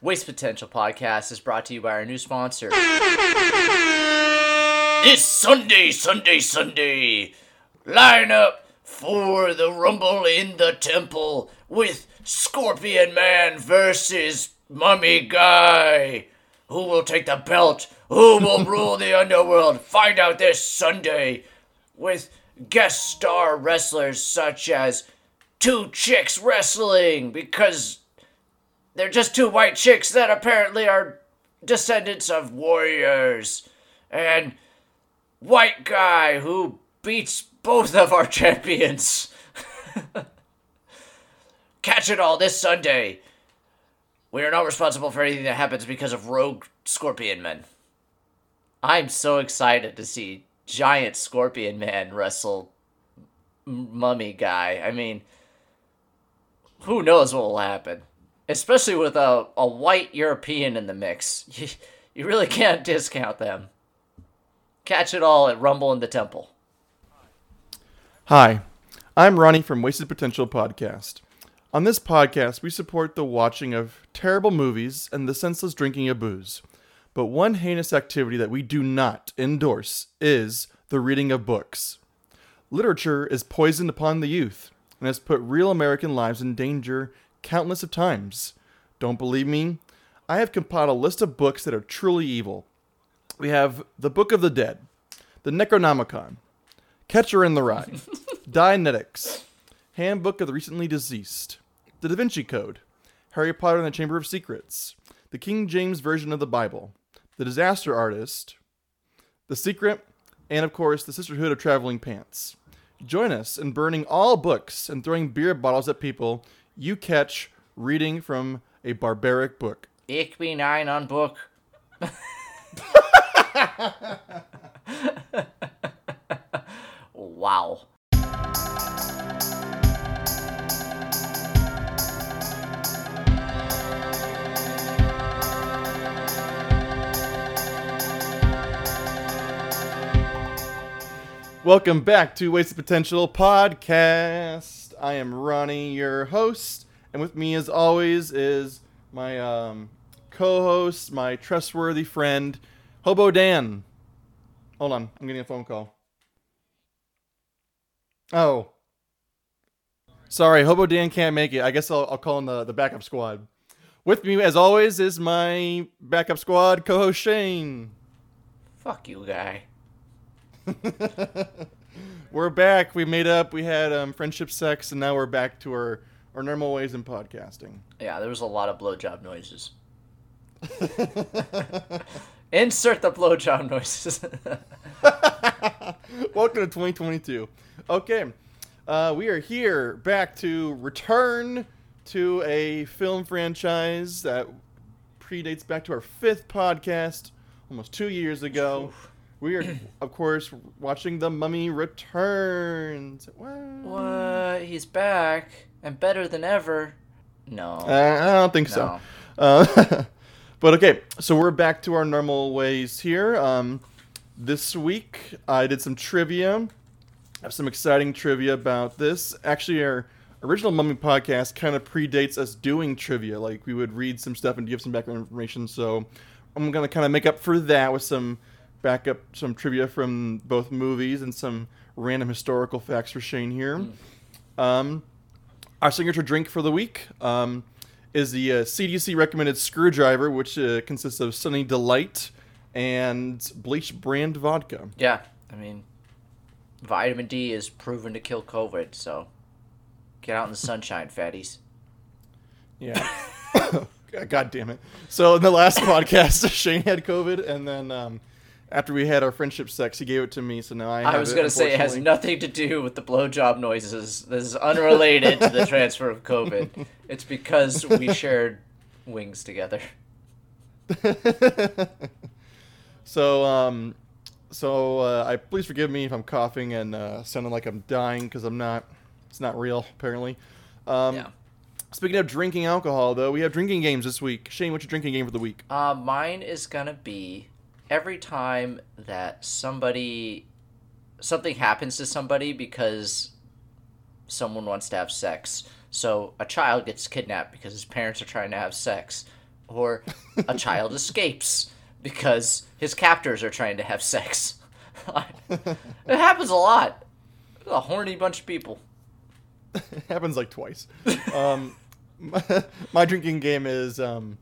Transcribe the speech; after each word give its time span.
Waste 0.00 0.26
Potential 0.26 0.68
Podcast 0.68 1.32
is 1.32 1.40
brought 1.40 1.66
to 1.66 1.74
you 1.74 1.80
by 1.80 1.90
our 1.90 2.04
new 2.04 2.18
sponsor. 2.18 2.70
This 5.02 5.24
Sunday, 5.24 5.90
Sunday, 5.90 6.38
Sunday, 6.38 7.34
line 7.84 8.30
up 8.30 8.64
for 8.84 9.54
the 9.54 9.72
Rumble 9.72 10.24
in 10.24 10.56
the 10.56 10.76
Temple 10.78 11.50
with 11.68 12.06
Scorpion 12.22 13.12
Man 13.12 13.58
versus 13.58 14.50
Mummy 14.68 15.22
Guy. 15.22 16.26
Who 16.68 16.84
will 16.84 17.02
take 17.02 17.26
the 17.26 17.42
belt? 17.44 17.92
Who 18.08 18.38
will 18.38 18.64
rule 18.66 18.98
the 18.98 19.18
underworld? 19.18 19.80
Find 19.80 20.20
out 20.20 20.38
this 20.38 20.64
Sunday 20.64 21.42
with 21.96 22.30
guest 22.70 23.04
star 23.10 23.56
wrestlers 23.56 24.22
such 24.22 24.70
as 24.70 25.08
Two 25.58 25.88
Chicks 25.90 26.38
Wrestling 26.38 27.32
because 27.32 27.98
they're 28.98 29.08
just 29.08 29.32
two 29.32 29.48
white 29.48 29.76
chicks 29.76 30.10
that 30.10 30.28
apparently 30.28 30.88
are 30.88 31.20
descendants 31.64 32.28
of 32.28 32.52
warriors. 32.52 33.68
And 34.10 34.54
White 35.38 35.84
Guy 35.84 36.40
who 36.40 36.80
beats 37.02 37.42
both 37.62 37.94
of 37.94 38.12
our 38.12 38.26
champions. 38.40 39.32
Catch 41.82 42.10
it 42.10 42.18
all 42.18 42.36
this 42.36 42.60
Sunday. 42.60 43.20
We 44.32 44.42
are 44.42 44.50
not 44.50 44.66
responsible 44.66 45.12
for 45.12 45.22
anything 45.22 45.44
that 45.44 45.54
happens 45.54 45.84
because 45.84 46.12
of 46.12 46.28
rogue 46.28 46.64
scorpion 46.84 47.40
men. 47.40 47.64
I'm 48.82 49.08
so 49.08 49.38
excited 49.38 49.96
to 49.96 50.04
see 50.04 50.44
giant 50.66 51.14
scorpion 51.14 51.78
man 51.78 52.12
wrestle 52.12 52.72
mummy 53.64 54.32
guy. 54.32 54.82
I 54.84 54.90
mean, 54.90 55.22
who 56.80 57.02
knows 57.02 57.32
what 57.32 57.44
will 57.44 57.58
happen? 57.58 58.02
Especially 58.48 58.94
with 58.94 59.14
a, 59.14 59.46
a 59.56 59.66
white 59.66 60.14
European 60.14 60.76
in 60.76 60.86
the 60.86 60.94
mix. 60.94 61.44
You, 61.58 61.68
you 62.14 62.26
really 62.26 62.48
can't 62.48 62.82
discount 62.82 63.38
them. 63.38 63.68
Catch 64.84 65.14
it 65.14 65.22
all 65.22 65.48
at 65.48 65.60
Rumble 65.60 65.92
in 65.92 66.00
the 66.00 66.08
Temple. 66.08 66.50
Hi, 68.24 68.62
I'm 69.16 69.38
Ronnie 69.38 69.62
from 69.62 69.82
Wasted 69.82 70.08
Potential 70.08 70.48
Podcast. 70.48 71.20
On 71.72 71.84
this 71.84 71.98
podcast, 71.98 72.62
we 72.62 72.70
support 72.70 73.14
the 73.14 73.24
watching 73.24 73.74
of 73.74 74.00
terrible 74.12 74.50
movies 74.50 75.08
and 75.12 75.28
the 75.28 75.34
senseless 75.34 75.74
drinking 75.74 76.08
of 76.08 76.18
booze. 76.18 76.62
But 77.14 77.26
one 77.26 77.54
heinous 77.54 77.92
activity 77.92 78.36
that 78.38 78.50
we 78.50 78.62
do 78.62 78.82
not 78.82 79.32
endorse 79.38 80.08
is 80.20 80.66
the 80.88 80.98
reading 80.98 81.30
of 81.30 81.46
books. 81.46 81.98
Literature 82.70 83.26
is 83.26 83.42
poisoned 83.42 83.90
upon 83.90 84.20
the 84.20 84.28
youth 84.28 84.70
and 84.98 85.06
has 85.06 85.18
put 85.18 85.40
real 85.40 85.70
American 85.70 86.14
lives 86.14 86.40
in 86.40 86.54
danger 86.54 87.12
countless 87.42 87.82
of 87.82 87.90
times. 87.90 88.54
Don't 88.98 89.18
believe 89.18 89.46
me? 89.46 89.78
I 90.28 90.38
have 90.38 90.52
compiled 90.52 90.90
a 90.90 90.92
list 90.92 91.22
of 91.22 91.36
books 91.36 91.64
that 91.64 91.74
are 91.74 91.80
truly 91.80 92.26
evil. 92.26 92.66
We 93.38 93.48
have 93.48 93.84
The 93.98 94.10
Book 94.10 94.32
of 94.32 94.40
the 94.40 94.50
Dead, 94.50 94.78
The 95.44 95.50
Necronomicon, 95.50 96.36
Catcher 97.08 97.44
in 97.44 97.54
the 97.54 97.62
Rye, 97.62 97.92
Dianetics, 98.50 99.44
Handbook 99.92 100.40
of 100.40 100.46
the 100.46 100.52
Recently 100.52 100.86
Deceased, 100.86 101.58
The 102.00 102.08
Da 102.08 102.14
Vinci 102.16 102.44
Code, 102.44 102.80
Harry 103.32 103.52
Potter 103.52 103.78
and 103.78 103.86
the 103.86 103.90
Chamber 103.90 104.16
of 104.16 104.26
Secrets, 104.26 104.96
the 105.30 105.38
King 105.38 105.68
James 105.68 106.00
Version 106.00 106.32
of 106.32 106.40
the 106.40 106.46
Bible, 106.46 106.92
The 107.36 107.44
Disaster 107.44 107.94
Artist, 107.94 108.56
The 109.46 109.56
Secret, 109.56 110.04
and 110.50 110.64
of 110.64 110.72
course, 110.72 111.04
The 111.04 111.12
Sisterhood 111.12 111.52
of 111.52 111.58
Traveling 111.58 111.98
Pants. 111.98 112.56
Join 113.04 113.30
us 113.30 113.56
in 113.58 113.72
burning 113.72 114.04
all 114.06 114.36
books 114.36 114.88
and 114.88 115.04
throwing 115.04 115.28
beer 115.28 115.54
bottles 115.54 115.88
at 115.88 116.00
people 116.00 116.44
you 116.78 116.94
catch 116.94 117.50
reading 117.74 118.20
from 118.20 118.62
a 118.84 118.92
barbaric 118.92 119.58
book. 119.58 119.88
Ich 120.06 120.38
bin 120.38 120.60
ein 120.60 120.88
on 120.88 121.06
book. 121.06 121.36
wow. 127.12 127.80
Welcome 141.64 142.02
back 142.02 142.36
to 142.36 142.52
Wasted 142.52 142.76
Potential 142.76 143.28
Podcast. 143.28 144.77
I 145.00 145.14
am 145.14 145.34
Ronnie, 145.34 145.92
your 145.92 146.26
host, 146.26 146.86
and 147.12 147.22
with 147.22 147.34
me, 147.36 147.54
as 147.54 147.68
always, 147.68 148.32
is 148.32 148.80
my 149.12 149.38
um, 149.38 149.90
co-host, 150.30 151.12
my 151.12 151.36
trustworthy 151.36 152.04
friend, 152.04 152.58
Hobo 153.02 153.30
Dan. 153.30 153.84
Hold 154.78 154.92
on, 154.92 155.10
I'm 155.20 155.26
getting 155.26 155.40
a 155.40 155.44
phone 155.44 155.64
call. 155.64 155.94
Oh, 158.32 158.70
sorry, 160.28 160.64
Hobo 160.64 160.86
Dan 160.86 161.10
can't 161.10 161.34
make 161.34 161.52
it. 161.52 161.62
I 161.62 161.70
guess 161.70 161.90
I'll, 161.90 162.06
I'll 162.10 162.18
call 162.18 162.38
in 162.38 162.46
the, 162.46 162.64
the 162.64 162.72
backup 162.72 163.02
squad. 163.02 163.46
With 164.04 164.24
me, 164.24 164.40
as 164.40 164.56
always, 164.56 165.00
is 165.00 165.18
my 165.18 165.86
backup 166.00 166.38
squad 166.38 166.84
co-host 166.84 167.20
Shane. 167.20 167.90
Fuck 168.78 169.08
you, 169.08 169.24
guy. 169.26 169.64
we're 172.30 172.50
back. 172.50 172.94
We 172.94 173.04
made 173.04 173.26
up. 173.26 173.52
We 173.52 173.64
had 173.64 173.92
um, 173.92 174.12
friendship 174.12 174.50
sex, 174.50 174.92
and 174.92 175.00
now 175.00 175.14
we're 175.14 175.26
back 175.26 175.58
to 175.60 175.72
our, 175.72 176.00
our 176.34 176.42
normal 176.42 176.72
ways 176.72 176.94
in 176.94 177.04
podcasting. 177.04 177.78
Yeah, 178.00 178.20
there 178.20 178.28
was 178.28 178.40
a 178.40 178.46
lot 178.46 178.68
of 178.68 178.78
blowjob 178.78 179.22
noises. 179.22 179.70
Insert 182.52 183.02
the 183.02 183.12
blowjob 183.12 183.70
noises. 183.70 184.20
Welcome 186.34 186.62
to 186.62 186.66
2022. 186.66 187.48
Okay, 187.88 188.32
uh, 188.86 189.14
we 189.16 189.28
are 189.28 189.38
here 189.38 189.94
back 189.96 190.34
to 190.36 190.74
return 190.74 191.64
to 192.06 192.42
a 192.46 192.84
film 192.86 193.24
franchise 193.24 194.22
that 194.22 194.48
predates 195.20 195.66
back 195.66 195.84
to 195.84 195.92
our 195.92 196.00
fifth 196.00 196.48
podcast 196.48 197.30
almost 197.70 197.92
two 197.92 198.08
years 198.08 198.42
ago. 198.42 198.92
We 199.40 199.56
are, 199.56 199.78
of 200.00 200.12
course, 200.12 200.50
watching 200.80 201.18
The 201.18 201.30
Mummy 201.30 201.70
Returns. 201.70 203.28
What? 203.36 203.50
what? 203.82 204.62
He's 204.62 204.84
back 204.84 205.50
and 205.82 205.98
better 205.98 206.26
than 206.26 206.44
ever. 206.44 206.94
No. 207.46 207.74
Uh, 207.74 208.18
I 208.20 208.32
don't 208.32 208.52
think 208.52 208.68
so. 208.68 209.00
Uh, 209.36 210.04
but 210.60 210.74
okay, 210.74 211.02
so 211.20 211.36
we're 211.36 211.50
back 211.50 211.82
to 211.82 211.94
our 211.94 212.04
normal 212.04 212.52
ways 212.52 213.00
here. 213.00 213.36
Um, 213.36 213.80
this 214.36 214.74
week, 214.74 215.34
I 215.46 215.66
did 215.66 215.80
some 215.80 215.94
trivia. 215.94 216.56
I 216.56 216.68
have 217.42 217.54
some 217.54 217.68
exciting 217.68 218.12
trivia 218.12 218.54
about 218.54 218.98
this. 218.98 219.36
Actually, 219.44 219.84
our 219.84 220.06
original 220.42 220.72
Mummy 220.72 220.94
podcast 220.94 221.54
kind 221.54 221.76
of 221.76 221.84
predates 221.84 222.36
us 222.38 222.54
doing 222.56 222.96
trivia. 222.96 223.38
Like, 223.38 223.66
we 223.66 223.74
would 223.74 223.92
read 223.92 224.20
some 224.20 224.34
stuff 224.34 224.58
and 224.58 224.66
give 224.66 224.82
some 224.82 224.90
background 224.90 225.20
information. 225.20 225.68
So, 225.68 226.06
I'm 226.56 226.72
going 226.72 226.84
to 226.84 226.92
kind 226.92 227.06
of 227.06 227.12
make 227.12 227.26
up 227.26 227.38
for 227.38 227.60
that 227.60 227.92
with 227.92 228.02
some 228.02 228.38
back 228.82 229.08
up 229.08 229.18
some 229.34 229.54
trivia 229.54 229.88
from 229.88 230.40
both 230.44 230.70
movies 230.70 231.22
and 231.22 231.34
some 231.34 231.68
random 231.96 232.28
historical 232.28 232.80
facts 232.80 233.10
for 233.10 233.20
Shane 233.20 233.50
here. 233.50 233.84
Um, 234.56 235.02
our 235.80 235.90
signature 235.90 236.22
drink 236.22 236.48
for 236.48 236.62
the 236.62 236.72
week 236.72 237.08
um, 237.20 237.64
is 238.14 238.32
the 238.32 238.52
uh, 238.52 238.54
CDC 238.62 239.16
recommended 239.16 239.56
screwdriver, 239.56 240.30
which 240.30 240.58
uh, 240.58 240.80
consists 240.82 241.20
of 241.20 241.34
Sunny 241.34 241.64
Delight 241.64 242.30
and 242.74 243.50
bleach 243.56 244.00
brand 244.00 244.36
vodka. 244.36 244.88
Yeah, 244.96 245.20
I 245.52 245.56
mean, 245.56 245.84
vitamin 246.82 247.26
D 247.26 247.52
is 247.52 247.68
proven 247.68 248.12
to 248.14 248.20
kill 248.20 248.42
COVID, 248.42 248.94
so 248.94 249.28
get 250.22 250.36
out 250.36 250.44
in 250.44 250.50
the 250.50 250.56
sunshine, 250.56 251.08
fatties. 251.08 251.58
Yeah. 252.78 253.08
God 254.28 254.50
damn 254.50 254.70
it. 254.70 254.78
So 255.08 255.36
in 255.36 255.42
the 255.42 255.50
last 255.50 255.78
podcast, 255.80 256.50
Shane 256.50 256.82
had 256.82 257.04
COVID, 257.04 257.46
and 257.46 257.68
then 257.68 257.90
um, 257.90 258.20
after 258.70 258.92
we 258.92 259.06
had 259.06 259.22
our 259.22 259.32
friendship 259.32 259.70
sex, 259.70 259.98
he 259.98 260.04
gave 260.04 260.22
it 260.22 260.30
to 260.32 260.42
me. 260.42 260.60
So 260.62 260.74
now 260.74 260.90
I. 260.90 261.02
Have 261.02 261.14
I 261.14 261.18
was 261.18 261.32
it, 261.32 261.36
gonna 261.36 261.50
say 261.50 261.72
it 261.72 261.80
has 261.80 261.96
nothing 261.96 262.38
to 262.40 262.48
do 262.48 262.82
with 262.82 262.94
the 262.94 263.02
blowjob 263.02 263.58
noises. 263.58 264.22
This 264.22 264.44
is 264.44 264.56
unrelated 264.56 265.40
to 265.40 265.48
the 265.48 265.66
transfer 265.66 266.10
of 266.10 266.22
COVID. 266.22 266.86
It's 267.08 267.24
because 267.24 267.86
we 267.86 268.12
shared 268.12 268.58
wings 269.06 269.42
together. 269.42 269.80
so 273.04 273.44
um, 273.44 273.94
so 274.50 274.98
uh, 274.98 275.24
I 275.26 275.36
please 275.36 275.64
forgive 275.64 275.90
me 275.90 276.04
if 276.04 276.12
I'm 276.12 276.22
coughing 276.22 276.74
and 276.74 276.94
uh, 276.94 277.22
sounding 277.22 277.50
like 277.50 277.64
I'm 277.64 277.82
dying 277.88 278.24
because 278.24 278.44
I'm 278.44 278.58
not. 278.58 278.84
It's 279.30 279.40
not 279.40 279.58
real 279.58 279.86
apparently. 279.96 280.36
Um, 280.86 281.14
Yeah. 281.16 281.26
Speaking 281.90 282.18
of 282.18 282.26
drinking 282.26 282.66
alcohol, 282.66 283.14
though, 283.14 283.32
we 283.32 283.40
have 283.40 283.50
drinking 283.52 283.80
games 283.80 284.04
this 284.04 284.20
week. 284.20 284.48
Shane, 284.50 284.72
what's 284.72 284.84
your 284.84 284.90
drinking 284.90 285.14
game 285.14 285.24
for 285.24 285.30
the 285.32 285.38
week? 285.38 285.62
Uh, 285.70 285.94
mine 285.98 286.42
is 286.42 286.66
gonna 286.66 286.92
be 286.92 287.46
every 287.90 288.18
time 288.18 288.80
that 288.96 289.44
somebody 289.44 290.46
something 291.20 291.54
happens 291.56 291.96
to 291.96 292.06
somebody 292.06 292.52
because 292.52 293.30
someone 294.28 294.64
wants 294.66 294.88
to 294.90 294.96
have 294.96 295.10
sex. 295.10 295.64
So 295.90 296.34
a 296.38 296.44
child 296.44 296.86
gets 296.86 297.08
kidnapped 297.08 297.52
because 297.52 297.72
his 297.72 297.84
parents 297.84 298.22
are 298.22 298.26
trying 298.26 298.50
to 298.50 298.56
have 298.56 298.74
sex. 298.74 299.24
or 299.68 300.02
a 300.48 300.54
child 300.56 300.92
escapes 300.94 301.70
because 302.02 302.64
his 302.78 302.94
captors 302.94 303.42
are 303.42 303.50
trying 303.50 303.76
to 303.78 303.82
have 303.82 304.02
sex. 304.02 304.54
it 305.50 305.76
happens 306.06 306.50
a 306.50 306.54
lot. 306.54 307.04
A 307.66 307.80
horny 307.80 308.16
bunch 308.16 308.40
of 308.40 308.46
people. 308.46 308.78
it 309.74 310.04
happens 310.08 310.36
like 310.36 310.50
twice. 310.50 310.86
um, 311.34 311.76
my, 312.18 312.42
my 312.92 313.04
drinking 313.04 313.40
game 313.40 313.66
is 313.66 314.00
um, 314.00 314.38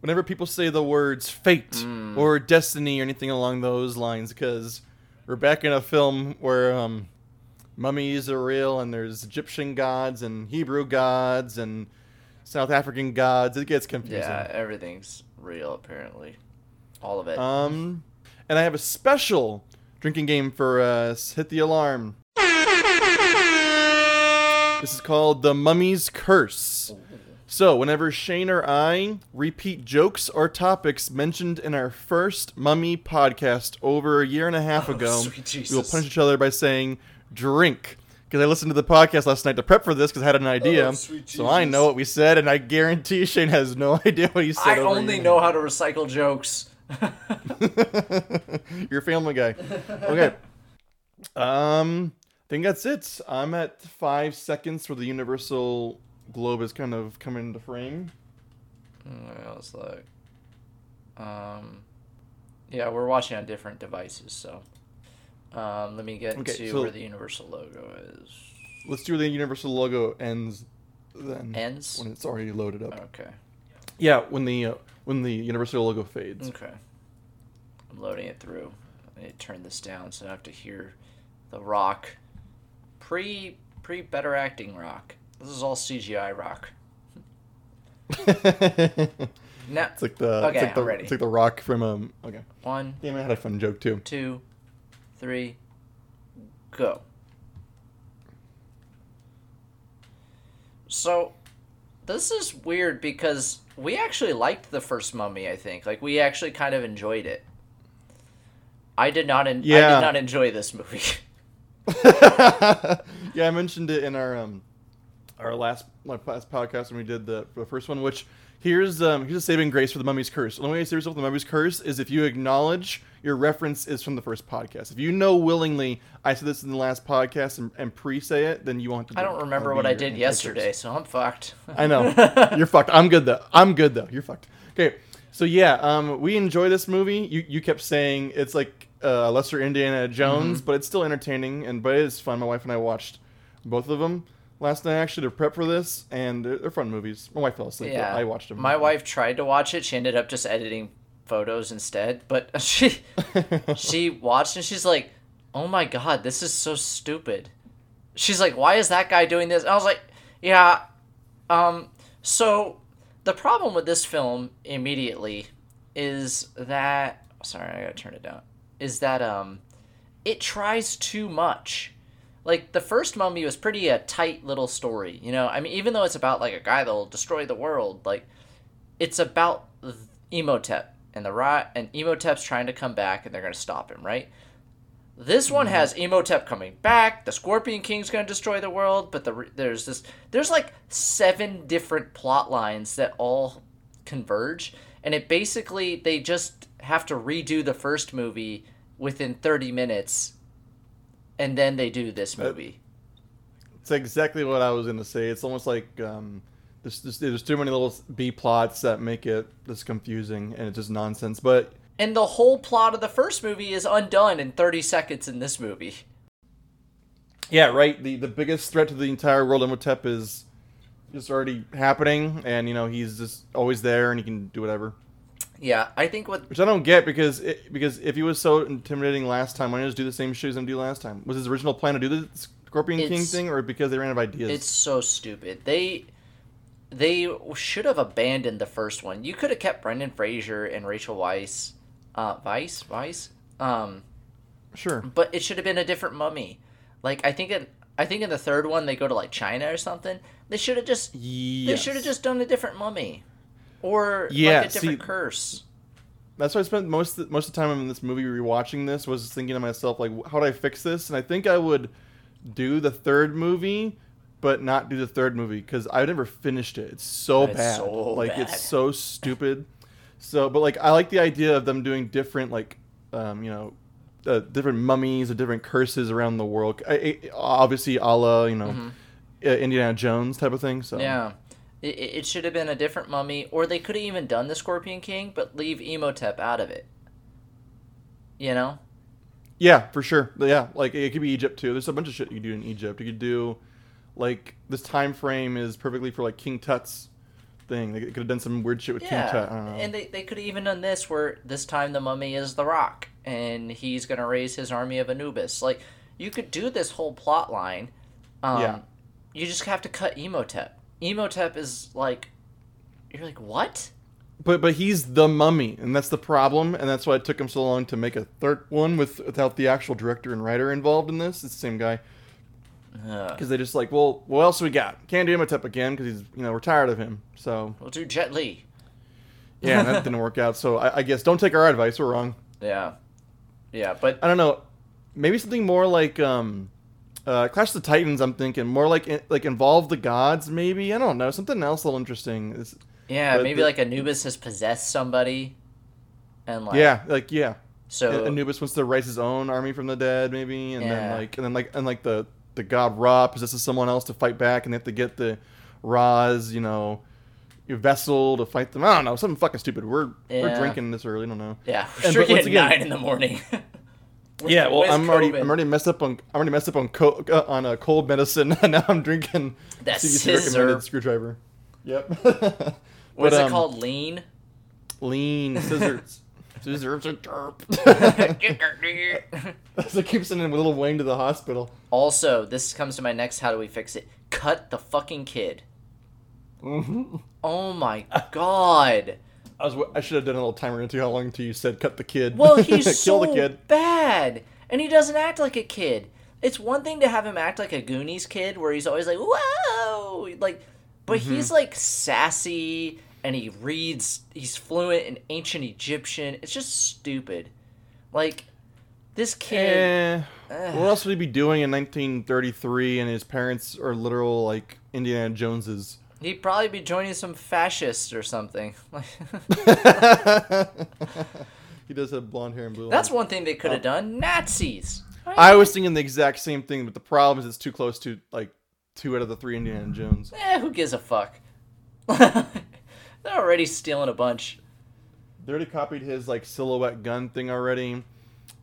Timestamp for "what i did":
129.74-130.16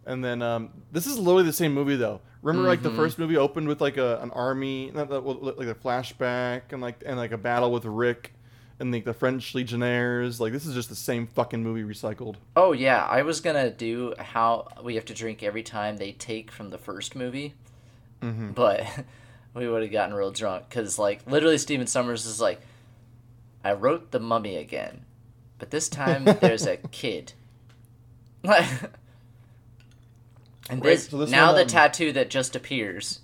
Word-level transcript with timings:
and 0.06 0.24
then 0.24 0.42
um, 0.42 0.70
this 0.92 1.08
is 1.08 1.18
literally 1.18 1.44
the 1.44 1.54
same 1.54 1.74
movie 1.74 1.96
though. 1.96 2.22
Remember, 2.46 2.68
like 2.68 2.84
the 2.84 2.90
mm-hmm. 2.90 2.98
first 2.98 3.18
movie 3.18 3.38
opened 3.38 3.68
with 3.68 3.82
like 3.82 3.98
a 3.98 4.20
an 4.22 4.30
army, 4.30 4.92
like 4.94 5.10
a 5.10 5.74
flashback, 5.74 6.62
and 6.72 6.80
like 6.80 7.02
and 7.04 7.18
like 7.18 7.32
a 7.32 7.40
battle 7.40 7.72
with 7.72 7.86
Rick 7.86 8.34
and 8.80 8.92
like 8.92 9.04
the 9.04 9.16
French 9.16 9.56
Legionnaires. 9.56 10.40
Like 10.40 10.54
this 10.54 10.68
is 10.68 10.76
just 10.76 10.90
the 10.90 10.96
same 10.96 11.26
fucking 11.26 11.64
movie 11.64 11.82
recycled. 11.82 12.36
Oh 12.56 12.72
yeah, 12.72 13.04
I 13.04 13.24
was 13.24 13.42
gonna 13.42 13.72
do 13.72 14.14
how 14.20 14.68
we 14.84 14.94
have 14.94 15.06
to 15.06 15.14
drink 15.16 15.42
every 15.42 15.64
time 15.64 15.98
they 15.98 16.12
take 16.12 16.52
from 16.52 16.70
the 16.70 16.78
first 16.78 17.16
movie, 17.16 17.56
mm-hmm. 18.22 18.52
but 18.52 18.86
we 19.56 19.68
would 19.68 19.82
have 19.82 19.92
gotten 19.92 20.14
real 20.14 20.30
drunk 20.30 20.70
because 20.70 21.00
like 21.00 21.26
literally 21.26 21.58
Stephen 21.58 21.88
Sommers 21.88 22.28
is 22.28 22.40
like, 22.40 22.62
I 23.64 23.74
wrote 23.74 24.12
the 24.12 24.20
mummy 24.20 24.58
again, 24.58 25.04
but 25.58 25.72
this 25.72 25.90
time 25.90 26.26
there's 26.26 26.68
a 26.68 26.78
kid. 26.92 27.34
and 30.70 30.82
Wait, 30.82 30.92
this, 30.92 31.08
so 31.10 31.18
this 31.18 31.30
now 31.30 31.48
one, 31.48 31.56
the 31.56 31.62
um, 31.62 31.68
tattoo 31.68 32.12
that 32.14 32.30
just 32.30 32.56
appears. 32.56 33.20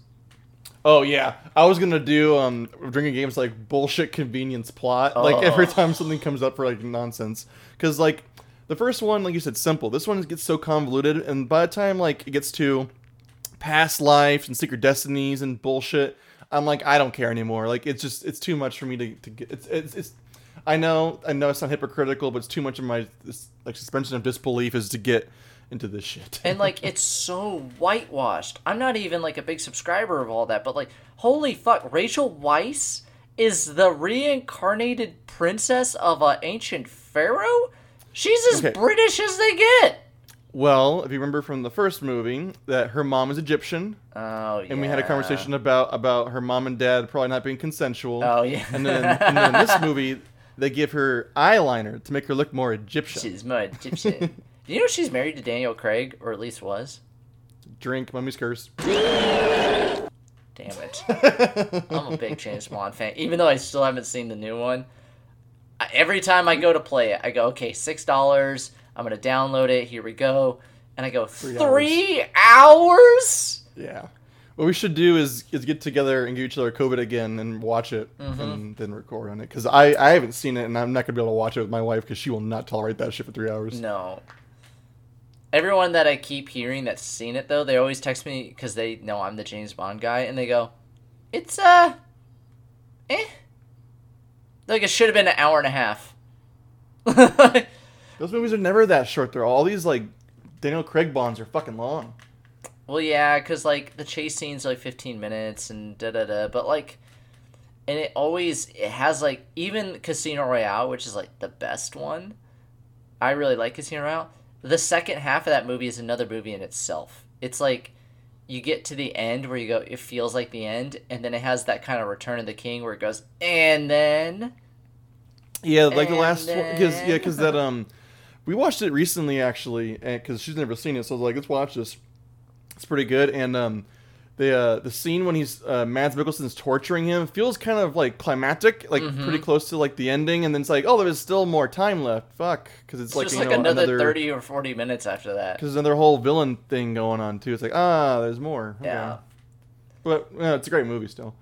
Oh 0.84 1.04
yeah, 1.04 1.36
I 1.56 1.66
was 1.66 1.78
gonna 1.78 2.00
do 2.00 2.38
um 2.38 2.68
drinking 2.90 3.14
games 3.14 3.38
like 3.38 3.70
bullshit 3.70 4.12
convenience 4.12 4.72
plot. 4.72 5.16
Like 5.16 5.44
every 5.44 5.68
Oh. 5.68 5.70
time 5.70 5.94
something 5.94 6.20
comes 6.20 6.42
up 6.42 6.56
for 6.56 6.66
like 6.66 6.82
nonsense, 6.84 7.46
because 7.78 8.00
like 8.00 8.24
the 8.68 8.76
first 8.76 9.02
one, 9.02 9.24
like 9.24 9.34
you 9.34 9.40
said, 9.40 9.58
simple. 9.58 9.90
This 9.90 10.08
one 10.08 10.22
gets 10.22 10.44
so 10.44 10.58
convoluted, 10.58 11.18
and 11.18 11.48
by 11.48 11.66
the 11.66 11.72
time 11.72 12.00
like 12.00 12.28
it 12.28 12.32
gets 12.32 12.52
to 12.54 12.90
past 13.60 14.02
life 14.02 14.48
and 14.48 14.58
secret 14.58 14.82
destinies 14.82 15.44
and 15.44 15.62
bullshit, 15.62 16.18
I'm 16.52 16.66
like 16.66 16.84
I 16.86 16.98
don't 16.98 17.14
care 17.14 17.30
anymore. 17.30 17.68
Like 17.68 17.86
it's 17.86 18.02
just 18.02 18.26
it's 18.26 18.40
too 18.40 18.56
much 18.56 18.80
for 18.80 18.86
me 18.88 18.98
to, 18.98 19.14
to 19.14 19.30
get. 19.30 19.52
It's, 19.52 19.68
it's 19.68 19.96
it's 19.96 20.12
I 20.66 20.78
know 20.78 21.20
I 21.28 21.34
know 21.34 21.50
it's 21.50 21.62
not 21.62 21.70
hypocritical, 21.70 22.32
but 22.32 22.40
it's 22.40 22.48
too 22.48 22.62
much 22.64 22.80
of 22.80 22.86
my 22.86 23.06
this, 23.24 23.50
like 23.66 23.76
suspension 23.76 24.16
of 24.16 24.24
disbelief 24.24 24.74
is 24.74 24.90
to 24.90 24.98
get 24.98 25.30
into 25.72 25.88
this 25.88 26.04
shit. 26.04 26.42
and 26.44 26.60
like 26.60 26.84
it's 26.84 27.02
so 27.02 27.60
whitewashed. 27.80 28.60
I'm 28.66 28.78
not 28.80 28.98
even 28.98 29.22
like 29.22 29.38
a 29.38 29.42
big 29.42 29.60
subscriber 29.60 30.22
of 30.22 30.30
all 30.30 30.46
that, 30.48 30.64
but 30.64 30.76
like 30.76 30.90
holy 31.18 31.54
fuck, 31.54 31.92
Rachel 31.94 32.30
Weisz 32.42 33.02
is 33.38 33.76
the 33.76 33.92
reincarnated 33.92 35.26
princess 35.28 35.96
of 35.96 36.22
an 36.22 36.38
ancient 36.44 36.88
pharaoh. 36.88 37.72
She's 38.14 38.46
as 38.54 38.64
Okay. 38.66 38.78
British 38.78 39.20
as 39.20 39.38
they 39.38 39.56
get. 39.56 40.00
well, 40.52 41.04
if 41.04 41.12
you 41.12 41.18
remember 41.20 41.42
from 41.42 41.64
the 41.64 41.70
first 41.72 42.02
movie, 42.02 42.52
that 42.66 42.90
her 42.90 43.04
mom 43.06 43.32
is 43.32 43.38
Egyptian. 43.38 43.96
Oh 44.16 44.60
yeah. 44.60 44.68
and 44.70 44.82
we 44.82 44.88
had 44.88 45.00
a 45.00 45.04
conversation 45.04 45.54
about 45.54 45.94
about 45.94 46.32
her 46.32 46.42
mom 46.42 46.68
and 46.68 46.78
dad 46.78 47.10
probably 47.10 47.30
not 47.30 47.44
being 47.44 47.56
consensual. 47.58 48.22
Oh 48.24 48.44
yeah. 48.44 48.66
and 48.74 48.86
then 48.86 49.06
and 49.22 49.38
then 49.38 49.56
in 49.56 49.66
this 49.66 49.80
movie, 49.82 50.22
they 50.58 50.70
give 50.70 50.92
her 50.92 51.32
eyeliner 51.38 52.04
to 52.04 52.14
make 52.14 52.26
her 52.26 52.36
look 52.36 52.52
more 52.54 52.74
Egyptian. 52.74 53.22
she's 53.22 53.46
more 53.46 53.62
Egyptian. 53.62 54.42
Do 54.66 54.74
you 54.74 54.80
know 54.80 54.88
she's 54.88 55.12
married 55.12 55.36
to 55.38 55.42
Daniel 55.42 55.74
Craig, 55.74 56.18
or 56.20 56.32
at 56.32 56.40
least 56.40 56.62
was? 56.62 57.00
Drink, 57.80 58.14
mummy's 58.14 58.38
curse. 58.38 58.70
Damn 58.78 60.10
it. 60.58 61.04
I'm 61.90 62.14
a 62.14 62.18
big 62.18 62.38
James 62.38 62.68
Bond 62.68 62.94
fan, 62.94 63.14
even 63.16 63.40
though 63.40 63.48
I 63.48 63.56
still 63.56 63.84
haven't 63.84 64.06
seen 64.06 64.28
the 64.28 64.36
new 64.36 64.60
one. 64.60 64.86
I, 65.80 65.90
every 65.94 66.22
time 66.22 66.48
I 66.48 66.56
go 66.58 66.72
to 66.74 66.80
play 66.80 67.14
it, 67.14 67.22
I 67.24 67.32
go, 67.32 67.48
okay, 67.48 67.74
six 67.74 68.06
dollars. 68.06 68.72
I'm 68.96 69.04
gonna 69.06 69.18
download 69.18 69.70
it. 69.70 69.88
Here 69.88 70.04
we 70.04 70.12
go, 70.14 70.60
and 70.98 71.06
I 71.06 71.10
go 71.10 71.26
three, 71.26 72.24
hours. 72.36 73.62
Yeah. 73.76 74.08
What 74.58 74.66
we 74.66 74.74
should 74.74 74.94
do 74.94 75.18
is 75.18 75.46
is 75.52 75.66
get 75.66 75.82
together 75.82 76.26
and 76.28 76.36
give 76.36 76.46
each 76.46 76.58
other 76.58 76.72
COVID 76.72 77.00
again 77.00 77.40
and 77.40 77.64
watch 77.64 77.94
it 77.94 78.16
Mm-hmm. 78.20 78.42
and 78.42 78.76
then 78.78 78.94
record 78.94 79.32
on 79.32 79.40
it 79.40 79.48
because 79.48 79.66
I 79.66 79.96
I 79.96 80.10
haven't 80.12 80.34
seen 80.34 80.58
it 80.58 80.66
and 80.66 80.78
I'm 80.78 80.94
not 80.94 81.08
gonna 81.08 81.16
be 81.16 81.22
able 81.22 81.32
to 81.32 81.36
watch 81.38 81.58
it 81.58 81.62
with 81.62 81.70
my 81.70 81.82
wife 81.82 82.04
because 82.04 82.18
she 82.20 82.30
will 82.30 82.42
not 82.42 82.68
tolerate 82.68 82.98
that 83.00 83.14
shit 83.14 83.26
for 83.26 83.32
three 83.32 83.50
hours. 83.50 83.80
No. 83.82 84.22
Everyone 85.54 85.92
that 85.92 86.08
I 86.08 86.16
keep 86.16 86.50
hearing 86.50 86.86
that's 86.86 87.02
seen 87.02 87.36
it 87.36 87.48
though, 87.48 87.64
they 87.64 87.78
always 87.78 88.00
text 88.00 88.26
me 88.26 88.50
because 88.50 88.76
they 88.76 88.96
know 88.98 89.22
I'm 89.22 89.36
the 89.36 89.44
James 89.44 89.74
Bond 89.74 90.00
guy, 90.00 90.22
and 90.22 90.38
they 90.38 90.48
go, 90.48 90.72
"It's 91.34 91.60
uh, 91.60 91.96
eh." 93.10 93.26
Like 94.68 94.84
it 94.84 94.90
should 94.90 95.08
have 95.08 95.14
been 95.14 95.28
an 95.28 95.36
hour 95.38 95.58
and 95.58 95.68
a 95.68 95.72
half. 95.72 96.16
Those 98.20 98.32
movies 98.32 98.54
are 98.54 98.58
never 98.58 98.86
that 98.86 99.08
short. 99.08 99.34
They're 99.34 99.44
all 99.44 99.64
these 99.64 99.86
like 99.86 100.04
Daniel 100.62 100.84
Craig 100.84 101.14
bonds 101.14 101.40
are 101.40 101.46
fucking 101.46 101.76
long. 101.76 102.14
Well, 102.88 103.02
yeah, 103.02 103.40
because 103.40 103.66
like 103.66 103.98
the 103.98 104.04
chase 104.04 104.36
scenes 104.36 104.66
are 104.66 104.70
like 104.70 104.80
15 104.80 105.20
minutes 105.20 105.70
and 105.70 105.98
da 105.98 106.12
da 106.12 106.26
da, 106.26 106.48
but 106.48 106.68
like 106.68 107.00
and 107.88 107.98
it 108.00 108.12
always 108.16 108.70
it 108.70 108.90
has 108.90 109.22
like 109.22 109.46
even 109.56 110.00
Casino 110.00 110.46
Royale, 110.48 110.90
which 110.90 111.06
is 111.06 111.16
like 111.16 111.40
the 111.40 111.50
best 111.50 111.96
one. 111.96 112.36
I 113.20 113.32
really 113.32 113.56
like 113.56 113.74
Casino 113.74 114.04
Royale. 114.04 114.30
The 114.62 114.78
second 114.78 115.20
half 115.20 115.48
of 115.48 115.52
that 115.52 115.66
movie 115.66 115.88
is 115.88 115.98
another 115.98 116.26
movie 116.26 116.54
in 116.54 116.62
itself. 116.62 117.26
It's 117.42 117.60
like 117.60 117.92
you 118.48 118.62
get 118.62 118.86
to 118.86 118.96
the 118.96 119.16
end 119.16 119.48
where 119.48 119.58
you 119.58 119.68
go, 119.68 119.78
it 119.78 119.98
feels 119.98 120.36
like 120.36 120.52
the 120.52 120.66
end, 120.66 120.98
and 121.10 121.24
then 121.24 121.34
it 121.34 121.42
has 121.42 121.66
that 121.66 121.84
kind 121.84 122.02
of 122.02 122.08
Return 122.08 122.40
of 122.40 122.46
the 122.46 122.54
King 122.54 122.84
where 122.84 122.94
it 122.94 123.00
goes, 123.00 123.24
and 123.40 123.90
then 123.90 124.54
Yeah, 125.64 125.86
like 125.86 126.10
the 126.10 126.16
last 126.16 126.48
one, 126.48 126.58
because 126.72 126.96
yeah, 127.02 127.14
because 127.14 127.38
that 127.38 127.56
um, 127.56 127.88
we 128.46 128.54
watched 128.54 128.82
it 128.82 128.92
recently 128.92 129.42
actually, 129.42 129.98
because 129.98 130.42
she's 130.42 130.56
never 130.56 130.76
seen 130.76 130.98
it, 130.98 131.04
so 131.06 131.16
I 131.16 131.18
was 131.18 131.24
like, 131.24 131.36
let's 131.36 131.50
watch 131.50 131.76
this. 131.76 131.98
It's 132.76 132.86
pretty 132.86 133.06
good, 133.06 133.30
and 133.30 133.56
um, 133.56 133.86
the 134.42 134.58
uh, 134.58 134.80
the 134.80 134.90
scene 134.90 135.26
when 135.26 135.36
he's 135.36 135.62
uh, 135.68 135.86
Mads 135.86 136.16
Mikkelsen's 136.16 136.56
torturing 136.56 137.06
him 137.06 137.28
feels 137.28 137.58
kind 137.58 137.78
of 137.78 137.96
like 137.96 138.18
climactic, 138.18 138.90
like 138.90 139.04
Mm-hmm. 139.04 139.24
pretty 139.24 139.38
close 139.38 139.70
to 139.70 139.78
like 139.78 139.96
the 139.98 140.10
ending, 140.10 140.46
and 140.46 140.56
then 140.56 140.62
it's 140.62 140.70
like, 140.70 140.84
oh, 140.88 140.98
there's 141.04 141.20
still 141.20 141.46
more 141.46 141.68
time 141.68 142.04
left. 142.04 142.34
Fuck, 142.38 142.72
because 142.86 143.00
it's, 143.02 143.12
it's 143.12 143.16
like 143.16 143.26
just 143.26 143.36
you 143.36 143.42
like 143.42 143.50
know 143.50 143.60
another, 143.60 143.84
another 143.84 144.00
thirty 144.00 144.32
or 144.32 144.42
forty 144.42 144.74
minutes 144.74 145.06
after 145.06 145.36
that. 145.36 145.58
because 145.58 145.74
there's 145.74 145.80
another 145.80 145.96
whole 145.96 146.18
villain 146.18 146.58
thing 146.70 146.96
going 146.96 147.22
on 147.22 147.38
too. 147.38 147.54
It's 147.54 147.62
like 147.62 147.76
ah, 147.76 148.20
there's 148.22 148.40
more. 148.40 148.78
Okay. 148.82 148.90
Yeah. 148.90 149.18
but 150.04 150.32
yeah, 150.36 150.56
it's 150.56 150.66
a 150.66 150.72
great 150.72 150.88
movie 150.88 151.08
still. 151.08 151.36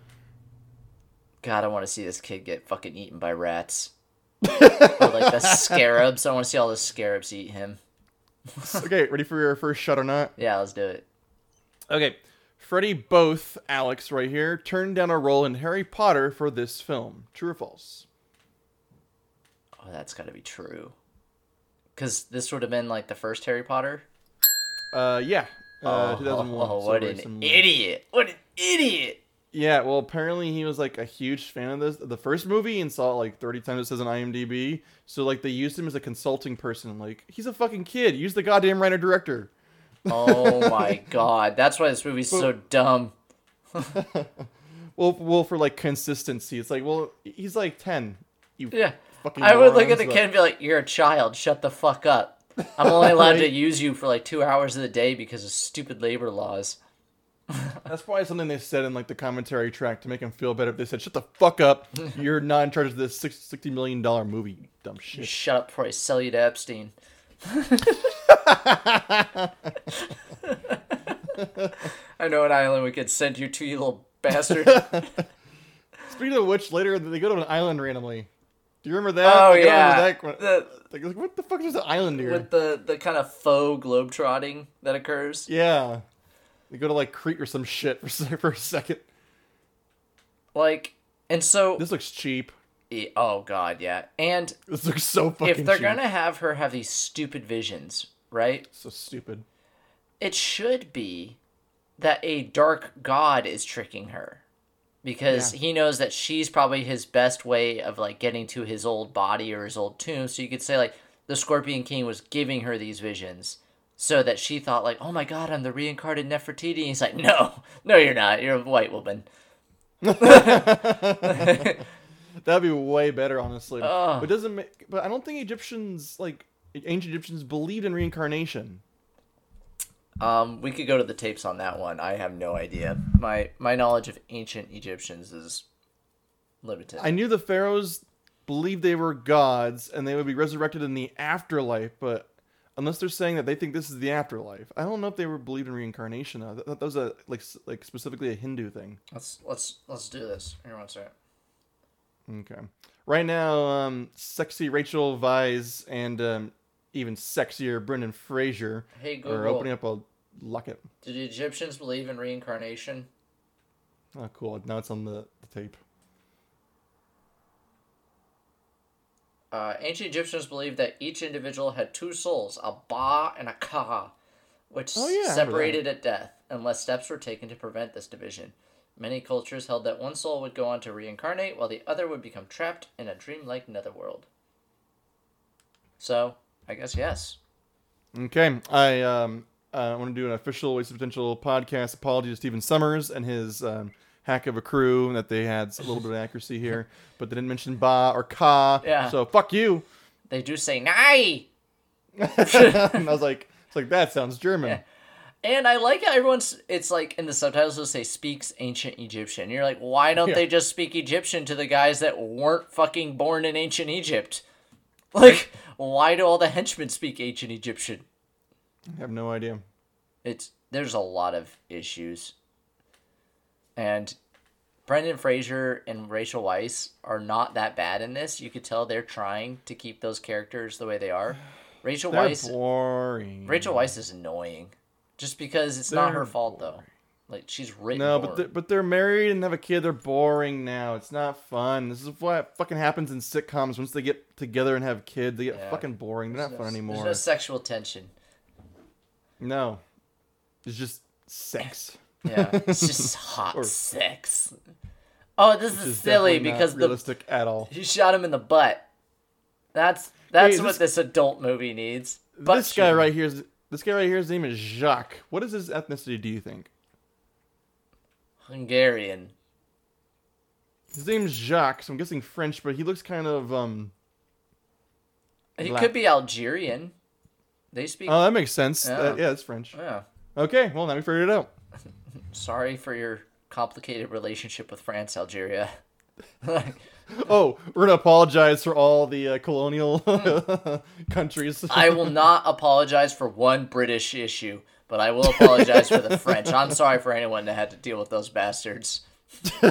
God, 1.42 1.64
I 1.64 1.68
want 1.68 1.84
to 1.84 1.88
see 1.88 2.04
this 2.04 2.20
kid 2.20 2.44
get 2.44 2.68
fucking 2.68 2.98
eaten 2.98 3.18
by 3.18 3.32
rats. 3.32 3.92
or 4.46 4.58
like 4.60 5.32
the 5.32 5.40
scarabs. 5.40 6.26
I 6.26 6.34
want 6.34 6.44
to 6.44 6.50
see 6.50 6.58
all 6.58 6.68
the 6.68 6.76
scarabs 6.76 7.32
eat 7.32 7.52
him. 7.52 7.78
okay, 8.76 9.06
ready 9.08 9.24
for 9.24 9.40
your 9.40 9.56
first 9.56 9.80
shot 9.80 9.98
or 9.98 10.04
not? 10.04 10.34
Yeah, 10.38 10.58
let's 10.58 10.74
do 10.74 10.82
it. 10.84 11.06
Okay, 11.90 12.18
Freddie 12.70 12.94
Boath 12.94 13.58
Alex 13.68 14.12
right 14.12 14.30
here 14.30 14.56
turned 14.56 14.96
down 14.96 15.10
a 15.10 15.18
role 15.18 15.44
in 15.44 15.56
Harry 15.56 15.84
Potter 15.84 16.30
for 16.30 16.52
this 16.52 16.80
film. 16.80 17.24
True 17.34 17.50
or 17.50 17.54
false? 17.56 18.06
Oh, 19.80 19.88
that's 19.92 20.14
got 20.14 20.28
to 20.28 20.32
be 20.32 20.42
true. 20.42 20.92
Because 21.96 22.26
this 22.26 22.52
would 22.52 22.62
have 22.62 22.70
been 22.70 22.88
like 22.88 23.08
the 23.08 23.16
first 23.16 23.44
Harry 23.46 23.64
Potter. 23.64 24.04
Uh, 24.94 25.20
yeah. 25.26 25.48
Uh, 25.84 26.16
2001. 26.18 26.70
Oh, 26.70 26.80
so 26.82 26.86
what 26.86 27.04
an 27.04 27.18
similar. 27.18 27.40
idiot! 27.42 28.06
What 28.12 28.30
an 28.30 28.36
idiot! 28.56 29.24
Yeah, 29.52 29.82
well, 29.82 29.98
apparently 29.98 30.52
he 30.52 30.64
was 30.64 30.78
like 30.78 31.00
a 31.00 31.06
huge 31.06 31.50
fan 31.50 31.72
of 31.72 31.80
this, 31.80 31.98
the 32.00 32.18
first 32.18 32.46
movie, 32.46 32.82
and 32.82 32.92
saw 32.92 33.14
it 33.14 33.16
like 33.16 33.40
30 33.40 33.62
times. 33.62 33.88
It 33.88 33.90
says 33.90 34.00
on 34.00 34.06
IMDb. 34.06 34.84
So 35.08 35.24
like 35.24 35.42
they 35.42 35.50
used 35.50 35.80
him 35.80 35.88
as 35.88 35.96
a 35.96 36.00
consulting 36.00 36.56
person. 36.56 37.00
Like 37.00 37.24
he's 37.30 37.48
a 37.48 37.54
fucking 37.54 37.86
kid. 37.86 38.16
Use 38.16 38.36
the 38.36 38.44
goddamn 38.44 38.80
writer 38.80 39.00
director. 39.00 39.50
Oh 40.12 40.70
my 40.72 41.02
god, 41.10 41.56
that's 41.56 41.80
why 41.80 41.90
this 41.90 42.04
movie's 42.06 42.30
so 42.30 42.54
dumb. 42.70 43.14
Well, 44.96 45.16
well, 45.18 45.44
for 45.46 45.58
like 45.58 45.78
consistency, 45.78 46.60
it's 46.60 46.70
like, 46.70 46.84
well, 46.84 47.12
he's 47.24 47.56
like 47.56 47.78
10. 47.80 48.18
You 48.58 48.70
Yeah, 48.74 48.92
fucking. 49.24 49.42
I 49.42 49.56
would 49.56 49.74
look 49.74 49.90
at 49.90 49.98
the 49.98 50.06
but- 50.06 50.14
kid 50.14 50.24
and 50.26 50.34
be 50.34 50.40
like, 50.40 50.58
"You're 50.60 50.80
a 50.80 50.84
child. 50.84 51.38
Shut 51.38 51.62
the 51.62 51.72
fuck 51.72 52.06
up. 52.06 52.42
I'm 52.78 52.88
only 52.88 53.10
allowed 53.12 53.38
to 53.38 53.48
use 53.50 53.82
you 53.82 53.94
for 53.94 54.08
like 54.08 54.26
two 54.26 54.44
hours 54.44 54.76
of 54.76 54.82
the 54.82 54.90
day 54.90 55.16
because 55.16 55.46
of 55.46 55.52
stupid 55.52 56.02
labor 56.02 56.30
laws." 56.30 56.80
That's 57.86 58.02
probably 58.02 58.26
something 58.26 58.50
they 58.50 58.58
said 58.58 58.84
in 58.84 58.94
like 58.94 59.08
the 59.08 59.16
commentary 59.16 59.72
track 59.72 60.02
to 60.02 60.10
make 60.10 60.20
him 60.20 60.32
feel 60.32 60.54
better. 60.54 60.74
They 60.74 60.84
said, 60.84 61.02
"Shut 61.02 61.14
the 61.14 61.22
fuck 61.22 61.62
up! 61.62 61.88
You're 62.18 62.42
not 62.42 62.66
in 62.66 62.72
charge 62.72 62.88
of 62.88 62.98
this 62.98 63.18
six- 63.18 63.40
sixty 63.40 63.70
million 63.70 64.02
dollar 64.02 64.26
movie, 64.26 64.52
you 64.52 64.68
dumb 64.84 64.96
You 64.96 65.02
shit." 65.02 65.28
shut 65.30 65.56
up 65.56 65.68
before 65.68 65.86
I 65.86 65.92
sell 65.92 66.22
you 66.22 66.32
to 66.32 66.38
Epstein. 66.42 66.92
I 72.20 72.28
know 72.28 72.44
an 72.46 72.52
island 72.52 72.84
we 72.84 72.92
could 72.92 73.10
send 73.10 73.38
you 73.38 73.48
to, 73.50 73.66
you 73.66 73.78
little 73.80 74.08
bastard. 74.22 74.68
Speaking 76.12 76.38
of 76.38 76.46
which, 76.48 76.72
later 76.72 77.00
they 77.00 77.20
go 77.20 77.30
to 77.34 77.42
an 77.42 77.46
island 77.48 77.82
randomly. 77.82 78.28
Do 78.84 78.90
you 78.90 78.96
remember 78.96 79.14
that? 79.22 79.36
Oh 79.36 79.50
Like, 79.52 79.64
yeah, 79.64 80.02
that- 80.14 80.22
the, 80.40 80.68
Like, 80.92 81.16
what 81.16 81.36
the 81.36 81.44
fuck 81.44 81.62
is 81.62 81.76
an 81.76 81.84
island 81.86 82.20
here? 82.20 82.32
with 82.32 82.50
the 82.50 82.82
the 82.86 82.98
kind 82.98 83.18
of 83.18 83.34
faux 83.34 83.86
globetrotting 83.86 84.68
that 84.84 84.96
occurs. 84.96 85.48
Yeah, 85.50 86.02
they 86.72 86.78
go 86.78 86.88
to 86.88 86.94
like 86.94 87.12
Crete 87.12 87.40
or 87.42 87.46
some 87.46 87.64
shit 87.64 88.02
for 88.02 88.38
for 88.38 88.50
a 88.52 88.56
second. 88.56 89.00
Like, 90.56 90.96
and 91.30 91.44
so 91.44 91.78
This 91.78 91.92
looks 91.92 92.10
cheap. 92.12 92.52
e- 92.90 93.10
oh 93.16 93.42
god, 93.44 93.82
yeah. 93.82 94.06
And 94.18 94.54
This 94.68 94.86
looks 94.86 95.04
so 95.04 95.30
fucking. 95.32 95.48
if 95.60 95.66
they're 95.66 95.76
cheap. 95.78 95.84
gonna 95.84 96.08
have 96.08 96.38
her 96.38 96.56
have 96.56 96.72
these 96.72 96.90
stupid 96.90 97.46
visions, 97.46 98.08
right? 98.32 98.68
so 98.72 98.90
stupid. 98.90 99.44
It 100.22 100.36
should 100.36 100.92
be 100.94 101.38
that 101.98 102.20
a 102.24 102.44
dark 102.44 102.92
god 103.04 103.46
is 103.46 103.64
tricking 103.66 104.10
her. 104.10 104.42
Because 105.04 105.54
Yeah. 105.54 105.60
he 105.60 105.74
knows 105.74 105.98
that 105.98 106.12
she's 106.12 106.50
probably 106.50 106.84
his 106.84 107.06
best 107.06 107.46
way 107.46 107.82
of 107.82 107.98
like 107.98 108.20
getting 108.20 108.46
to 108.48 108.64
his 108.64 108.86
old 108.86 109.14
body 109.14 109.54
or 109.54 109.64
his 109.64 109.78
old 109.78 109.98
tomb. 109.98 110.28
So 110.28 110.42
you 110.42 110.50
could 110.50 110.62
say 110.62 110.78
like 110.78 110.94
the 111.28 111.36
Scorpion 111.38 111.84
King 111.84 112.06
was 112.06 112.20
giving 112.22 112.62
her 112.62 112.78
these 112.78 113.00
visions 113.00 113.60
so 113.96 114.22
that 114.24 114.40
she 114.40 114.60
thought 114.60 114.84
like, 114.84 114.98
"Oh 115.00 115.12
my 115.14 115.24
god, 115.24 115.50
I'm 115.52 115.64
the 115.64 115.72
reincarnated 115.72 116.30
Nefertiti." 116.30 116.78
And 116.80 116.88
he's 116.88 117.02
like, 117.02 117.16
"No, 117.16 117.64
no, 117.86 117.96
you're 117.98 118.14
not. 118.14 118.42
You're 118.42 118.56
a 118.56 118.62
white 118.62 118.92
woman." 118.92 119.24
That'd 122.46 122.64
be 122.64 122.72
way 122.72 123.12
better, 123.12 123.40
honestly. 123.40 123.82
It 123.82 124.28
doesn't 124.28 124.56
make. 124.56 124.86
But 124.90 125.04
I 125.04 125.08
don't 125.08 125.24
think 125.24 125.40
Egyptians 125.42 126.16
like 126.20 126.46
ancient 126.76 127.14
Egyptians 127.14 127.44
believed 127.44 127.86
in 127.86 127.94
reincarnation. 127.94 128.82
Um, 130.22 130.62
we 130.62 130.72
could 130.72 130.88
go 130.88 130.98
to 130.98 131.04
the 131.04 131.14
tapes 131.14 131.46
on 131.46 131.58
that 131.58 131.80
one. 131.80 132.00
I 132.00 132.16
have 132.18 132.34
no 132.34 132.56
idea. 132.56 132.98
My 133.18 133.52
my 133.58 133.76
knowledge 133.76 134.08
of 134.08 134.20
ancient 134.30 134.70
Egyptians 134.72 135.32
is 135.32 135.64
limited. 136.62 137.00
I 137.02 137.12
knew 137.12 137.28
the 137.28 137.40
pharaohs 137.40 138.04
believed 138.46 138.82
they 138.82 138.96
were 138.96 139.14
gods 139.14 139.88
and 139.90 140.08
they 140.08 140.16
would 140.16 140.26
be 140.26 140.34
resurrected 140.34 140.82
in 140.82 140.94
the 140.94 141.12
afterlife, 141.18 141.92
but 142.00 142.30
unless 142.76 142.98
they're 142.98 143.08
saying 143.08 143.36
that 143.36 143.46
they 143.46 143.56
think 143.56 143.74
this 143.74 143.90
is 143.90 144.00
the 144.00 144.12
afterlife, 144.12 144.72
I 144.76 144.84
don't 144.84 145.02
know 145.02 145.08
if 145.08 145.16
they 145.16 145.26
were 145.26 145.38
believed 145.38 145.68
in 145.68 145.74
reincarnation. 145.74 146.42
Though. 146.42 146.56
That, 146.56 146.66
that 146.66 146.82
was 146.82 146.96
a 146.96 147.14
like 147.28 147.44
like 147.66 147.86
specifically 147.86 148.30
a 148.30 148.36
Hindu 148.36 148.72
thing. 148.72 149.00
Let's 149.14 149.40
let's 149.46 149.76
let's 149.88 150.10
do 150.10 150.20
this. 150.20 150.58
Here 150.66 150.78
one 150.78 150.90
second. 150.90 151.12
Okay. 152.40 152.62
Right 153.06 153.26
now, 153.26 153.66
um, 153.66 154.10
sexy 154.16 154.70
Rachel 154.70 155.18
Vise 155.18 155.86
and 155.88 156.22
um, 156.22 156.52
even 156.94 157.16
sexier 157.16 157.84
Brendan 157.86 158.12
Fraser 158.12 158.86
Hey 159.02 159.18
are 159.18 159.22
Google, 159.22 159.56
opening 159.56 159.74
up 159.74 159.84
a 159.84 160.00
locket. 160.42 160.82
did 161.02 161.16
the 161.16 161.26
Egyptians 161.26 161.78
believe 161.78 162.10
in 162.10 162.18
reincarnation? 162.18 163.08
Oh, 164.18 164.30
cool. 164.34 164.62
Now 164.66 164.78
it's 164.80 164.90
on 164.90 165.06
the, 165.06 165.28
the 165.42 165.48
tape. 165.62 165.78
Uh, 169.52 169.74
ancient 169.80 170.10
Egyptians 170.10 170.46
believed 170.46 170.78
that 170.78 170.96
each 171.00 171.22
individual 171.22 171.72
had 171.72 171.94
two 171.94 172.14
souls, 172.14 172.60
a 172.64 172.74
Ba 172.88 173.34
and 173.38 173.50
a 173.50 173.54
Ka, 173.54 174.12
which 174.70 174.94
Oh, 174.96 175.08
yeah, 175.10 175.16
I 175.16 175.22
remember 175.22 175.32
that. 175.32 175.36
separated 175.36 175.88
at 175.88 176.02
death, 176.04 176.32
unless 176.50 176.82
steps 176.82 177.10
were 177.10 177.18
taken 177.18 177.50
to 177.50 177.56
prevent 177.56 177.94
this 177.94 178.08
division. 178.08 178.54
Many 178.98 179.22
cultures 179.22 179.66
held 179.68 179.86
that 179.86 180.00
one 180.00 180.14
soul 180.14 180.42
would 180.42 180.54
go 180.54 180.66
on 180.68 180.82
to 180.82 180.94
reincarnate, 180.94 181.58
while 181.58 181.68
the 181.68 181.82
other 181.88 182.08
would 182.08 182.22
become 182.22 182.46
trapped 182.48 182.88
in 183.00 183.08
a 183.08 183.16
dreamlike 183.16 183.68
netherworld. 183.68 184.28
So, 185.98 186.36
I 186.70 186.76
guess 186.76 186.96
yes. 186.96 187.38
Okay, 188.18 188.60
I 188.72 189.02
um 189.02 189.46
uh, 189.74 189.96
want 190.00 190.16
to 190.16 190.22
do 190.22 190.28
an 190.28 190.34
official 190.34 190.76
Waste 190.76 190.90
of 190.92 190.98
Potential 190.98 191.36
podcast 191.38 191.94
apology 191.94 192.30
to 192.30 192.36
Stephen 192.36 192.60
Sommers 192.60 193.10
and 193.16 193.24
his 193.26 193.64
um, 193.64 193.92
hack 194.24 194.48
of 194.48 194.58
a 194.58 194.62
crew 194.62 195.14
that 195.14 195.30
they 195.30 195.46
had 195.46 195.70
a 195.78 195.82
little 195.82 196.00
bit 196.00 196.10
of 196.12 196.18
accuracy 196.18 196.58
here, 196.68 196.88
but 197.18 197.30
they 197.30 197.36
didn't 197.36 197.48
mention 197.50 197.76
ba 197.76 198.12
or 198.16 198.24
ka. 198.24 198.82
Yeah. 198.86 199.10
So 199.10 199.26
fuck 199.26 199.52
you. 199.54 199.84
They 200.30 200.42
do 200.42 200.58
say 200.58 200.80
"nai," 200.80 201.46
and 202.18 202.30
I 203.10 203.12
was 203.12 203.22
like, 203.22 203.48
it's 203.68 203.76
like 203.76 203.90
that 203.90 204.12
sounds 204.14 204.38
German. 204.38 204.80
and 205.44 205.68
I 205.68 205.78
like 205.78 206.04
how 206.04 206.14
everyone's. 206.14 206.60
It's 206.68 206.92
like 206.92 207.18
in 207.18 207.26
the 207.26 207.34
subtitles 207.34 207.78
it'll 207.78 207.86
say 207.86 208.04
"speaks 208.04 208.54
ancient 208.60 208.98
Egyptian." 209.00 209.50
You're 209.50 209.64
like, 209.64 209.80
why 209.80 210.14
don't 210.14 210.30
Yeah. 210.30 210.36
they 210.36 210.48
just 210.48 210.70
speak 210.70 210.96
Egyptian 210.96 211.46
to 211.46 211.56
the 211.56 211.66
guys 211.68 212.00
that 212.00 212.20
weren't 212.20 212.72
fucking 212.72 213.18
born 213.18 213.46
in 213.46 213.56
ancient 213.56 213.90
Egypt? 213.90 214.42
Like, 215.14 215.52
why 215.78 216.16
do 216.16 216.26
all 216.26 216.38
the 216.38 216.50
henchmen 216.50 216.90
speak 216.90 217.20
ancient 217.20 217.52
Egyptian? 217.52 218.02
I 218.96 219.00
have 219.02 219.12
no 219.12 219.32
idea. 219.32 219.60
It's 220.24 220.52
there's 220.72 220.94
a 220.94 221.00
lot 221.00 221.34
of 221.34 221.58
issues, 221.70 222.34
and 223.76 224.14
Brendan 224.86 225.18
Fraser 225.18 225.84
and 225.88 226.10
Rachel 226.10 226.44
Weisz 226.44 226.90
are 227.04 227.20
not 227.20 227.54
that 227.54 227.76
bad 227.76 228.02
in 228.02 228.14
this. 228.14 228.42
You 228.42 228.50
could 228.50 228.64
tell 228.64 228.86
they're 228.86 229.02
trying 229.02 229.60
to 229.66 229.76
keep 229.76 230.02
those 230.02 230.20
characters 230.20 230.78
the 230.78 230.86
way 230.86 230.98
they 230.98 231.12
are. 231.12 231.38
Rachel 231.84 232.12
They're 232.12 232.30
Weisz. 232.30 232.50
boring. 232.52 233.48
Rachel 233.48 233.74
Weisz 233.74 233.98
is 233.98 234.12
annoying, 234.12 234.68
just 235.18 235.38
because 235.38 235.78
it's 235.78 235.92
not 235.92 236.12
They're 236.12 236.20
her 236.20 236.26
fault 236.26 236.60
though. 236.60 236.84
Like 237.30 237.44
she's 237.46 237.72
written. 237.78 238.00
No, 238.00 238.18
but 238.20 238.36
they're, 238.38 238.48
but 238.48 238.68
they're 238.68 238.82
married 238.82 239.30
and 239.32 239.44
have 239.44 239.54
a 239.54 239.58
kid. 239.58 239.82
They're 239.84 239.94
boring 239.94 240.66
now. 240.66 240.96
It's 240.96 241.12
not 241.12 241.38
fun. 241.48 241.90
This 241.90 242.02
is 242.02 242.10
what 242.20 242.58
fucking 242.58 242.78
happens 242.78 243.12
in 243.12 243.20
sitcoms. 243.20 243.78
Once 243.78 243.92
they 243.92 244.02
get 244.02 244.36
together 244.36 244.76
and 244.76 244.84
have 244.84 245.06
kids, 245.06 245.38
they 245.38 245.46
get 245.46 245.56
Yeah. 245.58 245.70
fucking 245.70 245.94
boring. 245.94 246.34
They're 246.34 246.42
not 246.50 246.58
fun 246.58 246.62
There's 246.66 246.74
anymore. 246.74 247.06
no 247.06 247.14
sexual 247.14 247.60
tension. 247.60 248.10
No, 249.40 249.80
it's 250.66 250.76
just 250.76 251.02
sex. 251.28 251.98
Yeah, 252.24 252.50
it's 252.52 252.80
just 252.82 253.16
hot 253.36 253.56
Or- 253.56 253.64
sex. 253.64 254.54
Oh, 255.38 255.56
this 255.58 255.74
is 255.74 255.86
is 255.86 256.00
silly 256.00 256.40
because 256.40 256.74
the 256.74 256.80
realistic 256.80 257.24
at 257.30 257.48
all. 257.48 257.70
he 257.72 257.84
shot 257.84 258.14
him 258.14 258.26
in 258.26 258.32
the 258.32 258.38
butt. 258.40 258.86
That's 259.74 260.12
that's 260.32 260.56
Hey, 260.58 260.62
what 260.62 260.70
this- 260.70 260.78
this 260.96 260.98
adult 260.98 261.42
movie 261.42 261.74
needs. 261.74 262.20
Butt 262.40 262.58
this 262.58 262.74
guy 262.74 262.92
right 262.92 263.14
here 263.14 263.26
is 263.26 263.44
this 263.70 263.84
guy 263.84 263.94
right 263.94 264.08
here. 264.08 264.18
His 264.18 264.30
name 264.32 264.44
is 264.46 264.58
Jacques. 264.58 265.18
What 265.30 265.44
is 265.44 265.52
his 265.54 265.70
ethnicity? 265.70 266.20
Do 266.20 266.28
you 266.28 266.42
think? 266.42 266.70
Hungarian. 268.50 269.32
His 270.94 271.08
name's 271.08 271.32
Jacques. 271.32 271.84
So 271.84 271.94
I'm 271.94 271.98
guessing 271.98 272.22
French, 272.22 272.64
but 272.64 272.76
he 272.76 272.84
looks 272.84 273.02
kind 273.02 273.28
of 273.28 273.54
um. 273.54 273.92
He 275.58 275.70
Black. 275.70 275.82
could 275.82 275.94
be 275.94 276.08
Algerian. 276.08 276.92
They 277.74 277.86
speak. 277.88 278.10
Oh, 278.12 278.24
that 278.24 278.32
makes 278.34 278.52
sense. 278.52 278.86
Yeah. 278.88 278.98
Uh, 278.98 279.16
yeah, 279.18 279.32
it's 279.32 279.44
French. 279.44 279.76
yeah. 279.76 280.02
Okay, 280.38 280.72
well 280.74 280.88
now 280.88 280.96
we 280.96 281.02
figured 281.02 281.30
it 281.30 281.32
out. 281.32 281.52
Sorry 282.32 282.78
for 282.78 282.96
your 282.96 283.22
complicated 283.50 284.10
relationship 284.12 284.72
with 284.72 284.82
France, 284.82 285.16
Algeria. 285.18 285.70
Oh, 287.28 287.58
we're 287.74 287.88
gonna 287.88 287.94
apologize 287.96 288.64
for 288.64 288.76
all 288.76 289.08
the 289.08 289.28
uh, 289.30 289.38
colonial 289.40 289.98
countries. 291.10 291.66
I 291.72 291.90
will 291.90 292.06
not 292.06 292.44
apologize 292.46 293.14
for 293.16 293.28
one 293.28 293.66
British 293.66 294.14
issue, 294.14 294.62
but 294.90 295.00
I 295.00 295.12
will 295.12 295.30
apologize 295.30 295.88
for 295.88 296.00
the 296.00 296.18
French. 296.18 296.52
I'm 296.52 296.72
sorry 296.72 297.00
for 297.00 297.14
anyone 297.14 297.46
that 297.46 297.54
had 297.54 297.70
to 297.72 297.78
deal 297.78 297.98
with 297.98 298.10
those 298.10 298.28
bastards. 298.28 299.02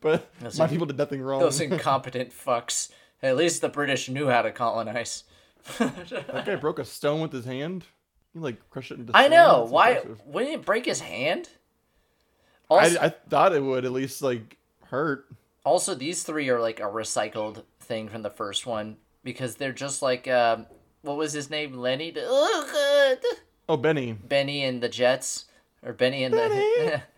but 0.00 0.30
Those 0.40 0.58
my 0.58 0.64
are- 0.64 0.68
people 0.68 0.86
did 0.86 0.96
nothing 0.98 1.20
wrong. 1.20 1.40
Those 1.40 1.60
incompetent 1.60 2.30
fucks. 2.30 2.90
At 3.22 3.36
least 3.36 3.60
the 3.60 3.68
British 3.68 4.08
knew 4.08 4.28
how 4.28 4.42
to 4.42 4.52
colonize. 4.52 5.24
that 5.78 6.44
guy 6.46 6.54
broke 6.54 6.78
a 6.78 6.84
stone 6.84 7.20
with 7.20 7.32
his 7.32 7.44
hand. 7.44 7.84
He 8.32 8.38
like 8.38 8.70
crushed 8.70 8.92
it 8.92 9.00
into. 9.00 9.16
I 9.16 9.26
know. 9.28 9.66
Why 9.68 9.90
impressive. 9.96 10.22
wouldn't 10.26 10.54
it 10.54 10.64
break 10.64 10.84
his 10.86 11.00
hand? 11.00 11.48
I, 12.70 12.74
Also, 12.74 13.00
I 13.00 13.08
thought 13.08 13.54
it 13.54 13.62
would 13.62 13.84
at 13.84 13.92
least 13.92 14.22
like 14.22 14.56
hurt. 14.84 15.26
also, 15.64 15.94
these 15.94 16.22
three 16.22 16.48
are 16.50 16.60
like 16.60 16.78
a 16.80 16.84
recycled 16.84 17.64
thing 17.80 18.08
from 18.08 18.22
the 18.22 18.30
first 18.30 18.66
one 18.66 18.98
because 19.24 19.56
they're 19.56 19.72
just 19.72 20.00
like 20.02 20.28
um, 20.28 20.66
what 21.02 21.16
was 21.16 21.32
his 21.32 21.50
name? 21.50 21.74
Lenny. 21.74 22.12
Oh, 22.16 22.68
God. 22.72 23.24
Uh, 23.30 23.34
oh, 23.70 23.76
Benny. 23.76 24.12
Benny 24.12 24.64
and 24.64 24.82
the 24.82 24.88
Jets, 24.88 25.46
or 25.82 25.92
Benny 25.92 26.24
and 26.24 26.34
the. 26.34 27.02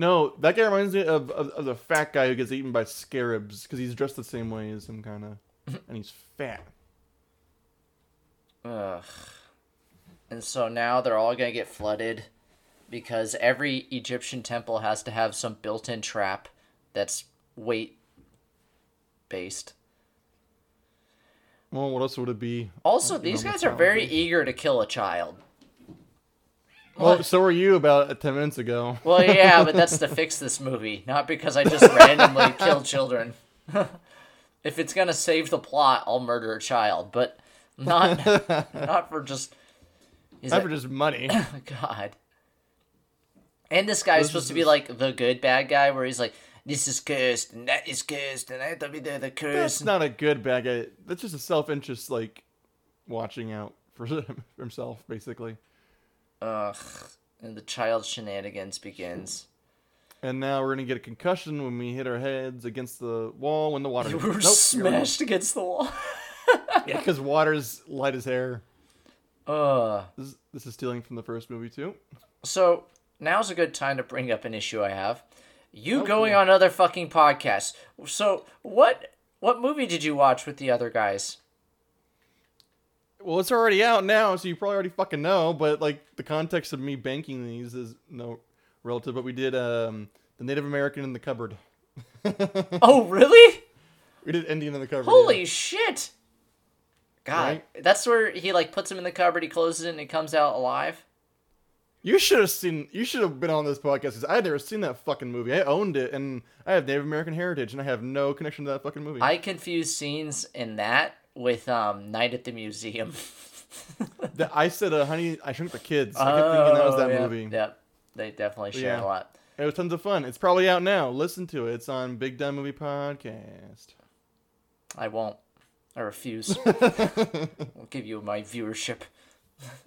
No, 0.00 0.34
that 0.38 0.54
guy 0.54 0.62
reminds 0.62 0.94
me 0.94 1.02
of, 1.02 1.28
of, 1.32 1.48
of 1.50 1.64
the 1.64 1.74
fat 1.74 2.12
guy 2.12 2.28
who 2.28 2.36
gets 2.36 2.52
eaten 2.52 2.70
by 2.70 2.84
scarabs 2.84 3.64
because 3.64 3.80
he's 3.80 3.96
dressed 3.96 4.14
the 4.14 4.22
same 4.22 4.48
way 4.48 4.70
as 4.70 4.88
him, 4.88 5.02
kind 5.02 5.24
of, 5.24 5.80
and 5.88 5.96
he's 5.96 6.12
fat. 6.36 6.62
Ugh. 8.64 9.02
And 10.30 10.44
so 10.44 10.68
now 10.68 11.00
they're 11.00 11.18
all 11.18 11.34
gonna 11.34 11.50
get 11.50 11.66
flooded 11.66 12.26
because 12.88 13.34
every 13.40 13.88
Egyptian 13.90 14.44
temple 14.44 14.78
has 14.78 15.02
to 15.02 15.10
have 15.10 15.34
some 15.34 15.56
built-in 15.60 16.00
trap 16.00 16.48
that's 16.92 17.24
weight 17.56 17.98
based. 19.28 19.72
Well, 21.70 21.90
what 21.90 22.00
else 22.00 22.16
would 22.18 22.28
it 22.30 22.38
be? 22.38 22.70
Also, 22.82 23.18
these 23.18 23.42
guys 23.44 23.62
are 23.62 23.74
very 23.74 24.04
eager 24.04 24.44
to 24.44 24.52
kill 24.52 24.80
a 24.80 24.86
child. 24.86 25.36
Well, 26.96 27.22
so 27.22 27.40
were 27.40 27.50
you 27.52 27.76
about 27.76 28.20
ten 28.20 28.34
minutes 28.34 28.58
ago. 28.58 28.98
Well, 29.04 29.22
yeah, 29.22 29.62
but 29.64 29.74
that's 29.74 29.98
to 29.98 30.08
fix 30.08 30.38
this 30.38 30.58
movie, 30.60 31.04
not 31.06 31.28
because 31.28 31.56
I 31.56 31.62
just 31.64 31.84
randomly 31.94 32.52
kill 32.58 32.82
children. 32.82 33.34
if 34.64 34.78
it's 34.78 34.92
gonna 34.94 35.12
save 35.12 35.50
the 35.50 35.58
plot, 35.58 36.02
I'll 36.06 36.18
murder 36.20 36.54
a 36.54 36.60
child, 36.60 37.12
but 37.12 37.38
not 37.76 38.26
not 38.74 39.10
for 39.10 39.22
just. 39.22 39.54
Is 40.42 40.50
Not 40.52 40.60
it- 40.60 40.62
for 40.64 40.68
just 40.70 40.88
money. 40.88 41.28
God. 41.66 42.12
And 43.70 43.88
this 43.88 44.02
guy's 44.02 44.22
This 44.22 44.26
supposed 44.28 44.44
is- 44.44 44.48
to 44.48 44.54
be 44.54 44.64
like 44.64 44.98
the 44.98 45.12
good 45.12 45.40
bad 45.40 45.68
guy, 45.68 45.90
where 45.90 46.04
he's 46.04 46.18
like, 46.20 46.32
"This 46.68 46.86
is 46.86 47.00
cursed 47.00 47.52
and 47.54 47.66
that 47.66 47.88
is 47.88 48.02
cursed, 48.02 48.50
and 48.50 48.62
I 48.62 48.66
have 48.66 48.78
to 48.80 48.88
be 48.88 48.98
the, 49.00 49.18
the 49.18 49.32
That's 49.40 49.82
not 49.82 50.02
a 50.02 50.08
good 50.08 50.42
bad 50.42 50.64
guy. 50.64 50.86
That's 51.06 51.22
just 51.22 51.34
a 51.34 51.38
self-interest, 51.38 52.10
like 52.10 52.44
watching 53.08 53.52
out 53.52 53.74
for 53.94 54.06
himself, 54.58 55.02
basically. 55.08 55.56
Ugh. 56.42 56.76
And 57.40 57.56
the 57.56 57.62
child 57.62 58.04
shenanigans 58.04 58.78
begins. 58.78 59.46
And 60.22 60.40
now 60.40 60.62
we're 60.62 60.74
gonna 60.74 60.84
get 60.84 60.96
a 60.96 61.00
concussion 61.00 61.64
when 61.64 61.78
we 61.78 61.94
hit 61.94 62.06
our 62.06 62.18
heads 62.18 62.64
against 62.64 62.98
the 63.00 63.32
wall 63.38 63.72
when 63.72 63.82
the 63.82 63.88
water. 63.88 64.10
We 64.10 64.28
were 64.28 64.34
Nope, 64.34 64.42
smashed 64.42 65.20
against 65.20 65.54
the 65.54 65.62
wall. 65.62 65.88
Yeah, 66.86 66.96
because 66.96 67.20
water's 67.20 67.82
light 67.86 68.14
as 68.14 68.26
air. 68.26 68.62
Uh. 69.46 70.04
This, 70.16 70.36
this 70.54 70.66
is 70.66 70.72
stealing 70.72 71.02
from 71.02 71.16
the 71.16 71.22
first 71.22 71.50
movie 71.50 71.68
too. 71.68 71.94
So 72.44 72.84
now's 73.20 73.50
a 73.50 73.54
good 73.54 73.74
time 73.74 73.98
to 73.98 74.02
bring 74.02 74.30
up 74.30 74.46
an 74.46 74.54
issue 74.54 74.82
I 74.82 74.88
have. 74.88 75.22
You 75.72 76.00
Oh, 76.02 76.06
going 76.06 76.32
cool. 76.32 76.40
on 76.40 76.50
other 76.50 76.70
fucking 76.70 77.10
podcasts. 77.10 77.74
So 78.06 78.46
what 78.62 79.12
what 79.40 79.60
movie 79.60 79.86
did 79.86 80.02
you 80.02 80.14
watch 80.16 80.46
with 80.46 80.56
the 80.56 80.70
other 80.70 80.90
guys? 80.90 81.36
Well, 83.22 83.40
it's 83.40 83.50
already 83.52 83.82
out 83.82 84.04
now, 84.04 84.36
so 84.36 84.48
you 84.48 84.56
probably 84.56 84.74
already 84.74 84.88
fucking 84.90 85.20
know. 85.22 85.52
But 85.52 85.80
like 85.80 86.04
the 86.16 86.22
context 86.22 86.72
of 86.72 86.80
me 86.80 86.96
banking 86.96 87.44
these 87.46 87.74
is 87.74 87.94
no 88.10 88.38
relative. 88.84 89.14
But 89.14 89.24
we 89.24 89.32
did 89.32 89.54
um 89.54 90.08
the 90.38 90.44
Native 90.44 90.64
American 90.64 91.04
in 91.04 91.12
the 91.12 91.18
cupboard. 91.18 91.56
Oh, 92.82 93.04
really? 93.04 93.62
We 94.24 94.32
did 94.32 94.44
Indian 94.46 94.74
in 94.74 94.80
the 94.80 94.86
cupboard. 94.86 95.06
Holy 95.06 95.40
yeah. 95.40 95.44
shit! 95.46 96.10
God, 97.24 97.48
Right? 97.74 97.82
that's 97.82 98.06
where 98.06 98.30
he 98.30 98.52
like 98.52 98.72
puts 98.72 98.90
him 98.90 98.98
in 98.98 99.04
the 99.04 99.10
cupboard. 99.12 99.42
He 99.42 99.48
closes 99.48 99.86
it 99.86 99.90
and 99.90 100.00
he 100.00 100.06
comes 100.06 100.34
out 100.34 100.54
alive. 100.56 101.04
You 102.02 102.18
should 102.18 102.38
have 102.38 102.50
seen. 102.50 102.88
You 102.92 103.04
should 103.04 103.22
have 103.22 103.40
been 103.40 103.50
on 103.50 103.64
this 103.64 103.78
podcast 103.78 104.02
because 104.02 104.24
I 104.24 104.36
had 104.36 104.44
never 104.44 104.58
seen 104.58 104.80
that 104.82 104.98
fucking 105.04 105.30
movie. 105.30 105.52
I 105.52 105.62
owned 105.62 105.96
it, 105.96 106.12
and 106.12 106.42
I 106.64 106.72
have 106.74 106.86
Native 106.86 107.02
American 107.04 107.34
heritage, 107.34 107.72
and 107.72 107.80
I 107.80 107.84
have 107.84 108.02
no 108.02 108.32
connection 108.34 108.64
to 108.66 108.70
that 108.72 108.82
fucking 108.82 109.02
movie. 109.02 109.20
I 109.20 109.36
confuse 109.36 109.94
scenes 109.94 110.44
in 110.54 110.76
that 110.76 111.16
with 111.34 111.68
um 111.68 112.10
Night 112.10 112.34
at 112.34 112.44
the 112.44 112.52
Museum. 112.52 113.12
The- 114.34 114.50
I 114.54 114.68
said, 114.68 114.94
uh, 114.94 115.04
"Honey, 115.04 115.36
I 115.44 115.52
shrunk 115.52 115.72
the 115.72 115.78
kids." 115.78 116.16
I 116.16 116.24
kept 116.40 116.52
thinking 116.54 116.74
that 116.74 116.84
was 116.84 116.96
that 116.96 117.10
Oh, 117.10 117.12
yeah. 117.12 117.20
movie. 117.20 117.48
Yep, 117.52 117.80
they 118.16 118.30
definitely 118.30 118.72
share 118.72 118.96
Yeah. 118.96 119.02
a 119.02 119.04
lot. 119.04 119.36
It 119.58 119.64
was 119.66 119.74
tons 119.74 119.92
of 119.92 120.00
fun. 120.00 120.24
It's 120.24 120.38
probably 120.38 120.68
out 120.68 120.82
now. 120.82 121.10
Listen 121.10 121.46
to 121.48 121.66
it. 121.66 121.74
It's 121.74 121.88
on 121.88 122.16
Big 122.16 122.38
Dumb 122.38 122.54
Movie 122.54 122.72
Podcast. 122.72 123.88
I 124.96 125.08
won't. 125.08 125.36
I 125.96 126.00
refuse. 126.00 126.56
I'll 126.66 127.86
give 127.90 128.06
you 128.06 128.22
my 128.22 128.40
viewership, 128.42 129.00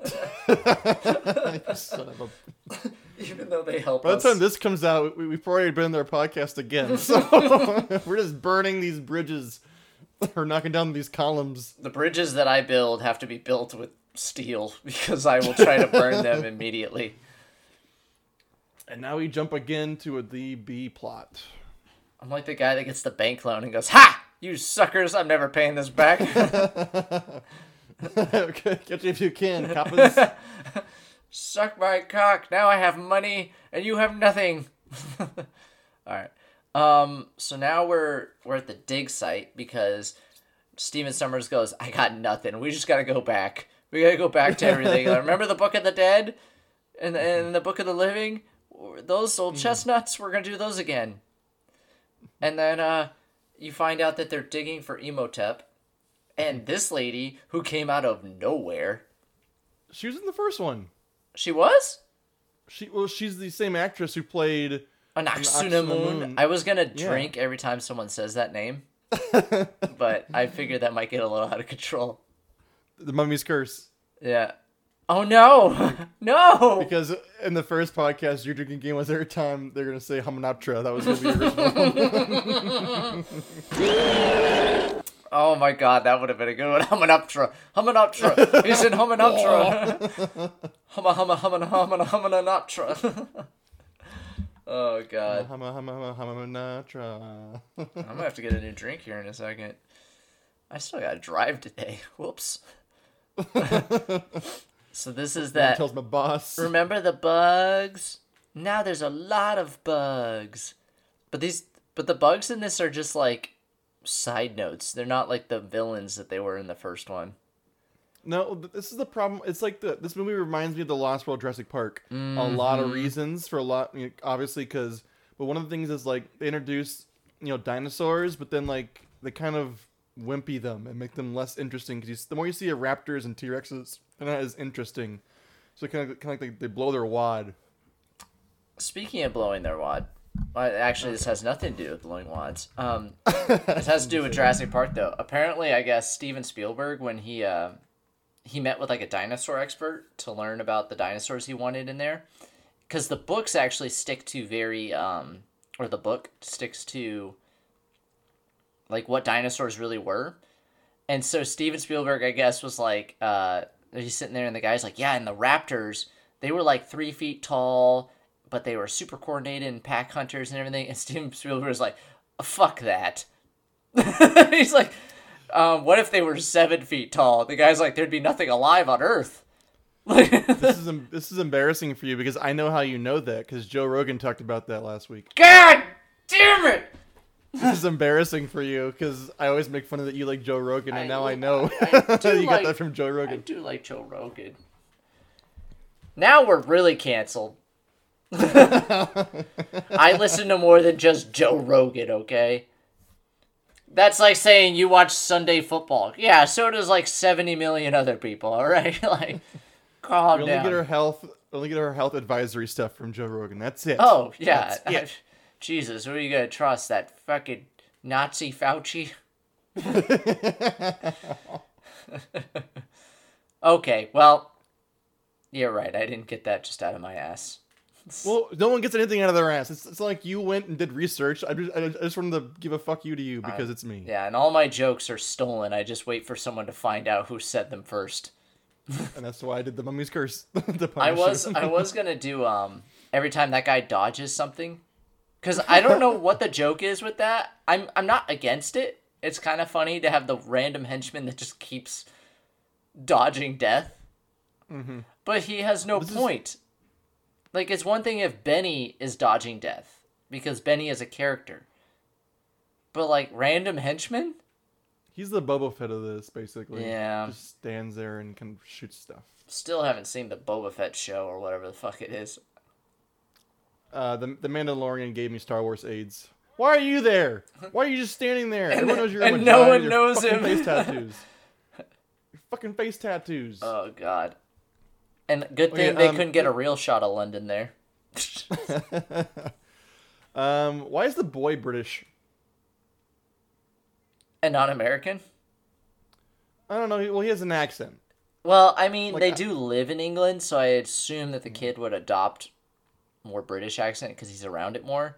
Son 1.75 2.09
of 2.09 2.21
a- 2.21 2.91
even 3.23 3.49
though 3.49 3.61
they 3.63 3.79
help 3.79 4.03
By 4.03 4.11
the 4.11 4.17
us. 4.17 4.23
time 4.23 4.39
this 4.39 4.57
comes 4.57 4.83
out, 4.83 5.17
we, 5.17 5.27
we've 5.27 5.47
already 5.47 5.71
been 5.71 5.85
in 5.85 5.91
their 5.91 6.05
podcast 6.05 6.57
again. 6.57 6.97
So 7.01 7.85
we're 8.05 8.17
just 8.17 8.41
burning 8.41 8.79
these 8.81 8.99
bridges 8.99 9.59
or 10.35 10.45
knocking 10.45 10.71
down 10.71 10.93
these 10.93 11.09
columns. 11.09 11.73
the 11.81 11.89
bridges 11.89 12.33
that 12.35 12.47
I 12.47 12.61
build 12.61 13.01
have 13.01 13.19
to 13.19 13.27
be 13.27 13.37
built 13.37 13.73
with 13.73 13.89
steel 14.15 14.73
because 14.85 15.25
I 15.25 15.39
will 15.39 15.53
try 15.53 15.77
to 15.77 15.87
burn 15.87 16.23
them 16.23 16.43
immediately. 16.45 17.15
And 18.87 18.99
now 19.01 19.17
we 19.17 19.27
jump 19.29 19.53
again 19.53 19.95
to 19.97 20.21
the 20.21 20.55
B 20.55 20.89
plot. 20.89 21.41
I'm 22.19 22.29
like 22.29 22.45
the 22.45 22.55
guy 22.55 22.75
that 22.75 22.83
gets 22.83 23.01
the 23.03 23.09
bank 23.11 23.45
loan 23.45 23.63
and 23.63 23.71
goes, 23.71 23.87
"Ha! 23.89 24.23
You 24.41 24.57
suckers! 24.57 25.15
I'm 25.15 25.27
never 25.27 25.47
paying 25.47 25.75
this 25.75 25.89
back." 25.89 26.19
Catch 28.15 28.89
you 28.89 29.09
if 29.09 29.21
you 29.21 29.31
can, 29.31 29.69
coppers. 29.73 30.17
Suck 31.29 31.79
my 31.79 31.99
cock. 32.01 32.47
Now 32.51 32.67
I 32.67 32.77
have 32.77 32.97
money 32.97 33.53
and 33.71 33.85
you 33.85 33.97
have 33.97 34.17
nothing. 34.17 34.65
All 35.19 35.27
right. 36.07 36.31
Um. 36.73 37.27
So 37.37 37.55
now 37.55 37.85
we're 37.85 38.29
we're 38.43 38.57
at 38.57 38.67
the 38.67 38.73
dig 38.73 39.09
site 39.09 39.55
because 39.55 40.15
Stephen 40.77 41.13
Sommers 41.13 41.49
goes, 41.49 41.73
"I 41.79 41.89
got 41.91 42.17
nothing. 42.17 42.59
We 42.59 42.71
just 42.71 42.87
gotta 42.87 43.03
go 43.03 43.21
back. 43.21 43.67
We 43.91 44.01
gotta 44.01 44.17
go 44.17 44.29
back 44.29 44.57
to 44.59 44.65
everything. 44.65 45.07
Remember 45.07 45.45
the 45.45 45.55
Book 45.55 45.75
of 45.75 45.83
the 45.83 45.91
Dead, 45.91 46.35
and 46.99 47.15
and 47.15 47.53
the 47.53 47.61
Book 47.61 47.79
of 47.79 47.85
the 47.85 47.93
Living. 47.93 48.41
Those 49.05 49.37
old 49.37 49.57
chestnuts. 49.57 50.19
We're 50.19 50.31
gonna 50.31 50.43
do 50.43 50.57
those 50.57 50.77
again." 50.77 51.21
And 52.41 52.57
then 52.57 52.79
uh, 52.79 53.09
you 53.57 53.71
find 53.71 54.01
out 54.01 54.17
that 54.17 54.29
they're 54.29 54.41
digging 54.41 54.81
for 54.81 54.97
Imhotep, 54.97 55.69
and 56.41 56.65
this 56.65 56.91
lady 56.91 57.39
who 57.49 57.61
came 57.63 57.89
out 57.89 58.05
of 58.05 58.23
nowhere. 58.23 59.03
She 59.91 60.07
was 60.07 60.15
in 60.15 60.25
the 60.25 60.33
first 60.33 60.59
one. 60.59 60.87
She 61.35 61.51
was. 61.51 61.99
She 62.67 62.89
well, 62.89 63.07
she's 63.07 63.37
the 63.37 63.49
same 63.49 63.75
actress 63.75 64.13
who 64.13 64.23
played. 64.23 64.83
Anck-su-namun. 65.17 65.87
Moon. 66.19 66.33
I 66.37 66.45
was 66.45 66.63
gonna 66.63 66.89
Yeah. 66.95 67.07
drink 67.09 67.35
every 67.37 67.57
time 67.57 67.79
someone 67.81 68.07
says 68.09 68.35
that 68.35 68.53
name, 68.53 68.83
but 69.97 70.25
I 70.33 70.47
figured 70.47 70.81
that 70.81 70.93
might 70.93 71.09
get 71.09 71.21
a 71.21 71.27
little 71.27 71.47
out 71.49 71.59
of 71.59 71.67
control. 71.67 72.21
The 72.97 73.11
Mummy's 73.11 73.43
Curse. 73.43 73.89
Yeah. 74.21 74.53
Oh 75.09 75.23
no, 75.23 75.93
no. 76.21 76.77
Because 76.79 77.13
in 77.43 77.53
the 77.53 77.63
first 77.63 77.93
podcast, 77.93 78.45
you're 78.45 78.53
drinking 78.55 78.79
game 78.79 78.95
was 78.95 79.11
every 79.11 79.25
time 79.25 79.71
they're 79.75 79.83
gonna 79.83 79.99
say 79.99 80.21
Hamunaptra. 80.21 80.81
That 80.83 80.93
was 80.93 81.03
gonna 81.05 81.19
be 81.19 81.27
original. 83.81 85.11
Oh 85.31 85.55
my 85.55 85.71
god, 85.71 86.03
that 86.03 86.19
would 86.19 86.29
have 86.29 86.37
been 86.37 86.49
a 86.49 86.53
good 86.53 86.69
one. 86.69 86.81
Hamunaptra. 86.81 87.53
Hamunaptra. 87.75 88.65
He's 88.65 88.83
in 88.83 88.93
Hamunaptra. 88.93 90.51
Huma 90.95 91.15
huma 91.15 91.39
humana 91.39 91.65
humana 91.67 92.05
humanoptera. 92.05 93.27
Oh 94.73 95.03
god. 95.03 95.47
Hama, 95.47 95.73
hama, 95.73 96.13
hama, 96.13 96.33
Natra. 96.47 97.61
I'm 97.77 97.89
gonna 97.93 98.23
have 98.23 98.35
to 98.35 98.41
get 98.41 98.53
a 98.53 98.61
new 98.61 98.71
drink 98.71 99.01
here 99.01 99.19
in 99.19 99.27
a 99.27 99.33
second. 99.33 99.73
I 100.69 100.77
still 100.77 101.01
gotta 101.01 101.19
drive 101.19 101.59
today. 101.59 101.99
Whoops. 102.17 102.59
so 104.93 105.11
this 105.11 105.35
is 105.35 105.51
that. 105.53 105.75
tells 105.75 105.93
my 105.93 106.01
boss. 106.01 106.57
Remember 106.57 107.01
the 107.01 107.11
bugs? 107.11 108.19
Now 108.55 108.81
there's 108.81 109.01
a 109.01 109.09
lot 109.09 109.57
of 109.57 109.83
bugs. 109.83 110.75
But 111.31 111.41
these 111.41 111.63
but 111.93 112.07
the 112.07 112.15
bugs 112.15 112.49
in 112.49 112.61
this 112.61 112.79
are 112.79 112.89
just 112.89 113.13
like 113.13 113.55
side 114.03 114.55
notes. 114.57 114.91
They're 114.91 115.05
not 115.05 115.29
like 115.29 115.47
the 115.47 115.59
villains 115.59 116.15
that 116.15 116.29
they 116.29 116.39
were 116.39 116.57
in 116.57 116.67
the 116.67 116.75
first 116.75 117.09
one. 117.09 117.33
No, 118.23 118.55
this 118.55 118.91
is 118.91 118.97
the 118.97 119.05
problem. 119.05 119.41
It's 119.45 119.61
like 119.61 119.79
the 119.79 119.97
this 119.99 120.15
movie 120.15 120.33
reminds 120.33 120.75
me 120.75 120.83
of 120.83 120.87
the 120.87 120.95
Lost 120.95 121.25
World 121.25 121.41
Jurassic 121.41 121.69
Park. 121.69 122.03
A 122.11 122.15
lot 122.15 122.79
of 122.79 122.85
mm-hmm. 122.85 122.93
reasons 122.93 123.47
for 123.47 123.57
a 123.57 123.63
lot, 123.63 123.95
you 123.95 124.07
know, 124.07 124.11
obviously, 124.21 124.63
because 124.63 125.03
but 125.37 125.45
one 125.45 125.57
of 125.57 125.63
the 125.63 125.69
things 125.69 125.89
is 125.89 126.05
like 126.05 126.37
they 126.37 126.47
introduce 126.47 127.07
you 127.39 127.47
know 127.47 127.57
dinosaurs, 127.57 128.35
but 128.35 128.51
then 128.51 128.67
like 128.67 129.07
they 129.23 129.31
kind 129.31 129.55
of 129.55 129.87
wimpy 130.19 130.61
them 130.61 130.85
and 130.87 130.99
make 130.99 131.15
them 131.15 131.33
less 131.33 131.57
interesting. 131.57 131.99
Because 131.99 132.25
the 132.25 132.35
more 132.35 132.45
you 132.45 132.53
see 132.53 132.69
a 132.69 132.75
raptors 132.75 133.25
and 133.25 133.35
T 133.35 133.47
Rexes, 133.47 133.99
they're 134.17 134.27
not 134.27 134.39
as 134.39 134.55
interesting. 134.55 135.21
So 135.75 135.87
kind 135.87 136.11
of 136.11 136.19
kind 136.19 136.35
of 136.35 136.41
like 136.41 136.59
they, 136.59 136.67
they 136.67 136.71
blow 136.71 136.91
their 136.91 137.05
wad. 137.05 137.55
Speaking 138.77 139.23
of 139.23 139.33
blowing 139.33 139.63
their 139.63 139.77
wad, 139.77 140.07
well, 140.53 140.71
actually, 140.75 141.11
this 141.11 141.25
has 141.25 141.43
nothing 141.43 141.75
to 141.75 141.83
do 141.83 141.91
with 141.91 142.03
blowing 142.03 142.29
wads. 142.29 142.69
Um, 142.77 143.13
this 143.25 143.87
has 143.87 144.05
to 144.05 144.09
do 144.09 144.23
with 144.23 144.33
Jurassic 144.33 144.71
Park, 144.71 144.93
though. 144.93 145.13
Apparently, 145.17 145.73
I 145.73 145.81
guess 145.81 146.13
Steven 146.13 146.43
Spielberg, 146.43 146.99
when 146.99 147.17
he 147.17 147.43
uh, 147.43 147.71
he 148.43 148.59
met 148.59 148.79
with 148.79 148.89
like 148.89 149.01
a 149.01 149.07
dinosaur 149.07 149.59
expert 149.59 150.17
to 150.19 150.31
learn 150.31 150.61
about 150.61 150.89
the 150.89 150.95
dinosaurs 150.95 151.45
he 151.45 151.53
wanted 151.53 151.89
in 151.89 151.97
there, 151.97 152.25
because 152.87 153.07
the 153.07 153.15
books 153.15 153.55
actually 153.55 153.89
stick 153.89 154.25
to 154.25 154.45
very 154.45 154.93
um, 154.93 155.39
or 155.79 155.87
the 155.87 155.97
book 155.97 156.29
sticks 156.41 156.85
to 156.85 157.33
like 158.89 159.07
what 159.07 159.25
dinosaurs 159.25 159.79
really 159.79 159.97
were. 159.97 160.37
And 161.07 161.25
so 161.25 161.43
Steven 161.43 161.79
Spielberg, 161.79 162.23
I 162.23 162.31
guess, 162.31 162.63
was 162.63 162.79
like, 162.79 163.15
uh, 163.21 163.63
he's 163.93 164.15
sitting 164.15 164.33
there, 164.33 164.45
and 164.45 164.55
the 164.55 164.61
guy's 164.61 164.83
like, 164.83 164.99
yeah, 164.99 165.15
and 165.15 165.25
the 165.25 165.35
raptors, 165.35 166.05
they 166.39 166.51
were 166.51 166.63
like 166.63 166.87
three 166.87 167.11
feet 167.11 167.41
tall, 167.41 168.11
but 168.51 168.63
they 168.65 168.77
were 168.77 168.87
super 168.87 169.17
coordinated 169.17 169.67
and 169.67 169.81
pack 169.83 170.11
hunters 170.11 170.51
and 170.51 170.59
everything. 170.59 170.87
And 170.87 170.97
Steven 170.97 171.33
Spielberg 171.33 171.67
was 171.67 171.79
like, 171.79 171.95
fuck 172.43 172.81
that. 172.81 173.25
he's 174.51 174.73
like, 174.73 174.93
um, 175.51 175.83
what 175.83 175.97
if 175.97 176.11
they 176.11 176.21
were 176.21 176.37
seven 176.37 176.81
feet 176.81 177.11
tall? 177.11 177.45
The 177.45 177.55
guy's 177.55 177.79
like, 177.79 177.95
there'd 177.95 178.11
be 178.11 178.19
nothing 178.19 178.49
alive 178.49 178.87
on 178.87 179.01
Earth. 179.01 179.43
This 180.05 180.77
is 180.77 180.89
this 181.11 181.31
is 181.31 181.37
embarrassing 181.37 181.95
for 181.95 182.05
you 182.07 182.17
because 182.17 182.35
I 182.35 182.53
know 182.53 182.71
how 182.71 182.81
you 182.81 182.97
know 182.97 183.19
that 183.19 183.45
because 183.45 183.67
Joe 183.67 183.85
Rogan 183.85 184.17
talked 184.17 184.41
about 184.41 184.67
that 184.67 184.83
last 184.83 185.09
week. 185.09 185.33
God 185.35 185.83
damn 186.27 186.65
it! 186.65 186.83
This 187.53 187.77
is 187.79 187.85
embarrassing 187.85 188.47
for 188.47 188.61
you 188.63 188.91
because 188.91 189.29
I 189.39 189.47
always 189.47 189.69
make 189.69 189.85
fun 189.85 189.99
of 189.99 190.07
that 190.07 190.15
you 190.15 190.25
like 190.25 190.41
Joe 190.41 190.57
Rogan, 190.57 190.95
and 190.95 191.03
I- 191.03 191.07
now 191.07 191.27
I 191.27 191.35
know 191.35 191.69
I 191.81 192.17
do 192.19 192.41
you 192.41 192.47
got 192.47 192.63
that 192.63 192.77
from 192.77 192.93
Joe 192.93 193.09
Rogan. 193.09 193.35
I 193.35 193.37
do 193.37 193.59
like 193.59 193.83
Joe 193.83 194.03
Rogan. 194.09 194.55
Now 196.15 196.45
we're 196.45 196.61
really 196.61 196.95
canceled. 196.95 197.55
I 198.33 200.15
listen 200.17 200.47
to 200.49 200.57
more 200.57 200.81
than 200.81 200.97
just 200.97 201.31
Joe 201.33 201.57
Rogan, 201.57 202.09
okay? 202.11 202.65
That's 203.93 204.19
like 204.19 204.37
saying 204.37 204.75
you 204.75 204.87
watch 204.87 205.11
Sunday 205.11 205.59
football. 205.61 206.13
Yeah, 206.17 206.45
so 206.45 206.71
does 206.71 206.87
like 206.87 207.07
70 207.07 207.55
million 207.55 207.93
other 207.93 208.15
people, 208.15 208.53
alright? 208.53 209.01
like, 209.03 209.41
calm 210.01 210.37
We 210.37 210.43
only 210.43 210.53
down. 210.55 210.63
get 210.63 210.73
our 210.73 210.83
health, 210.83 211.25
only 211.51 211.67
get 211.69 211.77
our 211.77 211.93
health 211.93 212.13
advisory 212.13 212.67
stuff 212.67 212.95
from 212.95 213.11
Joe 213.11 213.25
Rogan. 213.25 213.59
That's 213.59 213.85
it. 213.85 213.97
Oh, 213.99 214.31
yeah. 214.39 214.69
That's 214.69 214.81
it. 215.13 215.17
Jesus, 215.59 216.05
who 216.05 216.13
are 216.13 216.19
you 216.19 216.31
gonna 216.31 216.47
trust? 216.47 216.87
That 216.89 217.19
fucking 217.19 217.65
Nazi 218.01 218.51
Fauci? 218.53 219.11
okay, 223.63 224.09
well, 224.13 224.51
you're 225.51 225.71
right. 225.71 225.95
I 225.95 226.05
didn't 226.05 226.27
get 226.27 226.45
that 226.45 226.63
just 226.63 226.81
out 226.81 226.95
of 226.95 227.01
my 227.01 227.13
ass. 227.15 227.59
Well, 228.25 228.49
no 228.57 228.69
one 228.69 228.81
gets 228.81 228.95
anything 228.95 229.21
out 229.21 229.29
of 229.29 229.35
their 229.35 229.51
ass. 229.51 229.69
It's, 229.71 229.85
it's 229.85 229.99
like 229.99 230.25
you 230.25 230.41
went 230.41 230.67
and 230.67 230.77
did 230.77 230.91
research. 230.93 231.43
I 231.47 231.53
just, 231.53 231.71
I 231.75 231.87
just 231.89 232.17
wanted 232.17 232.31
to 232.39 232.59
give 232.59 232.71
a 232.71 232.79
fuck 232.79 233.05
you 233.05 233.15
to 233.15 233.21
you 233.21 233.41
because 233.41 233.69
it's 233.69 233.83
me. 233.83 234.03
Yeah, 234.07 234.25
and 234.27 234.35
all 234.35 234.51
my 234.51 234.67
jokes 234.67 235.09
are 235.09 235.17
stolen. 235.17 235.71
I 235.73 235.83
just 235.83 236.07
wait 236.07 236.25
for 236.25 236.35
someone 236.35 236.65
to 236.65 236.71
find 236.71 237.07
out 237.07 237.27
who 237.27 237.39
said 237.39 237.69
them 237.69 237.83
first. 237.83 238.31
And 239.15 239.23
that's 239.25 239.41
why 239.43 239.59
I 239.59 239.61
did 239.61 239.75
the 239.77 239.83
Mummy's 239.83 240.09
Curse. 240.09 240.45
I 240.97 241.11
was. 241.11 241.45
I 241.47 241.65
was 241.65 241.91
gonna 241.93 242.15
do 242.15 242.45
um 242.45 242.83
every 243.13 243.29
time 243.29 243.51
that 243.51 243.63
guy 243.65 243.79
dodges 243.79 244.33
something, 244.35 244.81
because 245.39 245.61
I 245.67 245.79
don't 245.81 245.99
know 245.99 246.11
what 246.11 246.39
the 246.39 246.49
joke 246.49 246.81
is 246.83 247.01
with 247.01 247.17
that. 247.17 247.51
I'm 247.67 247.89
I'm 247.95 248.07
not 248.07 248.29
against 248.29 248.75
it. 248.75 248.99
It's 249.21 249.37
kind 249.39 249.61
of 249.61 249.69
funny 249.69 249.99
to 249.99 250.09
have 250.09 250.25
the 250.27 250.37
random 250.37 250.85
henchman 250.85 251.25
that 251.27 251.37
just 251.37 251.59
keeps 251.59 252.05
dodging 253.05 253.57
death, 253.57 253.91
but 255.25 255.43
he 255.43 255.59
has 255.61 255.85
no 255.85 255.99
Mm-hmm. 255.99 256.09
is- 256.09 256.15
point. 256.15 256.57
Like 257.53 257.69
it's 257.69 257.85
one 257.85 258.03
thing 258.03 258.19
if 258.19 258.43
Benny 258.43 258.95
is 258.99 259.15
dodging 259.15 259.59
death 259.59 259.99
because 260.29 260.61
Benny 260.61 260.89
is 260.89 261.01
a 261.01 261.05
character, 261.05 261.67
but 262.93 263.07
like 263.07 263.29
random 263.33 263.77
henchman. 263.77 264.35
He's 265.13 265.29
the 265.29 265.41
Boba 265.41 265.73
Fett 265.73 265.91
of 265.91 266.03
this, 266.03 266.29
basically. 266.29 266.85
Yeah. 266.85 267.27
Just 267.27 267.49
stands 267.49 267.95
there 267.95 268.19
and 268.19 268.35
can 268.35 268.59
shoot 268.65 268.93
stuff. 268.93 269.23
Still 269.47 269.83
haven't 269.83 270.07
seen 270.07 270.29
the 270.29 270.37
Boba 270.37 270.71
Fett 270.71 270.95
show 270.95 271.25
or 271.27 271.39
whatever 271.39 271.67
the 271.67 271.73
fuck 271.73 272.01
it 272.01 272.11
is. 272.11 272.39
Uh, 273.91 274.15
the 274.15 274.37
the 274.39 274.47
Mandalorian 274.47 275.13
gave 275.13 275.31
me 275.31 275.39
Star 275.39 275.61
Wars 275.61 275.83
AIDS. 275.83 276.29
Why 276.55 276.77
are 276.77 276.79
you 276.79 277.01
there? 277.01 277.43
Why 277.71 277.85
are 277.85 277.87
you 277.89 277.97
just 277.97 278.13
standing 278.13 278.49
there? 278.49 278.71
Everyone 278.71 278.95
knows 278.95 279.13
you're 279.13 279.23
and 279.23 279.43
no 279.43 279.67
one 279.67 279.89
knows 279.89 280.23
him. 280.23 280.41
Face 280.41 280.63
tattoos. 280.65 281.15
Your 281.77 282.41
fucking 282.49 282.75
face 282.75 282.97
tattoos. 282.97 283.59
Oh 283.61 283.91
god. 283.95 284.35
And 285.31 285.47
good 285.55 285.73
thing 285.73 285.95
they 285.95 286.09
um, 286.09 286.15
couldn't 286.15 286.33
get 286.33 286.45
a 286.45 286.51
real 286.51 286.75
shot 286.75 287.03
of 287.03 287.13
London 287.13 287.47
there. 287.47 287.71
um, 290.35 290.81
why 290.81 291.05
is 291.05 291.15
the 291.15 291.23
boy 291.23 291.55
British? 291.55 292.05
and 294.43 294.51
not 294.51 294.69
American. 294.69 295.19
I 296.69 296.77
don't 296.77 296.89
know. 296.89 296.97
Well, 297.13 297.21
he 297.21 297.29
has 297.29 297.41
an 297.41 297.51
accent. 297.51 297.99
Well, 298.43 298.73
I 298.75 298.89
mean, 298.89 299.13
Like, 299.13 299.21
they 299.21 299.31
I- 299.31 299.35
do 299.35 299.53
live 299.53 299.89
in 299.89 299.99
England, 299.99 300.41
so 300.41 300.57
I 300.57 300.65
assume 300.65 301.31
that 301.31 301.43
the 301.43 301.49
kid 301.49 301.77
would 301.77 301.93
adopt 301.93 302.49
more 303.23 303.41
British 303.41 303.77
accent 303.77 304.15
because 304.15 304.29
he's 304.29 304.43
around 304.43 304.75
it 304.75 304.83
more. 304.83 305.17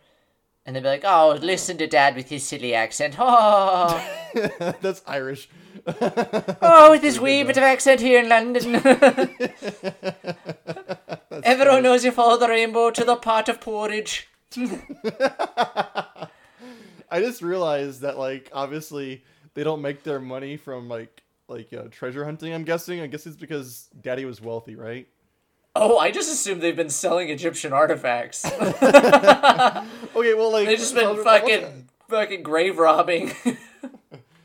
And 0.65 0.76
they'd 0.76 0.82
be 0.84 0.88
like, 0.88 1.04
"Oh, 1.06 1.38
listen 1.41 1.78
to 1.78 1.88
Dad 1.88 2.15
with 2.15 2.30
his 2.30 2.43
silly 2.43 2.73
accent. 2.73 3.15
Oh, 3.19 4.73
That's 4.82 5.02
Irish. 5.06 5.49
oh, 5.88 6.91
with 6.91 7.02
his 7.04 7.19
wee 7.19 7.43
bit 7.43 7.58
of 7.58 7.63
accent 7.63 7.99
here 8.02 8.19
in 8.21 8.30
London. 8.30 8.76
Everyone 11.43 11.84
knows 11.84 12.06
you 12.06 12.12
follow 12.12 12.38
the 12.38 12.47
rainbow 12.47 12.89
to 12.91 13.04
the 13.04 13.15
pot 13.15 13.49
of 13.49 13.60
porridge." 13.60 14.28
I 17.12 17.19
just 17.19 17.41
realized 17.41 18.02
that, 18.02 18.17
like, 18.17 18.49
obviously 18.54 19.23
they 19.54 19.63
don't 19.63 19.82
make 19.82 20.04
their 20.04 20.19
money 20.19 20.58
from 20.58 20.88
like 20.89 21.21
like 21.47 21.73
uh, 21.73 21.84
treasure 21.91 22.26
hunting. 22.26 22.54
I'm 22.54 22.63
guessing. 22.63 23.02
I 23.02 23.08
guess 23.08 23.26
it's 23.28 23.36
because 23.36 23.89
Daddy 24.02 24.26
was 24.26 24.41
wealthy, 24.41 24.76
right? 24.76 25.08
Oh, 25.75 25.97
I 25.97 26.12
just 26.12 26.31
assumed 26.31 26.62
they've 26.62 26.75
been 26.75 26.89
selling 26.89 27.29
Egyptian 27.29 27.73
artifacts. 27.73 28.45
Okay, 30.15 30.36
well, 30.36 30.51
like 30.51 30.67
They've 30.67 30.77
just 30.77 30.93
been 30.93 31.23
fucking 31.23 31.89
fucking 32.07 32.43
grave 32.43 32.77
robbing. 32.77 33.31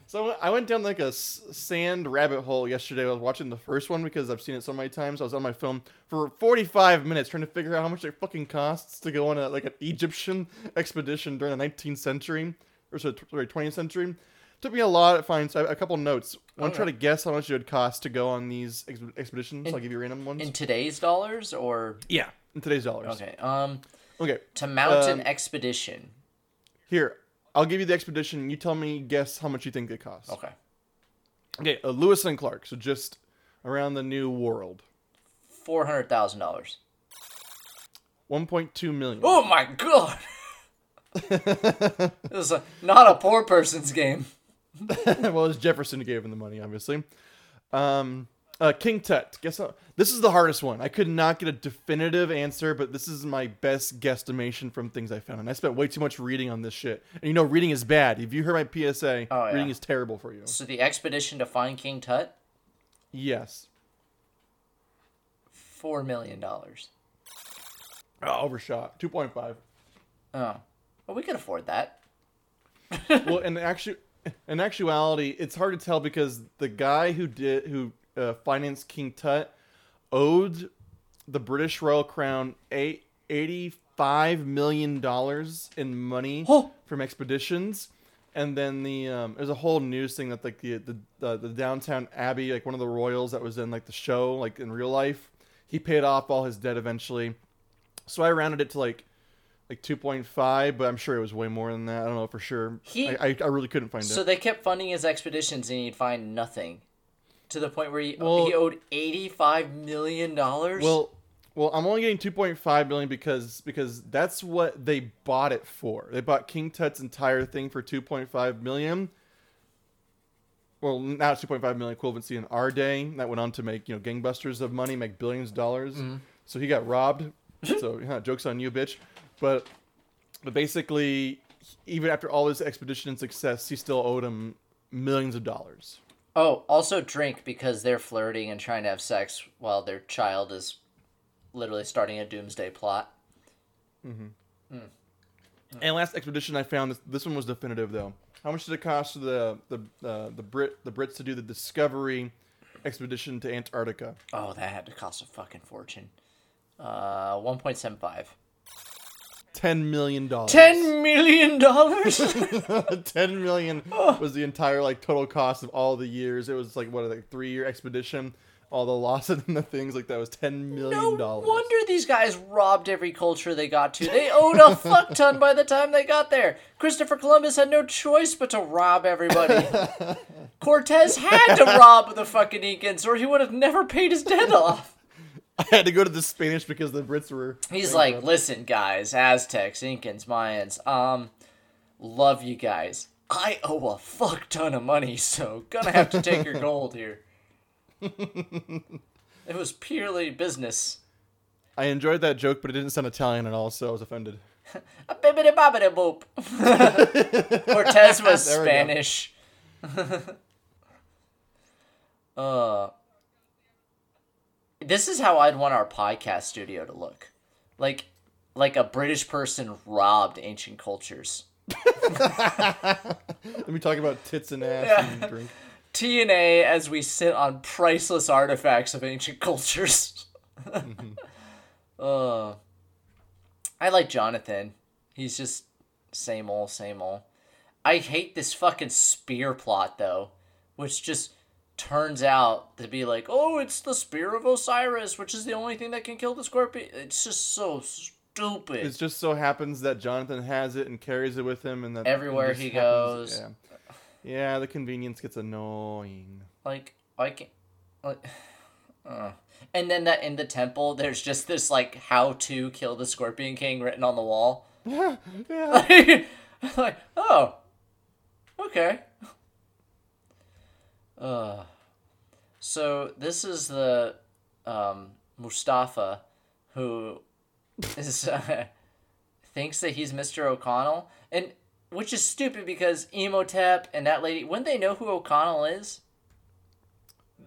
So 0.06 0.34
I 0.40 0.48
went 0.48 0.66
down 0.66 0.82
like 0.82 1.00
a 1.00 1.12
sand 1.12 2.10
rabbit 2.10 2.40
hole 2.40 2.66
yesterday. 2.66 3.02
I 3.02 3.10
was 3.10 3.18
watching 3.18 3.50
the 3.50 3.58
first 3.58 3.90
one 3.90 4.02
because 4.02 4.30
I've 4.30 4.40
seen 4.40 4.54
it 4.54 4.64
so 4.64 4.72
many 4.72 4.88
times. 4.88 5.20
I 5.20 5.24
was 5.24 5.34
on 5.34 5.42
my 5.42 5.52
phone 5.52 5.82
for 6.06 6.30
45 6.40 7.04
minutes 7.04 7.28
trying 7.28 7.42
to 7.42 7.46
figure 7.46 7.76
out 7.76 7.82
how 7.82 7.88
much 7.88 8.06
it 8.06 8.14
fucking 8.18 8.46
costs 8.46 9.00
to 9.00 9.10
go 9.10 9.28
on 9.28 9.36
a 9.36 9.50
like 9.50 9.66
an 9.66 9.74
Egyptian 9.80 10.46
expedition 10.78 11.36
during 11.36 11.58
the 11.58 11.62
19th 11.62 11.98
century 11.98 12.54
or 12.90 12.98
sorry 12.98 13.46
20th 13.46 13.74
century. 13.74 14.14
Took 14.60 14.72
me 14.72 14.80
a 14.80 14.86
lot 14.88 15.16
to 15.16 15.22
find 15.22 15.50
so 15.50 15.64
I 15.64 15.72
a 15.72 15.76
couple 15.76 15.96
notes. 15.96 16.36
I 16.56 16.62
want 16.62 16.74
to 16.74 16.76
try 16.76 16.86
to 16.86 16.92
guess 16.92 17.22
how 17.24 17.30
much 17.32 17.48
it 17.48 17.52
would 17.52 17.66
cost 17.68 18.02
to 18.02 18.08
go 18.08 18.28
on 18.28 18.48
these 18.48 18.84
ex- 18.88 18.98
expeditions. 19.16 19.72
I'll 19.72 19.78
give 19.78 19.92
you 19.92 19.98
random 20.00 20.24
ones. 20.24 20.42
In 20.42 20.52
today's 20.52 20.98
dollars 20.98 21.54
or 21.54 21.96
yeah, 22.08 22.30
in 22.56 22.60
today's 22.60 22.84
dollars. 22.84 23.20
okay. 23.20 23.36
Um 23.38 23.80
Okay. 24.20 24.38
to 24.56 24.66
mount 24.66 25.04
an 25.08 25.20
Um, 25.20 25.26
expedition. 25.26 26.10
Here, 26.90 27.18
I'll 27.54 27.66
give 27.66 27.78
you 27.78 27.86
the 27.86 27.94
expedition. 27.94 28.50
You 28.50 28.56
tell 28.56 28.74
me 28.74 28.98
guess 28.98 29.38
how 29.38 29.46
much 29.48 29.64
you 29.64 29.70
think 29.70 29.90
it 29.92 30.00
costs. 30.00 30.30
Okay. 30.32 30.48
Okay, 31.60 31.78
uh, 31.84 31.90
Lewis 31.90 32.24
and 32.24 32.36
Clark. 32.36 32.66
So 32.66 32.74
just 32.76 33.18
around 33.64 33.94
the 33.94 34.02
new 34.02 34.28
world. 34.28 34.82
Four 35.48 35.86
hundred 35.86 36.08
thousand 36.08 36.40
dollars. 36.40 36.78
1.2 38.30 38.92
million. 38.94 39.20
Oh 39.22 39.42
my 39.44 39.64
god! 39.64 40.18
this 41.14 42.10
is 42.32 42.52
a, 42.52 42.62
not 42.82 43.10
a 43.10 43.14
poor 43.14 43.42
person's 43.44 43.90
game. 43.92 44.26
well, 45.32 45.46
it's 45.46 45.58
Jefferson 45.58 46.00
who 46.00 46.04
gave 46.04 46.24
him 46.24 46.30
the 46.30 46.36
money, 46.36 46.60
obviously. 46.60 47.02
Um, 47.72 48.28
Uh, 48.60 48.72
King 48.72 48.98
Tut. 49.00 49.38
Guess 49.40 49.60
what? 49.60 49.78
This 49.96 50.10
is 50.10 50.20
the 50.20 50.32
hardest 50.32 50.62
one. 50.64 50.80
I 50.80 50.88
could 50.88 51.06
not 51.08 51.38
get 51.38 51.48
a 51.48 51.52
definitive 51.52 52.30
answer, 52.32 52.74
but 52.74 52.92
this 52.92 53.06
is 53.06 53.24
my 53.24 53.46
best 53.46 54.00
guesstimation 54.00 54.72
from 54.72 54.90
things 54.90 55.12
I 55.12 55.20
found. 55.20 55.38
And 55.40 55.48
I 55.48 55.52
spent 55.52 55.74
way 55.74 55.86
too 55.86 56.00
much 56.00 56.18
reading 56.18 56.50
on 56.50 56.62
this 56.62 56.74
shit. 56.74 57.04
And 57.14 57.24
you 57.24 57.32
know, 57.34 57.44
reading 57.44 57.70
is 57.70 57.84
bad. 57.84 58.18
If 58.20 58.32
you 58.32 58.42
heard 58.42 58.54
my 58.54 58.64
PSA, 58.92 59.28
Oh, 59.30 59.46
yeah. 59.46 59.52
reading 59.52 59.70
is 59.70 59.78
terrible 59.78 60.18
for 60.18 60.32
you. 60.32 60.42
So 60.46 60.64
the 60.64 60.80
expedition 60.80 61.38
to 61.38 61.46
find 61.46 61.78
King 61.78 62.00
Tut, 62.00 62.36
Yes. 63.12 63.68
four 65.52 66.02
million 66.02 66.40
dollars. 66.40 66.88
Oh, 68.22 68.40
overshot. 68.40 68.98
2.5. 68.98 69.54
Oh, 70.34 70.56
well, 71.06 71.14
we 71.14 71.22
could 71.22 71.36
afford 71.36 71.66
that. 71.66 72.00
well, 73.08 73.38
and 73.44 73.56
actu- 73.56 73.94
in 74.48 74.60
actuality, 74.60 75.34
it's 75.38 75.54
hard 75.54 75.78
to 75.78 75.84
tell 75.84 76.00
because 76.00 76.40
the 76.58 76.68
guy 76.68 77.12
who 77.12 77.26
did 77.26 77.66
who 77.66 77.92
uh, 78.16 78.34
financed 78.44 78.88
King 78.88 79.12
Tut 79.12 79.54
owed 80.12 80.70
the 81.26 81.40
British 81.40 81.82
Royal 81.82 82.04
Crown 82.04 82.54
eight, 82.72 83.04
85 83.28 84.46
million 84.46 85.00
dollars 85.00 85.70
in 85.76 85.96
money 85.98 86.44
Oh. 86.48 86.70
from 86.86 87.00
expeditions. 87.00 87.88
And 88.34 88.56
then 88.56 88.82
the 88.82 89.08
um, 89.08 89.34
there's 89.36 89.48
a 89.48 89.54
whole 89.54 89.80
news 89.80 90.14
thing 90.14 90.28
that 90.28 90.44
like 90.44 90.58
the 90.60 90.76
the, 90.78 90.96
the 91.18 91.36
the 91.38 91.48
Downton 91.48 92.08
Abbey, 92.14 92.52
like 92.52 92.64
one 92.64 92.74
of 92.74 92.78
the 92.78 92.86
royals 92.86 93.32
that 93.32 93.42
was 93.42 93.58
in 93.58 93.70
like 93.70 93.86
the 93.86 93.92
show, 93.92 94.34
like 94.34 94.60
in 94.60 94.70
real 94.70 94.90
life, 94.90 95.30
he 95.66 95.78
paid 95.78 96.04
off 96.04 96.30
all 96.30 96.44
his 96.44 96.56
debt 96.56 96.76
eventually. 96.76 97.34
So 98.06 98.22
I 98.22 98.30
rounded 98.30 98.60
it 98.60 98.70
to 98.70 98.78
like 98.78 99.04
like 99.68 99.82
2.5, 99.82 100.78
but 100.78 100.88
I'm 100.88 100.96
sure 100.96 101.16
it 101.16 101.20
was 101.20 101.34
way 101.34 101.48
more 101.48 101.70
than 101.72 101.86
that. 101.86 102.02
I 102.02 102.06
don't 102.06 102.14
know 102.14 102.26
for 102.26 102.38
sure. 102.38 102.80
He- 102.82 103.08
I, 103.10 103.28
I, 103.28 103.36
I 103.42 103.46
really 103.46 103.68
couldn't 103.68 103.90
find 103.90 104.04
So 104.04 104.12
it. 104.12 104.16
So 104.16 104.24
they 104.24 104.36
kept 104.36 104.62
funding 104.62 104.88
his 104.88 105.04
expeditions, 105.04 105.68
and 105.70 105.78
he'd 105.80 105.96
find 105.96 106.34
nothing, 106.34 106.80
to 107.50 107.60
the 107.60 107.68
point 107.68 107.92
where 107.92 108.00
he, 108.00 108.16
Well- 108.18 108.46
he 108.46 108.54
owed 108.54 108.78
eighty-five 108.90 109.74
million 109.74 110.34
dollars. 110.34 110.82
Well, 110.82 111.10
well, 111.54 111.70
I'm 111.74 111.86
only 111.86 112.02
getting 112.02 112.18
2.5 112.18 112.86
million 112.88 113.08
because 113.08 113.62
because 113.62 114.00
that's 114.02 114.44
what 114.44 114.86
they 114.86 115.10
bought 115.24 115.52
it 115.52 115.66
for. 115.66 116.06
They 116.12 116.20
bought 116.20 116.46
King 116.46 116.70
Tut's 116.70 117.00
entire 117.00 117.44
thing 117.44 117.68
for 117.68 117.82
2.5 117.82 118.62
million. 118.62 119.08
Well, 120.80 121.00
now 121.00 121.32
it's 121.32 121.44
2.5 121.44 121.76
million 121.76 121.96
equivalency 121.96 122.36
in 122.36 122.44
our 122.44 122.70
day. 122.70 123.10
That 123.16 123.28
went 123.28 123.40
on 123.40 123.50
to 123.52 123.64
make 123.64 123.88
you 123.88 123.96
know 123.96 124.00
gangbusters 124.00 124.60
of 124.60 124.72
money, 124.72 124.94
make 124.94 125.18
billions 125.18 125.48
of 125.48 125.56
dollars. 125.56 125.96
Mm-hmm. 125.96 126.16
So 126.46 126.60
he 126.60 126.68
got 126.68 126.86
robbed. 126.86 127.32
so 127.64 128.20
jokes 128.22 128.46
on 128.46 128.60
you, 128.60 128.70
bitch. 128.70 128.96
But 129.40 129.66
but 130.44 130.54
basically, 130.54 131.40
even 131.86 132.10
after 132.10 132.30
all 132.30 132.48
his 132.48 132.60
expedition 132.60 133.08
and 133.10 133.18
success, 133.18 133.68
he 133.68 133.76
still 133.76 134.02
owed 134.04 134.24
him 134.24 134.54
millions 134.90 135.34
of 135.34 135.44
dollars. 135.44 136.00
oh, 136.36 136.62
also 136.68 137.00
drink 137.00 137.42
because 137.44 137.82
they're 137.82 137.98
flirting 137.98 138.50
and 138.50 138.60
trying 138.60 138.84
to 138.84 138.88
have 138.88 139.00
sex 139.00 139.42
while 139.58 139.82
their 139.82 140.00
child 140.00 140.52
is 140.52 140.76
literally 141.52 141.84
starting 141.84 142.18
a 142.20 142.24
doomsday 142.24 142.70
plot. 142.70 143.12
Mm-hmm. 144.06 144.76
Mm. 144.76 144.82
And 145.82 145.96
last 145.96 146.14
expedition 146.14 146.54
I 146.56 146.62
found 146.62 146.92
this, 146.92 147.00
this 147.06 147.26
one 147.26 147.34
was 147.34 147.44
definitive 147.44 147.90
though. 147.92 148.12
How 148.44 148.52
much 148.52 148.64
did 148.64 148.74
it 148.74 148.80
cost 148.80 149.20
the 149.20 149.58
the 149.68 149.80
uh, 150.06 150.30
the 150.34 150.42
Brit 150.42 150.82
the 150.84 150.92
Brits 150.92 151.16
to 151.16 151.24
do 151.24 151.34
the 151.34 151.42
Discovery 151.42 152.32
expedition 152.84 153.40
to 153.40 153.52
Antarctica? 153.52 154.14
Oh, 154.32 154.52
that 154.52 154.70
had 154.70 154.86
to 154.86 154.92
cost 154.92 155.22
a 155.22 155.26
fucking 155.26 155.62
fortune. 155.62 156.08
Uh, 156.78 157.38
one 157.40 157.58
point 157.58 157.76
seven 157.76 157.98
five. 157.98 158.32
Ten 159.54 159.90
million 159.90 160.28
dollars. 160.28 160.52
Ten 160.52 161.02
million 161.02 161.58
dollars. 161.58 162.18
Ten 163.04 163.42
million 163.42 163.82
was 164.20 164.32
the 164.34 164.44
entire 164.44 164.82
like 164.82 165.00
total 165.00 165.26
cost 165.26 165.62
of 165.62 165.70
all 165.70 165.96
the 165.96 166.06
years. 166.06 166.48
It 166.48 166.54
was 166.54 166.76
like 166.76 166.90
what 166.92 167.04
like 167.04 167.28
three 167.28 167.50
year 167.50 167.64
expedition. 167.64 168.34
All 168.70 168.84
the 168.84 168.92
losses 168.92 169.42
and 169.46 169.56
the 169.56 169.62
things 169.62 169.94
like 169.94 170.08
that 170.08 170.18
was 170.18 170.28
ten 170.28 170.74
million 170.74 171.16
dollars. 171.16 171.46
No 171.46 171.52
wonder 171.52 171.74
these 171.86 172.04
guys 172.04 172.36
robbed 172.36 172.88
every 172.90 173.12
culture 173.12 173.54
they 173.54 173.66
got 173.66 173.94
to. 173.94 174.04
They 174.04 174.30
owed 174.30 174.58
a 174.58 174.76
fuck 174.76 175.14
ton 175.14 175.38
by 175.38 175.54
the 175.54 175.64
time 175.64 175.90
they 175.90 176.04
got 176.04 176.30
there. 176.30 176.58
Christopher 176.78 177.16
Columbus 177.16 177.56
had 177.56 177.70
no 177.70 177.84
choice 177.84 178.34
but 178.34 178.50
to 178.50 178.60
rob 178.60 179.06
everybody. 179.06 179.66
Cortez 180.60 181.16
had 181.16 181.54
to 181.56 181.64
rob 181.64 182.14
the 182.14 182.26
fucking 182.26 182.60
Incans, 182.60 183.06
or 183.06 183.16
he 183.16 183.24
would 183.24 183.40
have 183.40 183.52
never 183.52 183.84
paid 183.86 184.12
his 184.12 184.22
debt 184.22 184.52
off. 184.52 184.94
I 185.58 185.64
had 185.70 185.86
to 185.86 185.92
go 185.92 186.04
to 186.04 186.10
the 186.10 186.22
Spanish 186.22 186.64
because 186.64 186.92
the 186.92 187.02
Brits 187.02 187.32
were. 187.32 187.58
He's 187.70 187.92
like, 187.94 188.22
listen, 188.22 188.64
guys, 188.64 189.12
Aztecs, 189.12 189.80
Incans, 189.80 190.26
Mayans, 190.26 190.84
um, 190.86 191.30
love 191.98 192.42
you 192.42 192.54
guys. 192.54 193.08
I 193.30 193.58
owe 193.62 193.88
a 193.88 193.98
fuck 193.98 194.48
ton 194.48 194.72
of 194.74 194.82
money, 194.82 195.16
so 195.16 195.64
gonna 195.70 195.90
have 195.90 196.10
to 196.10 196.22
take 196.22 196.44
your 196.44 196.54
gold 196.60 196.94
here. 196.94 197.20
it 198.00 199.54
was 199.54 199.72
purely 199.72 200.30
business. 200.30 200.98
I 201.76 201.86
enjoyed 201.86 202.20
that 202.22 202.36
joke, 202.36 202.62
but 202.62 202.70
it 202.70 202.74
didn't 202.74 202.90
sound 202.90 203.06
Italian 203.06 203.46
at 203.46 203.52
all, 203.52 203.70
so 203.70 203.88
I 203.88 203.92
was 203.92 204.02
offended. 204.02 204.38
A 205.08 205.14
bibbidi 205.14 205.54
bobbidi 205.54 205.90
boop. 205.94 206.22
Cortez 207.72 208.22
was 208.22 208.46
There 208.46 208.60
we 208.60 208.66
go. 208.66 208.72
Spanish. 208.72 209.34
uh, 212.36 212.88
this 214.88 215.06
is 215.06 215.20
how 215.20 215.38
I'd 215.38 215.56
want 215.56 215.74
our 215.74 215.84
podcast 215.86 216.44
studio 216.44 216.84
to 216.86 216.92
look, 216.92 217.30
like 217.76 218.06
like 218.54 218.74
a 218.76 218.84
British 218.84 219.28
person 219.28 219.74
robbed 219.84 220.38
ancient 220.40 220.78
cultures. 220.78 221.44
Let 221.84 223.68
me 223.68 223.78
talk 223.78 223.98
about 223.98 224.24
tits 224.24 224.50
and 224.50 224.64
ass 224.64 225.04
and 225.04 225.30
drink. 225.30 225.50
TNA 225.92 226.64
as 226.64 226.88
we 226.88 227.02
sit 227.02 227.34
on 227.34 227.60
priceless 227.60 228.30
artifacts 228.30 228.94
of 228.94 229.04
ancient 229.04 229.40
cultures. 229.40 230.26
uh, 231.98 232.54
I 233.80 233.88
like 233.90 234.08
Jonathan. 234.08 234.72
He's 235.12 235.36
just 235.36 235.64
same 236.12 236.48
old, 236.48 236.70
same 236.70 237.02
old. 237.02 237.20
I 237.84 237.98
hate 237.98 238.34
this 238.34 238.54
fucking 238.54 238.90
spear 238.90 239.52
plot 239.52 239.98
though, 239.98 240.30
which 240.76 241.02
just 241.02 241.32
turns 241.78 242.22
out 242.22 242.76
to 242.76 242.86
be 242.88 243.04
like, 243.06 243.26
oh, 243.30 243.58
it's 243.58 243.80
the 243.80 243.94
spear 243.94 244.34
of 244.34 244.44
Osiris, 244.44 245.16
which 245.18 245.32
is 245.32 245.44
the 245.46 245.54
only 245.54 245.76
thing 245.76 245.92
that 245.92 246.04
can 246.04 246.16
kill 246.18 246.34
the 246.34 246.44
scorpion. 246.44 246.88
It's 246.92 247.24
just 247.24 247.54
so 247.54 247.80
stupid. 247.80 248.84
It 248.84 248.90
just 248.98 249.18
so 249.18 249.34
happens 249.34 249.80
that 249.80 249.98
Jonathan 249.98 250.42
has 250.42 250.76
it 250.76 250.86
and 250.88 251.00
carries 251.00 251.38
it 251.38 251.44
with 251.44 251.64
him, 251.64 251.84
and 251.84 251.96
that 251.96 252.06
Everywhere 252.06 252.52
he 252.52 252.68
happens- 252.70 253.30
goes. 253.38 253.40
Yeah. 253.40 253.48
yeah, 254.22 254.58
the 254.58 254.66
convenience 254.66 255.20
gets 255.20 255.36
annoying. 255.38 256.42
like 256.64 256.94
I 257.18 257.30
can 257.30 257.46
like 258.04 258.24
uh. 259.06 259.32
and 259.74 259.90
then 259.90 260.04
that 260.04 260.22
in 260.22 260.36
the 260.36 260.44
temple 260.44 260.94
there's 260.94 261.20
just 261.22 261.48
this 261.48 261.68
like 261.70 261.96
how 261.96 262.34
to 262.34 262.70
kill 262.70 262.94
the 262.94 263.06
scorpion 263.06 263.56
king 263.56 263.80
written 263.80 264.04
on 264.04 264.14
the 264.16 264.22
wall 264.22 264.66
Yeah, 264.84 265.16
yeah. 265.48 266.22
like 266.76 266.96
oh 267.16 267.56
okay 268.60 269.00
uh 271.20 271.62
so 272.60 273.12
this 273.18 273.44
is 273.44 273.68
the 273.68 274.14
um 274.66 275.10
mustafa 275.36 276.20
who 276.74 277.20
is 277.96 278.28
uh, 278.28 278.64
thinks 279.54 279.80
that 279.80 279.90
he's 279.92 280.12
mr 280.12 280.46
o'connell 280.46 281.08
and 281.32 281.52
which 281.90 282.12
is 282.12 282.22
stupid 282.22 282.66
because 282.66 283.06
Imhotep 283.12 283.88
and 283.94 284.06
that 284.06 284.22
lady 284.22 284.44
wouldn't 284.44 284.66
they 284.66 284.76
know 284.78 284.94
who 284.94 285.08
o'connell 285.08 285.64
is 285.64 286.00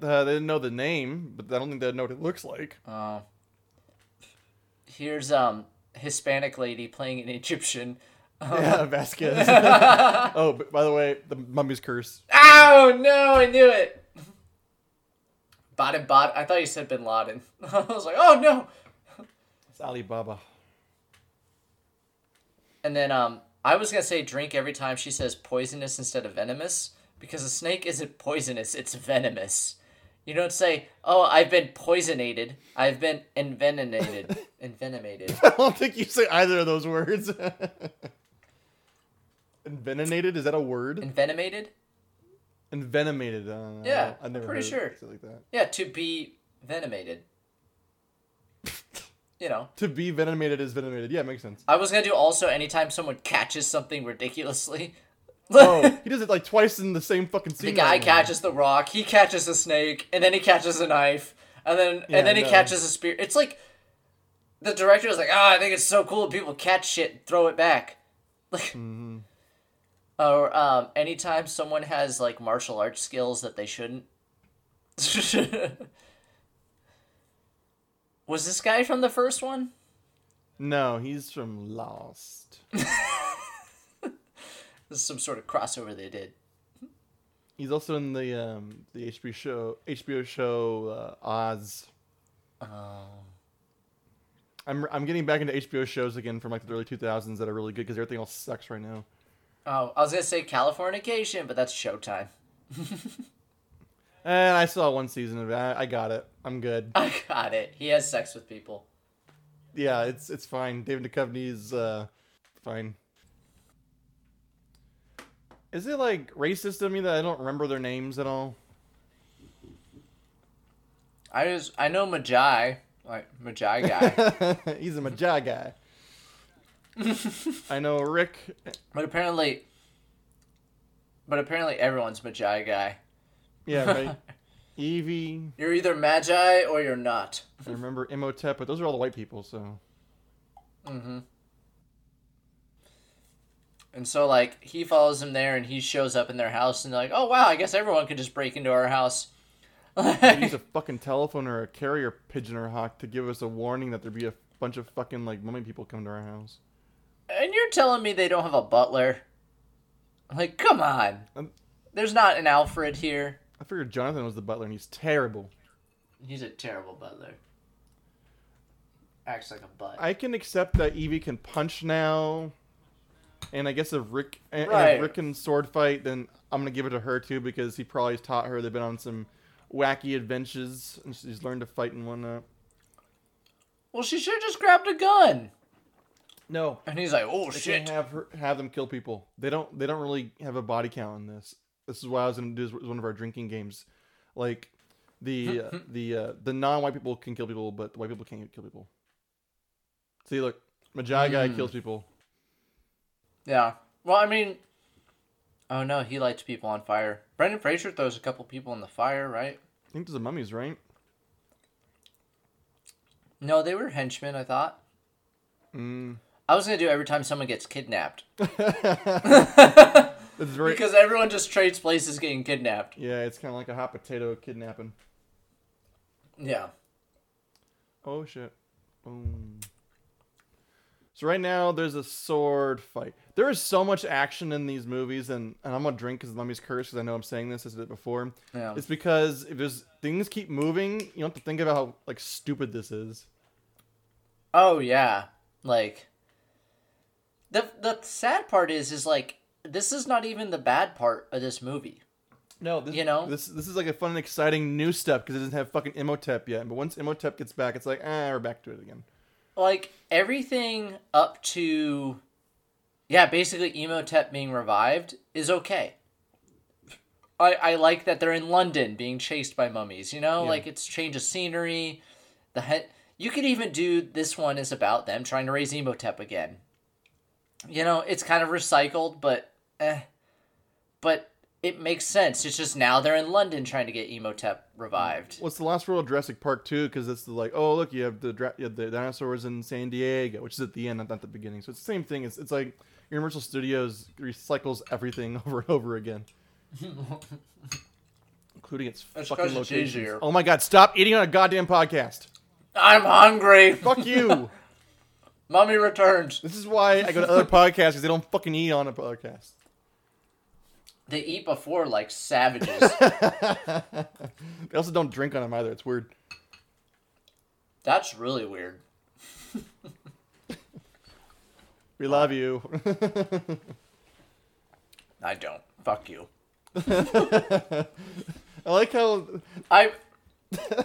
Uh, 0.01 0.23
they 0.23 0.34
didn't 0.34 0.47
know 0.47 0.57
the 0.57 0.71
name, 0.71 1.34
but 1.36 1.45
I 1.53 1.60
don't 1.60 1.69
think 1.69 1.79
they 1.81 1.91
know 1.91 2.03
what 2.03 2.12
it 2.12 2.21
looks 2.21 2.43
like. 2.43 2.77
Oh. 2.88 3.21
Here's 4.88 5.31
um 5.31 5.65
Hispanic 5.93 6.57
lady 6.57 6.88
playing 6.88 7.19
an 7.21 7.29
Egyptian. 7.29 7.97
yeah, 8.41 8.86
Vasquez. 8.86 9.45
oh, 10.36 10.53
by 10.71 10.84
the 10.84 10.91
way, 10.91 11.17
the 11.29 11.36
mummy's 11.36 11.79
curse. 11.79 12.23
Ow! 12.34 12.50
Oh 12.63 12.95
no, 12.95 13.36
I 13.36 13.47
knew 13.47 13.69
it. 13.69 14.04
Baden 15.76 16.06
Baden. 16.06 16.32
I 16.36 16.45
thought 16.45 16.60
you 16.60 16.67
said 16.67 16.88
Bin 16.88 17.04
Laden. 17.04 17.41
I 17.71 17.80
was 17.82 18.06
like, 18.06 18.15
oh 18.17 18.39
no. 18.39 18.67
It's 19.69 19.82
Alibaba. 19.82 20.38
And 22.84 22.95
then 22.95 23.12
um, 23.12 23.41
I 23.66 23.76
was 23.76 23.91
gonna 23.91 24.03
say 24.03 24.22
drink 24.22 24.53
every 24.53 24.74
time 24.74 24.95
she 24.95 25.09
says 25.12 25.34
poisonous 25.34 25.97
instead 25.97 26.26
of 26.26 26.34
venomous 26.34 26.91
because 27.20 27.43
a 27.43 27.49
snake 27.49 27.86
isn't 27.86 28.18
poisonous; 28.18 28.76
it's 28.76 28.93
venomous. 28.95 29.76
You 30.26 30.34
don't 30.34 30.51
say, 30.51 30.89
"Oh, 31.03 31.24
I've 31.24 31.49
been 31.49 31.70
poisonated. 31.70 32.55
I've 32.76 32.99
been 32.99 33.22
envenomated." 33.36 34.38
envenomated. 34.62 35.36
I 35.43 35.49
don't 35.49 35.76
think 35.78 35.97
you 35.97 36.05
say 36.05 36.28
either 36.32 36.59
of 36.59 36.66
those 36.68 36.86
words. 36.86 37.32
Envenomated? 39.66 40.38
Is 40.38 40.43
that 40.45 40.55
a 40.55 40.59
word? 40.59 40.99
Envenomated? 40.99 41.70
Envenomated. 42.72 43.49
Uh, 43.49 43.82
Yeah, 43.84 44.13
I 44.22 44.28
never 44.30 44.45
pretty 44.45 44.67
sure. 44.67 44.93
like 45.01 45.22
that. 45.22 45.41
Yeah, 45.51 45.65
to 45.65 45.86
be 45.86 46.36
venomated. 46.65 47.24
you 49.39 49.49
know. 49.49 49.69
To 49.78 49.88
be 49.88 50.11
venomated 50.11 50.61
is 50.61 50.74
venomated. 50.74 51.11
Yeah, 51.11 51.22
it 51.22 51.26
makes 51.26 51.41
sense. 51.41 51.63
I 51.67 51.76
was 51.76 51.91
gonna 51.91 52.03
do 52.03 52.13
also 52.13 52.47
anytime 52.47 52.89
someone 52.89 53.17
catches 53.24 53.67
something 53.67 54.05
ridiculously, 54.05 54.95
Oh, 55.53 55.82
he 56.03 56.09
does 56.09 56.22
it 56.22 56.30
like 56.30 56.45
twice 56.45 56.80
in 56.80 56.93
the 56.93 57.01
same 57.01 57.28
fucking 57.28 57.53
scene. 57.55 57.72
the 57.72 57.82
guy 57.82 57.91
right 57.91 58.01
catches 58.01 58.39
the 58.41 58.53
rock, 58.53 58.89
he 58.89 59.03
catches 59.03 59.47
a 59.49 59.55
snake, 59.55 60.07
and 60.13 60.24
then 60.24 60.34
he 60.34 60.39
catches 60.39 60.80
a 60.80 60.88
knife, 60.88 61.36
and 61.65 61.78
then 61.78 62.03
Yeah, 62.07 62.19
and 62.19 62.28
then 62.28 62.36
he 62.38 62.43
catches 62.43 62.84
a 62.84 62.88
spear. 62.88 63.15
It's 63.19 63.36
like 63.36 63.59
the 64.61 64.74
director 64.74 65.07
is 65.09 65.17
like, 65.17 65.30
"Ah, 65.32 65.51
I 65.55 65.57
think 65.57 65.74
it's 65.74 65.84
so 65.84 66.03
cool. 66.05 66.28
People 66.28 66.53
catch 66.53 66.88
shit, 66.89 67.11
and 67.11 67.26
throw 67.26 67.47
it 67.47 67.57
back." 67.57 67.97
Like, 68.51 68.61
Mm-hmm. 68.61 69.17
Or 70.22 70.55
um, 70.55 70.88
anytime 70.95 71.47
someone 71.47 71.84
has 71.84 72.19
like 72.19 72.39
martial 72.39 72.80
arts 72.80 73.01
skills 73.01 73.41
that 73.41 73.55
they 73.55 73.65
shouldn't. 73.65 74.05
Was 78.28 78.45
this 78.45 78.61
guy 78.61 78.84
from 78.84 79.01
the 79.01 79.09
first 79.09 79.41
one? 79.41 79.72
No, 80.59 80.99
he's 80.99 81.32
from 81.32 81.76
Lost. 81.76 82.59
This 84.91 84.99
is 84.99 85.05
some 85.05 85.19
sort 85.19 85.38
of 85.38 85.47
crossover 85.47 85.95
they 85.95 86.09
did. 86.09 86.34
He's 87.55 87.72
also 87.72 87.95
in 87.95 88.11
the 88.11 88.38
um 88.38 88.80
the 88.93 89.09
HBO 89.09 89.34
show 89.34 89.78
HBO 89.88 90.26
show 90.26 91.15
uh, 91.24 91.26
Oz. 91.26 91.88
Um, 92.59 92.67
I'm 94.67 94.86
I'm 94.91 95.05
getting 95.05 95.26
back 95.26 95.39
into 95.39 95.53
HBO 95.53 95.88
shows 95.88 96.17
again 96.17 96.41
from 96.41 96.51
like 96.51 96.67
the 96.67 96.74
early 96.74 96.84
2000s 96.84 97.38
that 97.38 97.47
are 97.47 97.53
really 97.53 97.72
good 97.72 97.84
because 97.84 97.95
everything 97.95 98.17
else 98.17 98.34
sucks 98.34 98.69
right 98.69 98.82
now. 98.82 99.05
Oh, 99.66 99.93
I 99.95 100.01
was 100.01 100.12
gonna 100.12 100.24
say 100.24 100.43
Californication, 100.43 101.47
but 101.47 101.55
that's 101.55 101.74
Showtime. 101.74 102.28
And 104.24 104.57
I 104.57 104.66
saw 104.66 104.91
one 104.91 105.07
season 105.07 105.39
of 105.39 105.49
it. 105.49 105.53
I, 105.53 105.82
I 105.82 105.86
got 105.86 106.12
it. 106.12 106.26
I'm 106.43 106.62
good. 106.62 106.91
I 106.95 107.14
got 107.28 107.53
it. 107.53 107.74
He 107.78 107.88
has 107.88 108.09
sex 108.09 108.34
with 108.36 108.47
people. 108.47 108.86
Yeah, 109.76 110.03
it's 110.03 110.30
it's 110.30 110.45
fine. 110.45 110.84
David 110.84 111.12
Duchovny's 111.12 111.74
uh 111.74 112.07
fine. 112.64 112.95
Is 115.72 115.88
it 115.88 115.97
like 115.97 116.34
racist 116.36 116.82
of 116.82 116.91
me 116.91 116.99
that 116.99 117.16
I 117.16 117.22
don't 117.22 117.39
remember 117.39 117.68
their 117.68 117.80
names 117.80 118.20
at 118.20 118.28
all? 118.28 118.57
I 121.32 121.45
just 121.45 121.72
I 121.78 121.88
know 121.88 122.05
Majai, 122.05 122.78
like 123.07 123.28
Majai 123.41 123.88
guy, 123.88 124.76
He's 124.80 124.97
a 124.97 125.01
Magi 125.01 125.39
guy. 125.39 125.74
I 127.69 127.79
know 127.79 127.99
Rick. 127.99 128.37
but 128.93 129.05
apparently, 129.05 129.63
but 131.27 131.39
apparently 131.39 131.75
everyone's 131.75 132.23
Magi 132.23 132.63
guy. 132.63 132.97
Yeah, 133.65 133.91
right. 133.91 134.15
Evie. 134.77 135.51
You're 135.57 135.73
either 135.73 135.95
Magi 135.95 136.63
or 136.63 136.81
you're 136.81 136.95
not. 136.95 137.43
I 137.67 137.71
remember 137.71 138.07
Imhotep, 138.09 138.57
but 138.57 138.67
those 138.67 138.81
are 138.81 138.85
all 138.85 138.91
the 138.91 138.97
white 138.97 139.15
people. 139.15 139.43
So 139.43 139.79
Mm-hmm. 140.87 141.19
And 143.93 144.07
so 144.07 144.25
like 144.25 144.63
he 144.63 144.83
follows 144.83 145.21
him 145.21 145.33
there, 145.33 145.55
and 145.55 145.65
he 145.65 145.79
shows 145.79 146.15
up 146.15 146.29
in 146.29 146.37
their 146.37 146.49
house, 146.49 146.85
and 146.85 146.93
they're 146.93 147.01
like, 147.01 147.11
"Oh 147.13 147.27
wow, 147.27 147.45
I 147.47 147.55
guess 147.55 147.73
everyone 147.73 148.07
could 148.07 148.17
just 148.17 148.33
break 148.33 148.55
into 148.55 148.71
our 148.71 148.87
house." 148.87 149.27
use 149.97 150.53
a 150.53 150.59
fucking 150.73 150.99
telephone 150.99 151.47
or 151.47 151.61
a 151.61 151.67
carrier 151.67 152.11
pigeon 152.29 152.55
or 152.55 152.69
hawk 152.69 152.97
to 152.99 153.07
give 153.07 153.27
us 153.27 153.41
a 153.41 153.47
warning 153.47 153.91
that 153.91 154.01
there'd 154.01 154.13
be 154.13 154.25
a 154.25 154.33
bunch 154.59 154.77
of 154.77 154.87
fucking 154.91 155.25
like 155.25 155.43
mummy 155.43 155.61
people 155.61 155.83
come 155.83 156.05
to 156.05 156.09
our 156.09 156.21
house. 156.21 156.59
And 157.39 157.53
you're 157.53 157.69
telling 157.69 158.01
me 158.03 158.13
they 158.13 158.27
don't 158.27 158.43
have 158.43 158.53
a 158.53 158.61
butler? 158.61 159.17
Like, 160.36 160.57
come 160.57 160.82
on. 160.82 161.21
Um, 161.36 161.51
There's 161.93 162.13
not 162.13 162.38
an 162.38 162.47
Alfred 162.47 162.97
here. 162.97 163.39
I 163.59 163.63
figured 163.63 163.91
Jonathan 163.91 164.23
was 164.25 164.36
the 164.36 164.41
butler, 164.41 164.65
and 164.65 164.71
he's 164.71 164.88
terrible. 164.88 165.49
He's 166.25 166.41
a 166.41 166.49
terrible 166.49 166.93
butler. 166.93 167.36
Acts 169.27 169.51
like 169.51 169.61
a 169.61 169.67
butt. 169.77 169.97
I 169.99 170.13
can 170.13 170.34
accept 170.34 170.77
that 170.77 170.95
Evie 170.95 171.19
can 171.19 171.38
punch 171.38 171.84
now, 171.84 172.51
and 173.53 173.67
I 173.67 173.71
guess 173.71 173.93
if 173.93 174.03
Rick 174.09 174.41
and, 174.51 174.69
and 174.71 174.89
if 174.95 175.01
Rick 175.01 175.13
can 175.15 175.34
sword 175.34 175.69
fight, 175.69 176.03
then 176.03 176.27
I'm 176.51 176.61
gonna 176.61 176.71
give 176.71 176.86
it 176.88 176.89
to 176.91 176.99
her 176.99 177.19
too 177.19 177.39
because 177.39 177.75
he 177.77 177.84
probably 177.84 178.17
taught 178.17 178.47
her. 178.47 178.61
They've 178.61 178.73
been 178.73 178.82
on 178.82 178.97
some 178.97 179.27
wacky 179.71 180.15
adventures, 180.15 180.99
and 181.05 181.15
she's 181.15 181.43
learned 181.43 181.61
to 181.61 181.67
fight 181.67 181.93
and 181.93 182.05
whatnot. 182.07 182.43
well, 183.93 184.03
she 184.03 184.19
should 184.19 184.34
have 184.34 184.41
just 184.41 184.59
grabbed 184.59 184.88
a 184.88 184.95
gun. 184.95 185.51
No, 186.52 186.80
And 186.86 186.99
he's 186.99 187.14
like, 187.14 187.24
"Oh 187.28 187.49
they 187.49 187.60
shit." 187.60 187.86
can't 187.86 187.89
have 187.89 188.08
her 188.10 188.28
have 188.38 188.58
them 188.58 188.70
kill 188.70 188.86
people. 188.86 189.28
They 189.38 189.49
don't. 189.49 189.80
They 189.80 189.88
don't 189.88 190.02
really 190.02 190.32
have 190.41 190.56
a 190.58 190.62
body 190.62 190.89
count 190.89 191.22
in 191.22 191.28
this. 191.34 191.56
This 191.88 191.97
is 191.99 192.08
why 192.08 192.24
I 192.24 192.28
was 192.28 192.38
gonna 192.38 192.52
do 192.52 192.68
this 192.68 192.74
one 192.84 192.99
of 192.99 193.06
our 193.06 193.14
drinking 193.14 193.47
games, 193.47 193.86
like 194.36 194.70
the 195.22 195.62
uh, 195.62 195.80
the 195.88 196.18
uh, 196.18 196.34
the 196.43 196.52
non-white 196.54 196.93
people 196.93 197.16
can 197.16 197.36
kill 197.36 197.47
people, 197.47 197.72
but 197.72 197.93
the 197.93 197.99
white 197.99 198.10
people 198.10 198.26
can't 198.26 198.52
kill 198.52 198.64
people. 198.66 198.88
See, 200.30 200.41
look, 200.41 200.62
Magi 200.93 201.30
guy 201.30 201.47
Hmm. 201.47 201.56
kills 201.56 201.72
people. 201.72 202.06
Yeah. 203.45 203.74
Well, 204.04 204.18
I 204.18 204.26
mean, 204.26 204.58
oh 205.70 205.84
no, 205.84 206.04
he 206.04 206.20
lights 206.20 206.43
people 206.43 206.70
on 206.70 206.84
fire. 206.84 207.22
Brendan 207.38 207.60
Fraser 207.60 207.91
throws 207.91 208.18
a 208.18 208.20
couple 208.20 208.43
people 208.45 208.74
in 208.74 208.82
the 208.82 208.88
fire, 208.88 209.30
right? 209.30 209.58
I 209.88 209.89
think 209.91 210.08
those 210.08 210.16
are 210.18 210.20
mummies, 210.20 210.52
right? 210.52 210.78
No, 213.39 213.64
they 213.64 213.74
were 213.76 213.89
henchmen. 213.89 214.36
I 214.36 214.43
thought. 214.43 214.80
Mm. 215.76 216.18
I 216.52 216.56
was 216.56 216.66
gonna 216.66 216.78
do 216.78 216.89
every 216.89 217.06
time 217.06 217.24
someone 217.24 217.47
gets 217.47 217.66
kidnapped 217.66 218.26
very 220.38 220.74
because 220.74 220.93
everyone 220.93 221.30
just 221.30 221.49
trades 221.49 221.80
places 221.80 222.20
getting 222.20 222.43
kidnapped. 222.43 222.97
yeah. 222.97 223.24
It's 223.24 223.38
kind 223.38 223.54
of 223.54 223.56
like 223.56 223.70
a 223.70 223.74
hot 223.74 223.93
potato 223.93 224.36
kidnapping. 224.36 224.91
Yeah. 226.38 226.68
Oh 228.06 228.26
shit! 228.26 228.52
Boom. 229.02 229.62
So 231.14 231.26
right 231.26 231.39
now 231.39 231.72
there's 231.72 231.95
a 231.95 232.04
sword 232.04 232.82
fight. 232.82 233.14
There 233.36 233.49
is 233.49 233.62
so 233.62 233.86
much 233.86 234.04
action 234.04 234.52
in 234.52 234.68
these 234.68 234.86
movies, 234.86 235.30
and, 235.30 235.56
and 235.64 235.74
I'm 235.74 235.84
gonna 235.84 235.95
drink 235.95 236.20
because 236.20 236.36
mummy's 236.36 236.60
curse 236.60 236.88
because 236.88 236.99
I 236.99 237.04
know 237.04 237.16
I'm 237.16 237.24
saying 237.24 237.47
this 237.47 237.66
as 237.66 237.76
I 237.76 237.78
did 237.80 237.88
before. 237.88 238.34
Yeah. 238.54 238.74
It's 238.76 238.88
because 238.88 239.45
if 239.45 239.58
there's 239.58 239.86
things 240.02 240.28
keep 240.28 240.49
moving, 240.49 240.99
you 240.99 241.22
don't 241.22 241.30
have 241.30 241.34
to 241.36 241.39
think 241.39 241.62
about 241.62 241.78
how 241.78 241.95
like 242.08 242.20
stupid 242.20 242.74
this 242.74 242.91
is. 242.91 243.26
Oh 244.54 244.80
yeah. 244.80 245.28
Like. 245.64 246.08
The 247.52 247.70
the 247.82 247.99
sad 248.02 248.47
part 248.47 248.72
is 248.72 248.91
is 248.91 249.06
like 249.06 249.38
this 249.64 249.91
is 249.91 250.08
not 250.08 250.26
even 250.26 250.49
the 250.49 250.58
bad 250.58 250.95
part 250.95 251.28
of 251.32 251.41
this 251.41 251.62
movie. 251.62 252.02
No, 252.64 252.80
this, 252.80 252.93
You 252.95 253.04
know? 253.06 253.26
this 253.26 253.47
this 253.47 253.68
is 253.68 253.76
like 253.76 253.88
a 253.88 253.93
fun 253.93 254.12
and 254.12 254.20
exciting 254.20 254.78
new 254.78 254.91
step 254.91 255.26
because 255.26 255.36
it 255.36 255.39
doesn't 255.39 255.58
have 255.58 255.72
fucking 255.72 255.93
Imhotep 255.95 256.47
yet. 256.47 256.68
But 256.70 256.76
once 256.76 256.95
Imhotep 256.97 257.38
gets 257.38 257.52
back, 257.52 257.76
it's 257.76 257.86
like 257.86 258.02
ah, 258.04 258.30
we're 258.30 258.39
back 258.39 258.62
to 258.64 258.72
it 258.72 258.80
again. 258.82 259.04
like 259.56 259.91
everything 260.10 260.95
up 261.14 261.41
to 261.43 262.20
yeah 263.10 263.26
basically 263.26 263.70
Imhotep 263.84 264.32
being 264.32 264.52
revived 264.52 265.16
is 265.34 265.49
okay 265.49 265.95
i 267.39 267.54
i 267.56 267.76
like 267.76 268.06
that 268.06 268.20
they're 268.20 268.32
in 268.34 268.49
london 268.49 268.95
being 268.95 269.18
chased 269.20 269.56
by 269.56 269.68
mummies 269.70 270.14
you 270.14 270.22
know 270.22 270.43
Yeah. 270.43 270.49
like 270.49 270.68
it's 270.68 270.86
change 270.86 271.16
of 271.16 271.22
scenery 271.22 272.02
the 272.54 272.62
he- 272.62 272.86
you 273.18 273.30
could 273.32 273.45
even 273.45 273.72
do 273.72 274.02
this 274.02 274.38
one 274.38 274.58
is 274.58 274.72
about 274.72 275.06
them 275.06 275.24
trying 275.24 275.45
to 275.47 275.52
raise 275.52 275.74
Imhotep 275.74 276.20
again 276.20 276.58
you 277.70 277.84
know 277.84 278.01
it's 278.01 278.24
kind 278.24 278.43
of 278.43 278.49
recycled 278.49 279.22
but 279.22 279.51
eh 279.80 279.99
but 281.01 281.32
it 281.64 281.80
makes 281.80 282.05
sense 282.05 282.43
it's 282.45 282.57
just 282.57 282.76
now 282.76 282.99
they're 283.01 283.16
in 283.16 283.32
london 283.32 283.64
trying 283.64 283.86
to 283.86 283.91
get 283.91 284.09
Imhotep 284.09 284.68
revived 284.78 285.38
What's 285.39 285.57
the 285.57 285.64
Lost 285.64 285.88
World 285.88 286.01
of 286.05 286.07
Jurassic 286.09 286.39
Park 286.39 286.66
too? 286.66 286.88
Because 286.88 287.07
it's 287.07 287.24
the, 287.24 287.34
like, 287.34 287.51
oh 287.53 287.76
look, 287.76 287.93
you 287.93 288.03
have 288.03 288.20
the 288.20 288.34
dra- 288.34 288.53
you 288.57 288.64
have 288.66 288.76
the 288.76 288.89
dinosaurs 288.89 289.45
in 289.45 289.62
San 289.62 289.89
Diego, 289.91 290.41
which 290.41 290.53
is 290.53 290.59
at 290.59 290.74
the 290.74 290.89
end, 290.89 290.97
not 290.97 291.12
at 291.12 291.22
the 291.22 291.28
beginning. 291.28 291.62
So 291.62 291.70
it's 291.70 291.80
the 291.80 291.86
same 291.86 292.03
thing. 292.03 292.24
It's 292.24 292.39
it's 292.39 292.51
like 292.51 292.78
Universal 293.12 293.41
Studios 293.41 294.07
recycles 294.20 294.82
everything 294.91 295.36
over 295.45 295.59
and 295.59 295.70
over 295.70 295.95
again, 295.97 296.26
including 298.55 298.88
its 298.88 299.05
That's 299.14 299.30
fucking 299.30 299.45
it's 299.45 299.53
locations. 299.53 300.20
Oh 300.22 300.32
my 300.32 300.41
god, 300.43 300.62
stop 300.64 300.97
eating 300.97 301.14
on 301.14 301.22
a 301.24 301.28
goddamn 301.28 301.68
podcast! 301.68 302.28
i'm 302.76 303.01
hungry 303.03 303.74
Fuck 303.74 304.05
you. 304.05 304.49
mummy 305.52 305.76
returns 305.76 306.41
this 306.41 306.56
is 306.56 306.66
why 306.66 307.04
I 307.04 307.12
go 307.12 307.22
to 307.22 307.30
other 307.30 307.45
podcasts 307.45 307.89
because 307.89 308.02
they 308.02 308.08
don't 308.08 308.30
fucking 308.32 308.56
eat 308.56 308.72
on 308.72 308.88
a 308.88 308.93
podcast. 308.93 309.52
They 311.08 311.20
eat 311.26 311.45
before 311.45 311.86
like 311.86 312.10
savages. 312.10 312.82
They 314.70 314.78
also 314.78 314.91
don't 314.91 315.12
drink 315.12 315.36
on 315.36 315.41
them 315.41 315.54
either. 315.54 315.70
It's 315.70 315.86
weird. 315.86 316.16
That's 317.84 318.16
really 318.16 318.45
weird. 318.45 318.80
We 321.97 322.08
love 322.08 322.32
you. 322.32 322.64
I 325.22 325.36
don't. 325.36 325.62
Fuck 325.84 326.10
you. 326.10 326.28
I 326.76 327.86
like 328.66 328.91
how 328.91 329.28
I 329.70 329.91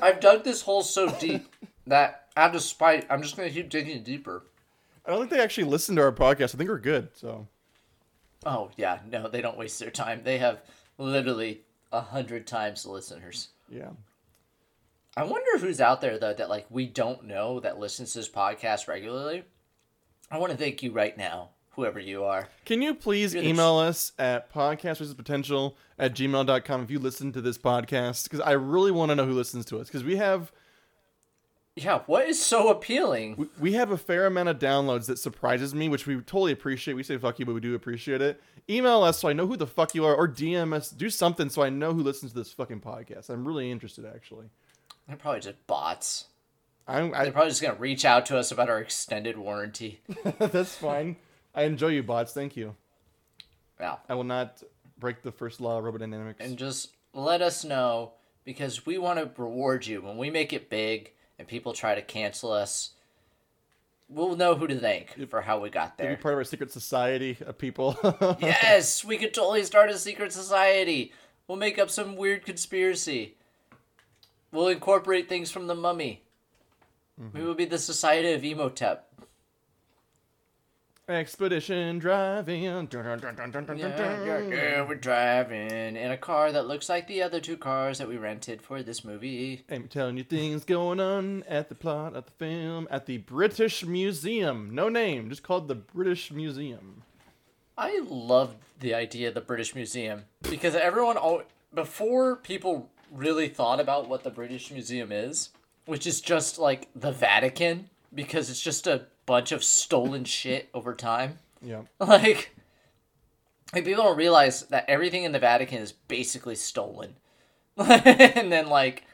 I've 0.02 0.20
dug 0.20 0.44
this 0.44 0.60
hole 0.60 0.82
so 0.82 1.08
deep 1.18 1.56
that 1.86 2.26
out 2.36 2.54
of 2.54 2.60
spite, 2.60 3.06
I'm 3.08 3.22
just 3.22 3.34
gonna 3.34 3.48
keep 3.48 3.70
digging 3.70 4.02
deeper. 4.02 4.44
I 5.06 5.10
don't 5.10 5.20
think 5.20 5.30
they 5.30 5.40
actually 5.40 5.64
listen 5.64 5.96
to 5.96 6.02
our 6.02 6.12
podcast. 6.12 6.54
I 6.54 6.58
think 6.58 6.68
we're 6.70 6.78
good. 6.78 7.10
So 7.14 7.46
Oh 8.44 8.70
yeah, 8.76 8.98
no, 9.10 9.28
they 9.28 9.40
don't 9.40 9.58
waste 9.58 9.78
their 9.80 9.90
time. 9.90 10.22
They 10.24 10.38
have 10.38 10.60
literally 10.98 11.62
a 11.92 12.00
hundred 12.00 12.46
times 12.46 12.82
the 12.82 12.90
listeners. 12.90 13.48
yeah. 13.68 13.90
I 15.18 15.24
wonder 15.24 15.58
who's 15.58 15.80
out 15.80 16.02
there 16.02 16.18
though 16.18 16.34
that 16.34 16.50
like 16.50 16.66
we 16.68 16.86
don't 16.86 17.24
know 17.24 17.58
that 17.60 17.78
listens 17.78 18.12
to 18.12 18.18
this 18.18 18.28
podcast 18.28 18.86
regularly. 18.86 19.44
I 20.30 20.38
want 20.38 20.52
to 20.52 20.58
thank 20.58 20.82
you 20.82 20.92
right 20.92 21.16
now, 21.16 21.50
whoever 21.70 21.98
you 21.98 22.24
are. 22.24 22.48
Can 22.66 22.82
you 22.82 22.94
please 22.94 23.32
You're 23.32 23.42
the 23.42 23.48
email 23.48 23.76
us 23.76 24.12
at 24.18 24.52
podcastversuspotential 24.52 25.74
at 25.98 26.14
gmail.com 26.14 26.82
if 26.82 26.90
you 26.90 26.98
listen 26.98 27.32
to 27.32 27.40
this 27.40 27.56
podcast? 27.56 28.24
Because 28.24 28.40
I 28.40 28.52
really 28.52 28.90
want 28.90 29.10
to 29.10 29.14
know 29.14 29.24
who 29.24 29.32
listens 29.32 29.64
to 29.66 29.78
us. 29.78 29.86
Because 29.86 30.04
we 30.04 30.16
have 30.16 30.52
Yeah, 31.76 32.00
what 32.06 32.26
is 32.26 32.42
so 32.42 32.68
appealing? 32.70 33.36
we- 33.36 33.48
we 33.60 33.72
have 33.74 33.90
a 33.90 33.98
fair 33.98 34.24
amount 34.26 34.48
of 34.48 34.58
downloads 34.58 35.06
that 35.06 35.18
surprises 35.18 35.74
me, 35.74 35.88
which 35.90 36.06
we 36.06 36.14
totally 36.16 36.52
appreciate. 36.52 36.94
We 36.94 37.02
say 37.02 37.18
fuck 37.18 37.38
you, 37.38 37.44
but 37.44 37.54
we 37.54 37.60
do 37.60 37.74
appreciate 37.74 38.22
it. 38.22 38.42
Email 38.68 39.02
us 39.02 39.18
so 39.20 39.28
I 39.28 39.34
know 39.34 39.46
who 39.46 39.56
the 39.56 39.66
fuck 39.66 39.94
you 39.94 40.04
are, 40.06 40.14
or 40.14 40.26
DM 40.26 40.72
us, 40.72 40.90
do 40.90 41.10
something 41.10 41.50
so 41.50 41.62
I 41.62 41.68
know 41.68 41.92
who 41.92 42.02
listens 42.02 42.32
to 42.32 42.38
this 42.38 42.50
fucking 42.52 42.80
podcast. 42.80 43.28
I'm 43.30 43.46
really 43.46 43.70
interested, 43.70 44.06
actually. 44.06 44.46
They're 45.06 45.16
probably 45.18 45.40
just 45.42 45.66
bots. 45.66 46.24
I'm, 46.88 47.10
They're 47.10 47.30
probably 47.30 47.50
just 47.50 47.62
gonna 47.62 47.74
reach 47.78 48.04
out 48.04 48.26
to 48.26 48.38
us 48.38 48.50
about 48.50 48.70
our 48.70 48.78
extended 48.80 49.36
warranty. 49.36 50.00
that's 50.38 50.76
fine. 50.76 51.16
I 51.54 51.64
enjoy 51.64 51.88
you, 51.88 52.02
bots. 52.02 52.32
Thank 52.32 52.56
you. 52.56 52.74
Yeah. 53.78 53.96
I 54.08 54.14
will 54.14 54.24
not 54.24 54.62
break 54.98 55.22
the 55.22 55.32
first 55.32 55.60
law 55.60 55.78
of 55.78 55.84
aerodynamics. 55.84 56.36
and 56.40 56.56
just 56.56 56.94
let 57.12 57.42
us 57.42 57.64
know 57.64 58.12
because 58.44 58.86
we 58.86 58.98
want 58.98 59.18
to 59.18 59.42
reward 59.42 59.86
you 59.86 60.00
when 60.00 60.16
we 60.16 60.30
make 60.30 60.52
it 60.52 60.70
big 60.70 61.12
and 61.38 61.48
people 61.48 61.72
try 61.72 61.94
to 61.94 62.02
cancel 62.02 62.52
us 62.52 62.90
we'll 64.08 64.36
know 64.36 64.54
who 64.54 64.66
to 64.66 64.78
thank 64.78 65.28
for 65.28 65.40
how 65.40 65.58
we 65.58 65.70
got 65.70 65.98
there. 65.98 66.10
Be 66.10 66.22
part 66.22 66.34
of 66.34 66.38
our 66.38 66.44
secret 66.44 66.70
society 66.70 67.36
of 67.44 67.58
people. 67.58 67.98
yes 68.40 69.04
we 69.04 69.18
could 69.18 69.34
totally 69.34 69.64
start 69.64 69.90
a 69.90 69.98
secret 69.98 70.32
society. 70.32 71.12
We'll 71.48 71.58
make 71.58 71.78
up 71.78 71.90
some 71.90 72.16
weird 72.16 72.44
conspiracy. 72.44 73.36
We'll 74.52 74.68
incorporate 74.68 75.28
things 75.28 75.50
from 75.50 75.66
the 75.66 75.74
mummy. 75.74 76.22
We 77.18 77.24
mm-hmm. 77.24 77.44
will 77.44 77.54
be 77.54 77.64
the 77.64 77.78
society 77.78 78.32
of 78.32 78.44
Imhotep 78.44 79.05
Expedition 81.08 82.00
driving. 82.00 82.64
Dun, 82.64 82.86
dun, 82.88 83.50
dun, 83.52 83.78
yeah, 83.78 84.24
yeah, 84.24 84.38
yeah, 84.40 84.88
we're 84.88 84.96
driving 84.96 85.96
in 85.96 86.10
a 86.10 86.16
car 86.16 86.50
that 86.50 86.66
looks 86.66 86.88
like 86.88 87.06
the 87.06 87.22
other 87.22 87.38
two 87.38 87.56
cars 87.56 87.98
that 87.98 88.08
we 88.08 88.16
rented 88.16 88.60
for 88.60 88.82
this 88.82 89.04
movie 89.04 89.64
I'm 89.70 89.86
telling 89.86 90.16
you 90.16 90.24
things 90.24 90.64
going 90.64 90.98
on 90.98 91.44
at 91.44 91.68
the 91.68 91.76
plot 91.76 92.16
of 92.16 92.24
the 92.24 92.32
film 92.32 92.88
at 92.90 93.06
the 93.06 93.18
British 93.18 93.86
Museum. 93.86 94.74
No 94.74 94.88
name, 94.88 95.30
just 95.30 95.44
called 95.44 95.68
the 95.68 95.76
British 95.76 96.32
Museum. 96.32 97.02
I 97.78 98.00
love 98.08 98.56
the 98.80 98.92
idea 98.92 99.28
of 99.28 99.34
the 99.34 99.40
British 99.40 99.76
Museum 99.76 100.24
because 100.42 100.74
everyone, 100.74 101.18
before 101.72 102.34
people 102.34 102.90
really 103.12 103.48
thought 103.48 103.78
about 103.78 104.08
what 104.08 104.24
the 104.24 104.30
British 104.30 104.72
Museum 104.72 105.12
is, 105.12 105.50
which 105.84 106.04
is 106.04 106.20
just 106.20 106.58
like 106.58 106.88
the 106.96 107.12
Vatican, 107.12 107.90
because 108.12 108.50
it's 108.50 108.60
just 108.60 108.88
a 108.88 109.06
bunch 109.26 109.52
of 109.52 109.62
stolen 109.62 110.24
shit 110.24 110.68
over 110.72 110.94
time. 110.94 111.38
Yeah. 111.62 111.82
Like, 112.00 112.54
like 113.74 113.84
people 113.84 114.04
don't 114.04 114.16
realize 114.16 114.62
that 114.64 114.88
everything 114.88 115.24
in 115.24 115.32
the 115.32 115.40
Vatican 115.40 115.78
is 115.78 115.92
basically 115.92 116.54
stolen, 116.54 117.16
and 117.76 118.52
then 118.52 118.68
like 118.68 119.04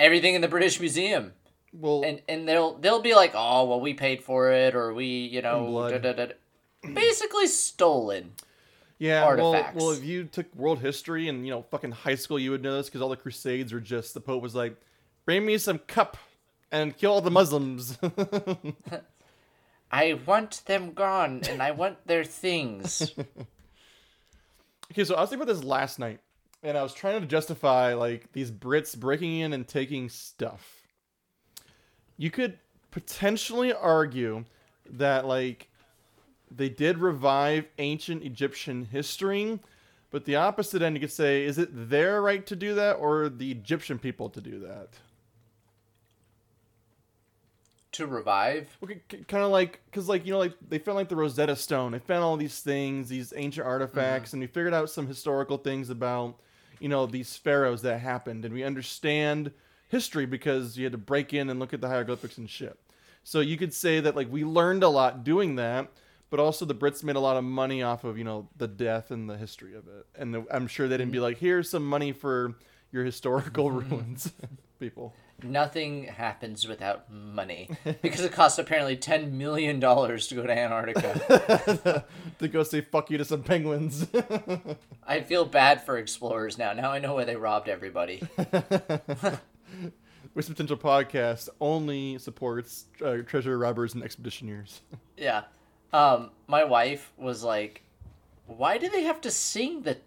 everything 0.00 0.34
in 0.34 0.40
the 0.40 0.48
British 0.48 0.80
Museum 0.80 1.32
Well, 1.72 2.02
and 2.02 2.20
and 2.28 2.48
they'll 2.48 2.74
they'll 2.78 3.00
be 3.00 3.14
like, 3.14 3.32
oh 3.34 3.66
well, 3.66 3.80
we 3.80 3.94
paid 3.94 4.24
for 4.24 4.50
it, 4.50 4.74
or 4.74 4.92
we 4.92 5.06
you 5.06 5.40
know, 5.40 5.88
da, 5.88 5.98
da, 5.98 6.12
da, 6.12 6.26
da." 6.26 6.32
basically 6.94 7.46
stolen. 7.46 8.32
yeah. 8.98 9.24
Well, 9.34 9.72
well, 9.74 9.90
if 9.92 10.04
you 10.04 10.24
took 10.24 10.52
world 10.56 10.80
history 10.80 11.28
and 11.28 11.46
you 11.46 11.52
know 11.52 11.62
fucking 11.70 11.92
high 11.92 12.16
school, 12.16 12.38
you 12.38 12.50
would 12.50 12.62
know 12.62 12.76
this 12.76 12.86
because 12.86 13.02
all 13.02 13.08
the 13.08 13.16
Crusades 13.16 13.72
were 13.72 13.80
just 13.80 14.14
the 14.14 14.20
Pope 14.20 14.42
was 14.42 14.54
like, 14.54 14.76
bring 15.24 15.46
me 15.46 15.58
some 15.58 15.78
cup 15.78 16.16
and 16.72 16.96
kill 16.96 17.12
all 17.12 17.20
the 17.20 17.30
Muslims. 17.30 17.98
I 19.90 20.20
want 20.26 20.62
them 20.66 20.92
gone, 20.92 21.42
and 21.48 21.62
I 21.62 21.72
want 21.72 22.06
their 22.06 22.24
things. 22.24 23.12
Okay, 24.92 25.04
so 25.04 25.14
I 25.14 25.20
was 25.20 25.30
thinking 25.30 25.44
about 25.44 25.54
this 25.54 25.64
last 25.64 26.00
night, 26.00 26.18
and 26.64 26.76
I 26.76 26.82
was 26.82 26.92
trying 26.92 27.20
to 27.20 27.26
justify 27.26 27.94
like 27.94 28.32
these 28.32 28.50
Brits 28.50 28.98
breaking 28.98 29.38
in 29.38 29.52
and 29.52 29.66
taking 29.66 30.08
stuff. 30.08 30.82
You 32.16 32.30
could 32.30 32.58
potentially 32.90 33.72
argue 33.72 34.44
that 34.90 35.26
like 35.26 35.68
they 36.50 36.68
did 36.68 36.98
revive 36.98 37.66
ancient 37.78 38.24
Egyptian 38.24 38.84
history, 38.84 39.60
but 40.10 40.24
the 40.24 40.34
opposite 40.34 40.82
end 40.82 40.96
you 40.96 41.00
could 41.00 41.12
say 41.12 41.44
is 41.44 41.56
it 41.56 41.68
their 41.88 42.20
right 42.20 42.44
to 42.46 42.56
do 42.56 42.74
that 42.74 42.94
or 42.94 43.28
the 43.28 43.52
Egyptian 43.52 43.96
people 43.96 44.28
to 44.30 44.40
do 44.40 44.58
that? 44.58 44.88
To 47.92 48.06
revive, 48.06 48.76
Okay, 48.82 49.00
kind 49.26 49.42
of 49.42 49.50
like 49.50 49.80
because 49.86 50.08
like 50.08 50.24
you 50.24 50.32
know 50.32 50.38
like 50.38 50.54
they 50.68 50.78
found 50.78 50.96
like 50.96 51.08
the 51.08 51.16
Rosetta 51.16 51.56
Stone. 51.56 51.92
They 51.92 51.98
found 51.98 52.22
all 52.22 52.36
these 52.36 52.60
things, 52.60 53.08
these 53.08 53.32
ancient 53.36 53.66
artifacts, 53.66 54.30
mm-hmm. 54.30 54.36
and 54.36 54.40
we 54.42 54.46
figured 54.46 54.74
out 54.74 54.90
some 54.90 55.06
historical 55.06 55.56
things 55.56 55.90
about 55.90 56.38
you 56.78 56.88
know 56.88 57.06
these 57.06 57.36
pharaohs 57.36 57.82
that 57.82 57.98
happened, 57.98 58.44
and 58.44 58.54
we 58.54 58.62
understand 58.62 59.50
history 59.88 60.24
because 60.24 60.78
you 60.78 60.84
had 60.84 60.92
to 60.92 60.98
break 60.98 61.34
in 61.34 61.50
and 61.50 61.58
look 61.58 61.74
at 61.74 61.80
the 61.80 61.88
hieroglyphics 61.88 62.38
and 62.38 62.48
shit. 62.48 62.78
So 63.24 63.40
you 63.40 63.56
could 63.56 63.74
say 63.74 64.00
that 64.00 64.14
like 64.14 64.30
we 64.30 64.44
learned 64.44 64.84
a 64.84 64.88
lot 64.88 65.24
doing 65.24 65.56
that, 65.56 65.90
but 66.30 66.38
also 66.38 66.64
the 66.64 66.74
Brits 66.74 67.02
made 67.02 67.16
a 67.16 67.20
lot 67.20 67.36
of 67.36 67.44
money 67.44 67.82
off 67.82 68.04
of 68.04 68.16
you 68.16 68.24
know 68.24 68.48
the 68.56 68.68
death 68.68 69.10
and 69.10 69.28
the 69.28 69.36
history 69.36 69.74
of 69.74 69.88
it, 69.88 70.06
and 70.16 70.32
the, 70.32 70.46
I'm 70.50 70.68
sure 70.68 70.86
they 70.86 70.96
didn't 70.96 71.10
be 71.10 71.18
mm-hmm. 71.18 71.24
like 71.24 71.38
here's 71.38 71.68
some 71.68 71.84
money 71.84 72.12
for 72.12 72.54
your 72.92 73.04
historical 73.04 73.70
ruins, 73.70 74.32
people. 74.80 75.14
nothing 75.42 76.04
happens 76.04 76.66
without 76.68 77.10
money 77.12 77.68
because 78.02 78.20
it 78.20 78.32
costs 78.32 78.58
apparently 78.58 78.96
ten 78.96 79.38
million 79.38 79.80
dollars 79.80 80.26
to 80.28 80.34
go 80.34 80.42
to 80.46 80.52
Antarctica. 80.56 82.04
to 82.38 82.48
go 82.48 82.62
say 82.62 82.80
fuck 82.80 83.10
you 83.10 83.18
to 83.18 83.24
some 83.24 83.42
penguins. 83.42 84.06
I 85.06 85.20
feel 85.22 85.44
bad 85.44 85.82
for 85.84 85.98
explorers 85.98 86.58
now. 86.58 86.72
Now 86.72 86.90
I 86.92 86.98
know 86.98 87.14
why 87.14 87.24
they 87.24 87.36
robbed 87.36 87.68
everybody. 87.68 88.22
With 90.32 90.46
Potential 90.46 90.76
Podcast 90.76 91.48
only 91.60 92.16
supports 92.18 92.84
uh, 93.04 93.16
treasure 93.26 93.58
robbers 93.58 93.94
and 93.94 94.04
expeditioneers. 94.04 94.78
Yeah. 95.16 95.42
Um, 95.92 96.30
my 96.46 96.62
wife 96.62 97.12
was 97.16 97.42
like, 97.42 97.82
"Why 98.46 98.78
do 98.78 98.88
they 98.88 99.02
have 99.02 99.20
to 99.22 99.30
sing 99.32 99.82
the 99.82 99.98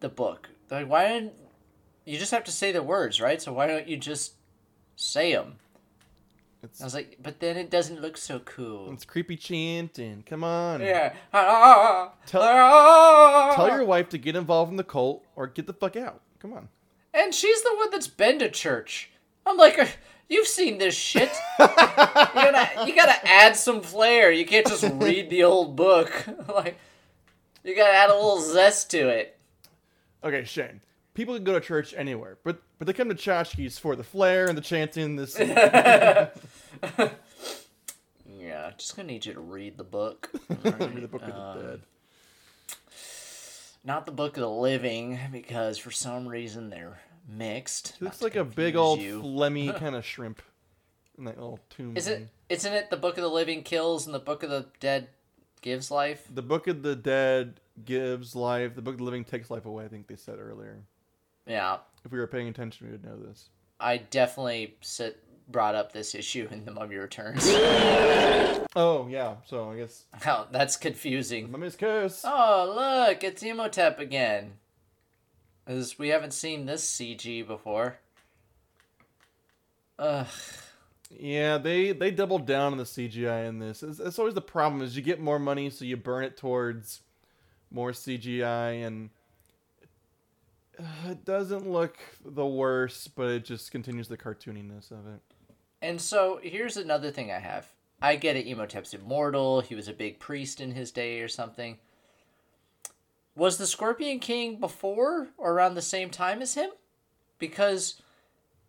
the 0.00 0.10
book? 0.10 0.50
Like, 0.70 0.86
why 0.86 1.08
didn't 1.08 1.32
you 2.10 2.18
just 2.18 2.32
have 2.32 2.44
to 2.44 2.52
say 2.52 2.72
the 2.72 2.82
words, 2.82 3.20
right? 3.20 3.40
So 3.40 3.52
why 3.52 3.66
don't 3.66 3.88
you 3.88 3.96
just 3.96 4.34
say 4.96 5.32
them?" 5.32 5.56
It's 6.62 6.80
I 6.80 6.84
was 6.84 6.94
like, 6.94 7.16
"But 7.22 7.40
then 7.40 7.56
it 7.56 7.70
doesn't 7.70 8.00
look 8.02 8.16
so 8.16 8.38
cool." 8.40 8.92
it's 8.92 9.04
creepy 9.04 9.36
chanting. 9.36 10.22
Come 10.26 10.44
on. 10.44 10.80
Yeah. 10.80 11.14
Tell- 11.32 12.14
Tell, 12.26 13.54
Tell 13.54 13.68
your 13.68 13.84
wife 13.84 14.08
to 14.10 14.18
get 14.18 14.36
involved 14.36 14.70
in 14.70 14.76
the 14.76 14.84
cult 14.84 15.24
or 15.36 15.46
get 15.46 15.66
the 15.66 15.72
fuck 15.72 15.96
out. 15.96 16.20
Come 16.40 16.52
on. 16.52 16.68
And 17.14 17.34
she's 17.34 17.62
the 17.62 17.74
one 17.76 17.90
that's 17.90 18.06
been 18.08 18.38
to 18.40 18.50
church. 18.50 19.10
I'm 19.46 19.56
like, 19.56 19.78
"Uh, 19.78 19.86
you've 20.28 20.46
seen 20.46 20.78
this 20.78 20.94
shit. 20.94 21.30
you 21.58 21.66
gotta, 21.66 22.86
you 22.86 22.94
gotta 22.94 23.26
add 23.26 23.56
some 23.56 23.80
flair. 23.80 24.30
You 24.30 24.44
can't 24.46 24.66
just 24.66 24.84
read 24.94 25.30
the 25.30 25.44
old 25.44 25.76
book. 25.76 26.24
like, 26.54 26.78
you 27.64 27.74
gotta 27.74 27.92
add 27.94 28.10
a 28.10 28.14
little 28.14 28.40
zest 28.40 28.90
to 28.90 29.08
it. 29.08 29.38
Okay, 30.22 30.44
Shane. 30.44 30.80
People 31.14 31.34
can 31.34 31.44
go 31.44 31.52
to 31.54 31.60
church 31.60 31.92
anywhere, 31.96 32.38
but 32.44 32.62
but 32.78 32.86
they 32.86 32.92
come 32.92 33.08
to 33.08 33.14
Chotchkie's 33.14 33.78
for 33.78 33.96
the 33.96 34.04
flair 34.04 34.46
and 34.48 34.56
the 34.56 34.62
chanting. 34.62 35.16
This 35.16 35.38
Yeah, 38.38 38.70
just 38.78 38.96
gonna 38.96 39.08
need 39.08 39.26
you 39.26 39.34
to 39.34 39.40
read 39.40 39.76
the 39.76 39.84
book. 39.84 40.30
Read 40.48 41.02
the 41.02 41.08
Book 41.08 41.22
of 41.22 41.30
Um, 41.30 41.58
the 41.58 41.62
Dead. 41.64 41.80
Not 43.84 44.06
the 44.06 44.12
Book 44.12 44.36
of 44.36 44.42
the 44.42 44.48
Living, 44.48 45.18
because 45.32 45.78
for 45.78 45.90
some 45.90 46.26
reason 46.28 46.70
they're 46.70 47.00
mixed. 47.28 47.94
It 47.96 48.02
looks 48.02 48.22
like 48.22 48.36
a 48.36 48.44
big 48.44 48.76
old 48.76 49.00
you. 49.00 49.22
phlegmy 49.22 49.76
kind 49.78 49.94
of 49.94 50.04
shrimp 50.04 50.42
in 51.18 51.24
that 51.24 51.36
little 51.38 51.60
tomb. 51.70 51.96
Is 51.96 52.06
it? 52.08 52.28
Isn't 52.48 52.72
it 52.72 52.90
the 52.90 52.96
Book 52.96 53.16
of 53.18 53.22
the 53.22 53.30
Living 53.30 53.62
kills 53.62 54.06
and 54.06 54.14
the 54.14 54.18
Book 54.20 54.42
of 54.42 54.50
the 54.50 54.66
Dead 54.80 55.08
gives 55.60 55.90
life? 55.90 56.26
The 56.32 56.42
Book 56.42 56.66
of 56.66 56.82
the 56.82 56.96
Dead 56.96 57.60
gives 57.84 58.34
life. 58.34 58.74
The 58.74 58.82
Book 58.82 58.94
of 58.94 58.98
the 58.98 59.04
Living 59.04 59.24
takes 59.24 59.50
life 59.50 59.66
away. 59.66 59.84
I 59.84 59.88
think 59.88 60.06
they 60.06 60.16
said 60.16 60.38
earlier. 60.38 60.80
Yeah, 61.50 61.78
If 62.04 62.12
we 62.12 62.20
were 62.20 62.28
paying 62.28 62.46
attention, 62.46 62.86
we 62.86 62.92
would 62.92 63.04
know 63.04 63.16
this. 63.16 63.48
I 63.80 63.96
definitely 63.96 64.76
sit, 64.82 65.20
brought 65.50 65.74
up 65.74 65.90
this 65.90 66.14
issue 66.14 66.46
in 66.48 66.64
the 66.64 66.70
Mummy 66.70 66.96
Returns. 66.96 67.50
Oh 68.76 69.08
yeah, 69.08 69.34
so 69.46 69.72
I 69.72 69.78
guess 69.78 70.04
How 70.22 70.42
oh, 70.46 70.48
that's 70.52 70.76
confusing. 70.76 71.50
Mummy's 71.50 71.74
curse. 71.74 72.22
Oh 72.24 72.72
look, 73.08 73.24
it's 73.24 73.42
Imhotep 73.42 73.98
again. 73.98 74.52
As 75.66 75.98
we 75.98 76.10
haven't 76.10 76.34
seen 76.34 76.66
this 76.66 76.88
CG 76.88 77.44
before. 77.44 77.98
Ugh. 79.98 80.28
Yeah, 81.10 81.58
they 81.58 81.90
they 81.90 82.12
doubled 82.12 82.46
down 82.46 82.70
on 82.70 82.78
the 82.78 82.84
CGI 82.84 83.48
in 83.48 83.58
this. 83.58 83.82
It's, 83.82 83.98
it's 83.98 84.20
always 84.20 84.34
the 84.34 84.40
problem 84.40 84.82
is 84.82 84.96
you 84.96 85.02
get 85.02 85.18
more 85.18 85.40
money, 85.40 85.68
so 85.68 85.84
you 85.84 85.96
burn 85.96 86.22
it 86.22 86.36
towards 86.36 87.00
more 87.72 87.90
CGI, 87.90 88.86
and 88.86 89.10
uh, 90.80 91.10
it 91.10 91.24
doesn't 91.24 91.70
look 91.70 91.96
the 92.24 92.46
worst, 92.46 93.14
but 93.14 93.28
it 93.28 93.44
just 93.44 93.70
continues 93.70 94.08
the 94.08 94.16
cartooniness 94.16 94.90
of 94.90 95.06
it. 95.06 95.20
And 95.82 96.00
so 96.00 96.40
here's 96.42 96.76
another 96.76 97.10
thing 97.10 97.30
I 97.30 97.38
have. 97.38 97.68
I 98.02 98.16
get 98.16 98.36
it, 98.36 98.46
Imhotep's 98.46 98.94
immortal. 98.94 99.60
He 99.60 99.74
was 99.74 99.88
a 99.88 99.92
big 99.92 100.18
priest 100.18 100.60
in 100.60 100.72
his 100.72 100.90
day 100.90 101.20
or 101.20 101.28
something. 101.28 101.78
Was 103.36 103.58
the 103.58 103.66
Scorpion 103.66 104.18
King 104.18 104.58
before 104.58 105.28
or 105.36 105.52
around 105.52 105.74
the 105.74 105.82
same 105.82 106.10
time 106.10 106.42
as 106.42 106.54
him? 106.54 106.70
Because 107.38 108.00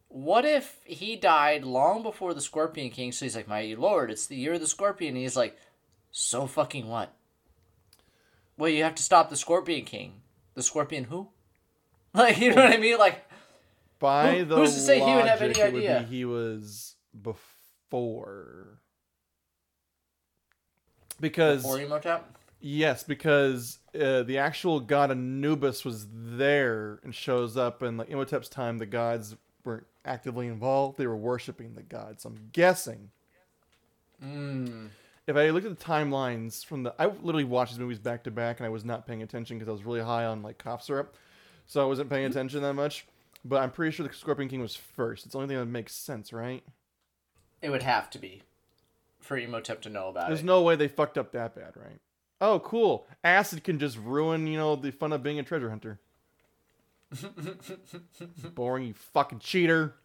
what 0.07 0.45
if 0.45 0.79
he 0.83 1.15
died 1.15 1.63
long 1.63 2.03
before 2.03 2.33
the 2.33 2.41
Scorpion 2.41 2.89
King? 2.89 3.11
So 3.11 3.25
he's 3.25 3.35
like, 3.35 3.47
My 3.47 3.75
lord, 3.77 4.11
it's 4.11 4.27
the 4.27 4.35
year 4.35 4.53
of 4.53 4.59
the 4.59 4.67
Scorpion. 4.67 5.15
And 5.15 5.23
he's 5.23 5.37
like, 5.37 5.57
So 6.11 6.47
fucking 6.47 6.87
what? 6.87 7.13
Well, 8.57 8.69
you 8.69 8.83
have 8.83 8.95
to 8.95 9.03
stop 9.03 9.29
the 9.29 9.37
Scorpion 9.37 9.85
King. 9.85 10.21
The 10.53 10.63
Scorpion 10.63 11.05
who? 11.05 11.29
Like, 12.13 12.39
you 12.39 12.49
know 12.53 12.61
what 12.63 12.73
I 12.73 12.77
mean? 12.77 12.97
Like, 12.97 13.23
By 13.99 14.39
Who- 14.39 14.45
the 14.45 14.55
who's 14.57 14.73
to 14.73 14.79
say 14.81 14.99
he 14.99 15.05
would 15.15 15.25
have 15.27 15.39
logic, 15.41 15.59
any 15.59 15.77
idea? 15.77 16.01
he 16.09 16.25
was 16.25 16.95
before. 17.19 18.79
Because 21.19 21.61
before 21.61 21.79
Imhotep? 21.79 22.37
yes, 22.59 23.03
because 23.03 23.77
uh, 23.99 24.23
the 24.23 24.39
actual 24.39 24.79
god 24.79 25.11
Anubis 25.11 25.85
was 25.85 26.07
there 26.11 26.99
and 27.03 27.13
shows 27.13 27.55
up, 27.57 27.81
and 27.83 27.97
like 27.97 28.09
Imhotep's 28.09 28.49
time, 28.49 28.79
the 28.79 28.85
gods 28.87 29.35
weren't 29.63 29.85
actively 30.03 30.47
involved; 30.47 30.97
they 30.97 31.05
were 31.07 31.15
worshiping 31.15 31.75
the 31.75 31.83
gods. 31.83 32.25
I'm 32.25 32.49
guessing. 32.51 33.11
Mm. 34.23 34.89
if 35.27 35.35
I 35.35 35.49
looked 35.49 35.65
at 35.65 35.77
the 35.79 35.83
timelines 35.83 36.63
from 36.65 36.83
the, 36.83 36.93
I 36.99 37.05
literally 37.07 37.43
watched 37.43 37.71
these 37.73 37.79
movies 37.79 37.97
back 37.99 38.23
to 38.25 38.31
back, 38.31 38.59
and 38.59 38.65
I 38.65 38.69
was 38.69 38.83
not 38.85 39.05
paying 39.07 39.21
attention 39.23 39.57
because 39.57 39.69
I 39.69 39.71
was 39.71 39.83
really 39.83 40.01
high 40.01 40.25
on 40.25 40.41
like 40.43 40.57
cough 40.57 40.83
syrup, 40.83 41.15
so 41.65 41.81
I 41.81 41.85
wasn't 41.85 42.09
paying 42.09 42.25
attention 42.25 42.61
that 42.61 42.73
much. 42.73 43.05
But 43.43 43.61
I'm 43.63 43.71
pretty 43.71 43.91
sure 43.95 44.07
the 44.07 44.13
Scorpion 44.13 44.49
King 44.49 44.61
was 44.61 44.75
first. 44.75 45.25
It's 45.25 45.33
the 45.33 45.39
only 45.39 45.47
thing 45.47 45.57
that 45.57 45.65
makes 45.65 45.95
sense, 45.95 46.31
right? 46.31 46.63
It 47.61 47.69
would 47.69 47.83
have 47.83 48.09
to 48.11 48.19
be 48.19 48.43
for 49.19 49.37
Imhotep 49.37 49.81
to 49.83 49.89
know 49.89 50.09
about 50.09 50.25
it. 50.25 50.27
There's 50.27 50.41
it. 50.41 50.45
no 50.45 50.61
way 50.61 50.75
they 50.75 50.87
fucked 50.87 51.17
up 51.17 51.31
that 51.31 51.55
bad, 51.55 51.73
right? 51.75 51.99
Oh, 52.39 52.59
cool. 52.59 53.07
Acid 53.23 53.63
can 53.63 53.79
just 53.79 53.97
ruin, 53.97 54.47
you 54.47 54.57
know, 54.57 54.75
the 54.75 54.91
fun 54.91 55.13
of 55.13 55.23
being 55.23 55.39
a 55.39 55.43
treasure 55.43 55.69
hunter. 55.69 55.99
Boring, 58.55 58.87
you 58.87 58.93
fucking 58.93 59.39
cheater. 59.39 59.95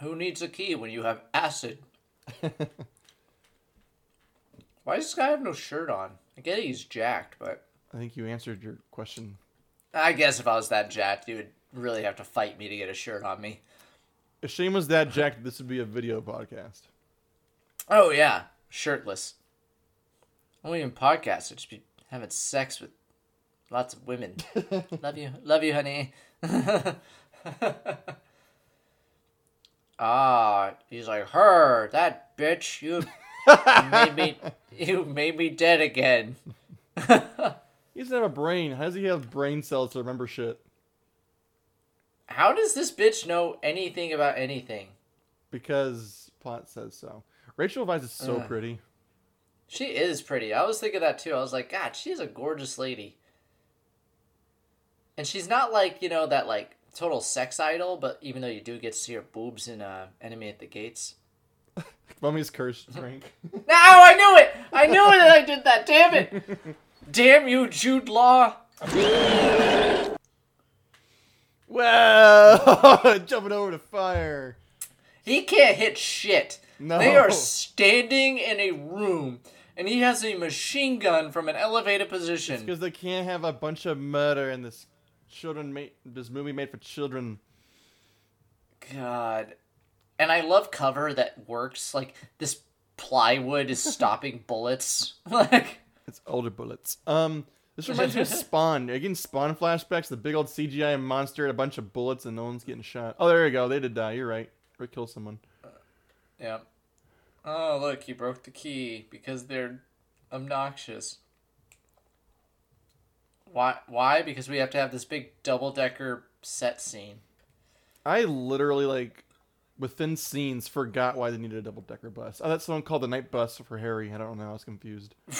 Who 0.00 0.14
needs 0.16 0.42
a 0.42 0.48
key 0.48 0.74
when 0.74 0.90
you 0.90 1.02
have 1.02 1.22
acid? 1.32 1.78
Why 4.84 4.96
does 4.96 5.06
this 5.06 5.14
guy 5.14 5.28
have 5.28 5.42
no 5.42 5.52
shirt 5.52 5.90
on? 5.90 6.12
I 6.36 6.40
get 6.42 6.58
he's 6.58 6.84
jacked, 6.84 7.36
but 7.38 7.64
I 7.92 7.98
think 7.98 8.16
you 8.16 8.26
answered 8.26 8.62
your 8.62 8.76
question. 8.90 9.38
I 9.96 10.12
guess 10.12 10.38
if 10.40 10.46
I 10.46 10.54
was 10.54 10.68
that 10.68 10.90
jacked, 10.90 11.28
you 11.28 11.36
would 11.36 11.48
really 11.72 12.02
have 12.02 12.16
to 12.16 12.24
fight 12.24 12.58
me 12.58 12.68
to 12.68 12.76
get 12.76 12.88
a 12.90 12.94
shirt 12.94 13.24
on 13.24 13.40
me. 13.40 13.60
If 14.42 14.50
Shane 14.50 14.74
was 14.74 14.88
that 14.88 15.10
jacked, 15.10 15.42
this 15.42 15.58
would 15.58 15.68
be 15.68 15.78
a 15.78 15.84
video 15.84 16.20
podcast. 16.20 16.82
Oh 17.88 18.10
yeah, 18.10 18.42
shirtless. 18.68 19.34
I 20.62 20.68
won't 20.68 20.80
even 20.80 20.90
podcast. 20.90 21.50
I'd 21.50 21.58
just 21.58 21.70
be 21.70 21.82
having 22.10 22.30
sex 22.30 22.80
with 22.80 22.90
lots 23.70 23.94
of 23.94 24.06
women. 24.06 24.36
love 25.02 25.16
you, 25.16 25.30
love 25.42 25.64
you, 25.64 25.72
honey. 25.72 26.12
ah, 29.98 30.74
he's 30.90 31.08
like 31.08 31.30
her, 31.30 31.88
that 31.92 32.36
bitch. 32.36 32.82
You 32.82 33.02
made 33.90 34.14
me, 34.14 34.38
you 34.76 35.04
made 35.04 35.36
me 35.36 35.48
dead 35.48 35.80
again. 35.80 36.36
He 37.96 38.02
doesn't 38.02 38.14
have 38.14 38.26
a 38.26 38.28
brain. 38.28 38.72
How 38.72 38.84
does 38.84 38.94
he 38.94 39.04
have 39.04 39.30
brain 39.30 39.62
cells 39.62 39.92
to 39.92 40.00
remember 40.00 40.26
shit? 40.26 40.60
How 42.26 42.52
does 42.52 42.74
this 42.74 42.92
bitch 42.92 43.26
know 43.26 43.56
anything 43.62 44.12
about 44.12 44.36
anything? 44.36 44.88
Because 45.50 46.30
plot 46.40 46.68
says 46.68 46.94
so. 46.94 47.22
Rachel 47.56 47.86
Weisz 47.86 48.04
is 48.04 48.12
so 48.12 48.36
Ugh. 48.36 48.46
pretty. 48.46 48.80
She 49.66 49.86
is 49.86 50.20
pretty. 50.20 50.52
I 50.52 50.64
was 50.64 50.78
thinking 50.78 51.00
that 51.00 51.18
too. 51.18 51.32
I 51.32 51.40
was 51.40 51.54
like, 51.54 51.72
God, 51.72 51.96
she's 51.96 52.20
a 52.20 52.26
gorgeous 52.26 52.76
lady. 52.76 53.16
And 55.16 55.26
she's 55.26 55.48
not 55.48 55.72
like, 55.72 56.02
you 56.02 56.10
know, 56.10 56.26
that 56.26 56.46
like 56.46 56.76
total 56.94 57.22
sex 57.22 57.58
idol, 57.58 57.96
but 57.96 58.18
even 58.20 58.42
though 58.42 58.48
you 58.48 58.60
do 58.60 58.78
get 58.78 58.92
to 58.92 58.98
see 58.98 59.14
her 59.14 59.22
boobs 59.22 59.68
in 59.68 59.80
uh, 59.80 60.08
Enemy 60.20 60.50
at 60.50 60.58
the 60.58 60.66
Gates. 60.66 61.14
Mummy's 62.20 62.50
curse 62.50 62.84
drink. 62.84 63.32
No, 63.54 63.62
I 63.74 64.14
knew 64.14 64.36
it! 64.44 64.54
I 64.70 64.86
knew 64.86 65.02
that 65.02 65.30
I 65.30 65.42
did 65.46 65.64
that, 65.64 65.86
damn 65.86 66.12
it! 66.12 66.58
Damn 67.10 67.48
you, 67.48 67.68
Jude 67.68 68.08
Law! 68.08 68.56
Well, 71.68 73.18
Jumping 73.26 73.52
over 73.52 73.70
the 73.72 73.78
fire. 73.78 74.56
He 75.24 75.42
can't 75.42 75.76
hit 75.76 75.98
shit. 75.98 76.60
No. 76.78 76.98
They 76.98 77.16
are 77.16 77.30
standing 77.30 78.38
in 78.38 78.60
a 78.60 78.70
room, 78.72 79.40
and 79.76 79.88
he 79.88 80.00
has 80.00 80.24
a 80.24 80.34
machine 80.34 80.98
gun 80.98 81.32
from 81.32 81.48
an 81.48 81.56
elevated 81.56 82.08
position. 82.08 82.60
Because 82.60 82.80
they 82.80 82.90
can't 82.90 83.26
have 83.26 83.44
a 83.44 83.52
bunch 83.52 83.86
of 83.86 83.98
murder 83.98 84.50
in 84.50 84.62
this 84.62 84.86
children 85.28 85.72
made 85.72 85.92
this 86.04 86.30
movie 86.30 86.52
made 86.52 86.70
for 86.70 86.76
children. 86.78 87.38
God. 88.94 89.54
And 90.18 90.32
I 90.32 90.40
love 90.42 90.70
cover 90.70 91.12
that 91.14 91.48
works. 91.48 91.94
Like 91.94 92.14
this 92.38 92.60
plywood 92.96 93.70
is 93.70 93.82
stopping 93.82 94.44
bullets. 94.46 95.14
Like 95.30 95.78
It's 96.06 96.20
older 96.26 96.50
bullets. 96.50 96.98
Um, 97.06 97.46
this 97.74 97.88
reminds 97.88 98.14
me 98.14 98.22
of 98.22 98.28
Spawn. 98.44 98.88
Again, 98.90 99.14
Spawn 99.14 99.54
flashbacks. 99.56 100.08
The 100.08 100.16
big 100.16 100.34
old 100.34 100.46
CGI 100.46 101.00
monster 101.00 101.44
and 101.44 101.50
a 101.50 101.54
bunch 101.54 101.78
of 101.78 101.92
bullets, 101.92 102.24
and 102.24 102.36
no 102.36 102.44
one's 102.44 102.64
getting 102.64 102.82
shot. 102.82 103.16
Oh, 103.18 103.28
there 103.28 103.44
you 103.46 103.52
go. 103.52 103.68
They 103.68 103.80
did 103.80 103.94
die. 103.94 104.12
You're 104.12 104.26
right. 104.26 104.50
Or 104.78 104.86
kill 104.86 105.06
someone. 105.06 105.38
Yeah. 106.40 106.58
Oh 107.44 107.78
look, 107.80 108.02
he 108.02 108.12
broke 108.12 108.42
the 108.42 108.50
key 108.50 109.06
because 109.10 109.46
they're 109.46 109.80
obnoxious. 110.32 111.18
Why 113.50 113.76
why? 113.86 114.22
Because 114.22 114.48
we 114.48 114.58
have 114.58 114.70
to 114.70 114.78
have 114.78 114.90
this 114.92 115.04
big 115.04 115.30
double 115.42 115.70
decker 115.70 116.24
set 116.42 116.80
scene. 116.80 117.20
I 118.04 118.24
literally 118.24 118.84
like 118.84 119.24
within 119.78 120.16
scenes 120.16 120.68
forgot 120.68 121.16
why 121.16 121.30
they 121.30 121.38
needed 121.38 121.58
a 121.58 121.62
double 121.62 121.82
decker 121.82 122.10
bus. 122.10 122.40
Oh, 122.42 122.48
that's 122.48 122.64
someone 122.64 122.82
called 122.82 123.02
the 123.02 123.08
night 123.08 123.30
bus 123.30 123.58
for 123.58 123.78
Harry. 123.78 124.12
I 124.12 124.18
don't 124.18 124.38
know. 124.38 124.50
I 124.50 124.52
was 124.52 124.64
confused. 124.64 125.14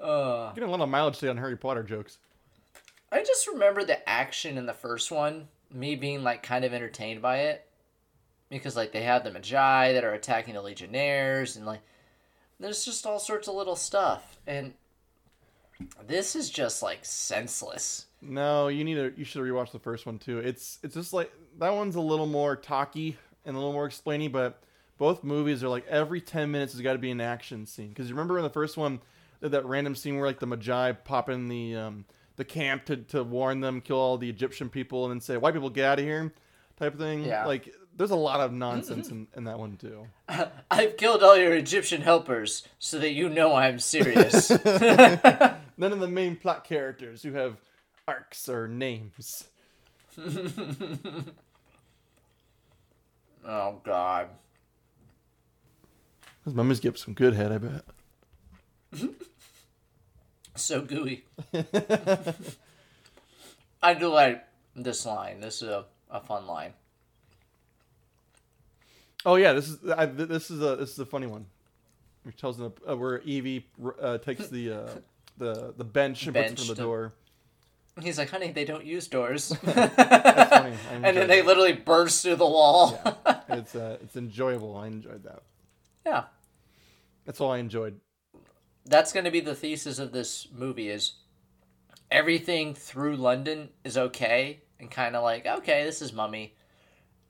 uh 0.00 0.52
Getting 0.52 0.68
a 0.68 0.70
lot 0.70 0.80
of 0.80 0.88
mileage 0.88 1.18
today 1.18 1.30
on 1.30 1.36
Harry 1.36 1.56
Potter 1.56 1.82
jokes. 1.82 2.18
I 3.10 3.22
just 3.22 3.48
remember 3.48 3.84
the 3.84 4.06
action 4.08 4.58
in 4.58 4.66
the 4.66 4.74
first 4.74 5.10
one, 5.10 5.48
me 5.72 5.96
being 5.96 6.22
like 6.22 6.42
kind 6.42 6.64
of 6.64 6.74
entertained 6.74 7.22
by 7.22 7.38
it. 7.38 7.64
Because 8.50 8.76
like 8.76 8.92
they 8.92 9.02
have 9.02 9.24
the 9.24 9.30
Magi 9.30 9.92
that 9.92 10.04
are 10.04 10.14
attacking 10.14 10.54
the 10.54 10.62
Legionnaires 10.62 11.56
and 11.56 11.66
like 11.66 11.80
there's 12.60 12.84
just 12.84 13.06
all 13.06 13.18
sorts 13.18 13.48
of 13.48 13.54
little 13.54 13.76
stuff. 13.76 14.38
And 14.46 14.74
this 16.06 16.34
is 16.34 16.50
just 16.50 16.82
like 16.82 17.04
senseless. 17.04 18.06
No, 18.20 18.68
you 18.68 18.84
need 18.84 18.94
to. 18.94 19.12
You 19.16 19.24
should 19.24 19.42
rewatch 19.42 19.72
the 19.72 19.78
first 19.78 20.06
one 20.06 20.18
too. 20.18 20.38
It's 20.38 20.78
it's 20.82 20.94
just 20.94 21.12
like 21.12 21.32
that 21.58 21.72
one's 21.72 21.96
a 21.96 22.00
little 22.00 22.26
more 22.26 22.56
talky 22.56 23.16
and 23.44 23.54
a 23.54 23.58
little 23.58 23.72
more 23.72 23.88
explainy, 23.88 24.30
but 24.30 24.60
both 24.98 25.22
movies 25.22 25.62
are 25.62 25.68
like 25.68 25.86
every 25.86 26.20
ten 26.20 26.50
minutes 26.50 26.72
has 26.72 26.82
got 26.82 26.94
to 26.94 26.98
be 26.98 27.10
an 27.10 27.20
action 27.20 27.66
scene. 27.66 27.88
Because 27.88 28.08
you 28.08 28.14
remember 28.14 28.36
in 28.38 28.44
the 28.44 28.50
first 28.50 28.76
one, 28.76 29.00
that, 29.40 29.50
that 29.50 29.64
random 29.66 29.94
scene 29.94 30.16
where 30.16 30.26
like 30.26 30.40
the 30.40 30.46
Magi 30.46 30.92
pop 30.92 31.28
in 31.28 31.48
the 31.48 31.76
um, 31.76 32.04
the 32.36 32.44
camp 32.44 32.86
to 32.86 32.96
to 32.96 33.22
warn 33.22 33.60
them, 33.60 33.80
kill 33.80 33.98
all 33.98 34.18
the 34.18 34.28
Egyptian 34.28 34.68
people, 34.68 35.04
and 35.04 35.12
then 35.14 35.20
say 35.20 35.36
white 35.36 35.54
people 35.54 35.70
get 35.70 35.84
out 35.84 35.98
of 35.98 36.04
here, 36.04 36.32
type 36.76 36.94
of 36.94 36.98
thing. 36.98 37.24
Yeah. 37.24 37.46
Like 37.46 37.72
there's 37.96 38.10
a 38.10 38.16
lot 38.16 38.40
of 38.40 38.52
nonsense 38.52 39.08
in, 39.10 39.26
in 39.36 39.44
that 39.44 39.58
one 39.58 39.76
too. 39.76 40.06
I've 40.70 40.96
killed 40.96 41.22
all 41.22 41.36
your 41.36 41.54
Egyptian 41.54 42.00
helpers 42.00 42.66
so 42.78 42.98
that 42.98 43.12
you 43.12 43.28
know 43.28 43.54
I'm 43.54 43.78
serious. 43.78 44.50
None 45.80 45.92
of 45.92 46.00
the 46.00 46.08
main 46.08 46.36
plot 46.36 46.64
characters 46.64 47.22
who 47.22 47.32
have 47.34 47.58
arcs 48.08 48.48
or 48.48 48.66
names. 48.66 49.44
oh 53.46 53.80
god. 53.84 54.28
Those 56.44 56.54
mummies 56.54 56.80
give 56.80 56.98
some 56.98 57.14
good 57.14 57.34
head, 57.34 57.52
I 57.52 57.58
bet. 57.58 57.84
So 60.58 60.80
gooey. 60.82 61.24
I 63.80 63.94
do 63.94 64.08
like 64.08 64.44
this 64.74 65.06
line. 65.06 65.40
This 65.40 65.62
is 65.62 65.68
a, 65.68 65.84
a 66.10 66.20
fun 66.20 66.48
line. 66.48 66.72
Oh 69.24 69.36
yeah, 69.36 69.52
this 69.52 69.68
is 69.68 69.78
I, 69.88 70.06
this 70.06 70.50
is 70.50 70.60
a 70.60 70.74
this 70.74 70.90
is 70.90 70.98
a 70.98 71.06
funny 71.06 71.28
one. 71.28 71.46
Which 72.24 72.36
tells 72.38 72.58
them 72.58 72.72
uh, 72.88 72.96
where 72.96 73.20
Evie 73.20 73.66
uh, 74.02 74.18
takes 74.18 74.48
the 74.48 74.72
uh, 74.72 74.88
the 75.36 75.74
the 75.76 75.84
bench 75.84 76.26
and 76.26 76.34
puts 76.34 76.50
it 76.50 76.58
from 76.58 76.66
the 76.66 76.74
to- 76.74 76.82
door. 76.82 77.12
He's 78.00 78.18
like, 78.18 78.30
honey, 78.30 78.52
they 78.52 78.64
don't 78.64 78.84
use 78.84 79.08
doors. 79.08 79.54
Funny. 79.64 80.76
And 80.90 81.16
then 81.16 81.28
they 81.28 81.40
that. 81.40 81.46
literally 81.46 81.72
burst 81.72 82.22
through 82.22 82.36
the 82.36 82.46
wall. 82.46 83.00
it's 83.48 83.74
uh, 83.74 83.98
it's 84.02 84.16
enjoyable. 84.16 84.76
I 84.76 84.86
enjoyed 84.86 85.22
that. 85.24 85.42
yeah. 86.04 86.24
That's 87.24 87.40
all 87.40 87.52
I 87.52 87.58
enjoyed. 87.58 88.00
That's 88.86 89.12
going 89.12 89.24
to 89.24 89.30
be 89.30 89.40
the 89.40 89.54
thesis 89.54 89.98
of 89.98 90.12
this 90.12 90.48
movie 90.50 90.88
is 90.88 91.12
everything 92.10 92.74
through 92.74 93.16
London 93.16 93.68
is 93.84 93.98
okay 93.98 94.62
and 94.80 94.90
kind 94.90 95.14
of 95.14 95.22
like, 95.22 95.46
okay, 95.46 95.84
this 95.84 96.00
is 96.00 96.12
mummy. 96.12 96.54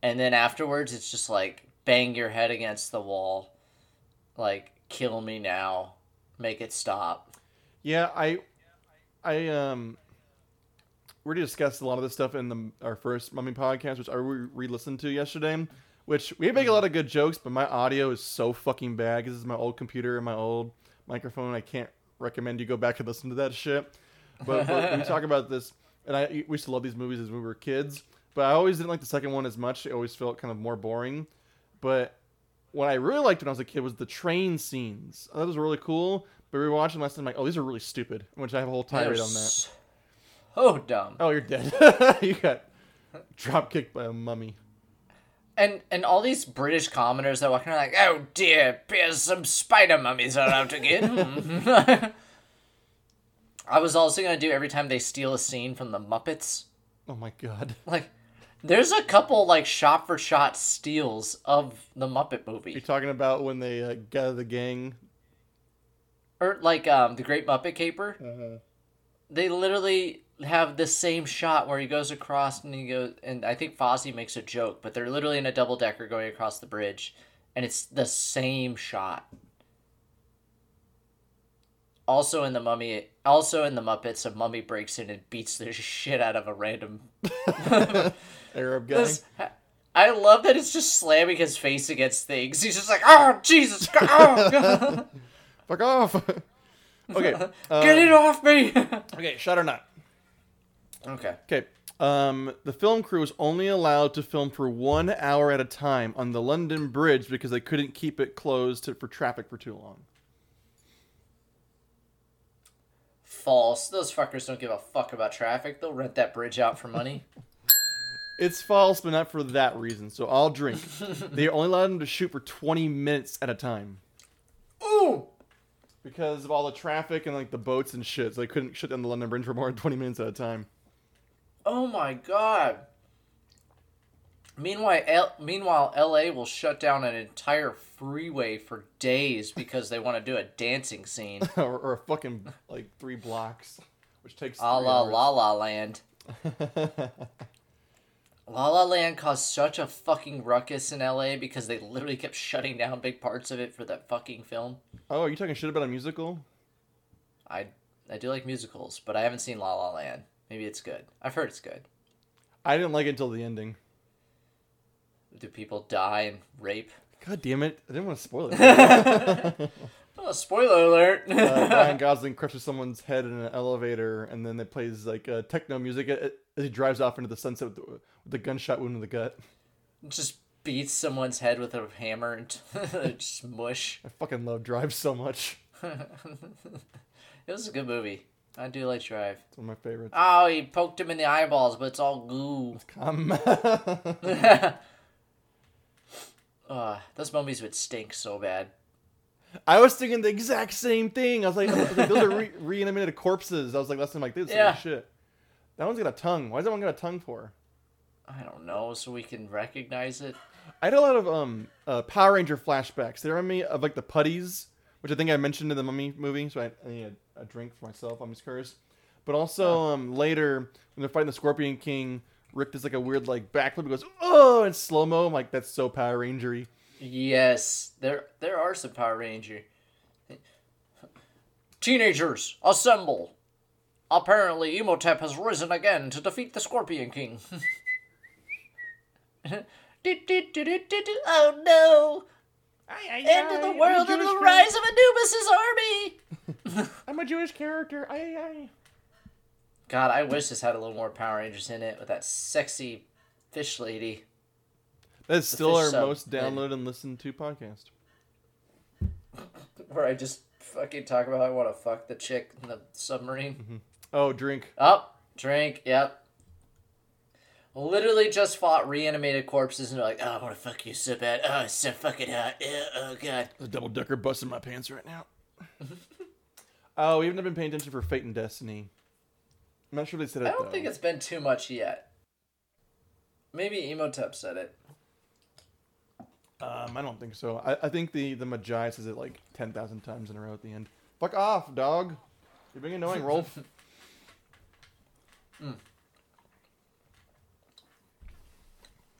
And 0.02 0.18
then 0.20 0.34
afterwards 0.34 0.92
it's 0.92 1.10
just 1.10 1.28
like 1.28 1.64
bang 1.84 2.14
your 2.14 2.28
head 2.28 2.50
against 2.50 2.92
the 2.92 3.00
wall, 3.00 3.54
like 4.36 4.70
kill 4.88 5.20
me 5.20 5.38
now, 5.38 5.94
make 6.38 6.60
it 6.60 6.72
stop. 6.72 7.36
Yeah, 7.82 8.10
I, 8.14 8.38
I 9.24 9.48
um, 9.48 9.96
we 11.29 11.33
already 11.33 11.41
discussed 11.43 11.83
a 11.83 11.87
lot 11.87 11.99
of 11.99 12.03
this 12.03 12.14
stuff 12.14 12.35
in 12.35 12.49
the 12.49 12.70
our 12.81 12.97
first 12.97 13.35
Mummy 13.35 13.53
podcast, 13.53 13.99
which 13.99 14.09
I 14.09 14.14
re- 14.14 14.49
re-listened 14.55 14.99
to 15.01 15.11
yesterday. 15.11 15.66
Which 16.07 16.33
we 16.39 16.51
make 16.53 16.68
a 16.68 16.72
lot 16.72 16.85
of 16.85 16.93
good 16.95 17.07
jokes, 17.07 17.37
but 17.37 17.51
my 17.53 17.66
audio 17.66 18.11
is 18.11 18.22
so 18.22 18.55
fucking 18.55 18.97
bad. 18.97 19.24
'cause 19.24 19.35
This 19.35 19.41
is 19.41 19.47
my 19.47 19.55
old 19.55 19.76
computer 19.76 20.16
and 20.16 20.24
my 20.24 20.33
old 20.33 20.70
microphone. 21.07 21.55
I 21.55 21.61
can't 21.61 21.91
recommend 22.18 22.61
you 22.61 22.66
go 22.66 22.79
back 22.79 22.99
and 22.99 23.07
listen 23.07 23.29
to 23.29 23.37
that 23.37 23.53
shit. 23.53 23.87
But, 24.47 24.66
but 24.66 24.97
we 24.99 25.05
talk 25.05 25.22
about 25.22 25.51
this, 25.51 25.74
and 26.07 26.16
I 26.16 26.45
we 26.49 26.55
used 26.55 26.64
to 26.64 26.70
love 26.70 26.83
these 26.83 26.97
movies 26.97 27.20
as 27.20 27.31
we 27.31 27.39
were 27.39 27.53
kids. 27.55 28.05
But 28.35 28.47
I 28.47 28.53
always 28.53 28.79
didn't 28.79 28.89
like 28.89 29.01
the 29.01 29.07
second 29.07 29.33
one 29.33 29.45
as 29.45 29.59
much. 29.59 29.85
It 29.85 29.93
always 29.93 30.14
felt 30.14 30.39
kind 30.39 30.51
of 30.51 30.57
more 30.59 30.76
boring. 30.76 31.26
But 31.83 32.14
what 32.72 32.89
I 32.89 32.95
really 32.95 33.20
liked 33.20 33.43
when 33.43 33.49
I 33.49 33.51
was 33.53 33.61
a 33.61 33.64
kid 33.66 33.81
was 33.81 33.97
the 33.97 34.07
train 34.07 34.57
scenes. 34.57 35.29
That 35.35 35.47
was 35.47 35.59
really 35.59 35.76
cool. 35.76 36.26
But 36.51 36.59
we 36.59 36.64
were 36.64 36.70
watching 36.70 37.03
last 37.03 37.16
time, 37.16 37.26
like, 37.26 37.37
oh, 37.37 37.45
these 37.45 37.59
are 37.59 37.62
really 37.64 37.81
stupid. 37.81 38.24
Which 38.35 38.55
I 38.55 38.61
have 38.61 38.68
a 38.68 38.70
whole 38.70 38.83
tirade 38.85 39.20
on 39.20 39.35
that. 39.35 39.68
Oh, 40.57 40.78
dumb. 40.78 41.16
Oh, 41.20 41.30
you're 41.30 41.40
dead. 41.40 41.72
you 42.22 42.34
got 42.34 42.64
drop 43.36 43.70
kicked 43.70 43.94
by 43.94 44.05
a 44.07 44.12
mummy. 44.12 44.57
And 45.57 45.80
and 45.90 46.05
all 46.05 46.20
these 46.22 46.44
British 46.44 46.88
commoners 46.88 47.40
that 47.40 47.51
walking 47.51 47.72
around 47.72 47.78
like, 47.78 47.94
oh 47.99 48.26
dear, 48.34 48.80
here's 48.88 49.22
some 49.22 49.44
spider 49.44 49.99
mummies 49.99 50.36
are 50.36 50.49
out 50.49 50.72
again. 50.72 52.12
I 53.68 53.80
was 53.80 53.94
also 53.96 54.22
gonna 54.22 54.38
do 54.38 54.51
every 54.51 54.68
time 54.68 54.88
they 54.88 54.99
steal 55.01 55.34
a 55.34 55.38
scene 55.38 55.74
from 55.74 55.90
the 55.90 55.99
Muppets. 56.01 56.64
Oh 57.09 57.14
my 57.16 57.32
god. 57.38 57.74
Like, 57.86 58.11
there's 58.62 58.92
a 58.92 59.03
couple 59.03 59.46
like 59.46 59.66
shot 59.66 60.07
for 60.07 60.16
shot 60.18 60.57
steals 60.57 61.36
of 61.44 61.88
the 61.96 62.07
Muppet 62.09 62.46
movie. 62.46 62.72
You're 62.72 62.80
talking 62.80 63.11
about 63.11 63.42
when 63.44 63.59
they 63.61 63.82
uh, 63.82 63.96
gather 64.11 64.34
the 64.34 64.44
gang. 64.44 64.94
or 66.40 66.59
like 66.61 66.86
um 66.86 67.16
the 67.16 67.22
Great 67.22 67.46
Muppet 67.46 67.74
Caper. 67.74 68.61
They 69.30 69.49
literally 69.49 70.22
have 70.45 70.76
the 70.76 70.86
same 70.86 71.24
shot 71.24 71.68
where 71.68 71.78
he 71.78 71.86
goes 71.86 72.11
across 72.11 72.62
and 72.64 72.74
he 72.74 72.86
goes, 72.86 73.14
and 73.22 73.45
I 73.45 73.55
think 73.55 73.76
Fozzie 73.76 74.14
makes 74.14 74.36
a 74.36 74.43
joke, 74.43 74.80
but 74.82 74.95
they're 74.95 75.11
literally 75.11 75.39
in 75.39 75.47
a 75.47 75.53
double 75.53 75.76
decker 75.76 76.07
going 76.07 76.28
across 76.28 76.59
the 76.59 76.66
bridge, 76.66 77.14
and 77.57 77.64
it's 77.64 77.84
the 77.86 78.07
same 78.07 78.76
shot. 78.76 79.26
Also 82.07 82.45
in 82.45 82.53
the 82.55 82.61
Mummy, 82.61 83.09
also 83.26 83.64
in 83.64 83.74
the 83.74 83.82
Muppets, 83.82 84.24
a 84.24 84.34
mummy 84.34 84.62
breaks 84.62 84.99
in 84.99 85.11
and 85.11 85.28
beats 85.28 85.59
the 85.59 85.72
shit 85.72 86.20
out 86.20 86.36
of 86.36 86.49
a 86.49 86.55
random 86.55 87.01
Arab 88.55 88.89
guy. 88.89 88.99
This, 88.99 89.24
I 89.95 90.11
love 90.11 90.45
that 90.45 90.57
it's 90.57 90.72
just 90.72 90.95
slamming 90.95 91.36
his 91.36 91.57
face 91.57 91.91
against 91.91 92.26
things. 92.26 92.62
He's 92.62 92.76
just 92.76 92.89
like, 92.89 93.03
oh 93.05 93.41
Jesus, 93.43 93.89
oh, 94.01 95.05
Fuck 95.68 95.82
off. 95.82 96.14
okay. 97.11 97.34
uh, 97.34 97.82
get 97.82 97.99
um, 97.99 98.05
it 98.05 98.12
off 98.12 98.43
me. 98.43 98.72
okay. 99.14 99.34
shut 99.39 99.59
or 99.59 99.64
not. 99.64 99.88
Okay. 101.07 101.36
Okay. 101.51 101.66
Um, 102.01 102.53
the 102.64 102.72
film 102.72 103.03
crew 103.03 103.20
was 103.20 103.32
only 103.38 103.66
allowed 103.66 104.14
to 104.14 104.22
film 104.22 104.51
for 104.51 104.68
one 104.70 105.11
hour 105.18 105.51
at 105.51 105.61
a 105.61 105.64
time 105.64 106.14
on 106.16 106.30
the 106.30 106.40
London 106.40 106.88
Bridge 106.88 107.28
because 107.28 107.51
they 107.51 107.61
couldn't 107.61 107.94
keep 107.94 108.20
it 108.20 108.36
closed 108.36 108.84
to, 108.84 108.94
for 108.94 109.09
traffic 109.09 109.49
for 109.49 109.57
too 109.57 109.74
long. 109.74 110.03
False. 113.24 113.88
Those 113.88 114.12
fuckers 114.12 114.46
don't 114.46 114.61
give 114.61 114.70
a 114.70 114.78
fuck 114.78 115.12
about 115.12 115.32
traffic. 115.32 115.80
They'll 115.80 115.92
rent 115.92 116.14
that 116.14 116.34
bridge 116.34 116.59
out 116.59 116.78
for 116.78 116.88
money. 116.88 117.24
It's 118.38 118.62
false, 118.62 119.01
but 119.01 119.11
not 119.11 119.32
for 119.32 119.42
that 119.42 119.76
reason. 119.76 120.11
So 120.11 120.26
I'll 120.26 120.51
drink. 120.51 120.80
they 121.32 121.49
only 121.49 121.66
allowed 121.66 121.88
them 121.88 121.99
to 121.99 122.07
shoot 122.07 122.30
for 122.30 122.38
20 122.38 122.88
minutes 122.88 123.36
at 123.42 123.51
a 123.51 123.55
time 123.55 123.99
Ooh. 124.80 125.24
because 126.05 126.44
of 126.44 126.51
all 126.53 126.66
the 126.66 126.76
traffic 126.76 127.26
and 127.26 127.34
like 127.34 127.51
the 127.51 127.59
boats 127.59 127.94
and 127.94 128.07
shit. 128.07 128.36
So 128.36 128.40
they 128.40 128.46
couldn't 128.46 128.76
shut 128.76 128.90
down 128.90 129.03
the 129.03 129.09
London 129.09 129.28
Bridge 129.28 129.44
for 129.44 129.55
more 129.55 129.66
than 129.66 129.74
20 129.74 129.96
minutes 129.96 130.20
at 130.20 130.28
a 130.28 130.32
time. 130.32 130.66
Oh 131.70 131.86
my 131.86 132.14
god. 132.14 132.78
Meanwhile, 134.56 135.02
L- 135.06 135.34
meanwhile, 135.38 135.92
LA 135.94 136.32
will 136.32 136.46
shut 136.46 136.80
down 136.80 137.04
an 137.04 137.14
entire 137.14 137.72
freeway 137.72 138.56
for 138.56 138.86
days 138.98 139.52
because 139.52 139.90
they 139.90 139.98
want 139.98 140.16
to 140.16 140.32
do 140.32 140.38
a 140.38 140.44
dancing 140.44 141.04
scene. 141.04 141.42
or, 141.58 141.78
or 141.78 142.00
fucking 142.06 142.46
like 142.70 142.88
three 142.98 143.16
blocks, 143.16 143.82
which 144.22 144.34
takes. 144.34 144.58
A 144.60 144.62
la 144.62 145.02
hours. 145.02 145.12
La 145.12 145.28
La 145.28 145.52
Land. 145.52 146.00
La 148.50 148.68
La 148.68 148.84
Land 148.84 149.18
caused 149.18 149.44
such 149.44 149.78
a 149.78 149.86
fucking 149.86 150.44
ruckus 150.44 150.90
in 150.90 151.00
LA 151.00 151.36
because 151.36 151.66
they 151.66 151.78
literally 151.78 152.16
kept 152.16 152.34
shutting 152.34 152.78
down 152.78 153.00
big 153.00 153.20
parts 153.20 153.50
of 153.50 153.60
it 153.60 153.74
for 153.74 153.84
that 153.84 154.08
fucking 154.08 154.42
film. 154.42 154.78
oh, 155.10 155.20
are 155.20 155.28
you 155.28 155.36
talking 155.36 155.54
shit 155.54 155.68
about 155.68 155.82
a 155.82 155.86
musical? 155.86 156.38
I 157.46 157.66
I 158.10 158.16
do 158.16 158.30
like 158.30 158.46
musicals, 158.46 159.02
but 159.04 159.16
I 159.16 159.20
haven't 159.20 159.40
seen 159.40 159.58
La 159.58 159.74
La 159.74 159.92
Land. 159.92 160.22
Maybe 160.51 160.64
it's 160.64 160.80
good. 160.80 161.05
I've 161.22 161.34
heard 161.34 161.49
it's 161.49 161.61
good. 161.61 161.82
I 162.64 162.76
didn't 162.76 162.92
like 162.92 163.07
it 163.07 163.11
until 163.11 163.30
the 163.30 163.42
ending. 163.42 163.76
Do 165.38 165.49
people 165.49 165.86
die 165.88 166.22
and 166.22 166.38
rape? 166.59 166.90
God 167.26 167.42
damn 167.42 167.62
it! 167.62 167.78
I 167.88 167.92
didn't 167.92 168.07
want 168.07 168.18
to 168.18 168.22
spoil 168.24 168.51
it. 168.53 169.70
Oh, 170.20 170.32
spoiler 170.32 170.82
alert! 170.84 171.22
uh, 171.30 171.34
Ryan 171.34 171.96
Gosling 171.99 172.34
crushes 172.34 172.62
someone's 172.64 173.01
head 173.03 173.24
in 173.24 173.32
an 173.38 173.51
elevator, 173.55 174.24
and 174.24 174.44
then 174.44 174.59
it 174.59 174.70
plays 174.70 175.07
like 175.07 175.28
uh, 175.28 175.42
techno 175.42 175.78
music 175.78 176.09
as 176.09 176.32
he 176.57 176.68
drives 176.68 177.01
off 177.01 177.18
into 177.18 177.28
the 177.28 177.36
sunset 177.36 177.68
with 177.68 177.76
the, 177.76 177.82
with 177.92 178.01
the 178.26 178.38
gunshot 178.38 178.80
wound 178.80 178.96
in 178.96 179.01
the 179.01 179.07
gut. 179.07 179.38
Just 180.09 180.38
beats 180.64 180.92
someone's 180.92 181.38
head 181.38 181.61
with 181.61 181.72
a 181.72 181.86
hammer 181.99 182.34
and 182.34 182.49
just 183.18 183.46
mush. 183.46 184.01
I 184.05 184.09
fucking 184.09 184.44
love 184.44 184.64
Drive 184.64 184.92
so 184.92 185.14
much. 185.14 185.61
It 185.82 187.53
was 187.53 187.68
a 187.68 187.72
good 187.72 187.86
movie. 187.86 188.26
I 188.57 188.68
do 188.68 188.86
like 188.86 189.03
Drive. 189.05 189.38
It's 189.49 189.57
one 189.59 189.68
of 189.70 189.76
my 189.76 189.90
favorites. 189.90 190.14
Oh, 190.16 190.46
he 190.46 190.62
poked 190.62 191.01
him 191.01 191.11
in 191.11 191.16
the 191.18 191.24
eyeballs, 191.26 191.76
but 191.76 191.86
it's 191.86 192.01
all 192.01 192.26
goo. 192.26 192.78
Come. 192.88 193.32
Uh, 196.68 196.99
those 197.14 197.32
mummies 197.32 197.62
would 197.62 197.74
stink 197.74 198.12
so 198.12 198.38
bad. 198.38 198.68
I 199.66 199.80
was 199.80 199.94
thinking 199.94 200.20
the 200.20 200.28
exact 200.28 200.74
same 200.74 201.09
thing. 201.09 201.44
I 201.44 201.49
was 201.49 201.57
like, 201.57 201.70
I 201.70 201.82
was 201.82 201.96
like, 201.96 202.09
those 202.09 202.22
are 202.22 202.28
re- 202.28 202.51
reanimated 202.61 203.16
corpses. 203.16 203.74
I 203.74 203.78
was 203.78 203.88
like, 203.88 203.99
that's 203.99 204.12
some 204.12 204.20
like 204.20 204.34
this 204.34 204.51
Yeah. 204.51 204.74
shit. 204.74 205.09
That 205.78 205.86
one's 205.86 205.99
got 205.99 206.09
a 206.09 206.12
tongue. 206.12 206.51
Why 206.51 206.59
does 206.59 206.66
that 206.66 206.70
one 206.70 206.80
got 206.80 206.90
a 206.90 206.92
tongue 206.92 207.20
for? 207.20 207.53
I 208.28 208.42
don't 208.42 208.66
know, 208.66 208.92
so 208.92 209.11
we 209.12 209.22
can 209.22 209.49
recognize 209.49 210.20
it. 210.20 210.36
I 210.82 210.86
had 210.86 210.94
a 210.94 211.01
lot 211.01 211.16
of 211.16 211.26
um 211.26 211.68
uh, 211.86 212.03
Power 212.03 212.34
Ranger 212.34 212.59
flashbacks. 212.59 213.22
They 213.22 213.30
remind 213.30 213.49
me 213.49 213.62
of 213.62 213.82
like 213.82 213.94
the 213.94 214.03
putties, 214.03 214.66
which 215.01 215.11
I 215.11 215.14
think 215.14 215.30
I 215.30 215.38
mentioned 215.38 215.70
in 215.70 215.76
the 215.78 215.82
Mummy 215.82 216.12
movie. 216.14 216.51
So 216.51 216.61
I, 216.61 216.70
I 216.86 216.90
need 216.90 217.16
a 217.39 217.45
drink 217.45 217.72
for 217.78 217.86
myself. 217.86 218.20
I'm 218.20 218.30
just 218.30 218.45
curious. 218.45 218.76
But 219.24 219.34
also 219.34 219.78
um 219.78 220.14
later 220.14 220.70
when 220.95 221.03
they're 221.03 221.09
fighting 221.09 221.26
the 221.26 221.32
Scorpion 221.32 221.76
King, 221.76 222.22
Rick 222.53 222.72
does 222.72 222.84
like 222.84 222.95
a 222.95 223.01
weird 223.01 223.28
like 223.28 223.53
backflip. 223.53 223.84
He 223.84 223.91
goes 223.91 224.05
oh 224.20 224.64
in 224.64 224.72
slow 224.72 225.07
mo. 225.07 225.26
I'm 225.26 225.32
like 225.32 225.51
that's 225.51 225.70
so 225.70 225.89
Power 225.89 226.18
Rangery. 226.18 226.66
Yes, 227.01 227.93
there 228.01 228.26
there 228.41 228.59
are 228.59 228.74
some 228.74 228.93
Power 228.93 229.16
Ranger. 229.16 229.62
Teenagers, 231.80 232.57
assemble! 232.64 233.34
Apparently, 234.11 234.78
Imhotep 234.78 235.20
has 235.20 235.36
risen 235.36 235.70
again 235.70 236.11
to 236.11 236.20
defeat 236.20 236.53
the 236.53 236.61
Scorpion 236.61 237.11
King. 237.11 237.39
oh 241.26 241.55
no! 241.62 242.24
End 243.11 243.55
of 243.55 243.62
the 243.62 243.78
world 243.78 244.09
and 244.09 244.20
the 244.20 244.39
rise 244.43 244.74
of 244.74 244.82
Anubis' 244.82 245.49
army! 245.51 246.16
I'm 247.09 247.18
a 247.18 247.24
Jewish 247.24 247.53
character. 247.53 248.07
I, 248.11 248.16
aye. 248.16 248.68
God, 249.88 250.11
I 250.11 250.22
wish 250.22 250.49
this 250.49 250.61
had 250.61 250.74
a 250.74 250.78
little 250.78 250.94
more 250.94 251.11
Power 251.11 251.38
Rangers 251.38 251.70
in 251.70 251.82
it 251.82 251.99
with 251.99 252.09
that 252.09 252.24
sexy 252.24 253.05
fish 253.51 253.80
lady. 253.80 254.24
That's 255.26 255.49
still 255.49 255.76
our 255.76 255.90
sub 255.90 256.07
most 256.07 256.32
lady. 256.32 256.44
downloaded 256.44 256.72
and 256.74 256.84
listened 256.84 257.18
to 257.20 257.32
podcast. 257.32 257.84
Where 259.88 260.07
I 260.07 260.14
just 260.14 260.40
fucking 260.59 261.05
talk 261.05 261.26
about 261.26 261.40
how 261.40 261.46
I 261.46 261.51
want 261.51 261.68
to 261.68 261.82
fuck 261.82 262.09
the 262.09 262.14
chick 262.14 262.51
in 262.62 262.68
the 262.68 262.80
submarine. 262.92 263.55
Mm-hmm. 263.55 263.76
Oh, 264.12 264.32
drink. 264.32 264.72
Up, 264.76 265.20
drink, 265.36 265.82
yep. 265.84 266.24
Literally 267.74 268.30
just 268.30 268.57
fought 268.57 268.88
reanimated 268.88 269.46
corpses 269.46 269.90
and 269.90 270.01
they're 270.01 270.07
like, 270.07 270.18
oh, 270.22 270.30
I 270.30 270.42
want 270.42 270.55
to 270.55 270.61
fuck 270.61 270.84
you 270.84 270.94
so 270.94 271.14
bad. 271.14 271.42
Oh, 271.49 271.61
it's 271.61 271.74
so 271.74 271.92
fucking 271.92 272.30
hot. 272.30 272.57
Ew, 272.61 272.82
oh, 272.96 273.16
God. 273.20 273.51
The 273.59 273.68
double 273.68 273.88
decker 273.88 274.16
busting 274.16 274.49
my 274.49 274.59
pants 274.59 274.90
right 274.90 275.05
now. 275.07 275.26
Mm-hmm. 275.82 275.94
Oh, 277.01 277.20
we 277.20 277.26
haven't 277.26 277.44
been 277.44 277.55
paying 277.55 277.68
attention 277.68 277.92
for 277.92 278.03
Fate 278.03 278.24
and 278.24 278.34
Destiny. 278.34 278.90
I'm 279.92 279.96
not 279.96 280.09
sure 280.09 280.18
they 280.18 280.26
said 280.26 280.42
it. 280.42 280.49
I 280.49 280.51
don't 280.51 280.64
though. 280.64 280.70
think 280.72 280.84
it's 280.84 280.99
been 280.99 281.20
too 281.20 281.38
much 281.40 281.70
yet. 281.70 282.11
Maybe 283.53 283.88
Imhotep 283.90 284.34
said 284.34 284.57
it. 284.57 284.74
Um, 286.61 286.96
I 286.96 287.03
don't 287.03 287.20
think 287.20 287.36
so. 287.36 287.62
I, 287.64 287.86
I 287.86 287.88
think 287.88 288.11
the 288.11 288.34
the 288.34 288.44
Magi 288.44 288.90
says 288.90 289.07
it 289.07 289.16
like 289.16 289.40
ten 289.55 289.72
thousand 289.72 290.01
times 290.03 290.28
in 290.28 290.36
a 290.36 290.40
row 290.40 290.53
at 290.53 290.61
the 290.61 290.72
end. 290.72 290.88
Fuck 291.20 291.34
off, 291.34 291.72
dog. 291.72 292.16
You're 292.74 292.82
being 292.82 292.94
annoying, 292.94 293.22
Rolf. 293.22 293.59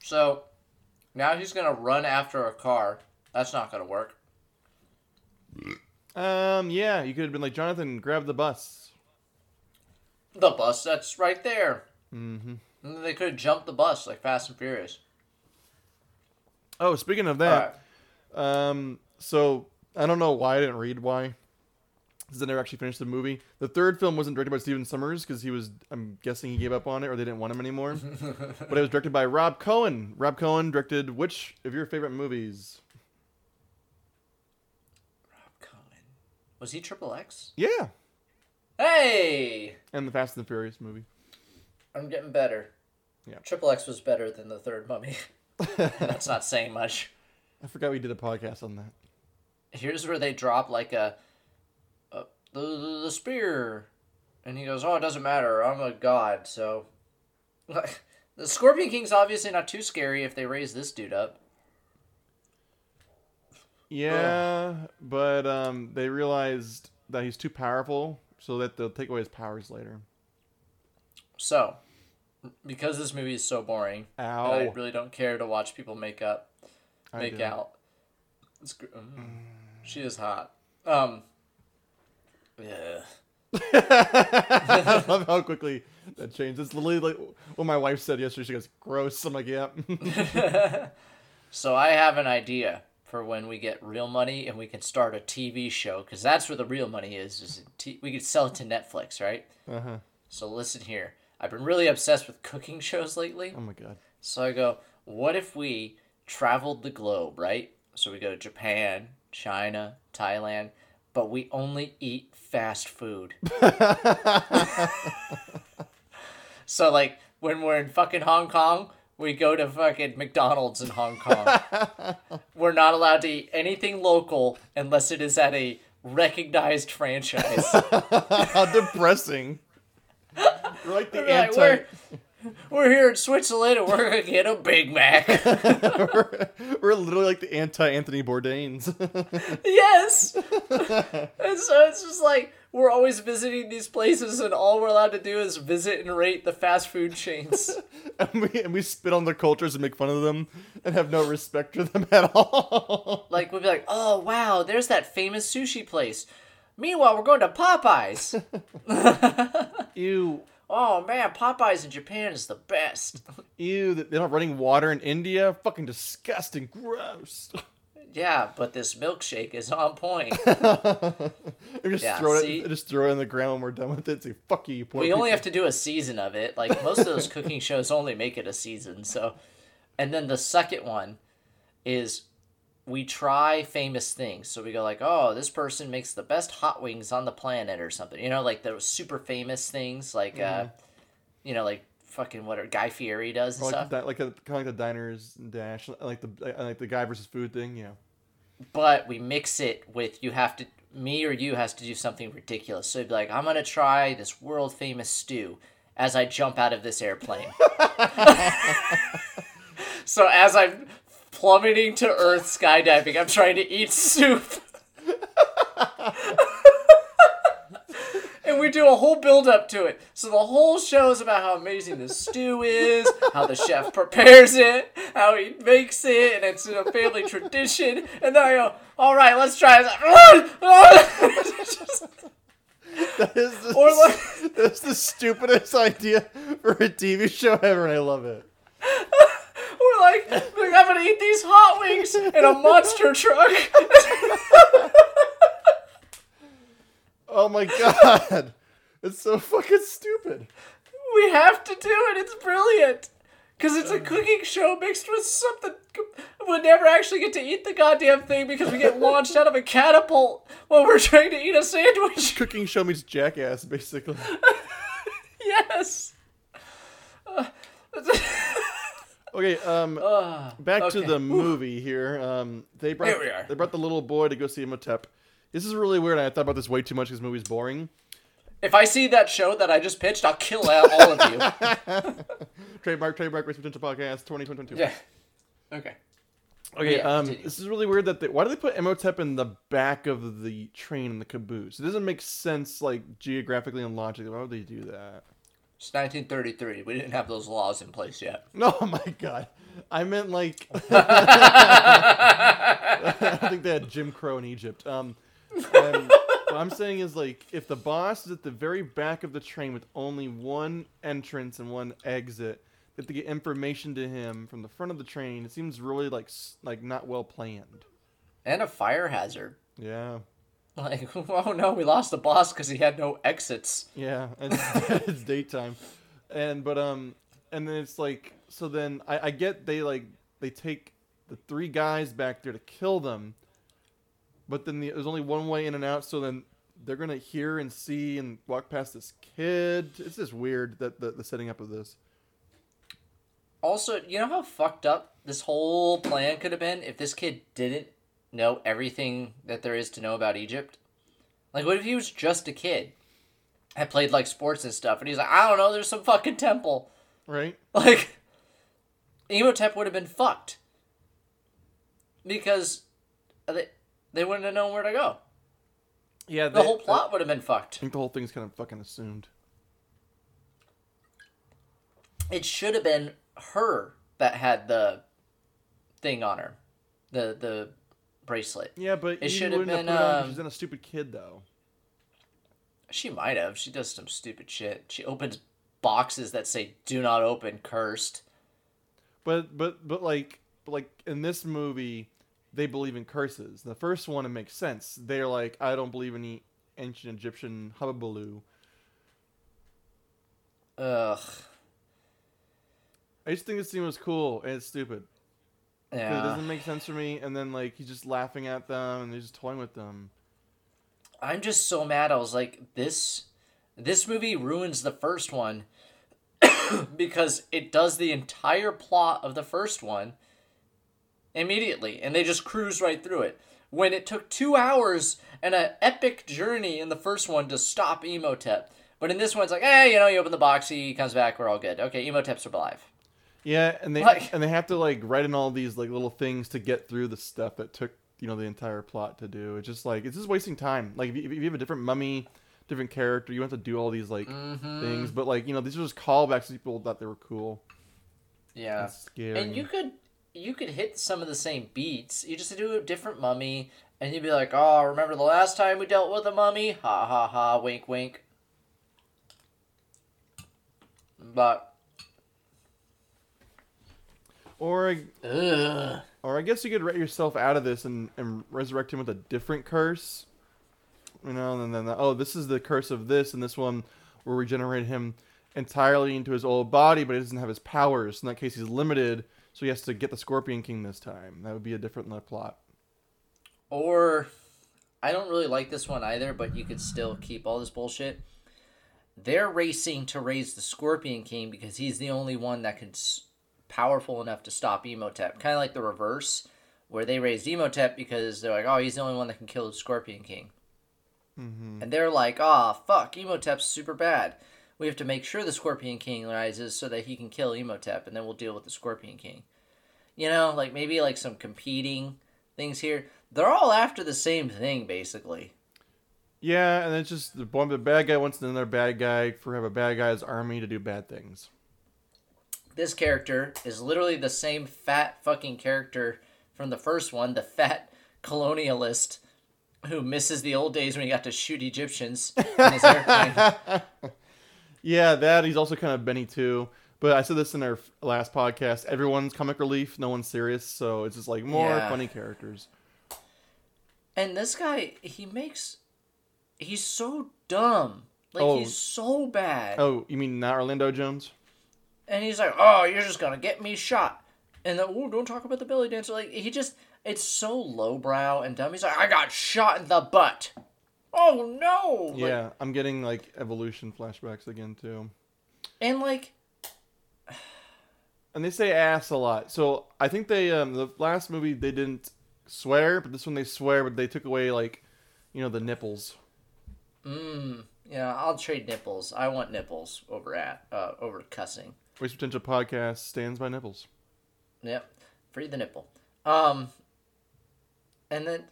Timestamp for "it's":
78.61-78.72, 86.59-86.74, 141.89-142.03, 226.44-226.66, 249.03-249.20, 252.18-252.35, 253.76-253.91, 295.78-295.92, 325.07-325.22, 327.76-327.99, 339.99-340.16, 404.53-404.66, 429.45-429.53, 439.57-439.66, 440.05-440.16, 516.95-517.09, 541.05-541.14, 557.05-557.22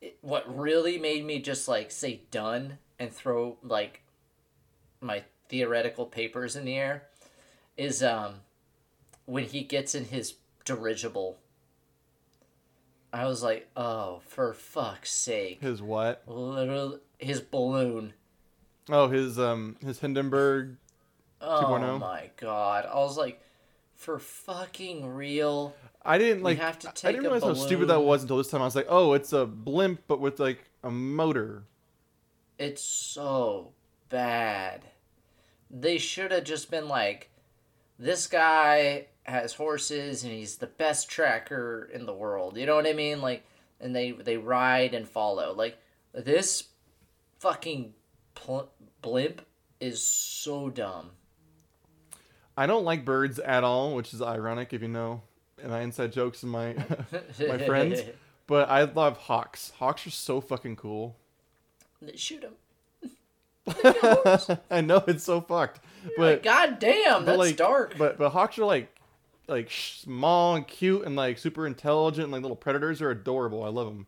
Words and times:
it, 0.00 0.18
what 0.20 0.56
really 0.56 0.98
made 0.98 1.24
me 1.24 1.40
just 1.40 1.68
like 1.68 1.90
say 1.90 2.22
done 2.30 2.78
and 2.98 3.12
throw 3.12 3.56
like 3.62 4.02
my 5.00 5.24
theoretical 5.48 6.06
papers 6.06 6.56
in 6.56 6.64
the 6.64 6.76
air 6.76 7.04
is 7.76 8.02
um 8.02 8.34
when 9.26 9.44
he 9.44 9.62
gets 9.62 9.94
in 9.94 10.06
his 10.06 10.34
dirigible. 10.64 11.38
I 13.12 13.26
was 13.26 13.42
like, 13.42 13.68
oh, 13.76 14.20
for 14.26 14.54
fuck's 14.54 15.10
sake! 15.10 15.60
His 15.60 15.82
what? 15.82 16.22
Literally, 16.26 16.98
his 17.18 17.40
balloon. 17.40 18.12
Oh, 18.88 19.08
his 19.08 19.38
um 19.38 19.76
his 19.84 19.98
Hindenburg. 19.98 20.76
Oh 21.40 21.98
my 21.98 22.30
god! 22.36 22.86
I 22.86 22.96
was 22.96 23.16
like, 23.16 23.40
for 23.94 24.18
fucking 24.18 25.06
real. 25.06 25.74
I 26.02 26.18
didn't 26.18 26.42
like. 26.42 26.58
have 26.58 26.78
to 26.80 26.88
I- 26.88 27.08
I 27.08 27.12
didn't 27.12 27.22
realize 27.24 27.42
how 27.42 27.54
stupid 27.54 27.88
that 27.88 28.00
was 28.00 28.22
until 28.22 28.38
this 28.38 28.48
time. 28.48 28.62
I 28.62 28.64
was 28.64 28.76
like, 28.76 28.86
oh, 28.88 29.12
it's 29.12 29.32
a 29.32 29.46
blimp, 29.46 30.02
but 30.06 30.20
with 30.20 30.40
like 30.40 30.64
a 30.82 30.90
motor. 30.90 31.64
It's 32.58 32.82
so 32.82 33.72
bad. 34.08 34.82
They 35.70 35.98
should 35.98 36.32
have 36.32 36.44
just 36.44 36.70
been 36.70 36.88
like, 36.88 37.30
this 37.98 38.26
guy 38.26 39.06
has 39.24 39.54
horses 39.54 40.24
and 40.24 40.32
he's 40.32 40.56
the 40.56 40.66
best 40.66 41.08
tracker 41.08 41.88
in 41.92 42.06
the 42.06 42.12
world. 42.14 42.56
You 42.56 42.66
know 42.66 42.74
what 42.76 42.86
I 42.86 42.92
mean? 42.92 43.20
Like, 43.20 43.44
and 43.80 43.94
they 43.94 44.12
they 44.12 44.36
ride 44.36 44.94
and 44.94 45.08
follow. 45.08 45.54
Like 45.54 45.78
this 46.12 46.64
fucking 47.38 47.94
pl- 48.34 48.70
blimp 49.02 49.42
is 49.80 50.02
so 50.02 50.68
dumb. 50.70 51.10
I 52.56 52.66
don't 52.66 52.84
like 52.84 53.04
birds 53.04 53.38
at 53.38 53.64
all, 53.64 53.94
which 53.94 54.12
is 54.12 54.20
ironic 54.20 54.72
if 54.72 54.82
you 54.82 54.88
know. 54.88 55.22
And 55.62 55.74
I 55.74 55.80
inside 55.82 56.12
jokes 56.12 56.42
and 56.42 56.52
my 56.52 56.74
my 57.38 57.58
friends, 57.58 58.00
but 58.46 58.68
I 58.68 58.84
love 58.84 59.16
hawks. 59.18 59.72
Hawks 59.78 60.06
are 60.06 60.10
so 60.10 60.40
fucking 60.40 60.76
cool. 60.76 61.16
They 62.00 62.16
Shoot 62.16 62.42
them. 62.42 62.54
I 64.70 64.80
know 64.80 65.04
it's 65.06 65.24
so 65.24 65.40
fucked, 65.40 65.80
but 66.16 66.42
God 66.42 66.78
damn, 66.78 67.20
but 67.20 67.26
that's 67.26 67.38
like 67.38 67.56
dark. 67.56 67.94
But 67.98 68.18
but 68.18 68.30
hawks 68.30 68.58
are 68.58 68.64
like 68.64 68.94
like 69.48 69.70
small 69.70 70.54
and 70.56 70.66
cute 70.66 71.04
and 71.04 71.14
like 71.14 71.38
super 71.38 71.66
intelligent. 71.66 72.24
And, 72.24 72.32
like 72.32 72.42
little 72.42 72.56
predators 72.56 73.02
are 73.02 73.10
adorable. 73.10 73.64
I 73.64 73.68
love 73.68 73.86
them. 73.86 74.06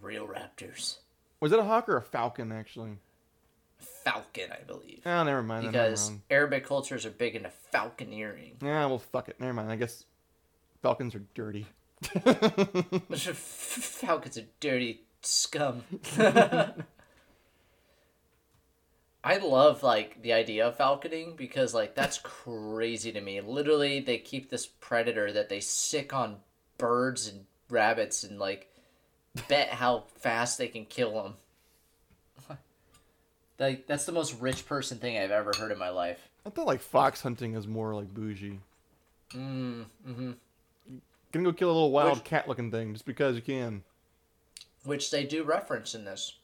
Real 0.00 0.26
raptors. 0.26 0.96
Was 1.40 1.52
it 1.52 1.58
a 1.58 1.64
hawk 1.64 1.88
or 1.88 1.96
a 1.96 2.02
falcon 2.02 2.52
actually? 2.52 2.98
Falcon, 4.04 4.50
I 4.52 4.62
believe. 4.64 5.02
Oh, 5.04 5.22
never 5.24 5.42
mind. 5.42 5.66
Because. 5.66 6.12
Arabic 6.30 6.64
cultures 6.66 7.06
are 7.06 7.10
big 7.10 7.36
into 7.36 7.50
falconeering. 7.72 8.62
Yeah, 8.62 8.86
well, 8.86 8.98
fuck 8.98 9.28
it. 9.28 9.40
Never 9.40 9.52
mind. 9.52 9.70
I 9.70 9.76
guess 9.76 10.04
falcons 10.82 11.14
are 11.14 11.22
dirty. 11.34 11.66
Falcons 13.12 14.38
are 14.38 14.46
dirty 14.60 15.02
scum. 15.22 15.82
I 19.24 19.36
love 19.38 19.82
like 19.82 20.22
the 20.22 20.32
idea 20.32 20.68
of 20.68 20.78
falconing 20.78 21.36
because 21.36 21.74
like 21.74 21.94
that's 21.94 22.18
crazy 22.18 23.12
to 23.12 23.20
me. 23.20 23.40
Literally, 23.40 24.00
they 24.00 24.18
keep 24.18 24.48
this 24.48 24.66
predator 24.66 25.32
that 25.32 25.48
they 25.48 25.60
sick 25.60 26.14
on 26.14 26.36
birds 26.78 27.26
and 27.26 27.44
rabbits 27.68 28.22
and 28.22 28.38
like 28.38 28.72
bet 29.48 29.68
how 29.70 30.04
fast 30.16 30.56
they 30.58 30.68
can 30.68 30.84
kill 30.84 31.22
them. 31.22 31.34
Like 33.58 33.86
that's 33.86 34.04
the 34.04 34.12
most 34.12 34.40
rich 34.40 34.66
person 34.66 34.98
thing 34.98 35.18
I've 35.18 35.30
ever 35.30 35.52
heard 35.58 35.72
in 35.72 35.78
my 35.78 35.88
life. 35.90 36.28
I 36.46 36.50
thought 36.50 36.66
like 36.66 36.80
fox 36.80 37.20
hunting 37.22 37.54
is 37.54 37.66
more 37.66 37.94
like 37.94 38.12
bougie. 38.14 38.60
Mm, 39.32 39.84
hmm 40.04 40.32
Gonna 41.32 41.44
go 41.44 41.52
kill 41.52 41.68
a 41.68 41.72
little 41.72 41.90
wild 41.90 42.18
Which- 42.18 42.24
cat 42.24 42.48
looking 42.48 42.70
thing 42.70 42.92
just 42.92 43.04
because 43.04 43.36
you 43.36 43.42
can. 43.42 43.82
Which 44.84 45.10
they 45.10 45.24
do 45.24 45.42
reference 45.44 45.94
in 45.94 46.04
this. 46.04 46.36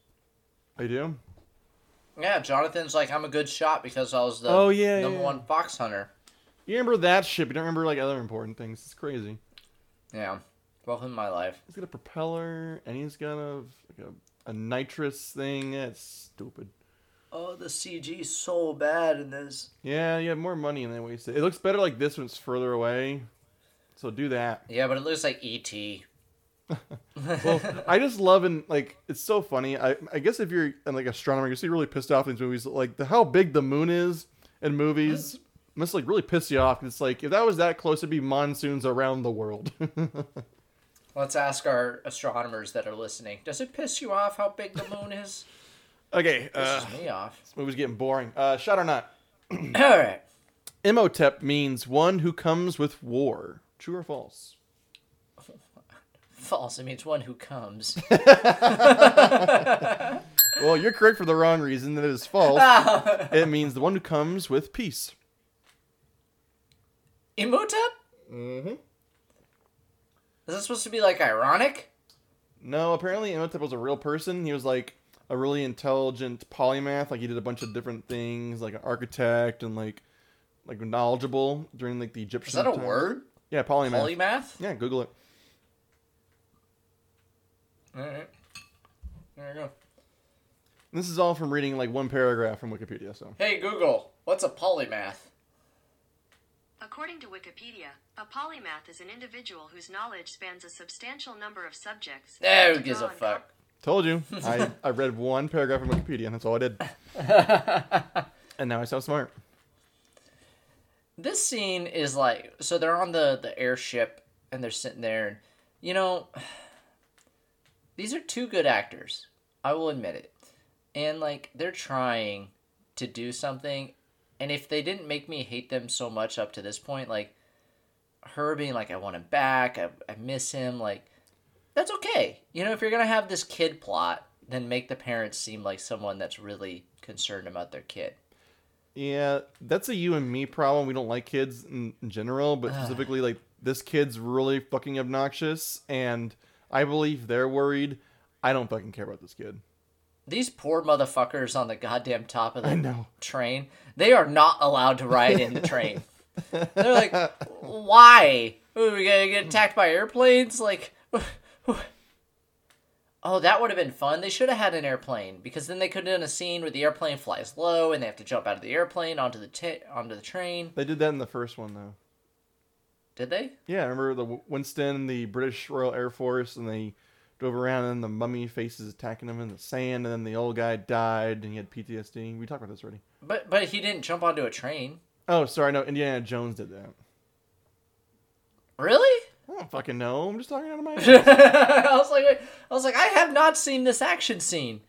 I 0.79 0.87
do. 0.87 1.15
Yeah, 2.21 2.41
Jonathan's 2.41 2.95
like, 2.95 3.11
I'm 3.11 3.25
a 3.25 3.29
good 3.29 3.49
shot 3.49 3.83
because 3.83 4.13
I 4.13 4.23
was 4.23 4.41
the 4.41 4.49
Oh, 4.51 4.69
yeah, 4.69 5.01
number 5.01 5.19
yeah. 5.19 5.25
one 5.25 5.43
fox 5.45 5.77
hunter. 5.79 6.11
You 6.67 6.75
remember 6.77 6.97
that 6.99 7.25
shit, 7.25 7.49
but 7.49 7.53
you 7.53 7.55
don't 7.55 7.63
remember 7.65 7.87
like 7.87 7.99
other 7.99 8.19
important 8.21 8.57
things. 8.59 8.81
It's 8.85 8.95
crazy. 8.95 9.39
Yeah. 10.13 10.39
Welcome 10.85 11.09
to 11.09 11.15
my 11.15 11.29
life. 11.29 11.63
He's 11.67 11.75
got 11.75 11.85
a 11.85 11.89
propeller 11.89 12.83
and 12.85 12.97
he's 12.97 13.17
got 13.17 13.39
a 13.39 13.55
like 13.57 14.07
a, 14.47 14.51
a 14.51 14.53
nitrous 14.53 15.31
thing. 15.31 15.71
That's 15.73 16.01
stupid. 16.03 16.69
Oh, 17.37 17.57
the 17.57 17.67
CG's 17.67 18.35
so 18.35 18.73
bad 18.73 19.19
in 19.19 19.31
this. 19.31 19.71
Yeah, 19.83 20.19
you 20.19 20.29
have 20.29 20.39
more 20.39 20.55
money 20.55 20.85
and 20.85 20.95
they 20.95 21.01
waste 21.01 21.27
it. 21.27 21.37
It 21.37 21.43
looks 21.43 21.59
better 21.59 21.79
like 21.79 21.99
this 21.99 22.17
when 22.17 22.27
it's 22.27 22.37
further 22.37 22.73
away. 22.73 23.23
So 23.97 24.13
do 24.13 24.29
that. 24.29 24.63
Yeah, 24.69 24.87
but 24.87 24.97
it 24.97 25.01
looks 25.01 25.25
like 25.25 25.43
E 25.43 25.57
E.T. 25.57 26.05
Well, 27.45 27.61
I 27.87 27.99
just 27.99 28.21
love 28.21 28.45
and 28.45 28.65
like 28.69 28.97
it's 29.09 29.21
so 29.21 29.43
funny. 29.43 29.77
I 29.77 29.97
I 30.13 30.19
guess 30.19 30.41
if 30.41 30.51
you're 30.51 30.75
an 30.87 30.95
like 30.95 31.07
astronomer, 31.07 31.49
you 31.49 31.57
see 31.57 31.69
really 31.69 31.87
pissed 31.87 32.13
off 32.13 32.27
in 32.27 32.35
these 32.35 32.41
movies. 32.41 32.67
Like 32.67 32.97
the 32.97 33.05
how 33.05 33.25
big 33.25 33.53
the 33.53 33.63
moon 33.63 33.91
is 33.91 34.27
in 34.63 34.77
movies 34.77 35.39
must 35.75 35.95
like 35.95 36.07
really 36.07 36.23
piss 36.23 36.51
you 36.51 36.61
off. 36.61 36.83
It's 36.83 37.01
like 37.01 37.25
if 37.25 37.31
that 37.31 37.45
was 37.45 37.57
that 37.57 37.79
close, 37.79 37.99
it'd 37.99 38.11
be 38.11 38.21
monsoons 38.21 38.87
around 38.87 39.23
the 39.23 39.31
world. 39.31 39.73
Let's 41.17 41.37
ask 41.37 41.67
our 41.67 42.01
astronomers 42.05 42.73
that 42.73 42.87
are 42.87 42.95
listening. 42.95 43.39
Does 43.45 43.61
it 43.61 43.73
piss 43.73 44.01
you 44.01 44.13
off 44.13 44.37
how 44.37 44.51
big 44.51 44.75
the 44.75 44.89
moon 44.89 45.13
is? 45.13 45.45
Okay, 46.15 46.51
uh, 46.55 46.85
me 46.93 47.09
off. 47.09 47.39
this 47.43 47.57
movie's 47.57 47.75
getting 47.75 47.97
boring. 47.97 48.33
Uh, 48.37 48.57
shot 48.57 48.79
or 48.79 48.85
not? 48.85 49.13
All 49.51 49.59
right. 49.63 50.21
Imhotep 50.83 51.43
means 51.43 51.87
one 51.87 52.21
who 52.21 52.33
comes 52.33 52.79
with 52.79 53.03
war. 53.03 53.61
True 53.79 53.97
or 53.97 54.03
false? 54.03 54.57
False. 56.31 56.79
It 56.79 56.85
means 56.85 57.07
one 57.07 57.23
who 57.23 57.35
comes. 57.35 57.99
Well, 60.63 60.77
you're 60.77 60.93
correct 60.93 61.19
for 61.19 61.25
the 61.25 61.35
wrong 61.35 61.61
reason. 61.61 61.95
That 61.95 62.05
is 62.05 62.27
false. 62.27 62.61
it 63.33 63.49
means 63.49 63.75
the 63.75 63.81
one 63.81 63.95
who 63.95 64.01
comes 64.01 64.49
with 64.49 64.73
peace. 64.73 65.13
Imhotep? 67.37 67.91
Mm-hmm. 68.33 68.69
Is 68.69 68.77
this 70.47 70.63
supposed 70.63 70.85
to 70.85 70.91
be 70.91 71.01
like 71.01 71.21
ironic? 71.21 71.91
No, 72.63 72.95
apparently 72.95 73.33
Imhotep 73.33 73.61
was 73.61 73.73
a 73.73 73.79
real 73.79 73.97
person. 73.97 74.47
He 74.47 74.53
was 74.53 74.65
like 74.65 74.95
a 75.31 75.37
really 75.37 75.65
intelligent 75.65 76.49
polymath. 76.51 77.11
Like 77.11 77.21
he 77.21 77.27
did 77.27 77.37
a 77.37 77.43
bunch 77.43 77.63
of 77.63 77.73
different 77.75 78.07
things, 78.09 78.61
like 78.61 78.75
an 78.75 78.81
architect 78.83 79.63
and 79.63 79.77
like 79.77 80.03
like 80.67 80.81
knowledgeable 80.81 81.69
during 81.77 81.99
like 81.99 82.13
the 82.13 82.23
Egyptian. 82.23 82.49
Is 82.49 82.55
that 82.55 82.67
a 82.67 82.73
times. 82.73 82.87
word? 82.87 83.23
Yeah, 83.51 83.63
polymath. 83.63 84.17
Polymath? 84.17 84.61
yeah, 84.61 84.75
Google 84.75 85.03
it. 85.03 85.11
All 87.97 88.03
right. 88.03 88.29
There 89.37 89.49
you 89.49 89.55
go. 89.55 89.71
This 90.93 91.09
is 91.09 91.19
all 91.19 91.35
from 91.35 91.53
reading 91.53 91.77
like 91.77 91.93
one 91.93 92.09
paragraph 92.09 92.61
from 92.61 92.71
Wikipedia. 92.71 93.17
So 93.17 93.35
Hey, 93.39 93.59
Google, 93.59 94.13
what's 94.25 94.45
a 94.45 94.49
polymath? 94.49 95.17
According 96.81 97.21
to 97.21 97.27
Wikipedia, 97.27 97.95
a 98.17 98.23
polymath 98.23 98.89
is 98.89 99.01
an 99.01 99.09
individual 99.13 99.71
whose 99.73 99.89
knowledge 99.89 100.31
spans 100.31 100.65
a 100.65 100.69
substantial 100.69 101.35
number 101.35 101.67
of 101.67 101.75
subjects. 101.75 102.39
Eh, 102.43 102.75
who 102.75 102.81
gives 102.81 103.01
a 103.01 103.05
draw 103.05 103.11
on 103.11 103.17
fuck? 103.17 103.53
Told 103.85 104.07
you. 104.07 104.23
I 104.45 104.71
I 104.83 104.91
read 104.91 105.17
one 105.17 105.49
paragraph 105.49 105.81
from 105.81 105.91
Wikipedia, 105.91 106.27
and 106.27 106.35
that's 106.35 106.45
all 106.45 106.57
I 106.57 106.59
did. 106.59 106.81
and 108.59 108.69
now 108.69 108.81
I 108.81 108.85
sound 108.85 109.05
smart. 109.05 109.31
This 111.17 111.45
scene 111.45 111.87
is 111.87 112.17
like 112.17 112.55
so 112.61 112.79
they're 112.79 113.01
on 113.01 113.13
the 113.13 113.39
the 113.41 113.57
airship 113.59 114.23
and 114.51 114.65
they're 114.65 114.71
sitting 114.71 115.03
there 115.03 115.29
and 115.29 115.37
you 115.81 115.95
know 115.95 116.29
these 117.97 118.15
are 118.15 118.21
two 118.21 118.49
good 118.49 118.67
actors. 118.67 119.27
I 119.63 119.75
will 119.75 119.91
admit 119.91 120.17
it. 120.17 120.33
And 120.95 121.21
like 121.21 121.51
they're 121.55 121.71
trying 121.71 122.49
to 122.97 123.07
do 123.07 123.33
something 123.33 123.93
and 124.41 124.51
if 124.51 124.69
they 124.69 124.83
didn't 124.83 125.07
make 125.07 125.29
me 125.29 125.43
hate 125.43 125.69
them 125.69 125.89
so 125.89 126.09
much 126.09 126.39
up 126.39 126.53
to 126.53 126.63
this 126.63 126.79
point 126.79 127.09
like 127.09 127.35
her 128.23 128.55
being 128.57 128.73
like 128.73 128.91
I 128.91 128.97
want 128.97 129.17
him 129.17 129.27
back, 129.31 129.79
I, 129.79 129.91
I 130.09 130.17
miss 130.19 130.51
him 130.53 130.81
like 130.81 131.05
that's 131.75 131.91
okay. 131.91 132.41
You 132.53 132.65
know, 132.65 132.73
if 132.73 132.81
you're 132.81 132.91
going 132.91 133.03
to 133.03 133.07
have 133.07 133.29
this 133.29 133.45
kid 133.45 133.81
plot, 133.81 134.27
then 134.49 134.69
make 134.69 134.89
the 134.89 134.97
parents 134.97 135.39
seem 135.39 135.63
like 135.63 135.81
someone 135.81 136.19
that's 136.19 136.39
really 136.39 136.85
concerned 137.01 137.49
about 137.49 137.73
their 137.73 137.83
kid. 137.83 138.15
Yeah, 138.95 139.41
that's 139.61 139.89
a 139.89 139.95
you 139.95 140.15
and 140.15 140.31
me 140.31 140.47
problem. 140.47 140.87
We 140.87 140.95
don't 140.95 141.09
like 141.09 141.27
kids 141.27 141.65
in, 141.65 141.95
in 142.01 142.11
general, 142.11 142.57
but 142.57 142.73
specifically 142.73 143.21
like 143.21 143.39
this 143.61 143.83
kid's 143.83 144.21
really 144.21 144.61
fucking 144.61 144.99
obnoxious, 144.99 145.81
and 145.89 146.35
I 146.71 146.85
believe 146.85 147.27
they're 147.27 147.49
worried. 147.49 147.99
I 148.43 148.53
don't 148.53 148.71
fucking 148.71 148.93
care 148.93 149.05
about 149.05 149.21
this 149.21 149.35
kid. 149.35 149.61
These 150.29 150.49
poor 150.49 150.83
motherfuckers 150.83 151.59
on 151.59 151.69
the 151.69 151.77
goddamn 151.77 152.25
top 152.27 152.57
of 152.57 152.63
the 152.63 153.05
train, 153.21 153.67
they 153.97 154.13
are 154.13 154.27
not 154.27 154.59
allowed 154.61 154.99
to 154.99 155.09
ride 155.09 155.41
in 155.41 155.55
the 155.55 155.61
train. 155.61 156.03
They're 156.51 156.93
like, 156.93 157.13
why? 157.61 158.57
Are 158.77 158.91
we 158.91 159.05
gonna 159.05 159.29
get 159.29 159.47
attacked 159.47 159.77
by 159.77 159.91
airplanes? 159.91 160.61
Like, 160.61 160.95
oh, 163.23 163.41
that 163.41 163.61
would 163.61 163.71
have 163.71 163.79
been 163.79 163.91
fun. 163.91 164.21
They 164.21 164.31
should 164.31 164.49
have 164.49 164.59
had 164.59 164.75
an 164.75 164.85
airplane 164.85 165.41
because 165.43 165.67
then 165.67 165.79
they 165.79 165.89
could 165.89 166.07
have 166.07 166.17
done 166.17 166.23
a 166.23 166.29
scene 166.29 166.63
where 166.63 166.71
the 166.71 166.83
airplane 166.83 167.19
flies 167.19 167.55
low 167.57 167.93
and 167.93 168.03
they 168.03 168.07
have 168.07 168.17
to 168.17 168.25
jump 168.25 168.47
out 168.47 168.57
of 168.57 168.63
the 168.63 168.73
airplane 168.73 169.19
onto 169.19 169.39
the 169.39 169.49
ta- 169.49 169.85
onto 169.93 170.15
the 170.15 170.21
train. 170.21 170.73
They 170.75 170.85
did 170.85 170.99
that 170.99 171.09
in 171.09 171.19
the 171.19 171.27
first 171.27 171.59
one 171.59 171.75
though. 171.75 171.95
Did 173.17 173.31
they? 173.31 173.53
Yeah, 173.67 173.83
remember 173.85 174.15
the 174.15 174.41
Winston, 174.49 175.07
the 175.07 175.27
British 175.27 175.71
Royal 175.71 175.95
Air 175.95 176.11
Force, 176.11 176.57
and 176.57 176.69
they 176.69 176.95
drove 177.39 177.55
around, 177.55 177.85
and 177.85 177.91
then 177.91 178.01
the 178.01 178.09
mummy 178.09 178.49
faces 178.49 178.93
attacking 178.93 179.29
him 179.29 179.41
in 179.41 179.49
the 179.49 179.59
sand, 179.59 180.05
and 180.05 180.13
then 180.13 180.25
the 180.25 180.35
old 180.35 180.57
guy 180.57 180.77
died, 180.77 181.45
and 181.45 181.53
he 181.53 181.57
had 181.57 181.71
PTSD. 181.71 182.39
We 182.39 182.47
talked 182.47 182.63
about 182.63 182.73
this 182.73 182.83
already. 182.83 183.01
But 183.23 183.49
but 183.49 183.65
he 183.65 183.81
didn't 183.81 184.03
jump 184.03 184.23
onto 184.23 184.45
a 184.45 184.51
train. 184.51 184.99
Oh, 185.29 185.47
sorry, 185.47 185.73
no, 185.73 185.83
Indiana 185.85 186.21
Jones 186.21 186.57
did 186.57 186.71
that. 186.71 186.91
Really? 188.79 189.27
I 189.55 189.59
don't 189.59 189.71
fucking 189.71 189.99
know. 189.99 190.29
I'm 190.29 190.39
just 190.39 190.49
talking 190.49 190.71
out 190.71 190.79
of 190.79 190.85
my 190.85 190.95
ass. 190.97 191.07
I 191.09 191.97
was 191.97 192.11
like, 192.11 192.43
I 192.71 192.75
was 192.75 192.85
like, 192.85 192.97
I 192.97 193.07
have 193.07 193.33
not 193.33 193.57
seen 193.57 193.85
this 193.85 194.03
action 194.03 194.41
scene. 194.41 194.81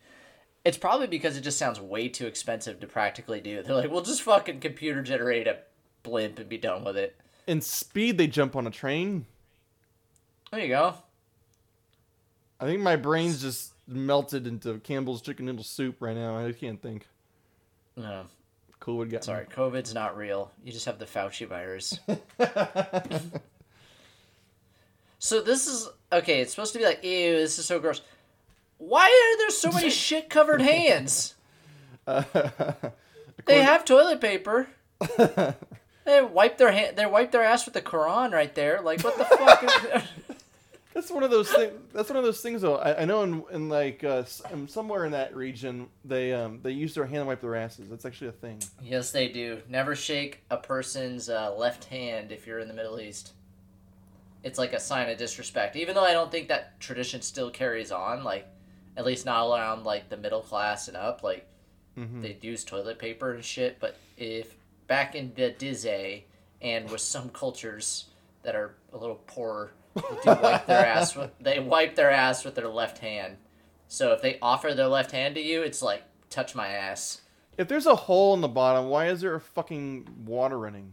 It's 0.64 0.76
probably 0.76 1.06
because 1.06 1.36
it 1.36 1.42
just 1.42 1.58
sounds 1.58 1.80
way 1.80 2.08
too 2.08 2.26
expensive 2.26 2.80
to 2.80 2.88
practically 2.88 3.40
do. 3.40 3.62
They're 3.62 3.76
like, 3.76 3.90
we'll 3.90 4.02
just 4.02 4.22
fucking 4.22 4.58
computer 4.60 5.02
generate 5.02 5.46
a 5.46 5.58
blimp 6.02 6.40
and 6.40 6.48
be 6.48 6.58
done 6.58 6.84
with 6.84 6.96
it. 6.96 7.16
In 7.46 7.60
Speed, 7.60 8.18
they 8.18 8.26
jump 8.26 8.56
on 8.56 8.66
a 8.66 8.70
train. 8.70 9.26
There 10.50 10.60
you 10.60 10.68
go. 10.68 10.94
I 12.58 12.64
think 12.64 12.80
my 12.80 12.96
brain's 12.96 13.40
just 13.40 13.74
melted 13.86 14.46
into 14.48 14.78
Campbell's 14.80 15.22
chicken 15.22 15.46
noodle 15.46 15.62
soup 15.62 15.96
right 16.00 16.16
now. 16.16 16.44
I 16.44 16.50
can't 16.50 16.82
think. 16.82 17.06
No, 17.96 18.24
Cool 18.80 18.98
would 18.98 19.10
get 19.10 19.24
sorry, 19.24 19.46
COVID's 19.46 19.94
not 19.94 20.16
real. 20.16 20.50
You 20.64 20.72
just 20.72 20.86
have 20.86 20.98
the 20.98 21.06
Fauci 21.06 21.46
virus. 21.46 21.98
so 25.18 25.40
this 25.40 25.66
is 25.66 25.88
okay. 26.12 26.40
It's 26.40 26.50
supposed 26.50 26.72
to 26.72 26.78
be 26.78 26.84
like, 26.84 27.02
ew, 27.04 27.36
this 27.36 27.58
is 27.58 27.66
so 27.66 27.78
gross. 27.78 28.02
Why 28.78 29.04
are 29.04 29.38
there 29.38 29.50
so 29.50 29.70
many 29.70 29.90
shit 30.04 30.30
covered 30.30 30.60
hands? 30.60 31.34
They 33.46 33.62
have 33.62 33.84
toilet 33.84 34.20
paper. 34.20 34.68
they 36.04 36.22
wipe 36.22 36.58
their 36.58 36.72
hand. 36.72 36.96
They 36.96 37.06
wipe 37.06 37.30
their 37.30 37.44
ass 37.44 37.64
with 37.64 37.74
the 37.74 37.82
Quran 37.82 38.32
right 38.32 38.54
there. 38.54 38.80
Like 38.82 39.02
what 39.02 39.16
the 39.16 39.24
fuck? 39.24 39.62
Is... 39.62 40.02
That's 40.92 41.10
one 41.10 41.22
of 41.22 41.30
those 41.30 41.50
things. 41.50 41.72
That's 41.92 42.08
one 42.08 42.16
of 42.16 42.24
those 42.24 42.40
things, 42.40 42.62
though. 42.62 42.76
I, 42.76 43.02
I 43.02 43.04
know 43.04 43.22
in, 43.22 43.44
in 43.52 43.68
like 43.68 44.02
uh, 44.02 44.24
somewhere 44.66 45.04
in 45.04 45.12
that 45.12 45.36
region, 45.36 45.88
they 46.04 46.32
um 46.32 46.60
they 46.62 46.72
use 46.72 46.94
their 46.94 47.06
hand 47.06 47.22
to 47.22 47.26
wipe 47.26 47.40
their 47.40 47.54
asses. 47.54 47.88
That's 47.88 48.04
actually 48.04 48.28
a 48.28 48.32
thing. 48.32 48.60
yes, 48.82 49.12
they 49.12 49.28
do. 49.28 49.60
Never 49.68 49.94
shake 49.94 50.42
a 50.50 50.56
person's 50.56 51.28
uh, 51.28 51.54
left 51.54 51.84
hand 51.84 52.32
if 52.32 52.46
you're 52.46 52.58
in 52.58 52.68
the 52.68 52.74
Middle 52.74 52.98
East. 52.98 53.32
It's 54.46 54.60
like 54.60 54.74
a 54.74 54.78
sign 54.78 55.10
of 55.10 55.18
disrespect. 55.18 55.74
Even 55.74 55.96
though 55.96 56.04
I 56.04 56.12
don't 56.12 56.30
think 56.30 56.46
that 56.48 56.78
tradition 56.78 57.20
still 57.20 57.50
carries 57.50 57.90
on, 57.90 58.22
like 58.22 58.46
at 58.96 59.04
least 59.04 59.26
not 59.26 59.50
around 59.50 59.82
like 59.82 60.08
the 60.08 60.16
middle 60.16 60.40
class 60.40 60.86
and 60.86 60.96
up. 60.96 61.24
Like 61.24 61.48
mm-hmm. 61.98 62.22
they 62.22 62.38
use 62.40 62.62
toilet 62.62 63.00
paper 63.00 63.34
and 63.34 63.44
shit. 63.44 63.80
But 63.80 63.96
if 64.16 64.54
back 64.86 65.16
in 65.16 65.32
the 65.34 65.50
Dizay 65.58 66.22
and 66.62 66.88
with 66.88 67.00
some 67.00 67.28
cultures 67.30 68.04
that 68.44 68.54
are 68.54 68.76
a 68.92 68.96
little 68.96 69.20
poorer, 69.26 69.72
they 69.96 70.02
do 70.22 70.40
wipe 70.40 70.66
their 70.66 70.86
ass. 70.86 71.16
With, 71.16 71.32
they 71.40 71.58
wipe 71.58 71.96
their 71.96 72.12
ass 72.12 72.44
with 72.44 72.54
their 72.54 72.68
left 72.68 72.98
hand. 72.98 73.38
So 73.88 74.12
if 74.12 74.22
they 74.22 74.38
offer 74.40 74.74
their 74.74 74.86
left 74.86 75.10
hand 75.10 75.34
to 75.34 75.40
you, 75.40 75.62
it's 75.62 75.82
like 75.82 76.04
touch 76.30 76.54
my 76.54 76.68
ass. 76.68 77.20
If 77.58 77.66
there's 77.66 77.86
a 77.86 77.96
hole 77.96 78.32
in 78.34 78.42
the 78.42 78.48
bottom, 78.48 78.90
why 78.90 79.08
is 79.08 79.22
there 79.22 79.34
a 79.34 79.40
fucking 79.40 80.06
water 80.24 80.56
running? 80.56 80.92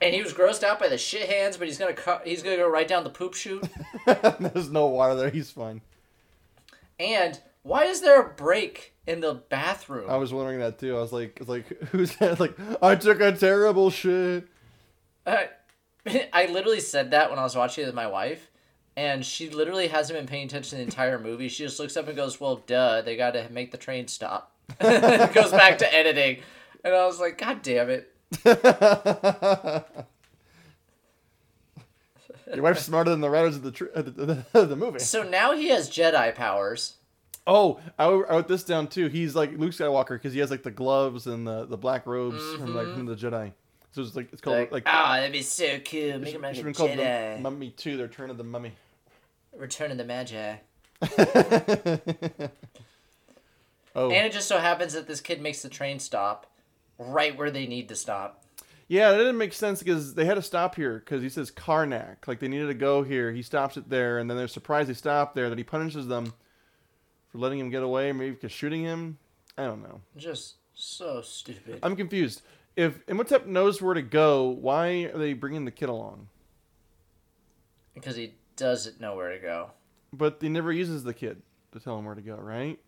And 0.00 0.14
he 0.14 0.22
was 0.22 0.32
grossed 0.32 0.62
out 0.62 0.78
by 0.78 0.88
the 0.88 0.98
shit 0.98 1.28
hands, 1.28 1.56
but 1.56 1.68
he's 1.68 1.78
gonna 1.78 1.94
cut. 1.94 2.26
He's 2.26 2.42
gonna 2.42 2.56
go 2.56 2.68
right 2.68 2.86
down 2.86 3.04
the 3.04 3.10
poop 3.10 3.34
chute. 3.34 3.66
there's 4.06 4.70
no 4.70 4.86
water 4.86 5.14
there. 5.14 5.30
He's 5.30 5.50
fine. 5.50 5.80
And 6.98 7.40
why 7.62 7.84
is 7.84 8.00
there 8.00 8.20
a 8.20 8.28
break 8.28 8.94
in 9.06 9.20
the 9.20 9.34
bathroom? 9.34 10.08
I 10.08 10.16
was 10.16 10.32
wondering 10.32 10.60
that 10.60 10.78
too. 10.78 10.96
I 10.96 11.00
was 11.00 11.12
like, 11.12 11.38
I 11.40 11.40
was 11.40 11.48
like, 11.48 11.82
who's 11.90 12.16
that? 12.16 12.40
Like, 12.40 12.56
I 12.82 12.94
took 12.94 13.20
a 13.20 13.32
terrible 13.32 13.90
shit. 13.90 14.46
I, 15.26 15.48
uh, 16.06 16.18
I 16.32 16.46
literally 16.46 16.80
said 16.80 17.10
that 17.10 17.30
when 17.30 17.38
I 17.38 17.42
was 17.42 17.56
watching 17.56 17.82
it 17.82 17.88
with 17.88 17.94
my 17.94 18.06
wife, 18.06 18.50
and 18.96 19.24
she 19.24 19.50
literally 19.50 19.88
hasn't 19.88 20.18
been 20.18 20.26
paying 20.26 20.46
attention 20.46 20.70
to 20.70 20.76
the 20.76 20.82
entire 20.82 21.18
movie. 21.18 21.48
She 21.48 21.64
just 21.64 21.80
looks 21.80 21.96
up 21.96 22.06
and 22.06 22.16
goes, 22.16 22.40
"Well, 22.40 22.62
duh, 22.66 23.02
they 23.02 23.16
got 23.16 23.32
to 23.32 23.48
make 23.50 23.72
the 23.72 23.78
train 23.78 24.08
stop." 24.08 24.52
goes 24.80 25.50
back 25.50 25.78
to 25.78 25.94
editing, 25.94 26.38
and 26.84 26.94
I 26.94 27.04
was 27.06 27.20
like, 27.20 27.38
"God 27.38 27.62
damn 27.62 27.90
it!" 27.90 28.15
Your 32.54 32.62
wife's 32.62 32.82
smarter 32.84 33.10
than 33.10 33.20
the 33.20 33.30
writers 33.30 33.56
of 33.56 33.62
the 33.62 33.72
tr- 33.72 33.86
uh, 33.94 34.02
the, 34.02 34.44
the, 34.52 34.66
the 34.66 34.76
movie. 34.76 34.98
So 35.00 35.22
now 35.22 35.52
he 35.54 35.68
has 35.68 35.90
Jedi 35.90 36.34
powers. 36.34 36.94
Oh, 37.46 37.80
I 37.98 38.06
wrote 38.08 38.26
I 38.28 38.32
wrote 38.34 38.48
this 38.48 38.64
down 38.64 38.88
too. 38.88 39.08
He's 39.08 39.34
like 39.36 39.52
Luke 39.58 39.72
Skywalker 39.72 40.10
because 40.10 40.32
he 40.32 40.40
has 40.40 40.50
like 40.50 40.62
the 40.62 40.70
gloves 40.70 41.26
and 41.26 41.46
the, 41.46 41.64
the 41.64 41.76
black 41.76 42.06
robes 42.06 42.42
from 42.56 42.74
like 42.74 42.86
from 42.86 43.06
the 43.06 43.14
Jedi. 43.14 43.52
So 43.92 44.02
it's 44.02 44.14
like 44.16 44.32
it's 44.32 44.40
called 44.42 44.58
Like, 44.58 44.72
like, 44.72 44.82
ah, 44.86 45.16
that'd 45.16 45.32
be 45.32 45.42
so 45.42 45.78
cool. 45.78 46.18
Make 46.18 46.34
him 46.34 46.42
like 46.42 46.56
a 46.58 46.62
been 46.62 46.74
called 46.74 46.90
Jedi. 46.90 47.36
the 47.36 47.42
Mummy 47.42 47.70
Two: 47.70 47.96
The 47.96 48.04
Return 48.04 48.30
of 48.30 48.38
the 48.38 48.44
Mummy. 48.44 48.72
Return 49.56 49.90
of 49.90 49.98
the 49.98 50.04
Magi. 50.04 50.56
Oh, 53.98 54.10
And 54.10 54.26
it 54.26 54.32
just 54.32 54.46
so 54.46 54.58
happens 54.58 54.92
that 54.92 55.08
this 55.08 55.22
kid 55.22 55.40
makes 55.40 55.62
the 55.62 55.70
train 55.70 55.98
stop 55.98 56.46
right 56.98 57.36
where 57.36 57.50
they 57.50 57.66
need 57.66 57.88
to 57.88 57.96
stop. 57.96 58.42
yeah, 58.88 59.10
that 59.10 59.16
didn't 59.18 59.38
make 59.38 59.52
sense 59.52 59.80
because 59.80 60.14
they 60.14 60.24
had 60.24 60.34
to 60.34 60.42
stop 60.42 60.74
here 60.74 60.98
because 60.98 61.22
he 61.22 61.28
says 61.28 61.50
Karnak, 61.50 62.26
like 62.26 62.40
they 62.40 62.48
needed 62.48 62.68
to 62.68 62.74
go 62.74 63.02
here. 63.02 63.32
He 63.32 63.42
stops 63.42 63.76
it 63.76 63.88
there, 63.88 64.18
and 64.18 64.28
then 64.30 64.36
they're 64.36 64.48
surprised 64.48 64.88
they 64.88 64.94
stop 64.94 65.34
there. 65.34 65.48
That 65.48 65.58
he 65.58 65.64
punishes 65.64 66.06
them 66.06 66.32
for 67.30 67.38
letting 67.38 67.58
him 67.58 67.70
get 67.70 67.82
away, 67.82 68.12
maybe 68.12 68.32
because 68.32 68.52
shooting 68.52 68.82
him. 68.82 69.18
I 69.58 69.64
don't 69.64 69.82
know. 69.82 70.00
Just 70.16 70.56
so 70.74 71.22
stupid. 71.22 71.78
I'm 71.82 71.96
confused. 71.96 72.42
If 72.76 73.00
Imhotep 73.08 73.46
knows 73.46 73.80
where 73.80 73.94
to 73.94 74.02
go, 74.02 74.48
why 74.48 75.10
are 75.12 75.16
they 75.18 75.32
bringing 75.32 75.64
the 75.64 75.70
kid 75.70 75.88
along? 75.88 76.28
because 77.96 78.14
he 78.14 78.34
doesn't 78.56 79.00
know 79.00 79.16
where 79.16 79.32
to 79.32 79.38
go. 79.38 79.70
But 80.12 80.36
he 80.40 80.50
never 80.50 80.70
uses 80.70 81.02
the 81.02 81.14
kid 81.14 81.40
to 81.72 81.80
tell 81.80 81.98
him 81.98 82.04
where 82.04 82.14
to 82.14 82.20
go, 82.20 82.36
right? 82.36 82.78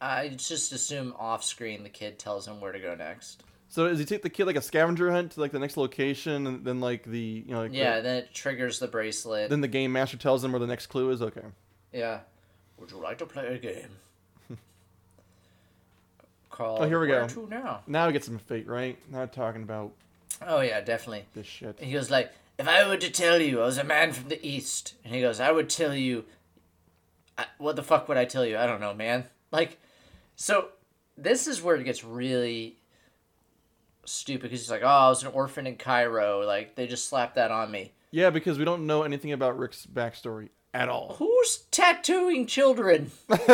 I 0.00 0.28
just 0.28 0.72
assume 0.72 1.14
off 1.18 1.42
screen 1.42 1.82
the 1.82 1.88
kid 1.88 2.18
tells 2.18 2.46
him 2.46 2.60
where 2.60 2.72
to 2.72 2.78
go 2.78 2.94
next. 2.94 3.42
So 3.70 3.86
does 3.86 3.98
he 3.98 4.04
take 4.06 4.22
the 4.22 4.30
kid 4.30 4.46
like 4.46 4.56
a 4.56 4.62
scavenger 4.62 5.10
hunt 5.10 5.32
to 5.32 5.40
like 5.40 5.52
the 5.52 5.58
next 5.58 5.76
location, 5.76 6.46
and 6.46 6.64
then 6.64 6.80
like 6.80 7.04
the 7.04 7.44
you 7.46 7.52
know 7.52 7.60
like 7.62 7.72
the- 7.72 7.76
Yeah, 7.78 8.00
then 8.00 8.16
it 8.16 8.32
triggers 8.34 8.78
the 8.78 8.88
bracelet. 8.88 9.50
then 9.50 9.60
the 9.60 9.68
game 9.68 9.92
master 9.92 10.16
tells 10.16 10.42
him 10.42 10.52
where 10.52 10.58
the 10.60 10.66
next 10.66 10.86
clue 10.86 11.10
is. 11.10 11.20
Okay. 11.22 11.42
yeah. 11.92 12.20
Would 12.78 12.90
you 12.92 12.98
like 12.98 13.18
to 13.18 13.26
play 13.26 13.46
a 13.54 13.58
game? 13.58 13.88
Call. 16.50 16.82
Oh, 16.82 16.86
here 16.88 17.00
we 17.00 17.08
go. 17.08 17.26
now? 17.50 17.82
Now 17.86 18.06
we 18.06 18.12
get 18.12 18.24
some 18.24 18.38
fate, 18.38 18.66
right? 18.66 18.96
Not 19.10 19.32
talking 19.32 19.62
about 19.62 19.92
Oh 20.46 20.60
yeah, 20.60 20.80
definitely. 20.80 21.24
this 21.34 21.46
shit. 21.46 21.78
He 21.80 21.92
goes 21.92 22.10
like, 22.10 22.32
if 22.58 22.66
I 22.68 22.86
were 22.88 22.96
to 22.96 23.10
tell 23.10 23.40
you 23.40 23.60
I 23.60 23.66
was 23.66 23.78
a 23.78 23.84
man 23.84 24.12
from 24.12 24.28
the 24.28 24.44
east, 24.46 24.94
and 25.04 25.14
he 25.14 25.20
goes, 25.20 25.40
I 25.40 25.50
would 25.52 25.68
tell 25.68 25.94
you. 25.94 26.24
I, 27.36 27.46
what 27.58 27.76
the 27.76 27.82
fuck 27.84 28.08
would 28.08 28.16
I 28.16 28.24
tell 28.24 28.44
you? 28.44 28.56
I 28.58 28.66
don't 28.66 28.80
know, 28.80 28.94
man. 28.94 29.24
Like, 29.52 29.78
so 30.34 30.68
this 31.16 31.46
is 31.46 31.62
where 31.62 31.76
it 31.76 31.84
gets 31.84 32.02
really 32.02 32.77
stupid 34.10 34.42
because 34.44 34.60
he's 34.60 34.70
like, 34.70 34.82
oh, 34.82 34.86
I 34.86 35.08
was 35.08 35.22
an 35.22 35.32
orphan 35.32 35.66
in 35.66 35.76
Cairo. 35.76 36.44
Like 36.44 36.74
they 36.74 36.86
just 36.86 37.08
slapped 37.08 37.36
that 37.36 37.50
on 37.50 37.70
me. 37.70 37.92
Yeah, 38.10 38.30
because 38.30 38.58
we 38.58 38.64
don't 38.64 38.86
know 38.86 39.02
anything 39.02 39.32
about 39.32 39.58
Rick's 39.58 39.86
backstory 39.86 40.48
at 40.72 40.88
all. 40.88 41.16
Who's 41.18 41.64
tattooing 41.70 42.46
children? 42.46 43.10
like, 43.28 43.44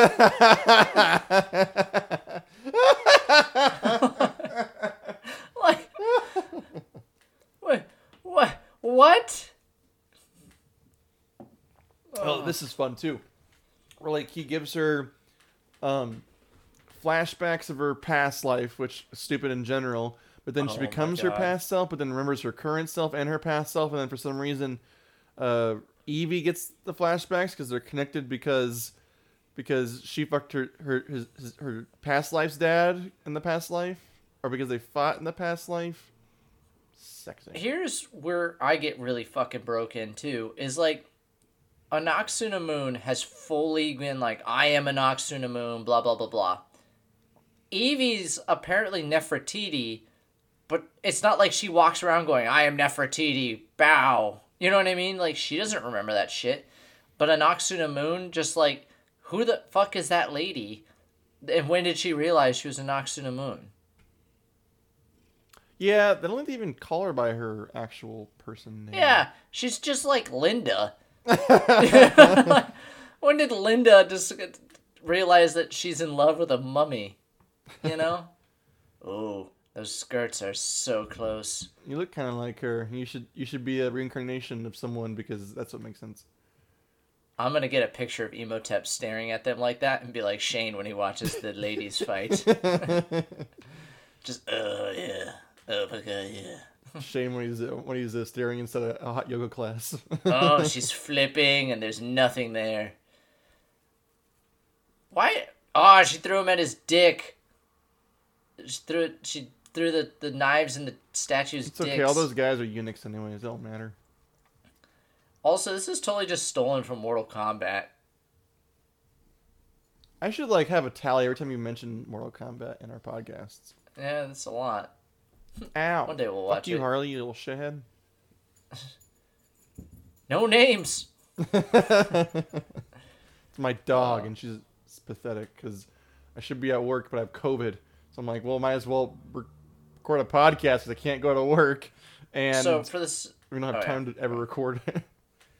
what? 7.60 7.88
What? 8.22 8.62
What? 8.80 9.50
Oh, 12.20 12.42
this 12.42 12.62
is 12.62 12.72
fun 12.72 12.94
too. 12.94 13.20
Where 13.98 14.12
like 14.12 14.30
he 14.30 14.44
gives 14.44 14.74
her 14.74 15.12
um 15.82 16.22
flashbacks 17.04 17.70
of 17.70 17.78
her 17.78 17.94
past 17.94 18.44
life, 18.44 18.78
which 18.78 19.06
is 19.12 19.18
stupid 19.18 19.50
in 19.50 19.64
general, 19.64 20.18
but 20.44 20.54
then 20.54 20.68
she 20.68 20.76
Oh 20.76 20.80
my 20.80 20.86
becomes 20.86 21.20
her 21.20 21.30
past 21.30 21.68
self, 21.68 21.90
but 21.90 21.98
then 21.98 22.10
remembers 22.10 22.42
her 22.42 22.52
current 22.52 22.90
self 22.90 23.14
and 23.14 23.28
her 23.28 23.38
past 23.38 23.72
self, 23.72 23.92
and 23.92 24.00
then 24.00 24.08
for 24.08 24.16
some 24.16 24.38
reason 24.38 24.78
uh 25.38 25.76
Evie 26.06 26.42
gets 26.42 26.72
the 26.84 26.94
flashbacks 26.94 27.50
because 27.50 27.70
they're 27.70 27.80
connected 27.80 28.28
because 28.28 28.92
because 29.54 30.02
she 30.04 30.24
fucked 30.24 30.52
her 30.52 30.70
her 30.82 31.04
his, 31.08 31.26
his, 31.38 31.56
her 31.56 31.86
past 32.02 32.32
life's 32.32 32.56
dad 32.56 33.10
in 33.24 33.34
the 33.34 33.40
past 33.40 33.70
life, 33.70 33.98
or 34.42 34.50
because 34.50 34.68
they 34.68 34.78
fought 34.78 35.18
in 35.18 35.24
the 35.24 35.32
past 35.32 35.68
life. 35.68 36.10
Sexy. 36.96 37.52
Here's 37.54 38.04
where 38.12 38.56
I 38.60 38.76
get 38.76 38.98
really 39.00 39.24
fucking 39.24 39.62
broken 39.62 40.12
too. 40.14 40.52
Is 40.56 40.76
like, 40.76 41.06
Anck-su-namun 41.90 42.96
has 43.00 43.22
fully 43.22 43.94
been 43.94 44.20
like, 44.20 44.42
I 44.46 44.66
am 44.66 44.86
Anck-su-namun, 44.86 45.84
blah 45.84 46.02
blah 46.02 46.16
blah 46.16 46.28
blah. 46.28 46.58
Evie's 47.70 48.38
apparently 48.46 49.02
Nefertiti, 49.02 50.02
but 50.68 50.84
it's 51.02 51.22
not 51.22 51.38
like 51.38 51.52
she 51.52 51.68
walks 51.68 52.02
around 52.02 52.26
going, 52.26 52.46
I 52.46 52.62
am 52.62 52.76
Nefertiti, 52.76 53.62
bow. 53.76 54.40
You 54.58 54.70
know 54.70 54.76
what 54.76 54.88
I 54.88 54.94
mean? 54.94 55.16
Like 55.16 55.36
she 55.36 55.56
doesn't 55.56 55.84
remember 55.84 56.12
that 56.12 56.30
shit. 56.30 56.66
But 57.18 57.28
Anck-su-namun, 57.28 58.30
just 58.30 58.56
like, 58.56 58.88
who 59.22 59.44
the 59.44 59.62
fuck 59.70 59.94
is 59.94 60.08
that 60.08 60.32
lady? 60.32 60.84
And 61.46 61.68
when 61.68 61.84
did 61.84 61.98
she 61.98 62.12
realize 62.12 62.56
she 62.56 62.68
was 62.68 62.78
Anoxuna 62.78 63.32
Moon? 63.32 63.68
Yeah, 65.78 66.14
they 66.14 66.28
don't 66.28 66.48
even 66.48 66.74
call 66.74 67.04
her 67.04 67.12
by 67.12 67.32
her 67.32 67.70
actual 67.74 68.30
person 68.38 68.86
name. 68.86 68.94
Yeah, 68.94 69.28
she's 69.50 69.78
just 69.78 70.04
like 70.04 70.30
Linda. 70.32 70.94
When 73.24 73.38
did 73.38 73.52
Linda 73.52 74.04
just 74.06 74.34
realize 75.02 75.54
that 75.54 75.72
she's 75.72 76.02
in 76.02 76.12
love 76.12 76.38
with 76.38 76.50
a 76.50 76.58
mummy? 76.58 77.16
You 77.82 77.96
know? 77.96 78.28
oh, 79.02 79.52
those 79.74 79.94
skirts 79.94 80.40
are 80.40 80.54
so 80.54 81.04
close. 81.04 81.68
You 81.86 81.98
look 81.98 82.12
kind 82.12 82.28
of 82.28 82.34
like 82.34 82.60
her. 82.60 82.88
You 82.92 83.04
should 83.04 83.26
you 83.34 83.44
should 83.44 83.64
be 83.64 83.80
a 83.80 83.90
reincarnation 83.90 84.66
of 84.66 84.76
someone 84.76 85.14
because 85.14 85.52
that's 85.52 85.72
what 85.72 85.82
makes 85.82 86.00
sense. 86.00 86.24
I'm 87.38 87.52
gonna 87.52 87.68
get 87.68 87.82
a 87.82 87.88
picture 87.88 88.24
of 88.24 88.32
Imhotep 88.32 88.86
staring 88.86 89.32
at 89.32 89.42
them 89.42 89.58
like 89.58 89.80
that 89.80 90.02
and 90.02 90.12
be 90.12 90.22
like 90.22 90.40
Shane 90.40 90.76
when 90.76 90.86
he 90.86 90.92
watches 90.92 91.36
the 91.36 91.52
ladies 91.52 91.98
fight. 91.98 92.30
Just, 94.24 94.48
oh 94.48 94.92
yeah, 94.96 95.32
oh 95.68 95.86
my 95.90 96.00
god, 96.00 96.30
yeah. 96.32 96.56
Shame 97.00 97.34
when 97.34 97.48
he's 97.48 97.60
uh, 97.60 97.74
when 97.84 97.96
he's 97.96 98.14
uh, 98.14 98.24
staring 98.24 98.60
inside 98.60 98.82
a, 98.82 99.04
a 99.04 99.12
hot 99.12 99.28
yoga 99.28 99.48
class. 99.48 99.98
Oh, 100.24 100.62
she's 100.68 100.92
flipping 100.92 101.72
and 101.72 101.82
there's 101.82 102.00
nothing 102.00 102.52
there. 102.52 102.92
Why? 105.10 105.48
Oh, 105.74 106.04
she 106.04 106.18
threw 106.18 106.38
him 106.38 106.48
at 106.48 106.60
his 106.60 106.74
dick. 106.74 107.36
She 108.64 108.80
threw 108.86 109.00
it. 109.00 109.18
She 109.24 109.48
threw 109.74 109.92
the, 109.92 110.10
the 110.20 110.30
knives 110.30 110.76
and 110.76 110.88
the 110.88 110.94
statue's 111.12 111.66
it's 111.68 111.80
okay. 111.80 112.00
All 112.02 112.14
those 112.14 112.32
guys 112.32 112.60
are 112.60 112.64
eunuchs 112.64 113.04
anyways. 113.04 113.34
It 113.34 113.42
don't 113.42 113.62
matter. 113.62 113.92
Also, 115.42 115.74
this 115.74 115.88
is 115.88 116.00
totally 116.00 116.24
just 116.26 116.48
stolen 116.48 116.82
from 116.82 117.00
Mortal 117.00 117.24
Kombat. 117.26 117.84
I 120.22 120.30
should 120.30 120.48
like 120.48 120.68
have 120.68 120.86
a 120.86 120.90
tally 120.90 121.24
every 121.26 121.36
time 121.36 121.50
you 121.50 121.58
mention 121.58 122.06
Mortal 122.08 122.30
Kombat 122.30 122.80
in 122.82 122.90
our 122.90 123.00
podcasts. 123.00 123.74
Yeah, 123.98 124.26
that's 124.26 124.46
a 124.46 124.50
lot. 124.50 124.94
Ow! 125.76 126.06
One 126.06 126.16
day 126.16 126.28
we'll 126.28 126.48
Fuck 126.48 126.56
watch 126.56 126.68
you, 126.68 126.76
it. 126.76 126.80
Harley, 126.80 127.08
you 127.10 127.18
little 127.18 127.34
shithead. 127.34 127.80
No 130.30 130.46
names. 130.46 131.08
It's 131.52 133.58
my 133.58 133.74
dog, 133.74 134.22
Oh. 134.22 134.26
and 134.26 134.36
she's 134.38 134.58
pathetic 135.06 135.54
because 135.54 135.86
I 136.36 136.40
should 136.40 136.60
be 136.60 136.72
at 136.72 136.82
work, 136.82 137.08
but 137.10 137.18
I 137.18 137.20
have 137.20 137.32
COVID. 137.32 137.74
So 137.74 138.18
I'm 138.20 138.26
like, 138.26 138.42
well, 138.44 138.58
might 138.58 138.72
as 138.72 138.86
well 138.86 139.16
re- 139.32 139.44
record 140.04 140.20
a 140.20 140.24
podcast 140.24 140.84
because 140.84 140.90
I 140.90 140.94
can't 140.94 141.22
go 141.22 141.32
to 141.32 141.42
work, 141.42 141.90
and 142.34 142.56
so 142.56 142.82
for 142.82 142.98
this, 142.98 143.32
we 143.50 143.58
don't 143.58 143.72
have 143.72 143.76
oh, 143.76 143.78
yeah. 143.78 143.86
time 143.86 144.12
to 144.12 144.20
ever 144.20 144.34
record. 144.34 144.80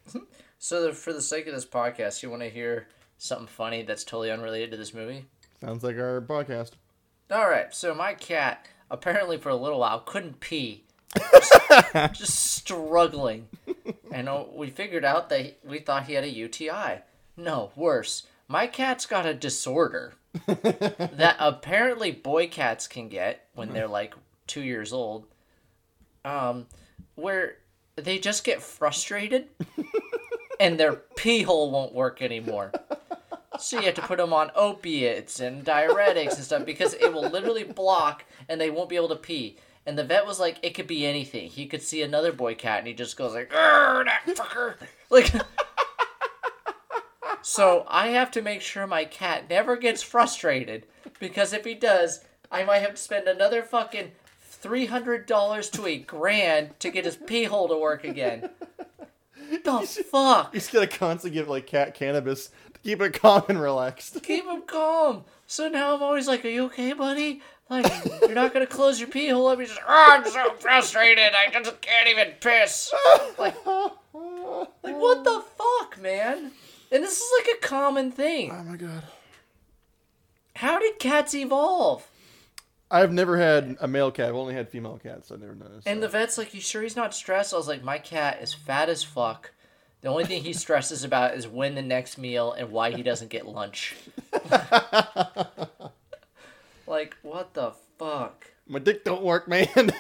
so 0.59 0.83
the, 0.83 0.93
for 0.93 1.15
the 1.15 1.23
sake 1.23 1.47
of 1.47 1.55
this 1.55 1.65
podcast, 1.65 2.23
you 2.23 2.29
want 2.29 2.43
to 2.43 2.51
hear 2.51 2.89
something 3.17 3.47
funny 3.47 3.83
that's 3.83 4.05
totally 4.05 4.31
unrelated 4.31 4.71
to 4.73 4.77
this 4.77 4.93
movie? 4.93 5.25
Sounds 5.63 5.83
like 5.83 5.97
our 5.97 6.21
podcast. 6.21 6.73
All 7.31 7.49
right, 7.49 7.75
so 7.75 7.95
my 7.95 8.13
cat 8.13 8.67
apparently 8.91 9.39
for 9.39 9.49
a 9.49 9.57
little 9.57 9.81
while 9.81 10.01
couldn't 10.01 10.41
pee, 10.41 10.85
just, 11.17 11.61
just 12.13 12.39
struggling, 12.55 13.49
and 14.13 14.29
uh, 14.29 14.45
we 14.53 14.69
figured 14.69 15.07
out 15.07 15.31
that 15.31 15.59
we 15.65 15.79
thought 15.79 16.05
he 16.05 16.13
had 16.13 16.25
a 16.25 16.29
UTI. 16.29 17.01
No, 17.35 17.71
worse, 17.77 18.25
my 18.47 18.67
cat's 18.67 19.07
got 19.07 19.25
a 19.25 19.33
disorder 19.33 20.13
that 20.47 21.37
apparently 21.39 22.11
boy 22.11 22.49
cats 22.49 22.87
can 22.87 23.09
get 23.09 23.49
when 23.55 23.73
they're 23.73 23.89
like 23.89 24.15
two 24.47 24.63
years 24.63 24.93
old, 24.93 25.27
um, 26.25 26.67
where 27.15 27.57
they 27.97 28.19
just 28.19 28.45
get 28.45 28.63
frustrated 28.63 29.49
and 30.61 30.79
their 30.79 30.95
pee 31.17 31.43
hole 31.43 31.71
won't 31.71 31.95
work 31.95 32.23
anymore. 32.23 32.73
So 33.59 33.79
you 33.79 33.87
have 33.87 33.95
to 33.95 34.03
put 34.03 34.19
them 34.19 34.33
on 34.33 34.51
opiates 34.57 35.39
and 35.39 35.65
diuretics 35.65 36.35
and 36.35 36.45
stuff 36.45 36.67
because 36.67 36.95
it 36.95 37.13
will 37.13 37.29
literally 37.29 37.65
block 37.65 38.25
and 38.49 38.61
they 38.61 38.71
won't 38.71 38.89
be 38.89 38.97
able 38.97 39.09
to 39.11 39.17
pee. 39.17 39.57
And 39.87 39.99
the 39.99 40.05
vet 40.05 40.27
was 40.27 40.41
like, 40.41 40.59
it 40.63 40.75
could 40.75 40.87
be 40.87 41.07
anything. 41.07 41.49
He 41.49 41.67
could 41.67 41.83
see 41.83 42.03
another 42.03 42.33
boy 42.33 42.55
cat 42.55 42.79
and 42.79 42.89
he 42.89 42.95
just 42.95 43.17
goes 43.17 43.35
like, 43.35 43.51
that 43.51 44.23
fucker. 44.27 44.75
Like, 45.11 45.31
so 47.43 47.85
I 47.87 48.09
have 48.09 48.31
to 48.33 48.43
make 48.43 48.61
sure 48.61 48.87
my 48.87 49.05
cat 49.05 49.49
never 49.49 49.77
gets 49.77 50.03
frustrated 50.03 50.87
because 51.21 51.53
if 51.53 51.65
he 51.65 51.75
does, 51.75 52.25
I 52.51 52.65
might 52.65 52.79
have 52.79 52.93
to 52.93 52.97
spend 52.97 53.29
another 53.29 53.63
fucking 53.63 54.13
three 54.65 54.87
hundred 54.87 55.27
dollars 55.27 55.69
to 55.69 55.87
a 55.87 55.99
grand 55.99 56.81
to 56.81 56.91
get 56.91 57.05
his 57.05 57.17
pee 57.17 57.45
hole 57.45 57.69
to 57.69 57.77
work 57.77 58.03
again. 58.03 58.49
The 59.63 59.81
fuck? 60.11 60.55
He's 60.55 60.69
gonna 60.69 60.87
constantly 60.87 61.39
give 61.39 61.49
like 61.49 61.67
cat 61.67 61.95
cannabis 61.95 62.51
to 62.73 62.81
keep 62.83 63.01
it 63.03 63.21
calm 63.21 63.43
and 63.51 63.61
relaxed. 63.61 64.21
keep 64.23 64.47
him 64.47 64.63
calm. 64.67 65.25
So 65.47 65.69
now 65.69 65.95
I'm 65.95 66.03
always 66.03 66.27
like, 66.27 66.45
"Are 66.47 66.49
you 66.49 66.65
okay, 66.65 66.95
buddy? 66.95 67.43
Like, 67.69 67.87
you're 68.23 68.35
not 68.35 68.53
gonna 68.55 68.67
close 68.67 68.99
your 68.99 69.09
pee 69.11 69.29
hole 69.29 69.47
up. 69.49 69.59
You're 69.59 69.67
just, 69.67 69.81
oh, 69.87 70.07
I'm 70.13 70.25
so 70.25 70.55
frustrated. 70.55 71.33
I 71.35 71.51
just 71.51 71.81
can't 71.83 72.09
even 72.09 72.33
piss. 72.41 72.93
Like, 73.39 73.55
like 73.67 74.97
what 74.97 75.25
the 75.25 75.45
fuck, 75.59 76.01
man? 76.01 76.51
And 76.91 77.03
this 77.05 77.19
is 77.21 77.31
like 77.39 77.57
a 77.57 77.61
common 77.67 78.11
thing. 78.13 78.51
Oh 78.51 78.65
my 78.65 78.77
god. 78.77 79.03
How 80.57 80.79
did 80.79 80.99
cats 80.99 81.35
evolve? 81.35 82.07
I've 82.95 83.13
never 83.13 83.37
had 83.37 83.77
a 83.81 83.89
male 83.89 84.13
cat. 84.13 84.29
I've 84.29 84.37
only 84.37 84.55
had 84.55 84.69
female 84.69 85.01
cats. 85.03 85.33
I've 85.33 85.41
never 85.41 85.57
noticed. 85.57 85.89
And 85.89 86.01
the 86.01 86.07
vet's 86.07 86.39
like, 86.39 86.55
"You 86.55 86.61
sure 86.61 86.81
he's 86.81 86.95
not 86.95 87.13
stressed?" 87.13 87.53
I 87.53 87.57
was 87.57 87.67
like, 87.67 87.83
"My 87.83 87.99
cat 87.99 88.41
is 88.41 88.55
fat 88.55 88.89
as 88.89 89.03
fuck. 89.03 89.51
The 90.03 90.09
only 90.09 90.25
thing 90.25 90.45
he 90.45 90.53
stresses 90.65 91.03
about 91.03 91.35
is 91.35 91.49
when 91.49 91.75
the 91.75 91.83
next 91.83 92.19
meal 92.19 92.53
and 92.53 92.71
why 92.71 92.93
he 92.93 93.03
doesn't 93.03 93.31
get 93.31 93.47
lunch." 93.47 93.97
like, 96.87 97.17
what 97.23 97.55
the 97.55 97.73
fuck? 97.99 98.53
my 98.67 98.79
dick 98.79 99.05
don't 99.05 99.23
work, 99.23 99.49
man. 99.49 99.67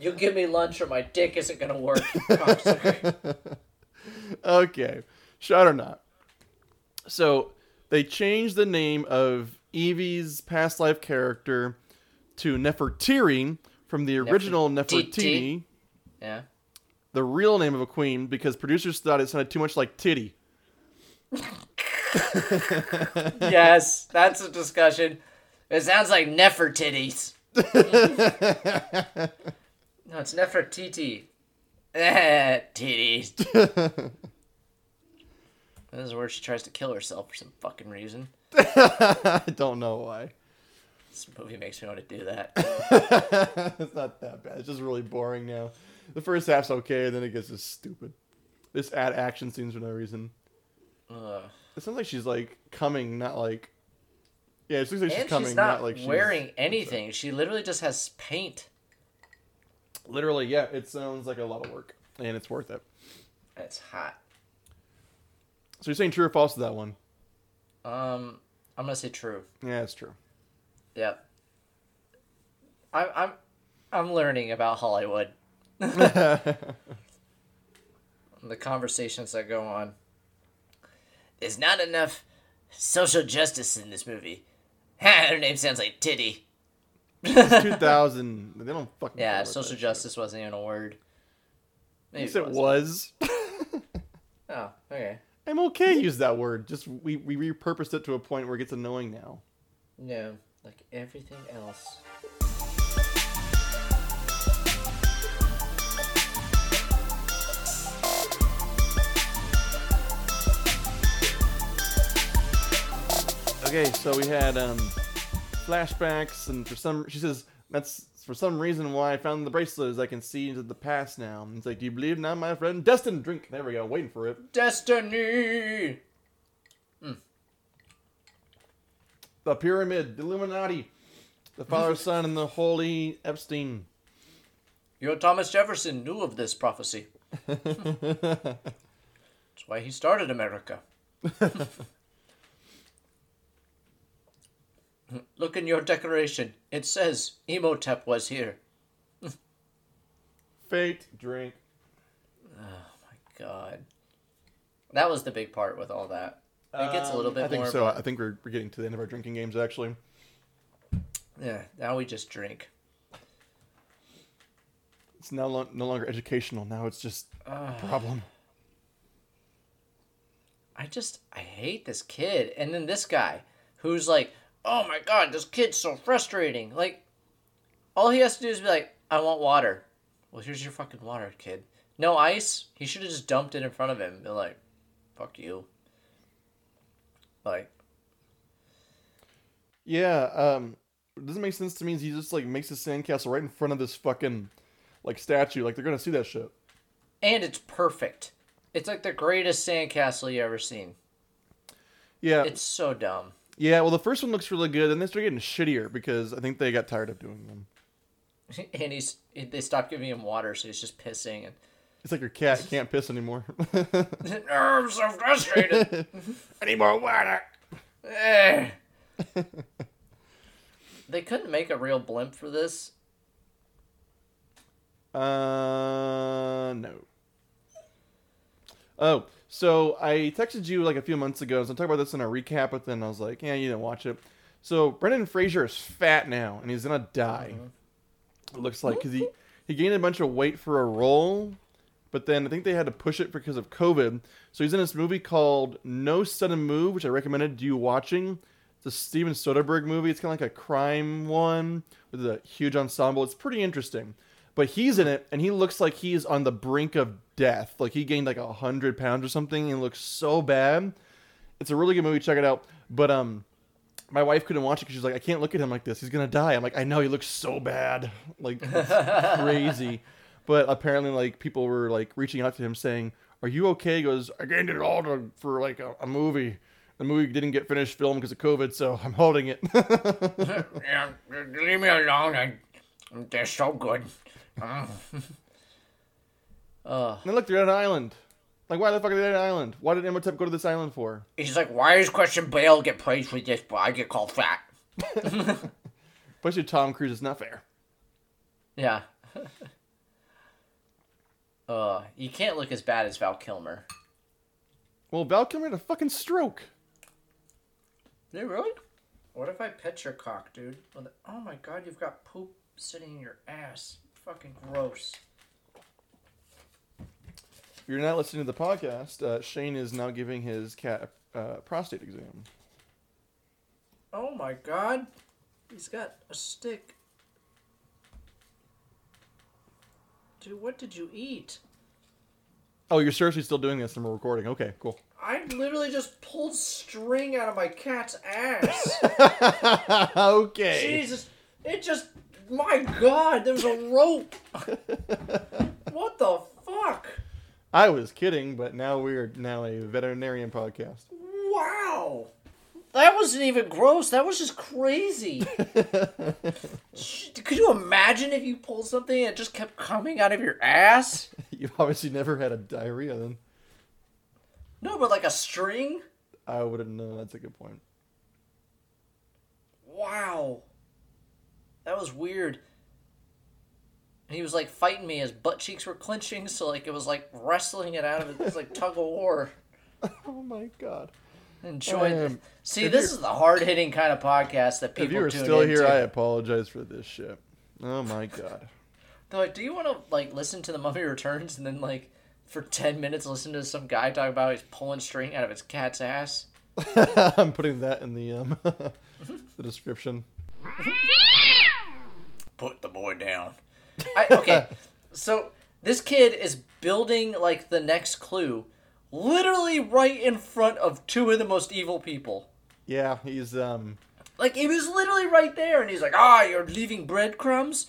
You 0.00 0.12
give 0.12 0.34
me 0.34 0.46
lunch 0.46 0.80
or 0.80 0.86
my 0.86 1.02
dick 1.02 1.36
isn't 1.36 1.60
gonna 1.60 1.78
work. 1.78 2.02
okay, 4.44 5.02
shot 5.38 5.66
or 5.66 5.74
not. 5.74 6.00
So 7.06 7.52
they 7.90 8.02
changed 8.02 8.56
the 8.56 8.66
name 8.66 9.04
of 9.08 9.58
Evie's 9.72 10.40
past 10.40 10.78
life 10.80 11.00
character 11.00 11.78
to 12.36 12.56
Nefertiri 12.56 13.58
from 13.86 14.04
the 14.06 14.18
original 14.18 14.68
Nefertiti. 14.70 15.62
Yeah. 16.20 16.42
the 17.12 17.24
real 17.24 17.58
name 17.58 17.74
of 17.74 17.80
a 17.80 17.86
queen, 17.86 18.26
because 18.26 18.56
producers 18.56 19.00
thought 19.00 19.20
it 19.20 19.28
sounded 19.28 19.50
too 19.50 19.58
much 19.58 19.76
like 19.76 19.96
titty. 19.96 20.34
Yes, 23.40 24.04
that's 24.04 24.42
a 24.42 24.50
discussion. 24.50 25.18
It 25.70 25.82
sounds 25.82 26.10
like 26.10 26.28
Nefertitties. 26.28 27.32
no, 27.56 27.62
it's 30.18 30.34
Nefertiti. 30.34 31.24
Eh, 31.94 32.60
titties. 32.74 34.10
This 35.90 36.06
is 36.06 36.14
where 36.14 36.28
she 36.28 36.40
tries 36.42 36.62
to 36.62 36.70
kill 36.70 36.94
herself 36.94 37.28
for 37.28 37.34
some 37.34 37.52
fucking 37.60 37.88
reason. 37.90 38.28
I 38.54 39.42
don't 39.56 39.78
know 39.78 39.96
why. 39.96 40.30
This 41.10 41.28
movie 41.38 41.56
makes 41.56 41.82
me 41.82 41.88
want 41.88 42.08
to 42.08 42.18
do 42.18 42.24
that. 42.24 42.52
it's 43.78 43.94
not 43.94 44.20
that 44.20 44.42
bad. 44.42 44.58
It's 44.58 44.66
just 44.66 44.80
really 44.80 45.02
boring 45.02 45.46
now. 45.46 45.70
The 46.14 46.20
first 46.20 46.46
half's 46.46 46.70
okay, 46.70 47.06
and 47.06 47.14
then 47.14 47.22
it 47.22 47.30
gets 47.30 47.48
just 47.48 47.70
stupid. 47.70 48.12
This 48.72 48.92
add 48.92 49.12
action 49.12 49.50
scenes 49.50 49.74
for 49.74 49.80
no 49.80 49.88
reason. 49.88 50.30
Ugh. 51.10 51.42
It 51.76 51.82
sounds 51.82 51.96
like 51.96 52.06
she's 52.06 52.26
like 52.26 52.56
coming, 52.70 53.18
not 53.18 53.36
like. 53.36 53.70
Yeah, 54.68 54.78
it 54.78 54.90
looks 54.90 55.02
like 55.02 55.12
she's 55.12 55.24
coming, 55.24 55.48
she's 55.48 55.56
not, 55.56 55.82
like 55.82 55.98
she's 55.98 56.06
wearing 56.06 56.50
anything. 56.56 57.10
She 57.10 57.30
literally 57.30 57.62
just 57.62 57.82
has 57.82 58.10
paint. 58.16 58.68
Literally, 60.06 60.46
yeah. 60.46 60.64
It 60.72 60.88
sounds 60.88 61.26
like 61.26 61.38
a 61.38 61.44
lot 61.44 61.66
of 61.66 61.72
work, 61.72 61.94
and 62.18 62.36
it's 62.36 62.48
worth 62.48 62.70
it. 62.70 62.82
It's 63.56 63.78
hot. 63.78 64.16
So 65.80 65.90
you're 65.90 65.94
saying 65.94 66.12
true 66.12 66.24
or 66.24 66.30
false 66.30 66.54
to 66.54 66.60
that 66.60 66.74
one? 66.74 66.96
Um, 67.84 68.38
I'm 68.76 68.84
gonna 68.84 68.96
say 68.96 69.08
true. 69.08 69.42
Yeah, 69.64 69.82
it's 69.82 69.94
true. 69.94 70.12
Yep. 70.94 71.24
I'm 72.92 73.08
I'm 73.14 73.32
I'm 73.92 74.12
learning 74.12 74.52
about 74.52 74.78
Hollywood. 74.78 75.28
the 75.78 76.56
conversations 78.58 79.32
that 79.32 79.48
go 79.48 79.62
on. 79.62 79.94
There's 81.40 81.58
not 81.58 81.80
enough 81.80 82.24
social 82.70 83.24
justice 83.24 83.76
in 83.76 83.90
this 83.90 84.06
movie. 84.06 84.44
Her 84.98 85.38
name 85.38 85.56
sounds 85.56 85.78
like 85.78 85.98
titty. 86.00 86.46
2000. 87.24 88.54
They 88.56 88.72
don't 88.72 88.88
fucking. 89.00 89.20
Yeah, 89.20 89.44
social 89.44 89.62
that 89.62 89.68
shit. 89.70 89.78
justice 89.78 90.16
wasn't 90.16 90.42
even 90.42 90.54
a 90.54 90.62
word. 90.62 90.96
Maybe 92.12 92.24
Yes, 92.26 92.36
it 92.36 92.48
was. 92.48 93.12
Oh, 94.48 94.70
okay. 94.90 95.18
MLK 95.46 96.00
Use 96.00 96.18
that 96.18 96.38
word. 96.38 96.68
Just 96.68 96.86
we 96.86 97.16
we 97.16 97.36
repurposed 97.36 97.94
it 97.94 98.04
to 98.04 98.14
a 98.14 98.18
point 98.18 98.46
where 98.46 98.54
it 98.54 98.58
gets 98.58 98.72
annoying 98.72 99.10
now. 99.10 99.40
Yeah, 99.98 100.30
like 100.64 100.82
everything 100.92 101.38
else. 101.52 101.98
Okay, 113.66 113.90
so 113.92 114.14
we 114.16 114.26
had 114.26 114.58
um, 114.58 114.76
flashbacks, 115.66 116.48
and 116.50 116.68
for 116.68 116.76
some, 116.76 117.08
she 117.08 117.18
says 117.18 117.44
that's 117.70 118.06
for 118.24 118.34
some 118.34 118.58
reason 118.58 118.92
why 118.92 119.12
I 119.12 119.16
found 119.16 119.46
the 119.46 119.50
bracelet 119.50 119.98
I 119.98 120.06
can 120.06 120.22
see 120.22 120.48
into 120.48 120.62
the 120.62 120.74
past 120.74 121.18
now. 121.18 121.48
It's 121.56 121.66
like, 121.66 121.78
do 121.78 121.86
you 121.86 121.90
believe 121.90 122.18
now, 122.18 122.34
my 122.34 122.54
friend? 122.54 122.84
Destiny, 122.84 123.18
drink. 123.18 123.48
There 123.50 123.64
we 123.64 123.72
go. 123.72 123.84
Waiting 123.84 124.10
for 124.10 124.28
it. 124.28 124.52
Destiny. 124.52 125.98
Mm. 127.02 127.16
The 129.44 129.54
pyramid, 129.56 130.16
the 130.16 130.22
Illuminati, 130.22 130.88
the 131.56 131.64
Father, 131.64 131.94
Son, 131.96 132.24
and 132.24 132.36
the 132.36 132.46
Holy 132.46 133.18
Epstein. 133.24 133.86
Your 135.00 135.16
Thomas 135.16 135.50
Jefferson 135.50 136.04
knew 136.04 136.20
of 136.20 136.36
this 136.36 136.54
prophecy. 136.54 137.06
That's 137.46 138.58
why 139.66 139.80
he 139.80 139.90
started 139.90 140.30
America. 140.30 140.78
Look 145.38 145.56
in 145.56 145.66
your 145.66 145.80
decoration. 145.80 146.54
It 146.70 146.86
says 146.86 147.32
Imhotep 147.48 148.06
was 148.06 148.28
here. 148.28 148.56
Fate, 150.68 151.06
drink. 151.18 151.54
Oh 152.58 152.62
my 152.62 153.16
god. 153.44 153.80
That 154.94 155.10
was 155.10 155.22
the 155.22 155.30
big 155.30 155.52
part 155.52 155.78
with 155.78 155.90
all 155.90 156.08
that. 156.08 156.40
It 156.74 156.92
gets 156.92 157.10
a 157.10 157.16
little 157.16 157.30
bit 157.30 157.40
Um, 157.40 157.44
I 157.44 157.48
think 157.48 157.62
more. 157.64 157.70
so. 157.70 157.86
I 157.86 158.00
think 158.00 158.18
we're, 158.18 158.38
we're 158.42 158.50
getting 158.50 158.70
to 158.70 158.80
the 158.80 158.86
end 158.86 158.94
of 158.94 159.00
our 159.00 159.06
drinking 159.06 159.34
games, 159.34 159.54
actually. 159.56 159.94
yeah, 161.42 161.62
now 161.78 161.96
we 161.98 162.06
just 162.06 162.30
drink. 162.30 162.70
It's 165.18 165.30
now 165.32 165.46
lo- 165.46 165.68
no 165.74 165.86
longer 165.86 166.06
educational. 166.08 166.64
Now 166.64 166.86
it's 166.86 167.00
just 167.00 167.26
a 167.46 167.74
problem. 167.86 168.22
I 170.74 170.86
just 170.86 171.20
I 171.34 171.40
hate 171.40 171.84
this 171.84 172.00
kid, 172.02 172.52
and 172.56 172.72
then 172.72 172.86
this 172.86 173.04
guy 173.04 173.42
who's 173.76 174.08
like, 174.08 174.32
"Oh 174.64 174.86
my 174.88 175.00
god, 175.04 175.32
this 175.32 175.44
kid's 175.44 175.76
so 175.76 175.96
frustrating." 175.96 176.74
Like, 176.74 177.02
all 177.96 178.10
he 178.10 178.20
has 178.20 178.36
to 178.36 178.42
do 178.42 178.48
is 178.48 178.60
be 178.60 178.68
like, 178.68 178.94
"I 179.10 179.20
want 179.20 179.40
water." 179.40 179.84
Well, 180.30 180.42
here's 180.42 180.62
your 180.62 180.72
fucking 180.72 181.00
water, 181.02 181.32
kid. 181.38 181.64
No 181.98 182.16
ice. 182.16 182.66
He 182.74 182.86
should 182.86 183.02
have 183.02 183.10
just 183.10 183.26
dumped 183.28 183.54
it 183.54 183.62
in 183.62 183.70
front 183.70 183.92
of 183.92 184.00
him. 184.00 184.22
And 184.24 184.34
like, 184.34 184.58
"Fuck 185.16 185.38
you." 185.38 185.64
Like, 187.44 187.70
Yeah, 189.84 190.24
um, 190.34 190.76
it 191.16 191.26
doesn't 191.26 191.42
make 191.42 191.54
sense 191.54 191.74
to 191.74 191.84
me. 191.84 191.96
He 191.96 192.10
just 192.12 192.32
like 192.32 192.44
makes 192.46 192.70
a 192.70 192.74
sandcastle 192.74 193.32
right 193.32 193.42
in 193.42 193.48
front 193.48 193.72
of 193.72 193.78
this 193.78 193.94
fucking 193.96 194.48
like 195.04 195.18
statue. 195.18 195.64
Like 195.64 195.74
they're 195.74 195.84
gonna 195.84 195.98
see 195.98 196.12
that 196.12 196.26
shit. 196.26 196.50
and 197.22 197.42
it's 197.44 197.58
perfect. 197.58 198.32
It's 198.74 198.88
like 198.88 199.02
the 199.02 199.12
greatest 199.12 199.66
sandcastle 199.68 200.32
you 200.32 200.40
ever 200.42 200.58
seen. 200.58 200.94
Yeah, 202.20 202.44
It's 202.44 202.62
so 202.62 202.94
dumb. 202.94 203.32
Yeah. 203.56 203.80
Well, 203.80 203.90
the 203.90 203.98
first 203.98 204.22
one 204.22 204.32
looks 204.32 204.50
really 204.50 204.68
good, 204.68 204.90
and 204.90 205.00
they 205.00 205.06
start 205.06 205.24
getting 205.24 205.38
shittier 205.38 205.92
because 205.92 206.32
I 206.32 206.40
think 206.40 206.58
they 206.58 206.72
got 206.72 206.88
tired 206.88 207.10
of 207.10 207.18
doing 207.18 207.46
them. 207.46 207.66
and 208.74 208.92
he's 208.92 209.16
they 209.34 209.60
stopped 209.60 209.90
giving 209.90 210.08
him 210.08 210.22
water, 210.22 210.54
so 210.54 210.68
he's 210.68 210.80
just 210.80 211.02
pissing 211.02 211.46
and. 211.46 211.54
It's 212.04 212.10
like 212.10 212.20
your 212.20 212.30
cat 212.30 212.66
can't 212.68 212.90
piss 212.90 213.10
anymore. 213.10 213.44
I'm 214.50 214.90
so 214.90 215.08
frustrated. 215.10 216.04
I 216.60 216.64
need 216.64 216.78
more 216.78 216.98
water. 216.98 217.40
Eh. 218.04 218.70
they 221.08 221.22
couldn't 221.22 221.48
make 221.48 221.70
a 221.70 221.76
real 221.76 222.00
blimp 222.00 222.34
for 222.34 222.50
this. 222.50 222.90
uh, 225.14 226.74
no. 226.74 226.90
Oh, 228.98 229.26
so 229.54 229.98
I 230.00 230.32
texted 230.34 230.66
you 230.66 230.82
like 230.82 230.96
a 230.96 231.02
few 231.02 231.14
months 231.14 231.42
ago. 231.42 231.56
I 231.56 231.58
was 231.58 231.68
gonna 231.68 231.76
talk 231.76 231.84
about 231.84 231.96
this 231.96 232.14
in 232.14 232.22
a 232.22 232.24
recap, 232.24 232.70
but 232.70 232.86
then 232.86 233.02
I 233.02 233.08
was 233.08 233.20
like, 233.20 233.42
yeah, 233.42 233.52
you 233.52 233.68
didn't 233.68 233.82
watch 233.82 234.06
it. 234.06 234.16
So 234.62 234.92
Brendan 234.92 235.26
Fraser 235.26 235.66
is 235.66 235.76
fat 235.76 236.26
now, 236.26 236.60
and 236.62 236.70
he's 236.70 236.84
gonna 236.84 237.06
die. 237.12 237.52
Uh-huh. 237.52 238.56
It 238.56 238.62
looks 238.62 238.82
like 238.82 238.94
because 238.94 239.12
he 239.12 239.28
he 239.66 239.74
gained 239.74 239.92
a 239.92 239.98
bunch 239.98 240.20
of 240.20 240.32
weight 240.32 240.58
for 240.58 240.80
a 240.80 240.86
role, 240.86 241.52
but 242.10 242.24
then 242.24 242.46
I 242.46 242.48
think 242.48 242.64
they 242.64 242.72
had 242.72 242.86
to 242.86 242.92
push 242.92 243.20
it 243.20 243.30
because 243.30 243.58
of 243.58 243.68
COVID. 243.68 244.22
So 244.52 244.64
he's 244.64 244.72
in 244.72 244.80
this 244.80 244.94
movie 244.94 245.18
called 245.18 245.78
No 245.84 246.24
Sudden 246.24 246.60
Move, 246.60 246.94
which 246.94 247.04
I 247.04 247.08
recommended 247.08 247.60
you 247.60 247.76
watching. 247.76 248.38
It's 248.78 248.86
a 248.86 248.90
Steven 248.90 249.34
Soderbergh 249.34 249.84
movie. 249.84 250.10
It's 250.10 250.20
kind 250.20 250.32
of 250.32 250.40
like 250.40 250.50
a 250.50 250.54
crime 250.54 251.28
one 251.28 251.82
with 252.10 252.24
a 252.24 252.40
huge 252.42 252.74
ensemble. 252.74 253.22
It's 253.22 253.34
pretty 253.34 253.62
interesting. 253.62 254.14
But 254.54 254.70
he's 254.70 254.98
in 254.98 255.08
it, 255.08 255.26
and 255.32 255.40
he 255.40 255.50
looks 255.50 255.80
like 255.80 255.94
he's 255.94 256.26
on 256.26 256.44
the 256.44 256.52
brink 256.52 256.94
of 256.94 257.14
death. 257.36 257.74
Like 257.78 257.92
he 257.92 258.04
gained 258.04 258.26
like 258.26 258.36
a 258.36 258.52
hundred 258.52 258.96
pounds 258.98 259.24
or 259.24 259.28
something, 259.28 259.70
and 259.70 259.80
looks 259.80 259.98
so 259.98 260.42
bad. 260.42 260.92
It's 261.60 261.70
a 261.70 261.76
really 261.76 261.94
good 261.94 262.02
movie. 262.02 262.18
Check 262.18 262.36
it 262.38 262.44
out. 262.44 262.64
But 262.90 263.10
um, 263.10 263.44
my 264.10 264.22
wife 264.22 264.44
couldn't 264.44 264.62
watch 264.62 264.82
it 264.82 264.84
because 264.84 264.94
she's 264.96 265.04
like, 265.04 265.14
I 265.14 265.18
can't 265.18 265.40
look 265.40 265.54
at 265.54 265.60
him 265.60 265.70
like 265.70 265.84
this. 265.84 266.00
He's 266.00 266.10
gonna 266.10 266.26
die. 266.26 266.52
I'm 266.54 266.62
like, 266.62 266.76
I 266.76 266.84
know 266.84 267.00
he 267.00 267.08
looks 267.08 267.26
so 267.26 267.60
bad, 267.60 268.10
like 268.38 268.58
it's 268.62 269.40
crazy. 269.42 270.02
But 270.44 270.68
apparently, 270.68 271.10
like 271.10 271.38
people 271.38 271.64
were 271.66 271.88
like 271.90 272.10
reaching 272.16 272.42
out 272.42 272.56
to 272.56 272.62
him 272.62 272.74
saying, 272.74 273.12
"Are 273.42 273.48
you 273.48 273.68
okay?" 273.68 273.96
He 273.98 274.02
goes, 274.02 274.30
"I 274.38 274.44
gained 274.44 274.68
it 274.68 274.78
all 274.78 275.02
to, 275.04 275.30
for 275.36 275.60
like 275.60 275.80
a, 275.80 275.94
a 276.00 276.06
movie. 276.06 276.58
The 276.98 277.04
movie 277.04 277.32
didn't 277.32 277.52
get 277.52 277.68
finished 277.68 277.96
filmed 277.96 278.20
because 278.20 278.32
of 278.32 278.38
COVID, 278.38 278.74
so 278.74 279.00
I'm 279.02 279.14
holding 279.14 279.46
it." 279.48 279.60
Yeah, 280.84 281.08
leave 281.30 281.80
me 281.80 281.88
alone. 281.88 282.36
I, 282.36 282.54
they're 283.30 283.46
so 283.46 283.72
good. 283.72 284.02
Ugh. 286.84 287.18
and 287.24 287.34
look, 287.34 287.46
they're 287.46 287.62
on 287.62 287.68
an 287.68 287.74
island. 287.74 288.14
Like, 288.68 288.80
why 288.80 288.90
the 288.90 289.00
fuck 289.00 289.12
are 289.12 289.16
they 289.16 289.28
on 289.28 289.34
an 289.34 289.40
island? 289.40 289.76
Why 289.80 289.94
did 289.94 290.04
Imhotep 290.04 290.36
go 290.36 290.46
to 290.46 290.50
this 290.50 290.64
island 290.64 290.94
for? 290.94 291.24
He's 291.36 291.56
like, 291.56 291.68
why 291.68 291.96
does 291.96 292.08
Christian 292.08 292.46
Bale 292.46 292.82
get 292.82 292.98
praised 292.98 293.28
for 293.28 293.40
this, 293.40 293.60
but 293.60 293.76
I 293.76 293.90
get 293.90 294.08
called 294.08 294.32
fat? 294.32 294.60
Especially 296.36 296.64
Tom 296.64 296.92
Cruise. 296.92 297.12
is 297.12 297.22
not 297.22 297.38
fair. 297.38 297.62
Yeah. 298.76 299.02
uh, 301.68 302.02
you 302.16 302.30
can't 302.30 302.56
look 302.56 302.72
as 302.72 302.82
bad 302.82 303.06
as 303.06 303.16
Val 303.18 303.34
Kilmer. 303.34 303.86
Well, 305.10 305.24
Val 305.24 305.46
Kilmer 305.46 305.66
had 305.66 305.74
a 305.74 305.78
fucking 305.78 306.08
stroke. 306.08 306.62
Did 308.32 308.44
really? 308.44 308.70
What 309.34 309.48
if 309.48 309.60
I 309.60 309.68
pet 309.68 310.04
your 310.04 310.14
cock, 310.14 310.52
dude? 310.52 310.78
Oh 311.28 311.40
my 311.40 311.56
god, 311.56 311.82
you've 311.84 312.00
got 312.00 312.24
poop 312.24 312.52
sitting 312.76 313.16
in 313.16 313.20
your 313.20 313.36
ass. 313.46 313.98
Fucking 314.24 314.54
gross. 314.72 315.12
If 316.98 317.88
you're 317.88 317.98
not 317.98 318.16
listening 318.16 318.46
to 318.46 318.52
the 318.52 318.58
podcast, 318.58 319.22
uh, 319.22 319.40
Shane 319.40 319.74
is 319.74 319.92
now 319.92 320.10
giving 320.10 320.42
his 320.42 320.74
cat 320.74 321.10
a 321.34 321.38
uh, 321.38 321.56
prostate 321.60 322.02
exam. 322.02 322.44
Oh 324.12 324.34
my 324.34 324.52
god. 324.52 325.06
He's 325.70 325.88
got 325.88 326.14
a 326.30 326.34
stick. 326.34 326.94
Dude, 330.40 330.60
what 330.60 330.78
did 330.78 330.94
you 330.94 331.08
eat? 331.12 331.58
Oh, 332.90 332.98
you're 332.98 333.12
seriously 333.12 333.42
still 333.42 333.58
doing 333.58 333.78
this 333.78 333.96
and 333.96 334.04
we're 334.04 334.12
recording. 334.12 334.46
Okay, 334.48 334.72
cool. 334.78 334.98
I 335.20 335.44
literally 335.46 335.90
just 335.90 336.20
pulled 336.20 336.54
string 336.54 337.36
out 337.36 337.48
of 337.48 337.56
my 337.56 337.68
cat's 337.68 338.18
ass. 338.24 338.98
okay. 340.16 340.98
Jesus. 341.00 341.30
It 341.64 341.82
just. 341.82 342.08
My 342.52 342.84
god, 343.00 343.46
there's 343.46 343.64
a 343.64 343.88
rope. 343.88 344.34
what 345.90 346.18
the 346.18 346.42
fuck? 346.66 347.08
I 347.72 347.88
was 347.88 348.12
kidding, 348.12 348.56
but 348.56 348.74
now 348.74 348.98
we're 348.98 349.32
now 349.36 349.64
a 349.64 349.80
veterinarian 349.80 350.50
podcast. 350.50 351.06
Wow. 351.50 352.26
That 352.92 353.14
wasn't 353.14 353.44
even 353.44 353.70
gross. 353.70 354.10
That 354.10 354.26
was 354.26 354.38
just 354.38 354.56
crazy. 354.56 355.46
Could 355.64 357.56
you 357.56 357.70
imagine 357.70 358.32
if 358.32 358.44
you 358.44 358.56
pulled 358.56 358.86
something 358.86 359.18
and 359.18 359.28
it 359.28 359.36
just 359.36 359.54
kept 359.54 359.76
coming 359.76 360.20
out 360.20 360.32
of 360.32 360.42
your 360.42 360.62
ass? 360.62 361.30
You've 361.50 361.72
obviously 361.80 362.10
never 362.10 362.36
had 362.36 362.52
a 362.52 362.58
diarrhea 362.58 363.16
then. 363.16 363.38
No, 364.82 364.98
but 364.98 365.08
like 365.08 365.24
a 365.24 365.30
string? 365.30 366.02
I 366.46 366.62
wouldn't 366.64 366.90
know. 366.90 367.16
That's 367.16 367.32
a 367.32 367.38
good 367.38 367.58
point. 367.58 367.80
Wow. 369.86 370.64
That 371.84 371.98
was 371.98 372.12
weird. 372.12 372.58
And 374.28 374.36
he 374.36 374.42
was 374.42 374.54
like 374.54 374.68
fighting 374.70 375.06
me. 375.06 375.18
His 375.18 375.32
butt 375.32 375.58
cheeks 375.58 375.84
were 375.86 375.94
clenching, 375.94 376.48
so 376.48 376.68
like 376.68 376.86
it 376.86 376.92
was 376.92 377.06
like 377.06 377.28
wrestling 377.32 377.94
it 377.94 378.04
out 378.04 378.22
of 378.22 378.28
it. 378.30 378.32
It 378.40 378.44
was 378.44 378.56
like 378.56 378.72
tug 378.74 378.92
of 378.92 378.96
war. 378.98 379.50
Oh 380.26 380.42
my 380.42 380.68
god. 380.78 381.12
Enjoy 381.62 382.06
Um, 382.06 382.10
this. 382.10 382.36
See, 382.64 382.88
this 382.88 383.12
is 383.12 383.20
the 383.20 383.28
hard 383.28 383.62
hitting 383.62 383.92
kind 383.92 384.12
of 384.12 384.18
podcast 384.18 384.80
that 384.80 384.96
people 384.96 385.04
If 385.06 385.12
you 385.12 385.20
are 385.24 385.30
tune 385.30 385.44
still 385.44 385.60
here, 385.60 385.82
into. 385.82 385.92
I 385.92 385.98
apologize 385.98 386.68
for 386.68 386.80
this 386.82 387.06
shit. 387.06 387.38
Oh 387.80 388.02
my 388.02 388.26
god. 388.26 388.66
They're 389.30 389.38
like, 389.38 389.54
do 389.54 389.62
you 389.62 389.72
want 389.72 389.86
to 389.86 389.98
like 390.10 390.34
listen 390.34 390.60
to 390.62 390.72
the 390.72 390.78
Mummy 390.78 391.02
Returns 391.02 391.56
and 391.56 391.64
then 391.64 391.80
like 391.80 392.10
for 392.46 392.62
ten 392.62 393.00
minutes 393.00 393.26
listen 393.26 393.52
to 393.52 393.62
some 393.64 393.86
guy 393.86 394.10
talk 394.10 394.28
about 394.28 394.50
he's 394.50 394.62
pulling 394.72 394.98
string 394.98 395.36
out 395.36 395.44
of 395.44 395.50
his 395.50 395.62
cat's 395.62 396.00
ass? 396.00 396.46
I'm 397.36 397.52
putting 397.52 397.78
that 397.80 398.02
in 398.02 398.14
the 398.14 398.32
um 398.32 398.58
the 398.64 399.62
description. 399.62 400.24
Put 402.56 402.82
the 402.82 402.88
boy 402.88 403.14
down. 403.14 403.54
I, 404.16 404.26
okay, 404.30 404.66
so 405.12 405.50
this 405.82 406.00
kid 406.00 406.32
is 406.32 406.56
building 406.80 407.32
like 407.38 407.70
the 407.70 407.80
next 407.80 408.16
clue, 408.16 408.66
literally 409.10 409.80
right 409.80 410.20
in 410.20 410.38
front 410.38 410.78
of 410.78 411.06
two 411.06 411.30
of 411.30 411.38
the 411.38 411.44
most 411.44 411.72
evil 411.72 412.00
people. 412.00 412.48
Yeah, 412.86 413.18
he's 413.24 413.56
um 413.56 413.98
Like 414.38 414.56
he 414.56 414.66
was 414.66 414.88
literally 414.88 415.26
right 415.26 415.54
there, 415.54 415.80
and 415.80 415.90
he's 415.90 416.02
like, 416.02 416.14
"Ah, 416.16 416.42
you're 416.42 416.66
leaving 416.66 417.06
breadcrumbs." 417.06 417.88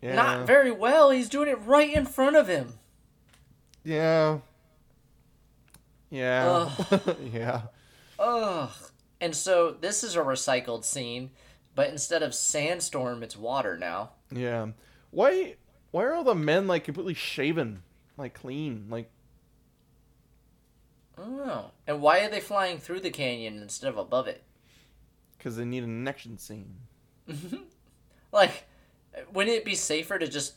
yeah. 0.00 0.14
Not 0.14 0.46
very 0.46 0.70
well. 0.70 1.10
He's 1.10 1.28
doing 1.28 1.48
it 1.48 1.58
right 1.64 1.92
in 1.92 2.06
front 2.06 2.36
of 2.36 2.48
him. 2.48 2.74
Yeah. 3.84 4.38
Yeah. 6.10 6.70
yeah. 7.32 7.62
Ugh. 8.18 8.70
And 9.20 9.34
so 9.34 9.72
this 9.80 10.04
is 10.04 10.14
a 10.14 10.20
recycled 10.20 10.84
scene, 10.84 11.30
but 11.78 11.90
instead 11.90 12.24
of 12.24 12.34
sandstorm, 12.34 13.22
it's 13.22 13.36
water 13.36 13.78
now. 13.78 14.10
Yeah. 14.32 14.66
Why? 15.12 15.54
Why 15.92 16.02
are 16.02 16.12
all 16.12 16.24
the 16.24 16.34
men 16.34 16.66
like 16.66 16.82
completely 16.82 17.14
shaven, 17.14 17.84
like 18.16 18.34
clean, 18.34 18.86
like? 18.90 19.08
I 21.16 21.20
don't 21.20 21.36
know. 21.36 21.70
And 21.86 22.02
why 22.02 22.24
are 22.24 22.28
they 22.28 22.40
flying 22.40 22.78
through 22.78 22.98
the 22.98 23.10
canyon 23.10 23.62
instead 23.62 23.90
of 23.90 23.96
above 23.96 24.26
it? 24.26 24.42
Because 25.36 25.56
they 25.56 25.64
need 25.64 25.84
an 25.84 26.08
action 26.08 26.36
scene. 26.36 26.74
Like, 28.32 28.64
wouldn't 29.32 29.56
it 29.56 29.64
be 29.64 29.74
safer 29.74 30.18
to 30.18 30.26
just 30.28 30.54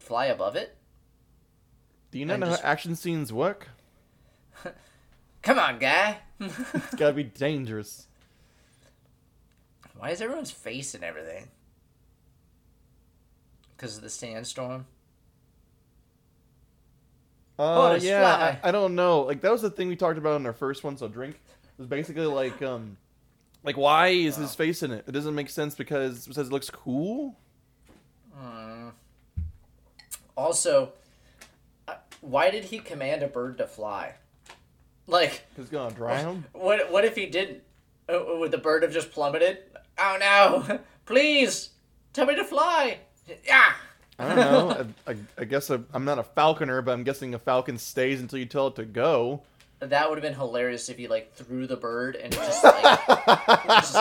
fly 0.00 0.26
above 0.26 0.56
it? 0.56 0.74
Do 2.10 2.18
you 2.18 2.24
not 2.24 2.40
know 2.40 2.46
just- 2.46 2.62
how 2.62 2.68
action 2.68 2.96
scenes 2.96 3.30
work? 3.30 3.68
Come 5.42 5.58
on, 5.58 5.78
guy. 5.78 6.18
It's 6.40 6.94
gotta 6.96 7.12
be 7.12 7.24
dangerous. 7.24 8.08
Why 9.96 10.10
is 10.10 10.20
everyone's 10.20 10.50
face 10.50 10.94
and 10.94 11.04
everything? 11.04 11.48
Because 13.76 13.96
of 13.96 14.02
the 14.02 14.10
sandstorm? 14.10 14.86
Uh, 17.58 17.94
just 17.94 18.06
yeah. 18.06 18.58
I, 18.62 18.68
I 18.68 18.72
don't 18.72 18.94
know. 18.94 19.22
Like 19.22 19.40
that 19.42 19.52
was 19.52 19.62
the 19.62 19.70
thing 19.70 19.88
we 19.88 19.96
talked 19.96 20.18
about 20.18 20.40
in 20.40 20.46
our 20.46 20.52
first 20.52 20.82
one. 20.82 20.96
So 20.96 21.08
drink 21.08 21.34
it 21.34 21.78
was 21.78 21.86
basically 21.86 22.26
like, 22.26 22.60
um, 22.62 22.96
like 23.62 23.76
why 23.76 24.08
is 24.08 24.36
his 24.36 24.54
face 24.54 24.82
in 24.82 24.90
it? 24.90 25.04
It 25.06 25.12
doesn't 25.12 25.34
make 25.34 25.50
sense 25.50 25.74
because 25.74 26.26
it 26.26 26.34
says 26.34 26.48
it 26.48 26.52
looks 26.52 26.70
cool. 26.70 27.36
Also, 30.36 30.92
uh, 31.86 31.94
why 32.20 32.50
did 32.50 32.64
he 32.64 32.78
command 32.78 33.22
a 33.22 33.28
bird 33.28 33.58
to 33.58 33.66
fly? 33.66 34.14
Like, 35.06 35.44
he's 35.56 35.68
gonna 35.68 35.94
drown. 35.94 36.44
what 36.52 36.90
what 36.90 37.04
if 37.04 37.14
he 37.14 37.26
didn't? 37.26 37.62
Uh, 38.08 38.20
would 38.38 38.50
the 38.50 38.58
bird 38.58 38.82
have 38.82 38.92
just 38.92 39.12
plummeted? 39.12 39.58
Oh 39.98 40.16
no! 40.20 40.80
Please 41.06 41.70
tell 42.12 42.26
me 42.26 42.34
to 42.36 42.44
fly. 42.44 42.98
Yeah. 43.46 43.72
I 44.18 44.28
don't 44.28 44.36
know. 44.36 44.86
I, 45.06 45.10
I, 45.12 45.16
I 45.38 45.44
guess 45.44 45.70
I, 45.70 45.78
I'm 45.92 46.04
not 46.04 46.18
a 46.18 46.22
falconer, 46.22 46.80
but 46.82 46.92
I'm 46.92 47.02
guessing 47.02 47.34
a 47.34 47.38
falcon 47.38 47.78
stays 47.78 48.20
until 48.20 48.38
you 48.38 48.46
tell 48.46 48.68
it 48.68 48.76
to 48.76 48.84
go. 48.84 49.42
That 49.80 50.08
would 50.08 50.16
have 50.18 50.22
been 50.22 50.38
hilarious 50.38 50.88
if 50.88 50.96
he 50.98 51.08
like 51.08 51.34
threw 51.34 51.66
the 51.66 51.76
bird 51.76 52.14
and 52.16 52.32
it 52.32 52.36
just 52.36 52.62
like 52.64 53.06
just 53.66 53.96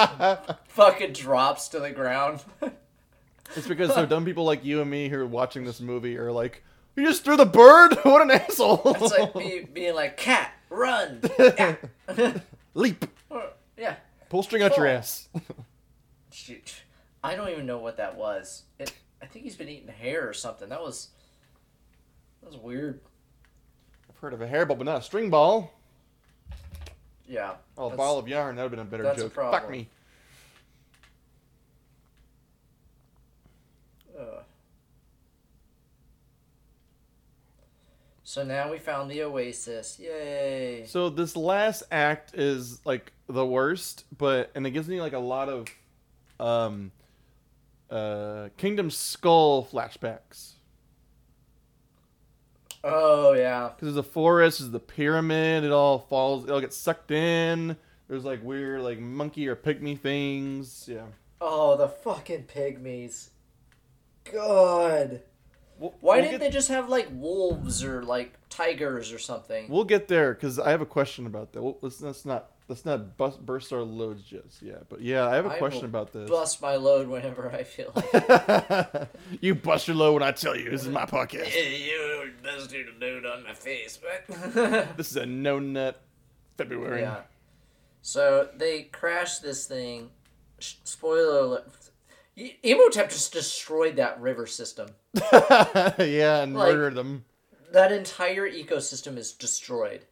fucking 0.67 1.13
drops 1.13 1.67
to 1.69 1.79
the 1.79 1.91
ground. 1.91 2.43
It's 3.55 3.67
because 3.67 3.93
so 3.93 4.05
dumb 4.05 4.25
people 4.25 4.45
like 4.45 4.65
you 4.65 4.81
and 4.81 4.89
me 4.89 5.09
who 5.09 5.19
are 5.19 5.27
watching 5.27 5.63
this 5.63 5.79
movie 5.79 6.17
are 6.17 6.31
like, 6.31 6.63
"You 6.95 7.05
just 7.05 7.23
threw 7.23 7.35
the 7.37 7.45
bird? 7.45 7.93
what 8.03 8.21
an 8.23 8.31
asshole!" 8.31 8.81
It's 8.85 9.11
like 9.15 9.35
me 9.35 9.67
being 9.71 9.93
like, 9.93 10.17
"Cat, 10.17 10.53
run!" 10.71 11.21
Yeah. 11.37 11.75
Leap, 12.73 13.05
Or- 13.29 13.51
yeah. 13.77 13.97
pull 14.29 14.41
string 14.41 14.63
out 14.63 14.75
your 14.75 14.87
ass. 14.87 15.27
Shoot. 16.33 16.81
I 17.23 17.35
don't 17.35 17.49
even 17.49 17.67
know 17.67 17.77
what 17.77 17.97
that 17.97 18.15
was. 18.15 18.63
It, 18.79 18.91
I 19.21 19.27
think 19.27 19.45
he's 19.45 19.55
been 19.55 19.69
eating 19.69 19.87
hair 19.87 20.27
or 20.27 20.33
something. 20.33 20.67
That 20.67 20.81
was 20.81 21.09
that 22.41 22.47
was 22.51 22.57
weird. 22.57 23.01
I've 24.09 24.17
heard 24.17 24.33
of 24.33 24.41
a 24.41 24.47
hairball, 24.47 24.77
but 24.77 24.85
not 24.85 24.97
a 24.97 25.03
string 25.03 25.29
ball. 25.29 25.71
Yeah. 27.27 27.53
Oh, 27.77 27.91
a 27.91 27.95
ball 27.95 28.17
of 28.17 28.27
yarn. 28.27 28.55
That 28.55 28.63
would 28.63 28.77
have 28.79 28.89
been 28.89 28.99
a 28.99 29.03
better 29.03 29.11
a 29.11 29.15
joke. 29.15 29.33
problem. 29.33 29.61
Fuck 29.61 29.69
me. 29.69 29.87
Ugh. 34.19 34.43
So 38.23 38.43
now 38.43 38.71
we 38.71 38.79
found 38.79 39.11
the 39.11 39.21
oasis. 39.21 39.99
Yay. 39.99 40.85
So 40.87 41.09
this 41.11 41.35
last 41.35 41.83
act 41.91 42.33
is 42.33 42.83
like 42.85 43.13
the 43.29 43.45
worst, 43.45 44.05
but 44.17 44.49
and 44.55 44.65
it 44.65 44.71
gives 44.71 44.87
me 44.87 44.99
like 44.99 45.13
a 45.13 45.19
lot 45.19 45.47
of 45.47 45.67
um 46.39 46.91
uh 47.89 48.49
Kingdom 48.57 48.89
Skull 48.89 49.67
flashbacks. 49.71 50.53
Oh 52.83 53.33
yeah. 53.33 53.69
Because 53.69 53.93
there's 53.93 54.05
a 54.05 54.09
forest, 54.09 54.59
there's 54.59 54.71
the 54.71 54.79
pyramid, 54.79 55.63
it 55.63 55.71
all 55.71 55.99
falls, 55.99 56.45
it 56.45 56.51
all 56.51 56.61
gets 56.61 56.77
sucked 56.77 57.11
in. 57.11 57.77
There's 58.07 58.25
like 58.25 58.43
weird 58.43 58.81
like 58.81 58.99
monkey 58.99 59.47
or 59.47 59.55
pygmy 59.55 59.97
things. 59.97 60.89
Yeah. 60.91 61.05
Oh, 61.39 61.77
the 61.77 61.87
fucking 61.87 62.43
pygmies. 62.43 63.29
God. 64.31 65.21
We'll, 65.79 65.95
Why 66.01 66.15
we'll 66.15 66.25
didn't 66.25 66.39
get, 66.39 66.39
they 66.41 66.49
just 66.49 66.69
have 66.69 66.89
like 66.89 67.07
wolves 67.11 67.83
or 67.83 68.03
like 68.03 68.33
tigers 68.49 69.11
or 69.11 69.19
something? 69.19 69.67
We'll 69.69 69.83
get 69.83 70.07
there 70.07 70.33
because 70.33 70.59
I 70.59 70.71
have 70.71 70.81
a 70.81 70.85
question 70.85 71.25
about 71.25 71.53
that. 71.53 71.63
Well, 71.63 71.77
let's, 71.81 72.01
let's 72.01 72.25
not 72.25 72.51
let's 72.67 72.85
not 72.85 73.17
bust, 73.17 73.45
burst 73.45 73.71
our 73.73 73.81
loads 73.81 74.23
just 74.23 74.61
yet. 74.61 74.89
But 74.89 75.01
yeah, 75.01 75.27
I 75.27 75.35
have 75.35 75.45
a 75.45 75.49
I 75.51 75.57
question 75.57 75.85
about 75.85 76.11
this. 76.13 76.29
Bust 76.29 76.61
my 76.61 76.75
load 76.75 77.07
whenever 77.07 77.51
I 77.51 77.63
feel 77.63 77.91
like. 77.95 79.09
you 79.41 79.55
bust 79.55 79.87
your 79.87 79.97
load 79.97 80.13
when 80.13 80.23
I 80.23 80.31
tell 80.31 80.55
you. 80.55 80.69
This 80.69 80.83
is 80.83 80.89
my 80.89 81.05
podcast. 81.05 81.53
you 81.55 82.31
busted 82.43 82.87
a 82.87 82.99
dude 82.99 83.25
on 83.25 83.43
my 83.43 83.53
face, 83.53 83.97
but. 84.01 84.95
This 84.97 85.11
is 85.11 85.17
a 85.17 85.25
no 85.25 85.59
nut 85.59 86.01
February. 86.57 87.01
yeah. 87.01 87.21
So 88.01 88.49
they 88.55 88.83
crashed 88.83 89.41
this 89.41 89.65
thing. 89.65 90.09
Spoiler 90.59 91.39
alert. 91.39 91.67
Imhotep 92.35 93.09
just 93.09 93.31
destroyed 93.31 93.97
that 93.97 94.19
river 94.19 94.47
system. 94.47 94.89
yeah, 95.31 96.41
and 96.41 96.55
Like- 96.55 96.73
murdered 96.73 96.95
them. 96.95 97.25
That 97.71 97.91
entire 97.91 98.47
ecosystem 98.49 99.17
is 99.17 99.31
destroyed. 99.31 100.05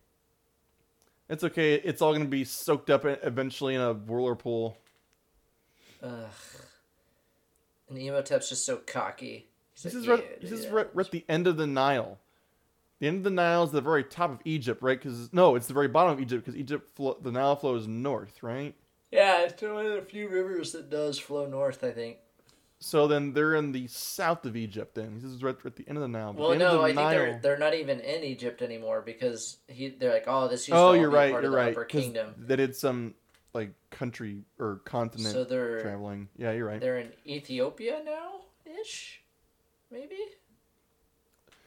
It's 1.32 1.46
okay. 1.46 1.76
It's 1.76 2.02
all 2.02 2.12
gonna 2.12 2.26
be 2.26 2.44
soaked 2.44 2.90
up 2.90 3.06
eventually 3.06 3.74
in 3.74 3.82
a 3.82 3.94
whirlpool. 3.94 4.78
Ugh. 6.04 6.30
And 7.90 7.98
Imhotep's 7.98 8.50
just 8.50 8.66
so 8.66 8.78
cocky. 8.78 9.48
He's 9.74 9.84
This 9.84 9.94
like, 9.94 10.02
is 10.02 10.08
right. 10.10 10.38
"Yeah, 10.42 10.50
This 10.50 10.60
is 10.60 10.68
right, 10.68 10.94
right 10.94 11.06
at 11.06 11.12
the 11.12 11.24
end 11.30 11.48
of 11.48 11.56
the 11.56 11.66
Nile. 11.68 12.20
The 13.00 13.08
end 13.08 13.18
of 13.20 13.24
the 13.24 13.30
Nile 13.30 13.64
is 13.64 13.72
the 13.72 13.80
very 13.82 14.04
top 14.04 14.30
of 14.32 14.40
Egypt, 14.44 14.84
right? 14.84 15.00
Because 15.02 15.32
no, 15.32 15.56
it's 15.56 15.68
the 15.68 15.74
very 15.74 15.88
bottom 15.88 16.12
of 16.12 16.20
Egypt 16.20 16.46
because 16.46 16.60
Egypt, 16.60 16.90
flo- 16.96 17.18
the 17.22 17.32
Nile 17.32 17.56
flows 17.56 17.88
north, 17.88 18.44
right? 18.44 18.76
Yeah, 19.10 19.44
it's 19.46 19.62
one 19.62 19.86
of 19.86 19.94
the 19.94 20.02
few 20.02 20.28
rivers 20.28 20.74
that 20.74 20.90
does 20.90 21.18
flow 21.18 21.46
north, 21.46 21.84
I 21.84 21.92
think. 21.92 22.18
So 22.84 23.08
then 23.08 23.34
they're 23.34 23.54
in 23.54 23.72
the 23.74 23.86
south 23.88 24.44
of 24.44 24.56
Egypt. 24.56 24.96
Then 24.96 25.20
this 25.22 25.30
is 25.30 25.44
right 25.44 25.56
at 25.64 25.76
the 25.76 25.88
end 25.88 26.00
of 26.00 26.02
the 26.02 26.08
Nile. 26.08 26.34
Well, 26.34 26.50
the 26.50 26.56
no, 26.58 26.82
I 26.82 26.94
think 26.96 27.10
they're 27.12 27.40
they're 27.42 27.58
not 27.58 27.76
even 27.76 28.00
in 28.00 28.24
Egypt 28.24 28.64
anymore 28.64 29.02
because 29.02 29.58
he 29.68 29.90
they're 29.90 30.12
like, 30.12 30.24
oh, 30.26 30.48
this 30.48 30.68
used 30.68 30.76
Oh, 30.76 30.94
to 30.94 31.00
you're 31.00 31.12
be 31.12 31.16
right. 31.16 31.32
part 31.32 31.44
You're 31.44 31.50
of 31.50 31.52
the 31.52 31.58
right. 31.58 31.72
Upper 31.74 31.86
Kingdom. 31.86 32.34
They 32.40 32.56
did 32.56 32.76
some 32.76 33.14
like 33.54 33.74
country 33.92 34.46
or 34.60 34.78
continent 34.84 35.32
So 35.32 35.44
they're 35.44 35.80
traveling. 35.82 36.30
Yeah, 36.38 36.54
you're 36.54 36.68
right. 36.68 36.82
they're 36.82 36.98
in 36.98 37.12
Ethiopia 37.28 38.02
now, 38.04 38.42
ish, 38.82 39.22
maybe. 39.92 40.18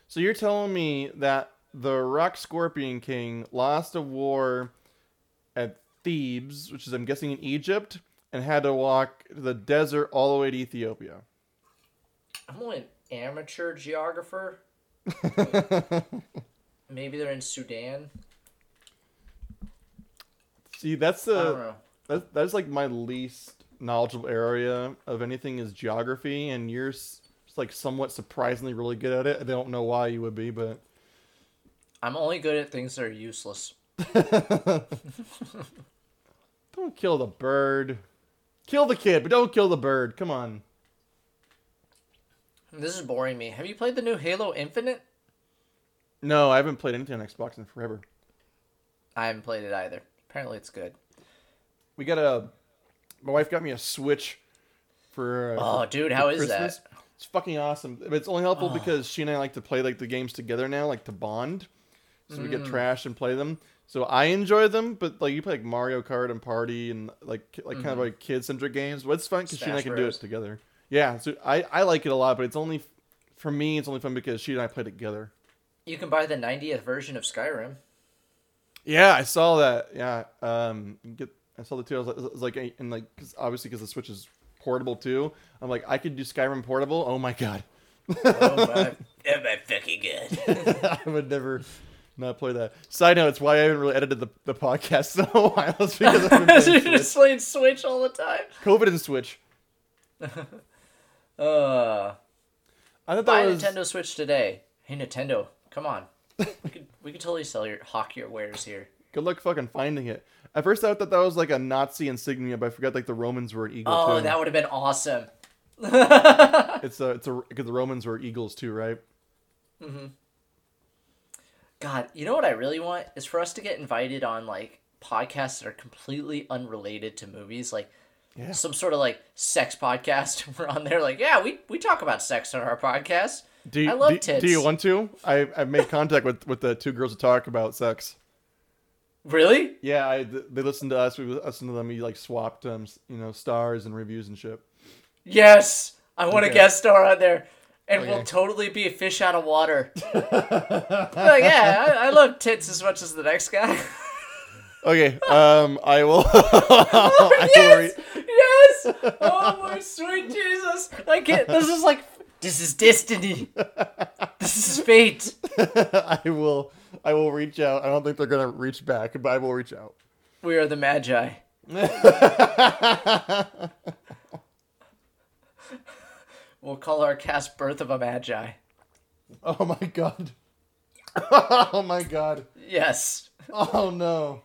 So 0.09 0.19
you're 0.19 0.35
telling 0.35 0.73
me 0.73 1.11
that 1.15 1.53
the 1.73 1.97
Rock 1.97 2.37
Scorpion 2.37 3.01
King 3.01 3.47
lost 3.53 3.95
a 3.95 4.01
war 4.01 4.73
at 5.55 5.81
Thebes, 6.03 6.73
which 6.73 6.87
is 6.89 6.93
I'm 6.93 7.05
guessing 7.05 7.31
in 7.33 7.39
Egypt, 7.43 7.99
and 8.35 8.43
had 8.43 8.65
to 8.65 8.75
walk 8.75 9.25
the 9.31 9.55
desert 9.55 10.09
all 10.11 10.35
the 10.35 10.41
way 10.41 10.51
to 10.51 10.57
Ethiopia. 10.57 11.21
I'm 12.49 12.61
only 12.61 12.79
an 12.79 12.85
amateur 13.13 13.75
geographer. 13.75 14.59
Maybe 16.91 17.17
they're 17.17 17.31
in 17.31 17.41
Sudan. 17.41 18.11
See, 20.77 20.97
that's 20.97 21.25
the 21.25 21.77
that's, 22.09 22.25
that's 22.33 22.53
like 22.53 22.67
my 22.67 22.87
least 22.87 23.63
knowledgeable 23.79 24.29
area 24.29 24.97
of 25.07 25.23
anything 25.23 25.61
is 25.61 25.73
geography, 25.73 26.49
and 26.49 26.69
you're 26.69 26.93
like 27.57 27.71
somewhat 27.71 28.11
surprisingly 28.11 28.75
really 28.75 28.97
good 28.97 29.13
at 29.13 29.29
it. 29.29 29.41
I 29.41 29.45
don't 29.45 29.69
know 29.69 29.85
why 29.85 30.09
you 30.09 30.21
would 30.23 30.35
be, 30.35 30.51
but 30.51 30.81
I'm 32.03 32.17
only 32.17 32.41
good 32.41 32.57
at 32.57 32.71
things 32.71 32.97
that 32.97 33.05
are 33.05 33.13
useless. 33.13 33.75
don't 34.13 34.89
kill 36.97 37.17
the 37.17 37.27
bird. 37.27 37.99
Kill 38.67 38.87
the 38.87 38.97
kid, 38.97 39.23
but 39.23 39.31
don't 39.31 39.53
kill 39.53 39.69
the 39.69 39.77
bird. 39.77 40.17
Come 40.17 40.31
on. 40.31 40.63
This 42.73 42.97
is 42.99 43.03
boring 43.03 43.39
me. 43.39 43.51
Have 43.51 43.67
you 43.67 43.75
played 43.75 43.95
the 43.95 44.03
new 44.03 44.17
Halo 44.17 44.53
Infinite? 44.55 45.03
No, 46.23 46.51
I 46.51 46.57
haven't 46.57 46.77
played 46.77 46.95
anything 46.95 47.21
on 47.21 47.27
Xbox 47.27 47.59
in 47.59 47.65
forever. 47.67 48.01
I 49.15 49.27
haven't 49.27 49.43
played 49.43 49.65
it 49.65 49.73
either. 49.73 50.03
Apparently, 50.29 50.57
it's 50.57 50.71
good. 50.71 50.95
We 51.97 52.05
got 52.05 52.19
a. 52.19 52.49
My 53.23 53.33
wife 53.33 53.51
got 53.51 53.63
me 53.63 53.71
a 53.71 53.79
Switch 53.79 54.39
for. 55.13 55.57
Uh, 55.59 55.63
Oh, 55.63 55.81
for- 55.83 55.87
dude, 55.91 56.11
for 56.11 56.17
how 56.17 56.29
is 56.29 56.39
Christmas. 56.39 56.79
that? 56.79 56.87
It's 57.17 57.27
fucking 57.27 57.59
awesome. 57.59 57.97
But 57.97 58.13
it's 58.15 58.27
only 58.27 58.43
helpful 58.43 58.71
because 58.71 59.07
she 59.07 59.23
and 59.23 59.31
I 59.31 59.39
like 59.39 59.53
to 59.53 59.63
play 59.63 59.83
like 59.83 59.99
the 59.99 60.07
games 60.09 60.33
together 60.33 60.67
now, 60.67 60.87
like 60.89 61.05
to 61.05 61.13
bond. 61.13 61.69
So 62.31 62.39
we 62.39 62.49
Mm. 62.49 62.51
get 62.51 62.65
trash 62.65 63.07
and 63.07 63.15
play 63.15 63.35
them. 63.37 63.59
So 63.87 64.05
I 64.05 64.25
enjoy 64.27 64.69
them, 64.69 64.95
but 64.95 65.21
like 65.21 65.35
you 65.35 65.43
play 65.43 65.55
like 65.55 65.65
Mario 65.65 66.03
Kart 66.03 66.31
and 66.31 66.41
Party 66.41 66.91
and 66.91 67.11
like 67.23 67.61
like 67.65 67.77
kind 67.77 67.89
of 67.91 67.99
like 67.99 68.19
kid 68.19 68.45
centric 68.45 68.73
games. 68.73 69.03
But 69.05 69.13
it's 69.13 69.29
fun 69.29 69.45
because 69.45 69.59
she 69.59 69.67
and 69.67 69.75
I 69.75 69.81
Mm-hmm. 69.81 69.89
Can 69.91 69.97
do 69.97 70.07
it 70.07 70.15
together. 70.15 70.59
Yeah, 70.89 71.19
so 71.19 71.35
I 71.45 71.63
I 71.63 71.83
like 71.83 72.07
it 72.07 72.11
a 72.11 72.15
lot, 72.15 72.37
but 72.37 72.45
it's 72.47 72.57
only 72.57 72.83
for 73.37 73.51
me. 73.51 73.79
It's 73.79 73.89
only 73.89 74.01
fun 74.01 74.15
because 74.15 74.41
she 74.41 74.53
and 74.53 74.61
I 74.63 74.67
play 74.67 74.83
together. 74.85 75.33
You 75.87 75.99
can 75.99 76.09
buy 76.09 76.25
the 76.27 76.37
90th 76.37 76.83
version 76.83 77.17
of 77.17 77.25
Skyrim. 77.25 77.77
Yeah, 78.85 79.13
I 79.15 79.23
saw 79.25 79.57
that. 79.59 79.89
Yeah, 79.95 80.25
um, 80.43 80.99
get 81.17 81.29
I 81.59 81.63
saw 81.63 81.77
the 81.77 81.83
two. 81.83 81.97
I 81.97 81.99
was 81.99 82.07
like, 82.09 82.17
it 82.17 82.33
was 82.33 82.43
like 82.43 82.75
and 82.79 82.91
like, 82.91 83.05
cause 83.17 83.35
obviously, 83.39 83.69
because 83.71 83.81
the 83.83 83.87
Switch 83.87 84.09
is 84.11 84.27
portable 84.61 84.97
too. 84.97 85.33
I'm 85.61 85.69
like, 85.69 85.85
I 85.87 85.99
could 85.99 86.17
do 86.17 86.23
Skyrim 86.23 86.63
portable. 86.65 87.05
Oh 87.07 87.19
my 87.19 87.33
god, 87.35 87.63
Oh 88.25 88.67
my. 88.67 88.93
Oh 89.27 89.41
my 89.43 89.57
fucking 89.65 90.01
good? 90.03 90.39
I 91.07 91.11
would 91.11 91.31
never 91.31 91.63
not 92.17 92.39
play 92.39 92.53
that. 92.53 92.73
Side 92.89 93.17
note: 93.17 93.29
It's 93.29 93.41
why 93.41 93.55
I 93.55 93.59
haven't 93.63 93.79
really 93.79 93.95
edited 93.95 94.21
the, 94.21 94.29
the 94.45 94.55
podcast 94.55 95.19
in 95.19 95.25
a 95.35 95.49
while. 95.49 95.77
It's 95.81 95.99
because 95.99 96.25
I've 96.25 96.31
been 96.31 96.47
playing 96.61 96.61
Switch. 96.63 96.85
just 96.85 97.15
playing 97.15 97.39
Switch 97.41 97.85
all 97.85 98.03
the 98.03 98.09
time. 98.11 98.41
COVID 98.63 98.89
and 98.89 99.01
Switch. 99.01 99.39
Uh, 101.37 102.15
I 103.09 103.15
thought 103.17 103.25
buy 103.27 103.43
that 103.43 103.49
a 103.49 103.55
was 103.55 103.63
Nintendo 103.63 103.85
Switch 103.85 104.15
today. 104.15 104.63
Hey 104.83 104.95
Nintendo, 104.97 105.49
come 105.71 105.85
on. 105.85 106.05
we 106.39 106.47
could 106.71 106.87
we 107.03 107.11
could 107.13 107.21
totally 107.21 107.43
sell 107.45 107.67
your 107.67 107.83
hawk 107.83 108.15
your 108.15 108.29
wares 108.29 108.65
here. 108.65 108.89
good 109.13 109.25
luck 109.25 109.41
fucking 109.41 109.69
finding 109.73 110.07
it. 110.07 110.25
At 110.55 110.63
first, 110.63 110.85
I 110.85 110.95
thought 110.95 111.11
that 111.11 111.19
was 111.19 111.37
like 111.37 111.51
a 111.51 111.59
Nazi 111.59 112.07
insignia, 112.09 112.57
but 112.57 112.67
I 112.67 112.71
forgot 112.71 112.95
like 112.95 113.07
the 113.07 113.15
Romans 113.15 113.53
were 113.53 113.67
an 113.67 113.73
eagle 113.73 113.93
Oh, 113.93 114.19
too. 114.19 114.23
that 114.23 114.39
would 114.39 114.47
have 114.47 114.53
been 114.55 114.67
awesome. 114.67 115.27
It's 115.83 117.01
a 117.01 117.11
it's 117.11 117.27
a 117.27 117.43
because 117.49 117.67
the 117.67 117.73
Romans 117.73 118.07
were 118.07 118.19
eagles 118.21 118.55
too, 118.55 118.73
right? 118.73 118.99
God, 121.85 122.09
you 122.15 122.25
know 122.25 122.35
what 122.35 122.47
I 122.47 122.51
really 122.53 122.81
want 122.81 123.07
is 123.15 123.27
for 123.27 123.41
us 123.41 123.53
to 123.53 123.61
get 123.61 123.79
invited 123.79 124.25
on 124.25 124.47
like 124.47 124.81
podcasts 125.03 125.59
that 125.61 125.69
are 125.69 125.73
completely 125.73 126.47
unrelated 126.49 127.15
to 127.19 127.27
movies, 127.27 127.75
like 127.75 127.91
Yeah. 128.37 128.53
some 128.53 128.73
sort 128.73 128.95
of 128.95 129.01
like 129.01 129.21
sex 129.35 129.77
podcast. 129.77 130.47
We're 130.59 130.67
on 130.67 130.85
there, 130.85 131.03
like, 131.03 131.19
yeah, 131.21 131.43
we 131.43 131.59
we 131.69 131.79
talk 131.79 132.01
about 132.01 132.23
sex 132.23 132.55
on 132.55 132.63
our 132.63 132.79
podcast. 132.79 133.43
Do 133.69 133.83
you, 133.83 133.91
I 133.91 133.95
love 133.95 134.13
do, 134.13 134.19
tits. 134.19 134.41
do 134.43 134.49
you 134.49 134.63
want 134.63 134.81
to? 134.81 135.11
I 135.25 135.47
I've 135.55 135.69
made 135.69 135.91
contact 135.91 136.25
with 136.25 136.47
with 136.47 136.63
the 136.63 136.75
two 136.75 136.91
girls 136.93 137.13
to 137.13 137.19
talk 137.19 137.47
about 137.49 137.75
sex. 137.75 138.17
Really? 139.27 139.77
Yeah, 139.83 140.07
I, 140.09 140.23
they 140.25 140.61
listened 140.63 140.91
to 140.91 140.99
us. 140.99 141.17
We 141.19 141.25
listened 141.27 141.69
to 141.71 141.75
them. 141.75 141.89
We 141.89 142.01
like 142.01 142.17
swapped 142.17 142.65
um 142.67 142.87
you 143.11 143.19
know 143.19 143.33
stars 143.33 143.85
and 143.85 143.95
reviews 143.95 144.29
and 144.29 144.39
shit. 144.39 144.59
Yes, 145.25 145.93
I 146.17 146.27
want 146.29 146.47
a 146.47 146.51
guest 146.51 146.79
star 146.79 147.05
on 147.05 147.19
there, 147.19 147.47
and 147.89 148.03
Okay. 148.03 148.11
we'll 148.11 148.25
totally 148.25 148.69
be 148.71 148.87
a 148.87 148.91
fish 148.91 149.21
out 149.21 149.35
of 149.35 149.45
water. 149.45 149.93
like, 150.15 151.43
yeah, 151.43 151.85
I, 151.89 152.07
I 152.07 152.11
love 152.11 152.39
tits 152.39 152.69
as 152.69 152.83
much 152.83 153.03
as 153.03 153.15
the 153.15 153.23
next 153.23 153.49
guy. 153.51 153.79
Okay, 154.87 155.19
um, 155.31 155.79
I 155.83 156.05
will. 156.05 156.25
I 156.33 157.11
will 157.57 157.79
re- 157.79 157.91
yes, 158.27 158.85
yes. 158.85 159.15
Oh 159.21 159.59
my 159.63 159.79
sweet 159.81 160.31
Jesus! 160.31 160.91
I 161.09 161.21
can't. 161.23 161.49
This 161.49 161.69
is 161.69 161.83
like 161.83 162.05
this 162.41 162.61
is 162.61 162.75
destiny. 162.75 163.49
This 164.39 164.57
is 164.79 164.81
fate. 164.85 165.35
I 165.59 166.21
will. 166.27 166.71
I 167.03 167.15
will 167.15 167.33
reach 167.33 167.61
out. 167.61 167.83
I 167.83 167.87
don't 167.87 168.05
think 168.05 168.19
they're 168.19 168.27
gonna 168.27 168.49
reach 168.49 168.85
back, 168.85 169.15
but 169.23 169.31
I 169.31 169.39
will 169.39 169.55
reach 169.55 169.73
out. 169.73 169.95
We 170.43 170.57
are 170.59 170.67
the 170.67 170.77
Magi. 170.77 171.31
We'll 176.65 176.77
call 176.77 177.03
our 177.03 177.15
cast 177.15 177.57
"Birth 177.59 177.81
of 177.81 177.91
a 177.91 177.99
Magi." 177.99 178.51
Oh 179.43 179.65
my 179.65 179.87
god. 179.87 180.31
Oh 181.31 181.85
my 181.87 182.03
god. 182.03 182.45
Yes. 182.69 183.29
Oh 183.53 183.91
no. 183.91 184.43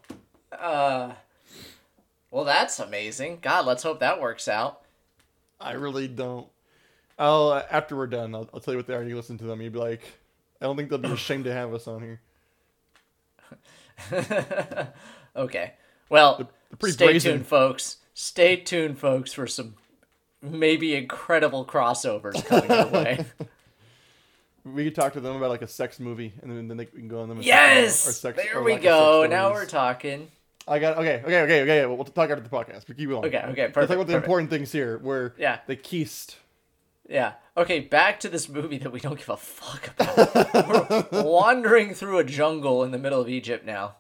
Uh. 0.52 1.14
Well, 2.30 2.44
that's 2.46 2.80
amazing. 2.80 3.40
God, 3.42 3.66
let's 3.66 3.82
hope 3.82 4.02
that 4.02 4.22
works 4.22 4.48
out. 4.48 4.82
I 5.60 5.72
really 5.72 6.08
don't. 6.08 6.48
I'll 7.18 7.50
uh, 7.50 7.64
after 7.72 7.96
we're 7.96 8.06
done, 8.06 8.36
I'll, 8.36 8.48
I'll 8.54 8.60
tell 8.60 8.76
you 8.76 8.78
what 8.78 8.86
they 8.86 8.94
are. 8.94 9.04
You 9.04 9.16
listen 9.16 9.40
to 9.40 9.46
them. 9.46 9.62
You'd 9.62 9.74
be 9.74 9.80
like, 9.80 10.04
I 10.62 10.66
don't 10.66 10.78
think 10.78 10.90
they'll 10.90 11.00
be 11.00 11.12
ashamed 11.12 11.46
to 11.46 11.54
have 11.54 11.74
us 11.74 11.88
on 11.88 12.02
here. 12.04 12.22
Okay. 15.36 15.74
Well, 16.10 16.50
stay 16.84 17.20
tuned, 17.20 17.46
folks. 17.48 17.98
Stay 18.14 18.58
tuned, 18.58 18.98
folks, 19.00 19.32
for 19.32 19.48
some 19.48 19.76
maybe 20.42 20.96
incredible 20.96 21.66
crossovers 21.66 22.44
coming 22.46 22.70
your 22.70 22.88
way. 22.88 23.26
We 24.66 24.84
could 24.84 24.94
talk 24.96 25.14
to 25.14 25.22
them 25.22 25.38
about 25.38 25.50
like 25.50 25.62
a 25.62 25.68
sex 25.68 26.00
movie, 26.02 26.34
and 26.44 26.52
then, 26.52 26.68
then 26.68 26.78
they 26.78 26.86
can 26.86 27.08
go 27.08 27.22
on 27.22 27.30
them. 27.30 27.40
yes. 27.42 27.96
sex- 28.02 28.38
there 28.38 28.58
our 28.58 28.62
we 28.64 28.74
of 28.74 28.82
go. 28.84 29.26
Now 29.28 29.52
we're 29.52 29.66
talking. 29.66 30.30
I 30.68 30.78
got 30.80 30.98
okay, 30.98 31.24
okay, 31.24 31.42
okay, 31.44 31.62
okay. 31.64 31.86
We'll, 31.86 31.96
we'll 31.96 32.06
talk 32.06 32.30
after 32.30 32.42
the 32.44 32.50
podcast. 32.50 32.84
But 32.86 32.98
keep 32.98 33.10
going. 33.10 33.24
Okay. 33.26 33.40
Okay. 33.40 33.62
Let's 33.64 33.74
talk 33.74 33.90
about 33.92 34.08
the 34.08 34.14
perfect. 34.14 34.26
important 34.26 34.50
things 34.52 34.72
here. 34.72 35.00
Where 35.00 35.34
Yeah. 35.40 35.60
the 35.66 35.76
Keist. 35.78 36.36
Yeah. 37.10 37.34
Okay, 37.58 37.80
back 37.80 38.20
to 38.20 38.30
this 38.30 38.48
movie 38.50 38.78
that 38.80 38.92
we 38.92 39.00
don't 39.00 39.18
give 39.18 39.30
a 39.30 39.38
fuck 39.38 39.88
about. 39.98 41.12
We're 41.12 41.24
wandering 41.24 41.94
through 41.96 42.20
a 42.20 42.24
jungle 42.26 42.84
in 42.84 42.92
the 42.92 43.00
middle 43.00 43.22
of 43.22 43.30
Egypt 43.30 43.66
now. 43.66 43.96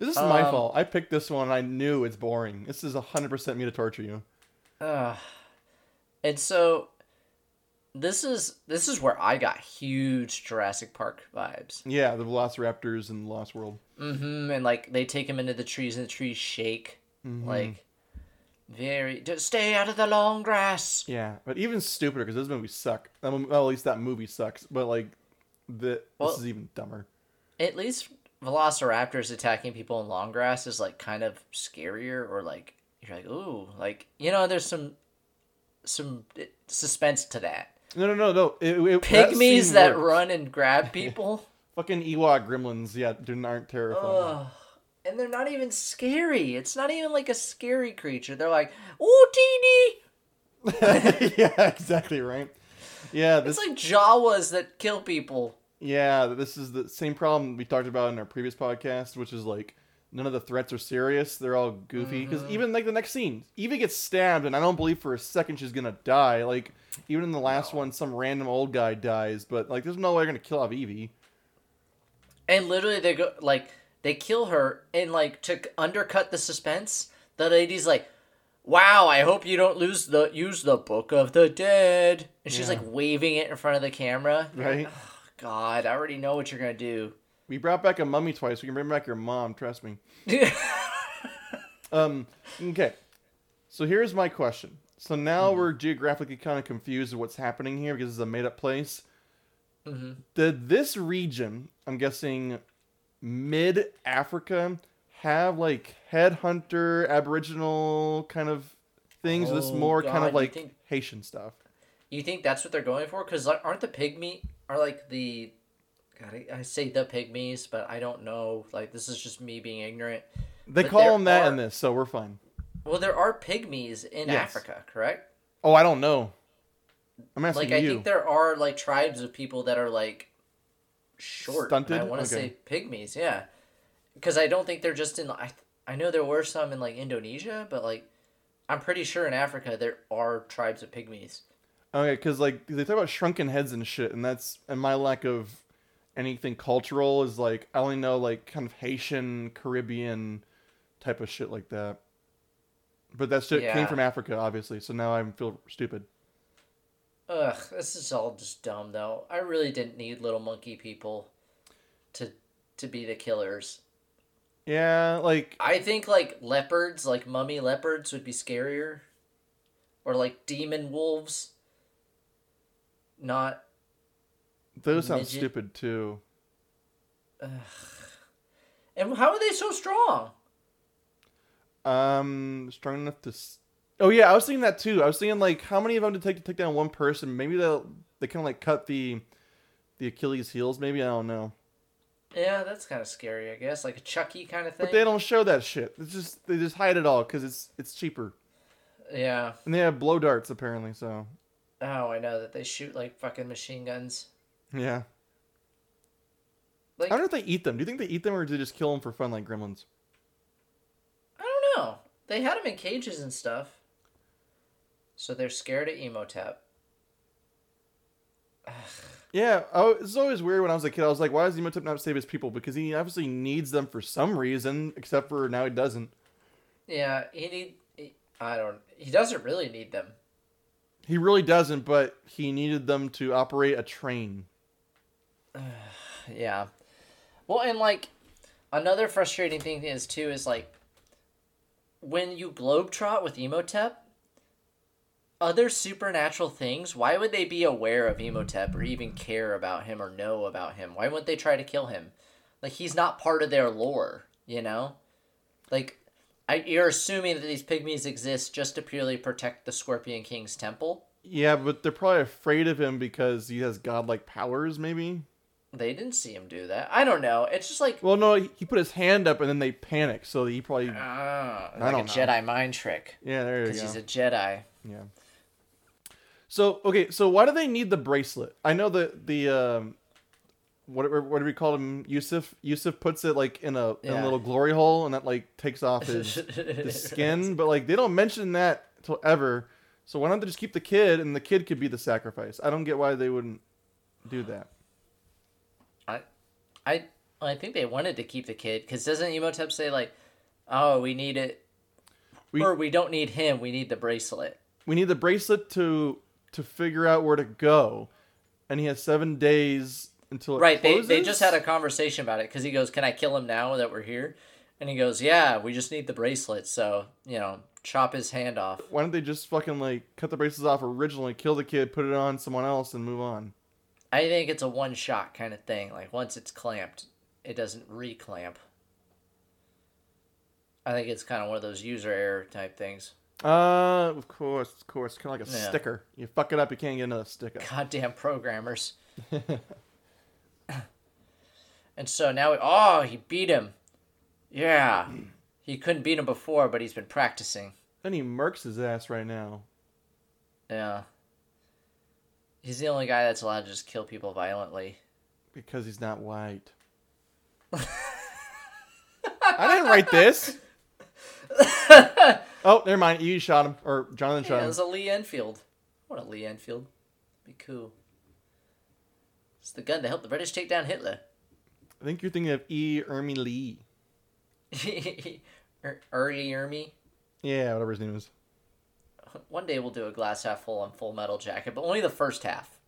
This 0.00 0.08
is 0.08 0.16
my 0.16 0.40
Um, 0.42 0.50
fault. 0.50 0.72
I 0.74 0.84
picked 0.84 1.10
this 1.10 1.30
one. 1.30 1.50
I 1.50 1.60
knew 1.60 2.04
it's 2.04 2.16
boring. 2.16 2.64
This 2.66 2.82
is 2.82 2.94
hundred 2.94 3.28
percent 3.28 3.58
me 3.58 3.66
to 3.66 3.70
torture 3.70 4.02
you. 4.02 4.22
And 6.24 6.38
so 6.38 6.88
this 7.94 8.24
is 8.24 8.56
this 8.66 8.88
is 8.88 9.00
where 9.00 9.20
I 9.20 9.38
got 9.38 9.58
huge 9.58 10.44
Jurassic 10.44 10.92
Park 10.94 11.22
vibes. 11.34 11.82
Yeah, 11.84 12.16
the 12.16 12.24
Velociraptors 12.24 13.10
and 13.10 13.28
Lost 13.28 13.54
World. 13.54 13.78
Mm, 13.98 14.54
and 14.54 14.64
like 14.64 14.92
they 14.92 15.04
take 15.04 15.28
him 15.28 15.38
into 15.38 15.54
the 15.54 15.64
trees 15.64 15.96
and 15.96 16.04
the 16.04 16.10
trees 16.10 16.36
shake. 16.36 16.98
Like 17.24 17.84
very 18.70 19.20
just 19.20 19.46
stay 19.46 19.74
out 19.74 19.88
of 19.88 19.96
the 19.96 20.06
long 20.06 20.42
grass. 20.42 21.04
Yeah, 21.06 21.36
but 21.44 21.58
even 21.58 21.80
stupider 21.80 22.24
because 22.24 22.36
those 22.36 22.48
movies 22.48 22.74
suck. 22.74 23.10
That 23.20 23.30
mo- 23.32 23.46
well, 23.48 23.64
at 23.64 23.70
least 23.70 23.84
that 23.84 23.98
movie 24.00 24.26
sucks. 24.26 24.64
But 24.70 24.86
like, 24.86 25.08
the 25.68 26.00
Well- 26.18 26.30
this 26.30 26.38
is 26.38 26.46
even 26.46 26.68
dumber. 26.74 27.06
At 27.60 27.76
least 27.76 28.08
velociraptors 28.42 29.32
attacking 29.32 29.72
people 29.72 30.00
in 30.00 30.08
long 30.08 30.30
grass 30.32 30.66
is 30.66 30.78
like 30.80 30.96
kind 30.98 31.22
of 31.24 31.38
scarier 31.52 32.28
or 32.30 32.42
like 32.42 32.74
you're 33.02 33.16
like 33.16 33.26
ooh 33.26 33.68
like 33.78 34.06
you 34.18 34.30
know 34.30 34.46
there's 34.46 34.64
some 34.64 34.92
some 35.88 36.24
eh, 36.38 36.46
suspense 36.66 37.24
to 37.26 37.40
that. 37.40 37.70
No, 37.96 38.06
no, 38.06 38.14
no, 38.14 38.32
no. 38.32 38.54
It, 38.60 38.78
it, 38.78 39.02
that 39.02 39.30
Pygmies 39.30 39.64
scene 39.64 39.74
that 39.74 39.98
run 39.98 40.30
and 40.30 40.52
grab 40.52 40.92
people. 40.92 41.46
Fucking 41.74 42.02
Ewok 42.02 42.46
gremlins. 42.46 42.94
Yeah, 42.94 43.14
aren't 43.46 43.68
terrifying. 43.68 44.06
Ugh. 44.06 44.46
And 45.04 45.18
they're 45.18 45.28
not 45.28 45.50
even 45.50 45.70
scary. 45.70 46.56
It's 46.56 46.76
not 46.76 46.90
even 46.90 47.12
like 47.12 47.28
a 47.28 47.34
scary 47.34 47.92
creature. 47.92 48.34
They're 48.36 48.50
like, 48.50 48.72
"Ooh, 49.00 49.26
teeny." 49.32 49.94
yeah, 51.38 51.68
exactly 51.68 52.20
right. 52.20 52.50
Yeah, 53.12 53.40
this 53.40 53.56
It's 53.56 53.66
like 53.66 53.76
Jawas 53.78 54.50
that 54.50 54.78
kill 54.78 55.00
people. 55.00 55.56
yeah, 55.80 56.26
this 56.26 56.58
is 56.58 56.72
the 56.72 56.88
same 56.88 57.14
problem 57.14 57.56
we 57.56 57.64
talked 57.64 57.88
about 57.88 58.12
in 58.12 58.18
our 58.18 58.26
previous 58.26 58.54
podcast, 58.54 59.16
which 59.16 59.32
is 59.32 59.44
like 59.44 59.76
none 60.12 60.26
of 60.26 60.32
the 60.32 60.40
threats 60.40 60.72
are 60.72 60.78
serious. 60.78 61.36
They're 61.36 61.56
all 61.56 61.72
goofy 61.72 62.24
because 62.24 62.42
Mm-hmm. 62.42 62.52
even 62.52 62.72
like 62.72 62.84
the 62.84 62.92
next 62.92 63.10
scene, 63.10 63.44
Eva 63.56 63.76
gets 63.76 63.96
stabbed, 63.96 64.46
and 64.46 64.54
I 64.56 64.60
don't 64.60 64.76
believe 64.76 64.98
for 64.98 65.14
a 65.14 65.18
second 65.18 65.56
she's 65.58 65.72
gonna 65.72 65.96
die. 66.04 66.44
Like 66.44 66.72
even 67.08 67.24
in 67.24 67.30
the 67.32 67.40
last 67.40 67.72
one, 67.74 67.92
some 67.92 68.14
random 68.14 68.48
old 68.48 68.72
guy 68.72 68.94
dies, 68.94 69.44
but 69.44 69.68
like 69.70 69.84
there's 69.84 69.96
no 69.96 70.14
way 70.14 70.20
they're 70.24 70.32
gonna 70.32 70.38
kill 70.38 70.60
off 70.60 70.72
Evie. 70.72 71.10
And 72.48 72.68
literally, 72.68 73.00
they 73.00 73.14
go 73.14 73.32
like 73.40 73.68
they 74.02 74.14
kill 74.14 74.46
her, 74.46 74.84
and 74.94 75.12
like 75.12 75.42
to 75.42 75.60
undercut 75.76 76.30
the 76.30 76.38
suspense, 76.38 77.10
the 77.36 77.50
lady's 77.50 77.86
like, 77.86 78.08
"Wow, 78.64 79.06
I 79.08 79.20
hope 79.20 79.44
you 79.44 79.56
don't 79.56 79.76
lose 79.76 80.06
the 80.06 80.30
use 80.32 80.62
the 80.62 80.76
Book 80.78 81.12
of 81.12 81.32
the 81.32 81.48
Dead." 81.50 82.28
And 82.44 82.54
she's 82.54 82.68
Yeah. 82.68 82.76
like 82.78 82.80
waving 82.84 83.36
it 83.36 83.50
in 83.50 83.56
front 83.56 83.76
of 83.76 83.82
the 83.82 83.90
camera. 83.90 84.50
Right? 84.54 84.88
God, 85.36 85.84
I 85.84 85.90
already 85.92 86.16
know 86.16 86.36
what 86.36 86.50
you're 86.50 86.60
gonna 86.60 86.72
do. 86.74 87.12
We 87.48 87.56
brought 87.58 87.82
back 87.82 87.98
a 87.98 88.04
mummy 88.04 88.32
twice. 88.32 88.62
We 88.62 88.66
can 88.66 88.74
bring 88.74 88.88
back 88.88 89.06
your 89.06 89.16
mom. 89.16 89.54
Trust 89.54 89.82
me. 89.84 89.98
Um. 91.90 92.26
Okay. 92.62 92.92
So 93.70 93.86
here's 93.86 94.12
my 94.12 94.28
question. 94.28 94.76
So 94.98 95.14
now 95.14 95.52
we're 95.52 95.72
geographically 95.72 96.36
kind 96.36 96.58
of 96.58 96.66
confused 96.66 97.14
of 97.14 97.18
what's 97.18 97.36
happening 97.36 97.78
here 97.78 97.94
because 97.94 98.10
it's 98.12 98.18
a 98.22 98.26
made-up 98.26 98.58
place. 98.58 99.02
Did 100.34 100.68
this 100.68 100.98
region, 100.98 101.68
I'm 101.86 101.96
guessing, 101.96 102.58
mid 103.22 103.86
Africa, 104.04 104.76
have 105.22 105.56
like 105.56 105.94
headhunter, 106.12 107.08
Aboriginal 107.08 108.26
kind 108.28 108.50
of 108.50 108.74
things? 109.22 109.50
this 109.50 109.66
Oh, 109.70 109.74
more 109.76 110.02
kind 110.02 110.24
of 110.24 110.34
like 110.34 110.52
think- 110.52 110.74
Haitian 110.88 111.22
stuff. 111.22 111.54
You 112.10 112.22
think 112.22 112.42
that's 112.42 112.64
what 112.64 112.72
they're 112.72 112.82
going 112.82 113.06
for? 113.08 113.24
Because 113.24 113.46
like, 113.46 113.62
aren't 113.64 113.80
the 113.80 113.88
pygmy 113.88 114.42
are 114.68 114.78
like 114.78 115.08
the, 115.08 115.52
God, 116.20 116.34
I, 116.34 116.58
I 116.58 116.62
say 116.62 116.88
the 116.90 117.04
pygmies, 117.04 117.68
but 117.70 117.88
I 117.88 118.00
don't 118.00 118.24
know. 118.24 118.66
Like 118.72 118.92
this 118.92 119.08
is 119.08 119.20
just 119.20 119.40
me 119.40 119.60
being 119.60 119.80
ignorant. 119.80 120.22
They 120.66 120.82
But 120.82 120.90
call 120.90 121.12
them 121.12 121.24
that 121.24 121.42
are- 121.44 121.48
in 121.48 121.56
this, 121.56 121.74
so 121.76 121.92
we're 121.92 122.04
fine. 122.06 122.38
Well, 122.84 122.98
there 122.98 123.16
are 123.16 123.38
pygmies 123.38 124.04
in 124.04 124.28
Yes. 124.28 124.36
Africa, 124.56 124.82
correct? 124.86 125.30
Oh, 125.62 125.74
I 125.74 125.82
don't 125.82 126.00
know. 126.00 126.32
I'm 127.36 127.44
asking 127.44 127.70
Like 127.70 127.78
I 127.78 127.86
think 127.86 128.04
there 128.04 128.26
are 128.26 128.56
like 128.56 128.76
tribes 128.76 129.20
of 129.20 129.32
people 129.32 129.64
that 129.64 129.76
are 129.78 129.90
like 129.90 130.28
short. 131.16 131.70
and 131.72 131.90
I 131.92 132.02
want 132.04 132.24
to 132.26 132.36
Okay. 132.36 132.48
say 132.48 132.54
pygmies, 132.66 133.16
yeah. 133.16 133.44
Because 134.14 134.38
I 134.38 134.46
don't 134.46 134.66
think 134.66 134.82
they're 134.82 134.94
just 134.94 135.18
in. 135.18 135.30
I 135.30 135.50
I 135.86 135.96
know 135.96 136.10
there 136.10 136.24
were 136.24 136.42
some 136.44 136.72
in 136.72 136.80
like 136.80 136.96
Indonesia, 136.96 137.66
but 137.68 137.82
like 137.84 138.08
I'm 138.68 138.80
pretty 138.80 139.04
sure 139.04 139.26
in 139.26 139.32
Africa 139.34 139.76
there 139.78 139.98
are 140.10 140.40
tribes 140.48 140.82
of 140.82 140.90
pygmies. 140.90 141.40
Okay, 141.94 142.14
because 142.14 142.38
like 142.40 142.66
they 142.66 142.84
talk 142.84 142.96
about 142.96 143.08
shrunken 143.08 143.48
heads 143.48 143.72
and 143.72 143.86
shit, 143.86 144.12
and 144.12 144.24
that's 144.24 144.58
and 144.68 144.80
my 144.80 144.94
lack 144.94 145.24
of 145.24 145.50
anything 146.18 146.56
cultural 146.56 147.22
is 147.22 147.38
like 147.38 147.68
I 147.72 147.78
only 147.78 147.96
know 147.96 148.18
like 148.18 148.44
kind 148.44 148.66
of 148.66 148.72
Haitian, 148.74 149.50
Caribbean 149.54 150.44
type 151.00 151.20
of 151.20 151.30
shit 151.30 151.50
like 151.50 151.70
that. 151.70 152.00
But 153.16 153.30
that 153.30 153.44
shit 153.44 153.62
Yeah. 153.62 153.72
came 153.72 153.86
from 153.86 154.00
Africa, 154.00 154.36
obviously. 154.36 154.80
So 154.80 154.92
now 154.92 155.14
I 155.14 155.24
feel 155.30 155.58
stupid. 155.68 156.04
Ugh, 157.30 157.56
this 157.70 157.94
is 157.96 158.12
all 158.12 158.34
just 158.34 158.62
dumb 158.62 158.92
though. 158.92 159.24
I 159.30 159.38
really 159.38 159.70
didn't 159.72 159.96
need 159.96 160.20
little 160.20 160.40
monkey 160.40 160.76
people 160.76 161.28
to 162.14 162.32
to 162.78 162.86
be 162.86 163.04
the 163.04 163.14
killers. 163.14 163.80
Yeah, 164.66 165.20
like 165.22 165.56
I 165.60 165.78
think 165.78 166.08
like 166.08 166.38
leopards, 166.42 167.06
like 167.06 167.26
mummy 167.26 167.60
leopards 167.60 168.12
would 168.12 168.24
be 168.24 168.32
scarier. 168.32 169.00
Or 170.04 170.14
like 170.14 170.46
demon 170.46 170.90
wolves. 170.90 171.50
Not 173.20 173.62
those 174.82 175.06
sound 175.06 175.22
Midget. 175.22 175.38
stupid 175.38 175.74
too. 175.74 176.20
Ugh. 177.42 177.50
and 178.96 179.16
how 179.16 179.30
are 179.30 179.38
they 179.38 179.50
so 179.50 179.70
strong? 179.70 180.30
Um, 181.84 182.68
strong 182.72 182.96
enough 183.02 183.20
to. 183.22 183.30
S- 183.30 183.58
oh 184.00 184.08
yeah, 184.10 184.30
I 184.30 184.34
was 184.34 184.46
thinking 184.46 184.62
that 184.62 184.78
too. 184.78 185.02
I 185.02 185.06
was 185.06 185.18
thinking 185.18 185.38
like 185.38 185.62
how 185.62 185.80
many 185.80 185.96
of 185.96 186.02
them 186.02 186.12
to 186.14 186.18
take 186.18 186.36
to 186.36 186.42
take 186.42 186.56
down 186.56 186.74
one 186.74 186.90
person? 186.90 187.36
Maybe 187.36 187.56
they'll 187.56 187.86
they 188.20 188.26
kind 188.26 188.42
of 188.42 188.44
like 188.44 188.60
cut 188.60 188.86
the 188.86 189.20
the 189.98 190.08
Achilles 190.08 190.50
heels. 190.50 190.78
Maybe 190.78 191.02
I 191.02 191.06
don't 191.06 191.26
know. 191.26 191.52
Yeah, 192.36 192.62
that's 192.62 192.84
kind 192.84 193.00
of 193.00 193.08
scary, 193.08 193.50
I 193.50 193.56
guess. 193.56 193.84
Like 193.84 193.96
a 193.96 194.00
Chucky 194.00 194.44
kind 194.44 194.66
of 194.66 194.74
thing. 194.76 194.84
But 194.86 194.92
they 194.92 195.02
don't 195.02 195.22
show 195.22 195.44
that 195.44 195.64
shit. 195.64 195.94
It's 195.98 196.12
just 196.12 196.46
they 196.46 196.58
just 196.58 196.76
hide 196.76 196.96
it 196.96 197.06
all 197.06 197.22
because 197.22 197.42
it's 197.44 197.70
it's 197.78 197.94
cheaper. 197.94 198.34
Yeah. 199.12 199.52
And 199.64 199.72
they 199.72 199.78
have 199.78 199.98
blow 199.98 200.18
darts 200.18 200.50
apparently. 200.50 200.92
So 200.92 201.26
Oh, 201.80 202.10
I 202.10 202.18
know 202.18 202.40
that 202.40 202.52
they 202.52 202.64
shoot 202.64 202.94
like 202.94 203.18
fucking 203.18 203.48
machine 203.48 203.84
guns. 203.84 204.26
Yeah. 204.72 205.02
Like 206.98 207.12
I 207.12 207.16
know 207.16 207.24
if 207.24 207.30
they 207.30 207.44
eat 207.44 207.64
them. 207.64 207.76
Do 207.76 207.82
you 207.82 207.86
think 207.86 207.98
they 207.98 208.06
eat 208.06 208.22
them 208.22 208.34
or 208.34 208.44
do 208.44 208.52
they 208.52 208.58
just 208.58 208.74
kill 208.74 208.90
them 208.90 209.00
for 209.00 209.12
fun 209.12 209.30
like 209.30 209.44
gremlins? 209.46 209.84
I 211.38 211.42
don't 211.44 211.84
know. 211.84 211.98
They 212.26 212.42
had 212.42 212.58
them 212.58 212.66
in 212.66 212.76
cages 212.76 213.20
and 213.20 213.32
stuff. 213.32 213.68
So 215.16 215.34
they're 215.34 215.50
scared 215.50 215.88
of 215.88 215.96
Imhotep. 215.96 216.62
Yeah, 219.32 219.64
I, 219.74 219.94
it's 220.00 220.16
always 220.16 220.42
weird 220.42 220.62
when 220.62 220.70
I 220.70 220.74
was 220.74 220.84
a 220.84 220.90
kid. 220.90 221.04
I 221.04 221.08
was 221.08 221.20
like, 221.20 221.32
why 221.32 221.44
does 221.44 221.56
Imhotep 221.58 221.84
not 221.84 222.00
save 222.00 222.16
his 222.16 222.24
people? 222.24 222.50
Because 222.50 222.74
he 222.74 222.94
obviously 222.94 223.26
needs 223.26 223.70
them 223.70 223.86
for 223.86 224.00
some 224.00 224.38
reason, 224.38 224.92
except 224.96 225.28
for 225.28 225.48
now 225.48 225.64
he 225.64 225.70
doesn't. 225.70 226.10
Yeah, 226.86 227.24
he 227.32 227.48
need. 227.48 227.74
He, 227.96 228.14
I 228.40 228.56
don't. 228.56 228.78
He 228.96 229.10
doesn't 229.10 229.44
really 229.44 229.68
need 229.68 229.92
them. 229.92 230.06
He 231.06 231.18
really 231.18 231.42
doesn't, 231.42 231.84
but 231.84 232.16
he 232.26 232.52
needed 232.52 232.86
them 232.86 233.08
to 233.10 233.34
operate 233.34 233.78
a 233.78 233.82
train. 233.82 234.46
Yeah. 236.36 236.66
Well, 237.46 237.62
and 237.62 237.78
like 237.78 238.08
another 238.70 239.08
frustrating 239.08 239.60
thing 239.60 239.82
is 239.82 240.06
too 240.06 240.28
is 240.28 240.46
like 240.46 240.70
when 242.00 242.36
you 242.36 242.50
globetrot 242.50 243.22
with 243.22 243.38
Imhotep, 243.38 244.04
other 245.40 245.68
supernatural 245.68 246.50
things. 246.50 246.94
Why 246.94 247.16
would 247.16 247.32
they 247.32 247.44
be 247.44 247.64
aware 247.64 248.06
of 248.06 248.20
Imhotep 248.20 248.74
or 248.74 248.82
even 248.82 249.12
care 249.12 249.54
about 249.54 249.84
him 249.84 250.02
or 250.02 250.10
know 250.10 250.44
about 250.44 250.74
him? 250.74 250.94
Why 250.94 251.08
wouldn't 251.08 251.26
they 251.26 251.36
try 251.36 251.56
to 251.56 251.64
kill 251.64 251.86
him? 251.86 252.12
Like 252.62 252.72
he's 252.72 252.94
not 252.94 253.18
part 253.18 253.42
of 253.42 253.50
their 253.50 253.70
lore, 253.70 254.26
you 254.46 254.62
know. 254.62 254.94
Like 255.70 255.98
I, 256.48 256.56
you're 256.66 256.88
assuming 256.88 257.36
that 257.36 257.46
these 257.46 257.62
pygmies 257.62 258.06
exist 258.06 258.54
just 258.54 258.74
to 258.74 258.82
purely 258.82 259.16
protect 259.16 259.64
the 259.64 259.72
Scorpion 259.72 260.22
King's 260.22 260.56
temple. 260.56 261.04
Yeah, 261.22 261.56
but 261.56 261.82
they're 261.82 261.92
probably 261.92 262.22
afraid 262.22 262.66
of 262.68 262.80
him 262.80 262.98
because 262.98 263.48
he 263.48 263.60
has 263.60 263.78
godlike 263.78 264.24
powers, 264.24 264.78
maybe? 264.78 265.22
They 265.72 265.92
didn't 265.92 266.12
see 266.12 266.32
him 266.32 266.48
do 266.48 266.66
that. 266.68 266.88
I 266.90 267.04
don't 267.04 267.20
know. 267.20 267.44
It's 267.44 267.68
just 267.68 267.80
like 267.80 267.98
Well, 268.02 268.16
no, 268.16 268.34
he 268.36 268.50
he 268.56 268.64
put 268.64 268.78
his 268.78 268.92
hand 268.92 269.28
up 269.28 269.40
and 269.40 269.48
then 269.48 269.58
they 269.58 269.72
panic, 269.72 270.24
so 270.24 270.46
he 270.46 270.62
probably. 270.62 270.90
ah, 270.94 271.70
I 271.74 271.78
like 271.78 271.88
a 271.88 271.96
don't 271.98 272.06
know. 272.06 272.12
Jedi 272.12 272.44
mind 272.44 272.72
trick. 272.74 273.16
Yeah, 273.22 273.44
there 273.44 273.60
you 273.60 273.66
Because 273.66 273.82
he's 273.82 273.96
a 273.96 274.02
Jedi. 274.02 274.62
Yeah. 274.84 275.02
So 276.48 276.80
okay, 276.84 277.10
so 277.10 277.28
why 277.28 277.44
do 277.44 277.52
they 277.52 277.68
need 277.68 277.90
the 277.90 277.98
bracelet? 277.98 278.56
I 278.64 278.72
know 278.72 278.88
that 278.88 279.26
the 279.26 279.50
um, 279.50 279.94
whatever 280.86 281.20
what 281.20 281.40
do 281.40 281.44
we 281.44 281.52
call 281.52 281.74
him? 281.74 282.04
Yusuf. 282.08 282.54
Yusuf 282.62 282.98
puts 282.98 283.24
it 283.26 283.36
like 283.36 283.62
in 283.62 283.76
a, 283.76 283.96
in 284.02 284.14
a 284.14 284.24
little 284.24 284.38
glory 284.38 284.72
hole, 284.72 285.04
and 285.04 285.12
that 285.12 285.26
like 285.26 285.54
takes 285.58 285.82
off 285.82 286.06
his 286.06 286.34
his 286.54 287.02
skin. 287.04 287.54
But 287.56 287.66
like 287.68 287.86
they 287.86 287.94
don't 287.96 288.14
mention 288.14 288.52
that 288.52 288.86
till 289.02 289.20
ever. 289.22 289.68
So 290.06 290.18
why 290.18 290.30
don't 290.30 290.40
they 290.40 290.46
just 290.46 290.58
keep 290.58 290.72
the 290.72 290.80
kid, 290.80 291.20
and 291.20 291.36
the 291.36 291.40
kid 291.40 291.66
could 291.66 291.78
be 291.78 291.88
the 291.88 291.98
sacrifice? 291.98 292.58
I 292.64 292.70
don't 292.70 292.84
get 292.84 292.96
why 292.96 293.14
they 293.14 293.28
wouldn't 293.28 293.60
do 294.30 294.42
that. 294.44 294.68
I, 296.88 297.04
I, 297.42 297.54
think 297.54 297.74
they 297.74 297.84
wanted 297.84 298.16
to 298.16 298.22
keep 298.24 298.46
the 298.46 298.54
kid 298.54 298.82
because 298.82 299.04
doesn't 299.04 299.32
Imhotep 299.32 299.70
say 299.72 299.90
like, 299.90 300.12
"Oh, 300.68 301.00
we 301.00 301.14
need 301.14 301.36
it," 301.36 301.64
We- 302.50 302.62
or 302.62 302.74
we 302.74 302.90
don't 302.90 303.10
need 303.10 303.30
him. 303.30 303.60
We 303.60 303.70
need 303.70 303.88
the 303.88 303.96
bracelet. 303.96 304.58
We 304.86 304.94
need 304.94 305.08
the 305.08 305.14
bracelet 305.14 305.68
to 305.70 306.18
to 306.52 306.62
figure 306.62 307.06
out 307.06 307.24
where 307.24 307.36
to 307.36 307.44
go, 307.44 308.08
and 308.70 308.80
he 308.80 308.86
has 308.86 309.02
seven 309.02 309.36
days 309.36 310.10
until 310.30 310.56
it 310.56 310.60
Right. 310.60 310.82
They 310.82 311.00
they 311.02 311.22
just 311.22 311.40
had 311.40 311.54
a 311.54 311.60
conversation 311.60 312.24
about 312.24 312.40
it 312.40 312.48
because 312.48 312.62
he 312.62 312.70
goes, 312.70 312.90
"Can 312.90 313.04
I 313.04 313.12
kill 313.12 313.36
him 313.36 313.46
now 313.46 313.76
that 313.76 313.92
we're 313.92 314.02
here?" 314.02 314.36
And 314.80 314.88
he 314.88 314.96
goes, 314.96 315.20
"Yeah, 315.20 315.58
we 315.58 315.74
just 315.74 315.92
need 315.92 316.06
the 316.06 316.12
bracelet. 316.14 316.66
So 316.66 317.06
you 317.26 317.38
know, 317.38 317.60
chop 317.82 318.14
his 318.14 318.30
hand 318.30 318.58
off." 318.58 318.80
Why 318.88 319.02
don't 319.02 319.10
they 319.10 319.20
just 319.20 319.48
fucking 319.48 319.78
like 319.78 320.16
cut 320.16 320.30
the 320.30 320.38
braces 320.38 320.64
off 320.64 320.82
originally, 320.82 321.34
kill 321.34 321.54
the 321.54 321.64
kid, 321.64 321.92
put 321.92 322.06
it 322.06 322.14
on 322.14 322.38
someone 322.38 322.64
else, 322.64 322.94
and 322.94 323.04
move 323.04 323.20
on? 323.20 323.52
I 324.12 324.20
think 324.28 324.48
it's 324.48 324.62
a 324.62 324.68
one 324.68 324.94
shot 324.94 325.34
kind 325.34 325.52
of 325.52 325.62
thing. 325.64 325.92
Like 325.92 326.12
once 326.12 326.36
it's 326.36 326.50
clamped, 326.50 327.06
it 327.44 327.54
doesn't 327.56 327.84
re-clamp. 327.88 328.58
I 330.86 330.92
think 330.92 331.08
it's 331.08 331.22
kind 331.22 331.42
of 331.42 331.48
one 331.48 331.56
of 331.56 331.62
those 331.62 331.82
user 331.82 332.10
error 332.10 332.44
type 332.44 332.76
things. 332.78 333.12
Uh, 333.44 334.10
of 334.16 334.26
course, 334.26 334.72
of 334.80 334.86
course, 334.86 335.16
kind 335.18 335.34
of 335.34 335.40
like 335.46 335.54
a 335.54 335.58
Yeah. 335.58 335.68
sticker. 335.68 336.04
You 336.16 336.26
fuck 336.26 336.52
it 336.52 336.58
up, 336.58 336.70
you 336.70 336.76
can't 336.76 336.96
get 336.96 337.04
another 337.04 337.26
sticker. 337.26 337.60
Goddamn 337.70 338.12
programmers. 338.14 338.94
and 341.96 342.08
so 342.08 342.32
now, 342.32 342.56
oh, 342.60 343.02
he 343.02 343.18
beat 343.28 343.48
him. 343.50 343.74
Yeah. 344.50 345.08
He 345.62 345.76
couldn't 345.76 346.02
beat 346.02 346.18
him 346.18 346.24
before, 346.24 346.68
but 346.68 346.80
he's 346.80 346.94
been 346.94 347.04
practicing. 347.06 347.74
Then 348.02 348.12
he 348.14 348.22
murks 348.22 348.62
his 348.62 348.78
ass 348.78 349.10
right 349.10 349.26
now. 349.26 349.60
Yeah. 350.70 351.02
He's 352.62 352.78
the 352.78 352.88
only 352.88 353.06
guy 353.06 353.24
that's 353.24 353.42
allowed 353.42 353.62
to 353.62 353.70
just 353.70 353.86
kill 353.86 354.04
people 354.04 354.32
violently. 354.32 354.98
Because 355.54 355.84
he's 355.84 356.00
not 356.00 356.20
white. 356.20 356.72
I 357.72 359.66
didn't 359.66 359.86
write 359.88 360.10
this. 360.10 360.56
oh, 362.64 362.82
never 362.84 362.96
mind. 362.96 363.22
You 363.22 363.38
shot 363.38 363.66
him, 363.66 363.76
or 363.84 364.08
Jonathan 364.14 364.44
Yeah, 364.44 364.48
shot 364.48 364.56
it 364.58 364.62
him. 364.62 364.66
was 364.68 364.78
a 364.78 364.84
Lee 364.84 365.08
Enfield. 365.08 365.62
What 366.08 366.20
a 366.20 366.24
Lee 366.24 366.46
Enfield. 366.46 366.86
Be 367.44 367.54
cool. 367.58 367.92
It's 369.60 369.72
the 369.72 369.82
gun 369.82 370.02
to 370.02 370.08
help 370.08 370.22
the 370.22 370.28
British 370.28 370.52
take 370.52 370.68
down 370.68 370.84
Hitler. 370.86 371.20
I 372.00 372.04
think 372.04 372.22
you're 372.22 372.30
thinking 372.30 372.52
of 372.52 372.62
E. 372.68 373.02
Ermy 373.08 373.36
Lee. 373.36 373.78
R. 375.84 376.30
Lee 376.32 376.50
Ermey. 376.50 376.90
Yeah, 377.42 377.72
whatever 377.74 377.90
his 377.90 378.00
name 378.00 378.16
is. 378.16 378.30
One 379.48 379.66
day 379.66 379.78
we'll 379.78 379.90
do 379.90 380.06
a 380.06 380.12
glass 380.12 380.42
half 380.42 380.64
full 380.64 380.80
on 380.80 380.92
Full 380.92 381.12
Metal 381.12 381.38
Jacket, 381.38 381.74
but 381.74 381.84
only 381.84 382.00
the 382.00 382.10
first 382.10 382.42
half. 382.42 382.78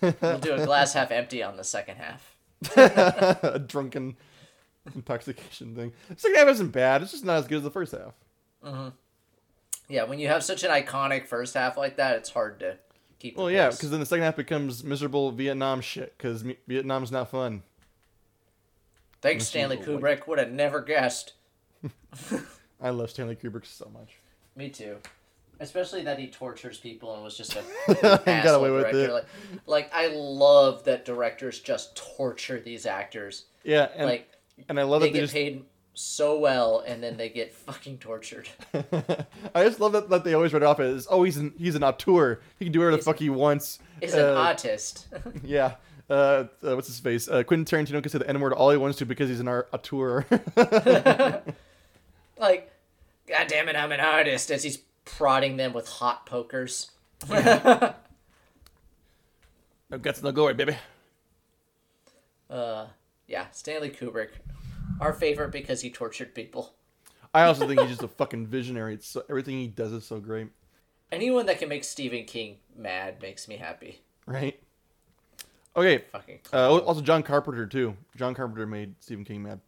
We'll 0.00 0.38
do 0.38 0.54
a 0.54 0.64
glass 0.64 0.92
half 0.92 1.10
empty 1.10 1.42
on 1.42 1.56
the 1.56 1.64
second 1.64 1.96
half. 1.96 2.36
a 2.76 3.62
drunken 3.64 4.16
intoxication 4.94 5.74
thing. 5.74 5.92
Second 6.16 6.36
half 6.36 6.48
isn't 6.48 6.70
bad. 6.70 7.02
It's 7.02 7.12
just 7.12 7.24
not 7.24 7.38
as 7.38 7.46
good 7.46 7.58
as 7.58 7.62
the 7.62 7.70
first 7.70 7.92
half. 7.92 8.14
Mm-hmm. 8.64 8.88
Yeah, 9.88 10.04
when 10.04 10.18
you 10.18 10.28
have 10.28 10.44
such 10.44 10.64
an 10.64 10.70
iconic 10.70 11.26
first 11.26 11.54
half 11.54 11.76
like 11.76 11.96
that, 11.96 12.16
it's 12.16 12.30
hard 12.30 12.60
to 12.60 12.76
keep. 13.18 13.36
Well, 13.36 13.50
yeah, 13.50 13.70
because 13.70 13.90
then 13.90 14.00
the 14.00 14.06
second 14.06 14.24
half 14.24 14.36
becomes 14.36 14.84
miserable 14.84 15.30
Vietnam 15.32 15.80
shit. 15.80 16.16
Because 16.16 16.44
Vietnam's 16.66 17.10
not 17.10 17.30
fun. 17.30 17.62
thanks 19.22 19.46
Stanley 19.46 19.76
Unless 19.76 19.88
you're 19.88 20.00
Kubrick. 20.00 20.26
Would 20.26 20.38
have 20.38 20.52
never 20.52 20.80
guessed. 20.80 21.34
I 22.80 22.90
love 22.90 23.10
Stanley 23.10 23.36
Kubrick 23.36 23.64
so 23.64 23.90
much. 23.92 24.16
Me 24.54 24.68
too. 24.68 24.98
Especially 25.60 26.02
that 26.04 26.18
he 26.18 26.28
tortures 26.28 26.78
people 26.78 27.14
and 27.14 27.24
was 27.24 27.36
just 27.36 27.56
a 27.56 27.62
Got 28.02 28.28
asshole 28.28 28.56
away 28.64 28.70
with 28.70 28.82
director. 28.92 29.04
it. 29.08 29.12
Like, 29.12 29.26
like 29.66 29.90
I 29.92 30.06
love 30.08 30.84
that 30.84 31.04
directors 31.04 31.60
just 31.60 31.96
torture 32.16 32.60
these 32.60 32.86
actors. 32.86 33.46
Yeah, 33.64 33.88
and 33.96 34.06
like 34.06 34.30
and 34.68 34.78
I 34.78 34.84
love 34.84 35.00
they 35.00 35.08
that 35.08 35.12
they 35.12 35.18
get 35.18 35.24
just. 35.24 35.34
paid 35.34 35.64
so 35.94 36.38
well 36.38 36.84
and 36.86 37.02
then 37.02 37.16
they 37.16 37.28
get 37.28 37.52
fucking 37.52 37.98
tortured. 37.98 38.48
I 39.52 39.64
just 39.64 39.80
love 39.80 39.90
that, 39.92 40.08
that 40.10 40.22
they 40.22 40.34
always 40.34 40.52
write 40.52 40.62
it 40.62 40.66
off 40.66 40.78
as 40.78 41.08
oh 41.10 41.24
he's 41.24 41.36
an 41.38 41.52
he's 41.58 41.74
an 41.74 41.82
auteur 41.82 42.40
he 42.60 42.64
can 42.64 42.72
do 42.72 42.78
whatever 42.78 42.92
the 42.92 42.96
He's- 42.98 43.04
fuck 43.04 43.18
he 43.18 43.30
wants. 43.30 43.80
An 44.00 44.10
Uh, 44.16 44.34
artist. 44.34 45.08
Yeah. 45.42 45.74
Uh, 46.08 46.44
uh, 46.64 46.74
what's 46.76 46.86
his 46.86 47.00
face? 47.00 47.28
Uh, 47.28 47.42
Quentin 47.42 47.66
Tarantino 47.66 48.00
can 48.02 48.08
say 48.10 48.18
the 48.18 48.28
N 48.28 48.40
word 48.40 48.52
all 48.54 48.70
he 48.70 48.76
wants 48.78 48.96
to 48.98 49.04
because 49.06 49.28
he's 49.28 49.40
an 49.40 49.48
art- 49.48 49.68
auteur. 49.74 50.24
like, 52.38 52.70
God 53.26 53.46
damn 53.48 53.68
it, 53.68 53.76
I'm 53.76 53.92
an 53.92 54.00
artist 54.00 54.50
as 54.50 54.62
he's 54.62 54.78
prodding 55.16 55.56
them 55.56 55.72
with 55.72 55.88
hot 55.88 56.26
pokers. 56.26 56.90
no 57.28 57.94
guts, 60.00 60.22
no 60.22 60.32
glory, 60.32 60.54
baby. 60.54 60.76
Uh, 62.50 62.86
yeah, 63.26 63.46
Stanley 63.52 63.90
Kubrick, 63.90 64.30
our 65.00 65.12
favorite 65.12 65.50
because 65.50 65.80
he 65.82 65.90
tortured 65.90 66.34
people. 66.34 66.74
I 67.34 67.42
also 67.44 67.66
think 67.66 67.80
he's 67.80 67.90
just 67.96 68.02
a 68.02 68.08
fucking 68.08 68.46
visionary. 68.46 68.94
It's 68.94 69.08
so, 69.08 69.22
everything 69.28 69.58
he 69.58 69.66
does 69.66 69.92
is 69.92 70.04
so 70.04 70.18
great, 70.20 70.48
Anyone 71.10 71.46
that 71.46 71.58
can 71.58 71.70
make 71.70 71.84
Stephen 71.84 72.24
King 72.24 72.56
mad 72.76 73.20
makes 73.22 73.48
me 73.48 73.56
happy. 73.56 74.00
right? 74.26 74.60
Okay. 75.76 76.04
Fucking 76.12 76.38
Uh, 76.52 76.78
also, 76.80 77.00
John 77.00 77.22
Carpenter 77.22 77.66
too. 77.66 77.96
John 78.16 78.34
Carpenter 78.34 78.66
made 78.66 78.94
Stephen 79.00 79.24
King 79.24 79.42
mad. 79.44 79.60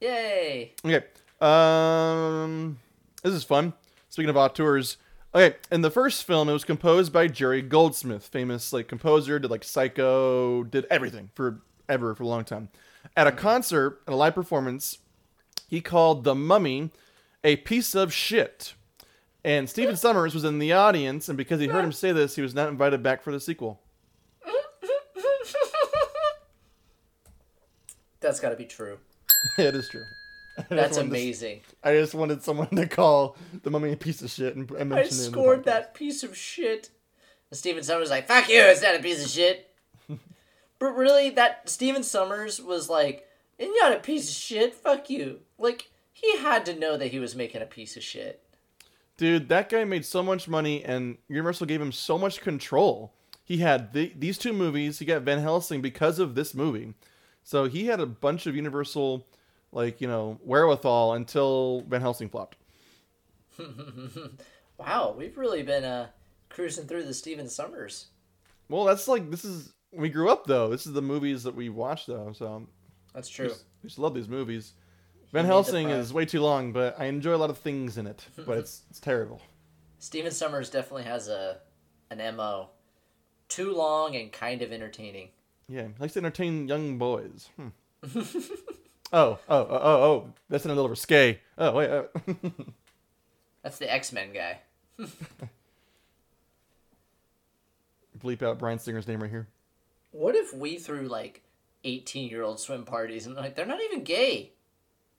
yay! 0.00 0.72
Okay. 0.84 1.04
Um, 1.40 2.78
this 3.22 3.34
is 3.34 3.44
fun. 3.44 3.72
Speaking 4.16 4.30
of 4.30 4.36
auteurs, 4.38 4.96
okay, 5.34 5.56
in 5.70 5.82
the 5.82 5.90
first 5.90 6.24
film, 6.24 6.48
it 6.48 6.54
was 6.54 6.64
composed 6.64 7.12
by 7.12 7.26
Jerry 7.26 7.60
Goldsmith, 7.60 8.26
famous 8.26 8.72
like 8.72 8.88
composer, 8.88 9.38
did 9.38 9.50
like 9.50 9.62
Psycho, 9.62 10.64
did 10.64 10.86
everything 10.88 11.28
for 11.34 11.60
ever 11.86 12.14
for 12.14 12.22
a 12.22 12.26
long 12.26 12.42
time. 12.42 12.70
At 13.14 13.26
a 13.26 13.30
concert, 13.30 14.00
at 14.06 14.14
a 14.14 14.16
live 14.16 14.34
performance, 14.34 15.00
he 15.68 15.82
called 15.82 16.24
The 16.24 16.34
Mummy 16.34 16.92
a 17.44 17.56
piece 17.56 17.94
of 17.94 18.10
shit. 18.10 18.72
And 19.44 19.68
Stephen 19.68 19.96
Sommers 19.96 20.32
was 20.32 20.44
in 20.44 20.60
the 20.60 20.72
audience, 20.72 21.28
and 21.28 21.36
because 21.36 21.60
he 21.60 21.66
heard 21.66 21.84
him 21.84 21.92
say 21.92 22.10
this, 22.10 22.36
he 22.36 22.42
was 22.42 22.54
not 22.54 22.70
invited 22.70 23.02
back 23.02 23.20
for 23.20 23.32
the 23.32 23.38
sequel. 23.38 23.82
That's 28.20 28.40
got 28.40 28.48
to 28.48 28.56
be 28.56 28.64
true. 28.64 28.96
it 29.58 29.74
is 29.74 29.90
true. 29.90 30.04
I 30.70 30.74
That's 30.74 30.96
wanted 30.96 31.10
to- 31.10 31.16
amazing. 31.16 31.60
I 31.82 31.92
just 31.92 32.14
wanted 32.14 32.42
someone 32.42 32.70
to 32.70 32.86
call 32.86 33.36
The 33.62 33.70
Mummy 33.70 33.92
a 33.92 33.96
piece 33.96 34.22
of 34.22 34.30
shit 34.30 34.56
and, 34.56 34.70
and 34.72 34.94
I 34.94 35.00
it. 35.00 35.08
the 35.08 35.14
scored 35.14 35.64
that 35.64 35.94
piece 35.94 36.22
of 36.22 36.36
shit. 36.36 36.90
And 37.50 37.58
Stephen 37.58 37.82
Sommers 37.82 38.00
was 38.00 38.10
like, 38.10 38.26
fuck 38.26 38.48
you, 38.48 38.60
it's 38.60 38.82
not 38.82 38.96
a 38.96 39.02
piece 39.02 39.24
of 39.24 39.30
shit. 39.30 39.70
but 40.78 40.86
really, 40.96 41.30
that 41.30 41.68
Stephen 41.68 42.02
Sommers 42.02 42.60
was 42.64 42.88
like, 42.88 43.26
it's 43.58 43.72
not 43.82 43.92
a 43.92 44.00
piece 44.00 44.28
of 44.28 44.34
shit, 44.34 44.74
fuck 44.74 45.08
you. 45.10 45.40
Like, 45.58 45.90
he 46.12 46.38
had 46.38 46.64
to 46.66 46.78
know 46.78 46.96
that 46.96 47.08
he 47.12 47.18
was 47.18 47.36
making 47.36 47.62
a 47.62 47.66
piece 47.66 47.96
of 47.96 48.02
shit. 48.02 48.42
Dude, 49.16 49.48
that 49.48 49.68
guy 49.70 49.84
made 49.84 50.04
so 50.04 50.22
much 50.22 50.46
money, 50.48 50.84
and 50.84 51.16
Universal 51.28 51.66
gave 51.66 51.80
him 51.80 51.92
so 51.92 52.18
much 52.18 52.40
control. 52.40 53.14
He 53.44 53.58
had 53.58 53.92
the, 53.92 54.12
these 54.18 54.36
two 54.38 54.52
movies. 54.52 54.98
He 54.98 55.04
got 55.06 55.22
Van 55.22 55.38
Helsing 55.38 55.80
because 55.80 56.18
of 56.18 56.34
this 56.34 56.54
movie, 56.54 56.94
so 57.44 57.64
he 57.66 57.86
had 57.86 58.00
a 58.00 58.06
bunch 58.06 58.46
of 58.46 58.56
Universal, 58.56 59.26
like 59.72 60.00
you 60.00 60.08
know, 60.08 60.38
wherewithal 60.44 61.14
until 61.14 61.82
Van 61.88 62.00
Helsing 62.00 62.28
flopped. 62.28 62.56
Wow, 64.78 65.14
we've 65.16 65.36
really 65.38 65.62
been 65.62 65.84
uh, 65.84 66.08
cruising 66.48 66.86
through 66.86 67.04
the 67.04 67.14
Stephen 67.14 67.48
Sommers. 67.48 68.06
Well, 68.68 68.84
that's 68.84 69.08
like 69.08 69.30
this 69.30 69.44
is 69.44 69.72
we 69.92 70.08
grew 70.08 70.28
up 70.28 70.46
though. 70.46 70.68
This 70.68 70.86
is 70.86 70.92
the 70.92 71.02
movies 71.02 71.44
that 71.44 71.54
we 71.54 71.68
watched 71.68 72.06
though. 72.06 72.32
So 72.32 72.66
That's 73.14 73.30
we 73.30 73.34
true. 73.34 73.48
just, 73.48 73.64
we 73.82 73.88
just 73.88 73.98
love 73.98 74.14
these 74.14 74.28
movies. 74.28 74.72
Van 75.32 75.44
Helsing 75.44 75.90
is 75.90 76.12
way 76.12 76.24
too 76.24 76.40
long, 76.40 76.72
but 76.72 76.98
I 76.98 77.06
enjoy 77.06 77.34
a 77.34 77.36
lot 77.36 77.50
of 77.50 77.58
things 77.58 77.98
in 77.98 78.06
it. 78.06 78.26
But 78.36 78.58
it's 78.58 78.82
it's 78.90 79.00
terrible. 79.00 79.40
Stephen 79.98 80.32
Sommers 80.32 80.70
definitely 80.70 81.04
has 81.04 81.28
a 81.28 81.58
an 82.10 82.18
MO. 82.36 82.70
Too 83.48 83.72
long 83.72 84.16
and 84.16 84.32
kind 84.32 84.60
of 84.60 84.72
entertaining. 84.72 85.28
Yeah, 85.68 85.86
he 85.86 85.94
likes 85.98 86.14
to 86.14 86.18
entertain 86.20 86.68
young 86.68 86.98
boys. 86.98 87.48
Hmm. 87.56 87.68
oh, 89.16 89.38
oh, 89.48 89.56
oh, 89.58 89.68
oh, 89.70 90.02
oh, 90.02 90.32
that's 90.48 90.64
in 90.64 90.70
a 90.70 90.74
little 90.74 90.88
risque. 90.90 91.40
Oh, 91.58 91.72
wait. 91.72 91.90
Uh, 91.90 92.04
That's 93.62 93.78
the 93.78 93.92
X 93.92 94.12
Men 94.12 94.32
guy. 94.32 94.60
bleep 98.22 98.42
out 98.42 98.58
Bryan 98.58 98.78
Singer's 98.78 99.08
name 99.08 99.20
right 99.20 99.30
here. 99.30 99.48
What 100.12 100.36
if 100.36 100.54
we 100.54 100.78
threw 100.78 101.08
like 101.08 101.42
18 101.84 102.30
year 102.30 102.42
old 102.42 102.60
swim 102.60 102.84
parties 102.84 103.26
and 103.26 103.34
like 103.34 103.56
they're 103.56 103.66
not 103.66 103.82
even 103.82 104.04
gay? 104.04 104.52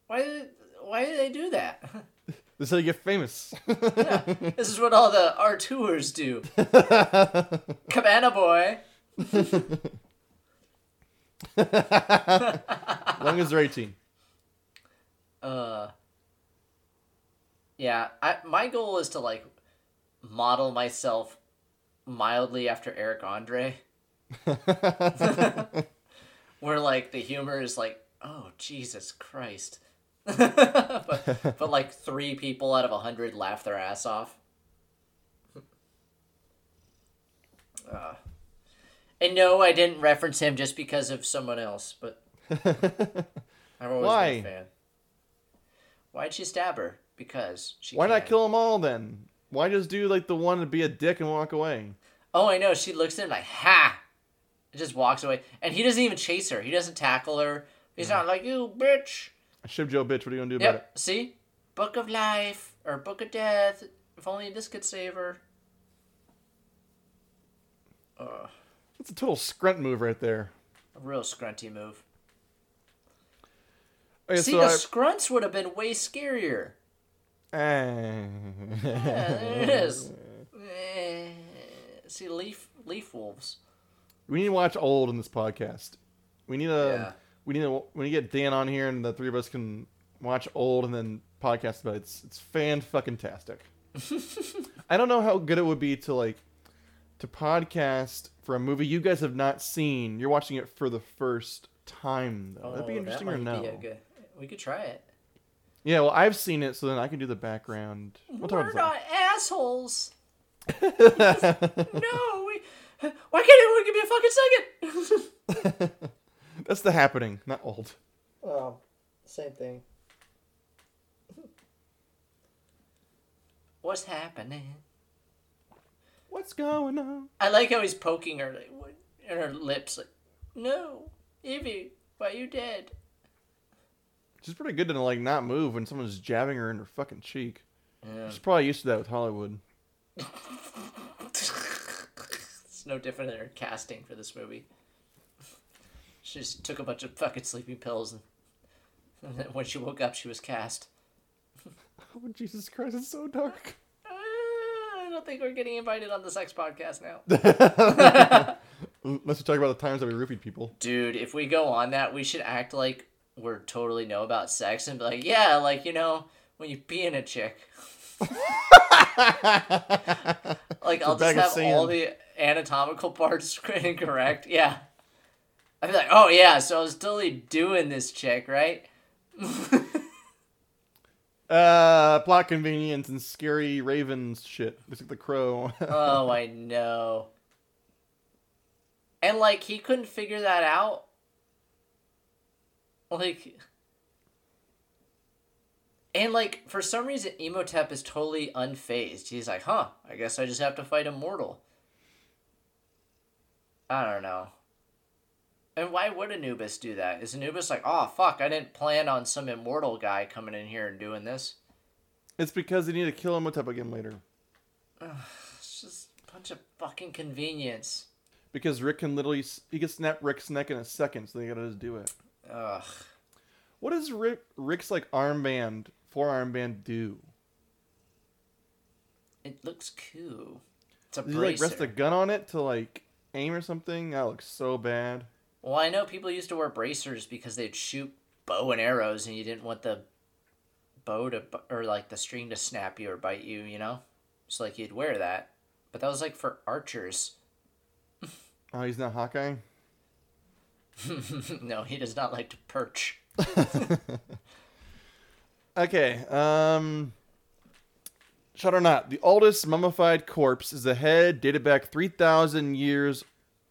Why 0.08 0.44
why 0.82 1.06
do 1.06 1.18
they 1.18 1.30
do 1.30 1.50
that? 1.52 1.84
This 2.60 2.70
is 2.70 2.72
how 2.72 2.78
you 2.78 2.84
get 2.84 3.04
famous. 3.04 3.54
yeah, 3.68 4.24
this 4.56 4.68
is 4.68 4.80
what 4.80 4.92
all 4.92 5.12
the 5.12 5.40
auteurs 5.40 6.12
do. 6.12 6.42
Cabana 7.88 8.32
boy. 8.32 8.80
as 11.58 12.60
long 13.22 13.40
as 13.40 13.50
they're 13.50 13.60
18. 13.60 13.96
Uh 15.42 15.90
Yeah, 17.78 18.08
I 18.22 18.38
my 18.46 18.68
goal 18.68 18.98
is 18.98 19.10
to 19.10 19.20
like 19.20 19.46
model 20.22 20.72
myself 20.72 21.38
mildly 22.06 22.70
after 22.70 22.94
Eric 22.96 23.24
Andre. 23.24 23.78
Where 26.60 26.80
like 26.80 27.12
the 27.12 27.20
humor 27.20 27.62
is 27.62 27.78
like, 27.78 28.00
oh 28.22 28.52
Jesus 28.58 29.12
Christ. 29.12 29.80
but, 30.26 31.56
but 31.58 31.70
like 31.70 31.92
three 31.92 32.36
people 32.36 32.74
out 32.74 32.84
of 32.84 32.92
a 32.92 33.00
hundred 33.00 33.34
laugh 33.34 33.64
their 33.64 33.78
ass 33.78 34.06
off. 34.06 34.36
Uh, 37.90 38.16
and 39.20 39.36
no, 39.36 39.62
I 39.62 39.72
didn't 39.72 40.02
reference 40.02 40.40
him 40.40 40.56
just 40.56 40.76
because 40.76 41.10
of 41.10 41.26
someone 41.26 41.60
else, 41.60 41.96
but 42.00 42.22
I've 42.52 43.92
always 43.92 44.06
Why? 44.06 44.30
been 44.30 44.40
a 44.40 44.44
fan. 44.50 44.66
Why'd 46.12 46.34
she 46.34 46.46
stab 46.46 46.78
her? 46.78 47.00
Because 47.16 47.76
she. 47.80 47.96
Why 47.96 48.08
not 48.08 48.26
kill 48.26 48.44
them 48.44 48.56
all 48.56 48.80
then? 48.80 49.26
Why 49.50 49.70
just 49.70 49.90
do 49.90 50.08
like 50.08 50.28
the 50.28 50.36
one 50.36 50.60
to 50.60 50.66
be 50.66 50.82
a 50.82 50.90
dick 50.90 51.20
and 51.20 51.30
walk 51.30 51.52
away? 51.52 51.92
Oh, 52.34 52.48
I 52.50 52.58
know. 52.58 52.74
She 52.74 52.94
looks 52.94 53.18
at 53.18 53.26
him 53.26 53.32
like, 53.32 53.44
"Ha!" 53.44 54.00
It 54.74 54.78
just 54.78 54.96
walks 54.96 55.24
away, 55.24 55.42
and 55.62 55.74
he 55.74 55.84
doesn't 55.84 56.02
even 56.02 56.18
chase 56.18 56.50
her. 56.50 56.62
He 56.62 56.72
doesn't 56.72 56.96
tackle 56.96 57.40
her. 57.40 57.66
He's 57.96 58.10
not 58.10 58.28
like 58.28 58.44
you, 58.44 58.72
bitch. 58.78 59.30
Shib 59.68 59.90
Joe 59.90 60.06
bitch, 60.06 60.26
what 60.26 60.28
are 60.28 60.32
you 60.36 60.38
gonna 60.42 60.50
do 60.50 60.56
about 60.58 60.76
it? 60.76 60.88
See, 60.96 61.36
book 61.76 61.98
of 61.98 62.10
life 62.10 62.74
or 62.86 62.98
book 62.98 63.22
of 63.22 63.32
death. 63.32 63.84
If 64.18 64.28
only 64.28 64.50
this 64.50 64.68
could 64.68 64.86
save 64.86 65.14
her. 65.16 65.38
Uh, 68.20 68.48
That's 69.08 69.12
a 69.14 69.16
total 69.22 69.38
scrunt 69.38 69.80
move 69.80 70.02
right 70.02 70.20
there. 70.20 70.52
a 70.94 71.00
real 71.00 71.22
scrunty 71.22 71.72
move. 71.74 72.04
Okay, 74.30 74.42
See, 74.42 74.52
so 74.52 74.58
the 74.58 74.66
I- 74.66 74.70
scrunts 74.70 75.30
would 75.32 75.44
have 75.44 75.54
been 75.54 75.74
way 75.76 75.92
scarier. 75.94 76.72
Eh. 77.54 77.58
Yeah, 77.58 78.28
there 78.84 79.62
it 79.62 79.70
is. 79.70 80.12
Eh, 80.86 81.30
See, 82.08 82.28
leaf 82.28 82.68
leaf 82.86 83.14
wolves. 83.14 83.58
we 84.28 84.40
need 84.40 84.48
to 84.48 84.52
watch 84.52 84.76
old 84.78 85.10
in 85.10 85.16
this 85.16 85.30
podcast. 85.30 85.92
We 86.48 86.58
need 86.58 86.70
a 86.70 86.98
Yeah. 87.00 87.12
we 87.46 87.54
need 87.54 87.62
to 87.62 87.84
we 87.94 88.04
need 88.06 88.12
to 88.16 88.22
get 88.22 88.32
Dan 88.34 88.54
on 88.54 88.68
here 88.68 88.90
and 88.90 89.06
the 89.06 89.14
three 89.14 89.30
of 89.30 89.36
us 89.36 89.48
can 89.48 89.88
watch 90.22 90.50
old 90.54 90.84
and 90.84 90.94
then 90.94 91.22
podcast 91.42 91.82
about 91.84 91.96
it. 91.96 92.00
It's 92.00 92.24
it's 92.26 92.40
fan 92.40 92.82
fucking 92.82 93.16
tastic. 93.18 93.62
I 94.90 94.98
don't 94.98 95.08
know 95.08 95.22
how 95.22 95.38
good 95.38 95.58
it 95.58 95.66
would 95.66 95.80
be 95.80 95.96
to 95.96 96.14
like 96.14 96.36
to 97.20 97.28
podcast 97.28 98.30
for 98.44 98.56
a 98.56 98.60
movie 98.60 98.86
you 98.88 99.00
guys 99.00 99.20
have 99.22 99.36
not 99.36 99.62
seen. 99.62 100.20
You're 100.20 100.30
watching 100.30 100.58
it 100.58 100.70
for 100.70 100.90
the 100.90 101.00
first 101.00 101.68
time 101.86 102.58
though. 102.62 102.72
That'd 102.72 102.88
be 102.88 102.94
Oh, 102.94 102.98
interesting 102.98 103.28
that 103.28 103.34
or 103.34 103.38
no? 103.38 103.78
good- 103.82 103.98
We 104.40 104.48
could 104.48 104.60
try 104.60 104.82
it. 104.84 105.04
Yeah, 105.84 106.02
well 106.02 106.12
I've 106.12 106.36
seen 106.36 106.64
it, 106.64 106.76
so 106.76 106.88
then 106.88 106.98
I 106.98 107.08
can 107.08 107.18
do 107.20 107.26
the 107.26 107.36
background. 107.36 108.20
We'll 108.30 108.48
talk 108.50 108.66
We're 108.66 108.74
not 108.74 108.98
assholes. 109.12 110.12
No, 110.82 110.90
we. 110.92 112.62
Why 113.30 113.44
can't 113.44 113.62
anyone 113.62 113.86
give 113.86 113.96
me 113.96 114.02
a 114.04 114.08
fucking 114.08 114.32
second? 115.80 115.92
That's 116.68 116.82
the 116.82 116.92
happening, 116.92 117.40
not 117.46 117.62
old. 117.64 117.94
oh, 118.44 118.78
same 119.26 119.52
thing. 119.52 119.82
What's 123.82 124.04
happening? 124.04 124.76
What's 126.30 126.54
going 126.54 126.98
on? 127.00 127.30
I 127.40 127.50
like 127.50 127.72
how 127.72 127.82
he's 127.82 127.94
poking 127.94 128.40
her 128.40 128.54
like, 128.54 128.72
what- 128.72 128.94
in 129.30 129.38
her 129.38 129.54
lips, 129.54 129.98
like, 129.98 130.08
no, 130.56 131.10
Evie, 131.44 131.92
why 132.18 132.30
you 132.32 132.48
dead? 132.48 132.92
She's 134.42 134.54
pretty 134.56 134.74
good 134.74 134.88
to 134.88 135.00
like 135.02 135.20
not 135.20 135.44
move 135.44 135.74
when 135.74 135.86
someone's 135.86 136.20
jabbing 136.20 136.56
her 136.58 136.72
in 136.72 136.78
her 136.78 136.86
fucking 136.86 137.20
cheek. 137.22 137.64
Yeah. 138.06 138.30
She's 138.30 138.40
probably 138.40 138.66
used 138.66 138.82
to 138.82 138.88
that 138.88 138.98
with 139.00 139.08
Hollywood. 139.08 139.60
it's 141.26 142.86
no 142.86 142.98
different 142.98 143.32
than 143.32 143.40
her 143.40 143.52
casting 143.56 144.04
for 144.08 144.16
this 144.16 144.36
movie. 144.36 144.66
She 146.22 146.40
just 146.40 146.64
took 146.64 146.80
a 146.80 146.84
bunch 146.84 147.04
of 147.04 147.12
fucking 147.12 147.44
sleeping 147.44 147.76
pills, 147.78 148.14
and, 148.14 148.22
and 149.24 149.38
then 149.38 149.48
when 149.54 149.66
she 149.66 149.78
woke 149.78 150.02
up, 150.02 150.16
she 150.16 150.28
was 150.28 150.40
cast. 150.40 150.88
Oh 152.16 152.22
Jesus 152.34 152.70
Christ, 152.70 152.96
it's 152.96 153.10
so 153.10 153.28
dark. 153.28 153.76
I 155.18 155.20
don't 155.20 155.26
think 155.26 155.42
we're 155.42 155.52
getting 155.52 155.78
invited 155.78 156.12
on 156.12 156.22
the 156.22 156.30
sex 156.30 156.54
podcast 156.54 157.02
now. 157.02 157.22
Unless 159.04 159.40
we 159.40 159.44
talk 159.44 159.58
about 159.58 159.80
the 159.80 159.82
times 159.82 160.00
that 160.00 160.06
we 160.06 160.14
roofied 160.14 160.42
people. 160.42 160.76
Dude, 160.80 161.16
if 161.16 161.34
we 161.34 161.48
go 161.48 161.70
on 161.70 161.90
that, 161.90 162.14
we 162.14 162.24
should 162.24 162.42
act 162.42 162.72
like 162.72 163.08
we're 163.36 163.62
totally 163.62 164.06
know 164.06 164.22
about 164.22 164.52
sex 164.52 164.88
and 164.88 165.00
be 165.00 165.06
like, 165.06 165.24
yeah, 165.24 165.56
like, 165.56 165.86
you 165.86 165.94
know, 165.94 166.26
when 166.58 166.70
you 166.70 166.78
pee 166.78 167.08
in 167.08 167.16
a 167.16 167.24
chick. 167.24 167.58
like, 168.22 168.32
I'll 171.02 171.18
just 171.18 171.36
have 171.36 171.58
all 171.66 171.88
the 171.88 172.16
anatomical 172.38 173.10
parts 173.14 173.60
incorrect. 173.74 174.46
Yeah. 174.46 174.78
I'd 175.82 175.88
be 175.88 175.94
like, 175.94 176.10
oh, 176.12 176.28
yeah, 176.28 176.60
so 176.60 176.78
I 176.78 176.82
was 176.84 176.94
totally 176.94 177.32
doing 177.32 177.90
this 177.90 178.12
chick, 178.12 178.48
right? 178.48 178.86
Uh, 181.50 182.20
plot 182.20 182.50
convenience 182.50 183.08
and 183.08 183.22
scary 183.22 183.80
ravens 183.80 184.46
shit. 184.46 184.80
It's 184.92 185.02
like 185.02 185.10
the 185.10 185.16
crow. 185.16 185.72
oh, 185.82 186.30
I 186.30 186.48
know. 186.48 187.28
And 189.22 189.38
like 189.38 189.64
he 189.64 189.78
couldn't 189.78 190.08
figure 190.08 190.42
that 190.42 190.64
out. 190.64 191.06
Like 193.10 193.58
and 196.14 196.34
like 196.34 196.64
for 196.68 196.82
some 196.82 197.06
reason 197.08 197.32
Imhotep 197.40 197.92
is 197.92 198.04
totally 198.04 198.52
unfazed. 198.54 199.28
He's 199.30 199.48
like, 199.48 199.64
"Huh, 199.64 199.90
I 200.10 200.16
guess 200.16 200.40
I 200.40 200.46
just 200.46 200.60
have 200.60 200.76
to 200.76 200.84
fight 200.84 201.08
Immortal." 201.08 201.62
I 203.90 204.12
don't 204.12 204.24
know. 204.24 204.50
And 205.78 205.92
why 205.92 206.10
would 206.10 206.32
Anubis 206.32 206.80
do 206.80 206.96
that? 206.96 207.22
Is 207.22 207.36
Anubis 207.36 207.70
like, 207.70 207.84
"Oh, 207.86 208.08
fuck, 208.08 208.42
I 208.42 208.50
didn't 208.50 208.74
plan 208.74 209.08
on 209.08 209.26
some 209.26 209.48
immortal 209.48 209.98
guy 209.98 210.26
coming 210.26 210.56
in 210.56 210.66
here 210.68 210.88
and 210.88 211.00
doing 211.00 211.24
this." 211.24 211.56
it's 212.40 212.52
because 212.52 212.86
they 212.86 212.94
need 212.94 213.06
to 213.06 213.12
kill 213.12 213.38
Imhotep 213.38 213.68
again 213.68 213.90
later. 213.92 214.16
It's 215.02 215.82
just 215.82 216.10
a 216.28 216.32
bunch 216.32 216.52
of 216.52 216.60
fucking 216.78 217.12
convenience. 217.12 218.08
Because 218.52 218.82
Rick 218.82 219.00
can 219.00 219.16
literally 219.16 219.44
he 219.70 219.80
can 219.80 219.90
snap 219.90 220.18
Rick's 220.22 220.50
neck 220.50 220.72
in 220.72 220.78
a 220.78 220.84
second, 220.84 221.28
so 221.28 221.40
they 221.40 221.48
gotta 221.48 221.68
just 221.68 221.80
do 221.80 221.98
it. 221.98 222.12
Ugh. 222.52 222.84
What 223.80 223.92
does 223.92 224.12
Rick 224.12 224.42
Rick's 224.56 224.90
like 224.90 225.10
armband 225.12 225.88
forearm 226.10 226.52
band 226.52 226.84
do? 226.84 227.20
It 229.44 229.64
looks 229.64 229.92
cool. 230.12 230.62
It's 231.10 231.20
a 231.20 231.22
Does 231.22 231.34
he 231.34 231.40
like 231.40 231.62
rest 231.62 231.80
a 231.82 231.88
gun 231.88 232.14
on 232.14 232.32
it 232.32 232.48
to 232.50 232.62
like 232.62 233.04
aim 233.36 233.54
or 233.54 233.62
something? 233.62 234.12
That 234.12 234.26
looks 234.26 234.48
so 234.48 234.78
bad. 234.80 235.26
Well, 235.68 235.78
I 235.78 235.90
know 235.90 236.06
people 236.06 236.32
used 236.32 236.48
to 236.48 236.56
wear 236.56 236.70
bracers 236.70 237.26
because 237.26 237.58
they'd 237.58 237.76
shoot 237.76 238.14
bow 238.46 238.72
and 238.72 238.80
arrows, 238.80 239.28
and 239.28 239.36
you 239.36 239.44
didn't 239.44 239.66
want 239.66 239.82
the 239.82 240.00
bow 241.04 241.30
to 241.30 241.44
or 241.70 241.84
like 241.84 242.08
the 242.08 242.16
string 242.16 242.50
to 242.52 242.56
snap 242.56 243.02
you 243.02 243.12
or 243.12 243.18
bite 243.18 243.44
you. 243.44 243.64
You 243.64 243.78
know, 243.78 244.00
so 244.48 244.64
like 244.64 244.78
you'd 244.78 244.94
wear 244.94 245.18
that. 245.18 245.50
But 245.92 246.00
that 246.00 246.08
was 246.08 246.22
like 246.22 246.38
for 246.38 246.60
archers. 246.66 247.34
Oh, 248.74 248.82
he's 248.82 248.98
not 248.98 249.14
Hawkeye. 249.14 249.56
no, 251.62 251.84
he 251.84 251.96
does 251.96 252.18
not 252.18 252.34
like 252.34 252.50
to 252.50 252.58
perch. 252.68 253.20
Okay. 255.78 256.26
Um. 256.30 257.14
Shot 258.56 258.74
or 258.74 258.82
not, 258.82 259.10
the 259.10 259.20
oldest 259.22 259.68
mummified 259.68 260.26
corpse 260.26 260.74
is 260.74 260.86
a 260.86 260.96
head 260.96 261.40
dated 261.40 261.64
back 261.64 261.92
three 261.92 262.08
thousand 262.08 262.76
years 262.76 263.24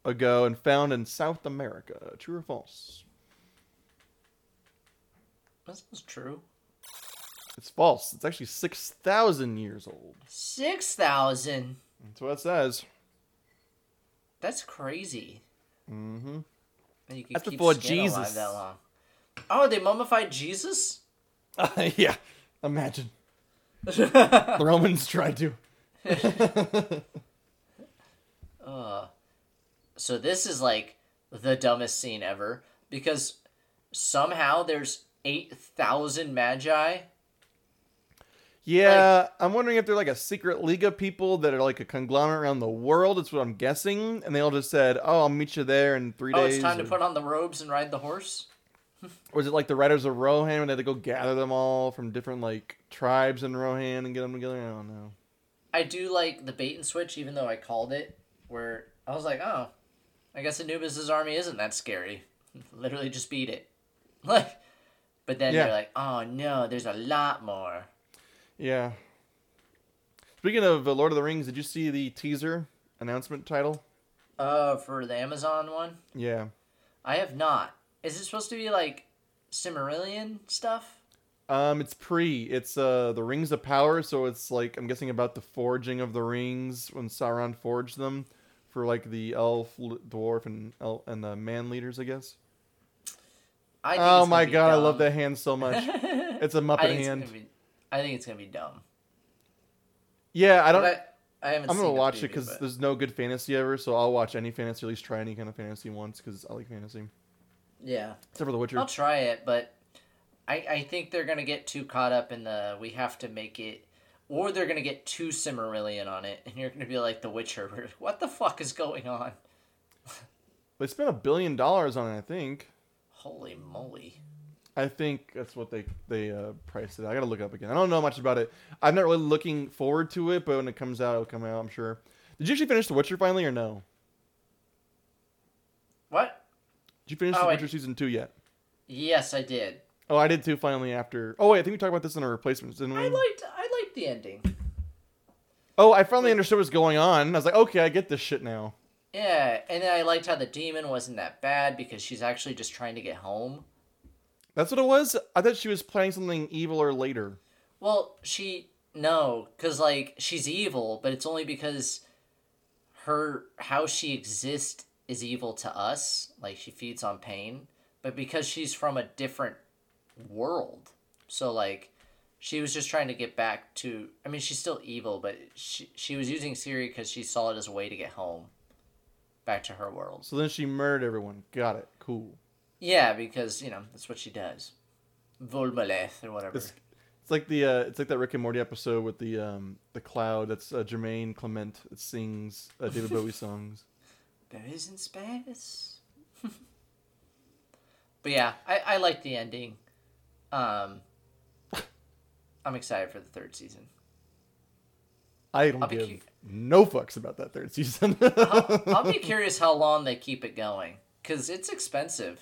ago 0.06 0.44
and 0.44 0.56
found 0.56 0.92
in 0.92 1.04
South 1.04 1.44
America. 1.44 2.14
True 2.18 2.38
or 2.38 2.42
false? 2.42 3.04
This 5.66 5.84
is 5.92 6.00
true. 6.00 6.40
It's 7.58 7.70
false. 7.70 8.12
It's 8.12 8.24
actually 8.24 8.46
six 8.46 8.90
thousand 9.02 9.58
years 9.58 9.86
old. 9.86 10.14
Six 10.28 10.94
thousand. 10.94 11.76
That's 12.04 12.20
what 12.20 12.32
it 12.32 12.40
says. 12.40 12.84
That's 14.40 14.62
crazy. 14.62 15.42
Mm-hmm. 15.90 16.38
And 17.08 17.18
you 17.18 17.24
could 17.24 17.36
That's 17.36 17.48
keep 17.48 17.58
before 17.58 17.74
Jesus. 17.74 18.34
that 18.34 18.52
long. 18.52 18.74
Oh, 19.50 19.66
they 19.68 19.78
mummified 19.78 20.30
Jesus. 20.30 21.00
yeah. 21.96 22.16
Imagine. 22.62 23.10
the 23.84 24.58
Romans 24.60 25.06
tried 25.06 25.36
to. 25.38 25.52
So 29.96 30.18
this 30.18 30.46
is 30.46 30.60
like 30.60 30.96
the 31.30 31.56
dumbest 31.56 31.98
scene 32.00 32.22
ever 32.22 32.62
because 32.90 33.38
somehow 33.92 34.62
there's 34.62 35.04
8,000 35.24 36.32
magi. 36.32 36.98
Yeah, 38.68 39.28
I'm 39.38 39.52
wondering 39.52 39.76
if 39.76 39.86
they're 39.86 39.94
like 39.94 40.08
a 40.08 40.16
secret 40.16 40.64
league 40.64 40.82
of 40.82 40.98
people 40.98 41.38
that 41.38 41.54
are 41.54 41.62
like 41.62 41.78
a 41.78 41.84
conglomerate 41.84 42.42
around 42.42 42.58
the 42.58 42.68
world. 42.68 43.18
That's 43.18 43.32
what 43.32 43.40
I'm 43.40 43.54
guessing. 43.54 44.24
And 44.26 44.34
they 44.34 44.40
all 44.40 44.50
just 44.50 44.70
said, 44.70 44.98
"Oh, 45.00 45.20
I'll 45.20 45.28
meet 45.28 45.56
you 45.56 45.62
there 45.62 45.94
in 45.94 46.12
three 46.12 46.32
Oh, 46.34 46.38
days." 46.38 46.54
Oh, 46.54 46.56
it's 46.56 46.62
time 46.64 46.80
or, 46.80 46.82
to 46.82 46.88
put 46.88 47.00
on 47.00 47.14
the 47.14 47.22
robes 47.22 47.62
and 47.62 47.70
ride 47.70 47.92
the 47.92 47.98
horse? 47.98 48.46
or 49.32 49.40
is 49.40 49.46
it 49.46 49.52
like 49.52 49.68
the 49.68 49.76
Riders 49.76 50.04
of 50.04 50.16
Rohan 50.16 50.58
when 50.58 50.66
they 50.66 50.72
had 50.72 50.78
to 50.78 50.82
go 50.82 50.94
gather 50.94 51.36
them 51.36 51.52
all 51.52 51.92
from 51.92 52.10
different 52.10 52.40
like 52.40 52.76
tribes 52.90 53.44
in 53.44 53.56
Rohan 53.56 54.04
and 54.04 54.12
get 54.12 54.22
them 54.22 54.32
together? 54.32 54.60
I 54.60 54.70
don't 54.70 54.88
know. 54.88 55.12
I 55.72 55.84
do 55.84 56.12
like 56.12 56.44
the 56.44 56.52
bait 56.52 56.74
and 56.74 56.84
switch, 56.84 57.18
even 57.18 57.36
though 57.36 57.46
I 57.46 57.54
called 57.54 57.92
it, 57.92 58.18
where 58.48 58.86
I 59.06 59.14
was 59.14 59.24
like, 59.24 59.40
oh, 59.40 59.68
I 60.36 60.42
guess 60.42 60.60
Anubis' 60.60 61.08
army 61.08 61.34
isn't 61.36 61.56
that 61.56 61.72
scary. 61.74 62.22
Literally 62.72 63.08
just 63.10 63.30
beat 63.30 63.48
it. 63.48 63.68
Like, 64.24 64.60
but 65.24 65.38
then 65.38 65.54
Yeah. 65.54 65.66
you're 65.66 65.72
like, 65.74 65.90
oh 65.94 66.24
no, 66.24 66.66
there's 66.66 66.86
a 66.86 66.92
lot 66.92 67.44
more. 67.44 67.84
Yeah. 68.58 68.92
Speaking 70.38 70.64
of 70.64 70.86
uh, 70.88 70.92
Lord 70.92 71.12
of 71.12 71.16
the 71.16 71.22
Rings, 71.22 71.46
did 71.46 71.56
you 71.56 71.62
see 71.62 71.90
the 71.90 72.10
teaser 72.10 72.66
announcement 73.00 73.46
title? 73.46 73.84
Uh, 74.38 74.76
for 74.76 75.06
the 75.06 75.14
Amazon 75.16 75.70
one? 75.70 75.98
Yeah. 76.14 76.46
I 77.04 77.16
have 77.16 77.36
not. 77.36 77.74
Is 78.02 78.20
it 78.20 78.24
supposed 78.24 78.50
to 78.50 78.56
be 78.56 78.68
like 78.70 79.04
Silmarillion 79.52 80.38
stuff? 80.48 81.00
Um, 81.48 81.80
it's 81.80 81.94
pre. 81.94 82.42
It's 82.44 82.76
uh 82.76 83.12
the 83.12 83.22
Rings 83.22 83.52
of 83.52 83.62
Power, 83.62 84.02
so 84.02 84.24
it's 84.26 84.50
like 84.50 84.76
I'm 84.76 84.88
guessing 84.88 85.10
about 85.10 85.34
the 85.36 85.40
forging 85.40 86.00
of 86.00 86.12
the 86.12 86.22
rings 86.22 86.88
when 86.92 87.08
Sauron 87.08 87.54
forged 87.54 87.96
them 87.96 88.26
for 88.76 88.84
like 88.84 89.04
the 89.10 89.32
elf, 89.32 89.74
dwarf, 89.78 90.44
and 90.44 90.74
el- 90.82 91.02
and 91.06 91.24
the 91.24 91.34
man 91.34 91.70
leaders, 91.70 91.98
I 91.98 92.04
guess. 92.04 92.36
I 93.82 93.96
Oh 93.96 94.26
my 94.26 94.44
god, 94.44 94.70
I 94.70 94.74
love 94.74 94.98
that 94.98 95.14
hand 95.14 95.38
so 95.38 95.56
much. 95.56 95.82
it's 95.88 96.54
a 96.54 96.60
Muppet 96.60 96.84
it's 96.90 97.06
hand. 97.06 97.32
be, 97.32 97.46
I 97.90 98.02
think 98.02 98.16
it's 98.16 98.26
gonna 98.26 98.36
be 98.36 98.44
dumb. 98.44 98.82
Yeah, 100.34 100.62
I 100.62 100.72
don't. 100.72 100.82
But 100.82 101.16
I, 101.42 101.48
I 101.48 101.52
haven't. 101.54 101.70
I'm 101.70 101.76
gonna 101.78 101.90
watch 101.90 102.18
it 102.18 102.28
because 102.28 102.48
but- 102.48 102.60
there's 102.60 102.78
no 102.78 102.94
good 102.94 103.14
fantasy 103.14 103.56
ever, 103.56 103.78
so 103.78 103.96
I'll 103.96 104.12
watch 104.12 104.36
any 104.36 104.50
fantasy, 104.50 104.84
at 104.84 104.90
least 104.90 105.06
try 105.06 105.20
any 105.20 105.34
kind 105.34 105.48
of 105.48 105.56
fantasy 105.56 105.88
once 105.88 106.20
because 106.20 106.44
I 106.44 106.52
like 106.52 106.68
fantasy. 106.68 107.08
yeah, 107.82 108.12
Except 108.32 108.46
for 108.46 108.52
The 108.52 108.58
Witcher. 108.58 108.78
I'll 108.78 108.84
try 108.84 109.20
it, 109.20 109.44
but 109.46 109.72
I 110.46 110.66
I 110.68 110.82
think 110.82 111.10
they're 111.12 111.24
gonna 111.24 111.44
get 111.44 111.66
too 111.66 111.86
caught 111.86 112.12
up 112.12 112.30
in 112.30 112.44
the 112.44 112.76
we 112.78 112.90
have 112.90 113.16
to 113.20 113.28
make 113.28 113.58
it, 113.58 113.85
or 114.28 114.52
they're 114.52 114.66
gonna 114.66 114.80
get 114.82 115.06
two 115.06 115.28
Silmarillion 115.28 116.06
on 116.08 116.24
it, 116.24 116.40
and 116.46 116.56
you're 116.56 116.70
gonna 116.70 116.86
be 116.86 116.98
like 116.98 117.22
The 117.22 117.30
Witcher. 117.30 117.88
What 117.98 118.20
the 118.20 118.28
fuck 118.28 118.60
is 118.60 118.72
going 118.72 119.06
on? 119.08 119.32
They 120.78 120.86
spent 120.86 121.08
a 121.08 121.12
billion 121.12 121.56
dollars 121.56 121.96
on 121.96 122.12
it, 122.14 122.18
I 122.18 122.20
think. 122.20 122.70
Holy 123.10 123.54
moly! 123.54 124.20
I 124.76 124.88
think 124.88 125.32
that's 125.34 125.56
what 125.56 125.70
they 125.70 125.86
they 126.08 126.30
uh, 126.30 126.52
priced 126.66 126.98
it. 126.98 127.06
I 127.06 127.14
gotta 127.14 127.26
look 127.26 127.40
it 127.40 127.44
up 127.44 127.54
again. 127.54 127.70
I 127.70 127.74
don't 127.74 127.88
know 127.90 128.02
much 128.02 128.18
about 128.18 128.36
it. 128.38 128.52
I'm 128.82 128.94
not 128.94 129.04
really 129.04 129.16
looking 129.16 129.68
forward 129.70 130.10
to 130.10 130.32
it, 130.32 130.44
but 130.44 130.56
when 130.56 130.68
it 130.68 130.76
comes 130.76 131.00
out, 131.00 131.12
it'll 131.12 131.24
come 131.24 131.44
out. 131.44 131.58
I'm 131.58 131.68
sure. 131.68 131.98
Did 132.38 132.48
you 132.48 132.52
actually 132.52 132.66
finish 132.66 132.86
The 132.88 132.94
Witcher 132.94 133.16
finally, 133.16 133.44
or 133.46 133.52
no? 133.52 133.82
What? 136.10 136.44
Did 137.06 137.12
you 137.12 137.16
finish 137.16 137.36
Oh, 137.36 137.42
The 137.42 137.46
I- 137.48 137.52
Witcher 137.52 137.68
season 137.68 137.94
two 137.94 138.06
yet? 138.08 138.32
Yes, 138.86 139.34
I 139.34 139.42
did. 139.42 139.80
Oh, 140.08 140.16
I 140.16 140.28
did 140.28 140.44
too. 140.44 140.56
Finally, 140.56 140.92
after. 140.92 141.34
Oh 141.38 141.50
wait, 141.50 141.58
I 141.60 141.62
think 141.62 141.72
we 141.72 141.78
talked 141.78 141.88
about 141.88 142.02
this 142.02 142.14
in 142.16 142.22
our 142.22 142.30
replacements, 142.30 142.78
didn't 142.78 142.94
we? 142.94 143.00
I 143.00 143.08
liked 143.08 143.42
I 143.56 143.65
the 143.96 144.06
ending. 144.06 144.40
oh, 145.76 145.92
I 145.92 146.04
finally 146.04 146.30
understood 146.30 146.58
what's 146.58 146.70
going 146.70 146.96
on. 146.96 147.34
I 147.34 147.38
was 147.38 147.44
like, 147.44 147.54
okay, 147.54 147.80
I 147.80 147.88
get 147.88 148.08
this 148.08 148.20
shit 148.20 148.42
now. 148.42 148.74
Yeah, 149.12 149.60
and 149.68 149.82
then 149.82 149.92
I 149.92 150.02
liked 150.02 150.26
how 150.26 150.36
the 150.36 150.46
demon 150.46 150.88
wasn't 150.88 151.16
that 151.16 151.40
bad 151.40 151.76
because 151.76 152.02
she's 152.02 152.22
actually 152.22 152.54
just 152.54 152.72
trying 152.72 152.94
to 152.94 153.00
get 153.00 153.16
home. 153.16 153.64
That's 154.54 154.70
what 154.70 154.78
it 154.78 154.84
was. 154.84 155.16
I 155.34 155.40
thought 155.40 155.56
she 155.56 155.68
was 155.68 155.82
planning 155.82 156.12
something 156.12 156.48
evil 156.50 156.78
or 156.78 156.92
later. 156.92 157.38
Well, 157.80 158.16
she 158.22 158.68
no, 158.94 159.48
cuz 159.58 159.80
like 159.80 160.14
she's 160.18 160.48
evil, 160.48 161.00
but 161.02 161.12
it's 161.12 161.26
only 161.26 161.44
because 161.44 162.00
her 163.04 163.46
how 163.58 163.86
she 163.86 164.12
exists 164.12 164.84
is 165.08 165.24
evil 165.24 165.52
to 165.54 165.74
us, 165.76 166.32
like 166.40 166.56
she 166.56 166.70
feeds 166.70 167.02
on 167.04 167.18
pain, 167.18 167.68
but 168.02 168.16
because 168.16 168.46
she's 168.46 168.74
from 168.74 168.96
a 168.96 169.04
different 169.04 169.56
world. 170.28 170.90
So 171.28 171.52
like 171.52 171.90
she 172.38 172.60
was 172.60 172.72
just 172.72 172.88
trying 172.88 173.08
to 173.08 173.14
get 173.14 173.36
back 173.36 173.74
to 173.76 174.08
I 174.24 174.28
mean 174.28 174.40
she's 174.40 174.58
still 174.58 174.80
evil, 174.82 175.18
but 175.20 175.36
she 175.54 175.90
she 175.94 176.16
was 176.16 176.30
using 176.30 176.54
Ciri 176.54 176.94
cuz 176.94 177.10
she 177.10 177.22
saw 177.22 177.50
it 177.50 177.56
as 177.56 177.68
a 177.68 177.72
way 177.72 177.88
to 177.88 177.96
get 177.96 178.10
home 178.10 178.46
back 179.46 179.62
to 179.64 179.72
her 179.74 179.90
world. 179.90 180.26
So 180.26 180.36
then 180.36 180.48
she 180.50 180.66
murdered 180.66 181.06
everyone. 181.06 181.44
Got 181.52 181.76
it. 181.76 181.88
Cool. 181.98 182.36
Yeah, 182.78 183.14
because, 183.14 183.62
you 183.62 183.70
know, 183.70 183.84
that's 183.92 184.08
what 184.08 184.18
she 184.18 184.28
does. 184.28 184.72
Volmaleth 185.42 186.22
or 186.22 186.32
whatever. 186.32 186.58
It's, 186.58 186.72
it's 187.22 187.30
like 187.30 187.48
the 187.48 187.64
uh, 187.64 187.80
it's 187.80 187.98
like 187.98 188.08
that 188.08 188.18
Rick 188.18 188.34
and 188.34 188.42
Morty 188.42 188.60
episode 188.60 189.02
with 189.02 189.18
the 189.18 189.38
um 189.38 189.76
the 189.94 190.00
cloud. 190.00 190.48
That's 190.48 190.72
uh, 190.72 190.84
Jermaine 190.84 191.34
Clement 191.34 191.80
that 191.90 191.98
sings 191.98 192.68
uh, 192.80 192.88
David 192.88 193.10
Bowie 193.10 193.32
songs. 193.32 193.84
Berries 194.50 194.88
in 194.88 194.96
space. 194.96 195.96
but 196.42 198.32
yeah, 198.32 198.52
I, 198.66 198.80
I 198.86 198.96
like 198.98 199.22
the 199.22 199.36
ending. 199.36 199.76
Um, 200.52 201.00
I'm 202.66 202.74
excited 202.74 203.10
for 203.10 203.20
the 203.20 203.30
third 203.30 203.54
season. 203.54 203.86
I 205.54 205.70
don't 205.70 205.88
give 205.88 206.08
cu- 206.08 206.18
no 206.42 206.84
fucks 206.84 207.16
about 207.16 207.36
that 207.36 207.52
third 207.52 207.72
season. 207.72 208.16
I'll, 208.20 208.82
I'll 208.88 209.12
be 209.12 209.20
curious 209.20 209.58
how 209.58 209.72
long 209.72 210.02
they 210.04 210.16
keep 210.16 210.44
it 210.44 210.56
going 210.56 210.96
because 211.22 211.48
it's 211.48 211.68
expensive, 211.68 212.40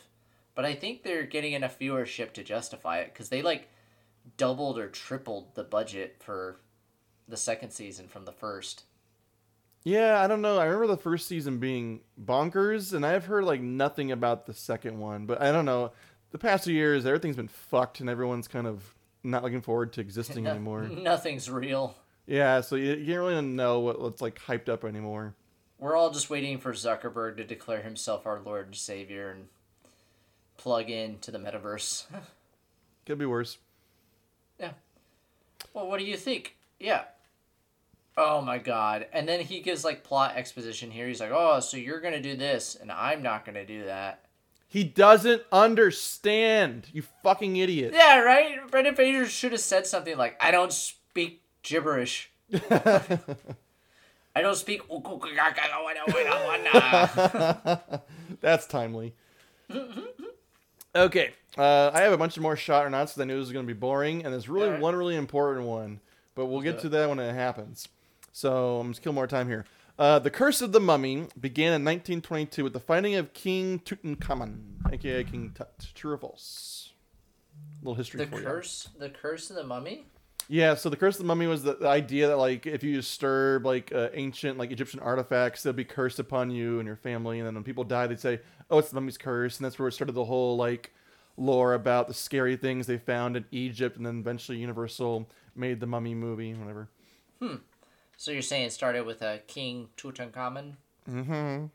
but 0.55 0.65
I 0.65 0.75
think 0.75 1.03
they're 1.03 1.25
getting 1.25 1.53
enough 1.53 1.79
viewership 1.79 2.33
to 2.33 2.43
justify 2.43 3.01
it 3.01 3.13
because 3.13 3.29
they 3.29 3.43
like 3.43 3.69
doubled 4.39 4.79
or 4.79 4.89
tripled 4.89 5.55
the 5.55 5.63
budget 5.63 6.17
for 6.21 6.57
the 7.29 7.37
second 7.37 7.71
season 7.71 8.09
from 8.09 8.25
the 8.25 8.33
first. 8.33 8.85
Yeah, 9.85 10.23
I 10.23 10.27
don't 10.27 10.41
know. 10.41 10.59
I 10.59 10.65
remember 10.65 10.87
the 10.87 10.97
first 10.97 11.29
season 11.29 11.59
being 11.59 12.01
bonkers, 12.19 12.95
and 12.95 13.05
I've 13.05 13.27
heard 13.27 13.45
like 13.45 13.61
nothing 13.61 14.11
about 14.11 14.47
the 14.47 14.55
second 14.55 14.99
one. 14.99 15.27
But 15.27 15.43
I 15.43 15.53
don't 15.53 15.67
know. 15.67 15.93
The 16.31 16.39
past 16.39 16.65
two 16.65 16.73
years, 16.73 17.05
everything's 17.05 17.37
been 17.37 17.49
fucked, 17.49 18.01
and 18.01 18.09
everyone's 18.09 18.49
kind 18.49 18.67
of 18.67 18.94
not 19.25 19.43
looking 19.43 19.63
forward 19.63 19.93
to 19.95 20.01
existing 20.01 20.47
anymore. 20.49 20.83
Nothing's 20.83 21.51
real. 21.51 21.97
Yeah, 22.27 22.61
so 22.61 22.77
you, 22.77 22.95
you 22.95 23.15
don't 23.15 23.27
really 23.27 23.43
know 23.43 23.81
what, 23.81 24.01
what's 24.01 24.23
like 24.23 24.39
hyped 24.41 24.69
up 24.69 24.85
anymore. 24.85 25.35
We're 25.79 25.97
all 25.97 26.11
just 26.11 26.31
waiting 26.31 26.59
for 26.59 26.73
Zuckerberg 26.73 27.37
to 27.39 27.45
declare 27.45 27.83
himself 27.83 28.27
our 28.27 28.41
Lord 28.41 28.67
and 28.67 28.77
Savior 28.77 29.31
and 29.31 29.49
plug 30.57 30.89
in 30.89 31.19
to 31.19 31.31
the 31.31 31.39
metaverse. 31.39 32.05
Could 33.07 33.19
be 33.19 33.27
worse. 33.27 33.59
yeah. 34.59 34.71
Well, 35.75 35.89
what 35.89 35.99
do 35.99 36.07
you 36.07 36.17
think? 36.17 36.57
Yeah. 36.79 37.05
Oh 38.17 38.41
my 38.41 38.59
god. 38.59 39.07
And 39.13 39.29
then 39.29 39.41
he 39.41 39.61
gives 39.61 39.85
like 39.85 40.05
plot 40.05 40.37
exposition 40.37 40.91
here. 40.91 41.09
He's 41.09 41.21
like, 41.21 41.33
"Oh, 41.33 41.59
so 41.61 41.77
you're 41.77 42.01
going 42.01 42.15
to 42.15 42.23
do 42.23 42.37
this 42.37 42.77
and 42.77 42.93
I'm 42.93 43.23
not 43.23 43.45
going 43.45 43.57
to 43.57 43.67
do 43.67 43.85
that." 43.85 44.25
He 44.75 44.83
doesn't 44.83 45.45
understand. 45.53 46.89
You 46.93 47.03
fucking 47.23 47.59
idiot. 47.59 47.93
Yeah, 47.95 48.19
right? 48.19 48.59
Brendan 48.73 48.97
Fraser 48.97 49.27
should 49.27 49.53
have 49.53 49.61
said 49.61 49.87
something 49.87 50.19
like, 50.19 50.37
"I 50.43 50.51
don't 50.51 50.73
speak 50.73 51.43
gibberish." 51.63 52.33
I 52.53 54.43
don't 54.43 54.57
speak. 54.57 54.83
That's 58.41 58.67
timely. 58.67 59.15
okay, 60.97 61.35
uh, 61.57 61.91
I 61.95 62.01
have 62.01 62.13
a 62.13 62.19
bunch 62.19 62.37
of 62.37 62.43
more 62.43 62.57
shot 62.57 62.85
or 62.85 62.91
nots 62.91 63.13
because 63.13 63.23
I 63.23 63.27
knew 63.27 63.37
it 63.37 63.39
was 63.39 63.53
going 63.53 63.65
to 63.65 63.73
be 63.73 63.79
boring, 63.79 64.25
and 64.25 64.33
there's 64.35 64.49
really 64.49 64.67
Alright. 64.67 64.81
one 64.81 64.97
really 64.97 65.15
important 65.15 65.69
one, 65.69 66.01
but 66.35 66.47
we'll 66.47 66.63
get 66.63 66.81
to 66.81 66.89
that 66.89 67.09
when 67.09 67.21
it 67.21 67.33
happens. 67.33 67.87
So 68.33 68.81
I'm 68.81 68.91
just 68.91 69.03
kill 69.03 69.13
more 69.13 69.29
time 69.29 69.47
here. 69.47 69.67
Uh, 69.99 70.19
the 70.19 70.31
Curse 70.31 70.61
of 70.61 70.73
the 70.73 70.81
Mummy 70.81 71.29
began 71.39 71.69
in 71.69 71.85
1922 71.85 72.65
with 72.65 72.73
the 72.73 72.81
finding 72.81 73.15
of 73.15 73.33
King 73.33 73.79
Tutankhamun, 73.79 74.93
aka 74.93 75.23
King 75.25 75.53
Tut. 75.55 75.87
True 75.95 76.13
or 76.13 76.19
false? 76.19 76.91
little 77.83 77.95
history 77.95 78.19
The 78.25 78.27
for 78.31 78.39
you. 78.41 78.45
curse, 78.47 78.89
the 78.99 79.11
curse 79.11 79.51
of 79.51 79.57
the 79.57 79.63
mummy. 79.63 80.07
Yeah, 80.49 80.75
so 80.75 80.89
the 80.91 80.97
curse 80.97 81.15
of 81.17 81.19
the 81.19 81.27
mummy 81.27 81.47
was 81.47 81.63
the, 81.63 81.75
the 81.75 81.87
idea 81.89 82.27
that 82.29 82.37
like 82.39 82.67
if 82.67 82.83
you 82.83 82.97
disturb 82.97 83.65
like 83.65 83.93
uh, 83.93 84.09
ancient 84.15 84.59
like 84.59 84.73
Egyptian 84.73 85.01
artifacts, 85.01 85.63
they'll 85.63 85.73
be 85.73 85.85
cursed 85.85 86.19
upon 86.19 86.51
you 86.51 86.81
and 86.81 86.87
your 86.87 86.97
family. 86.97 87.39
And 87.39 87.47
then 87.47 87.55
when 87.55 87.63
people 87.63 87.85
die, 87.85 88.07
they'd 88.07 88.19
say, 88.19 88.41
"Oh, 88.71 88.79
it's 88.79 88.89
the 88.89 88.97
mummy's 88.97 89.17
curse," 89.19 89.59
and 89.59 89.65
that's 89.65 89.79
where 89.79 89.87
it 89.89 89.93
started 89.93 90.13
the 90.15 90.25
whole 90.25 90.57
like 90.57 90.93
lore 91.37 91.75
about 91.75 92.09
the 92.09 92.15
scary 92.15 92.57
things 92.57 92.87
they 92.87 92.99
found 92.99 93.37
in 93.37 93.45
Egypt, 93.53 93.97
and 93.97 94.05
then 94.05 94.19
eventually 94.19 94.59
Universal 94.59 95.29
made 95.55 95.79
the 95.81 95.87
Mummy 95.87 96.15
movie, 96.15 96.53
whatever. 96.55 96.89
So 98.17 98.31
you're 98.31 98.43
saying 98.43 98.67
it 98.67 98.73
started 98.73 99.05
with 99.05 99.23
a 99.23 99.41
King 99.47 99.89
Tutankhamun? 99.97 100.75
Mm-hmm. 101.11 101.67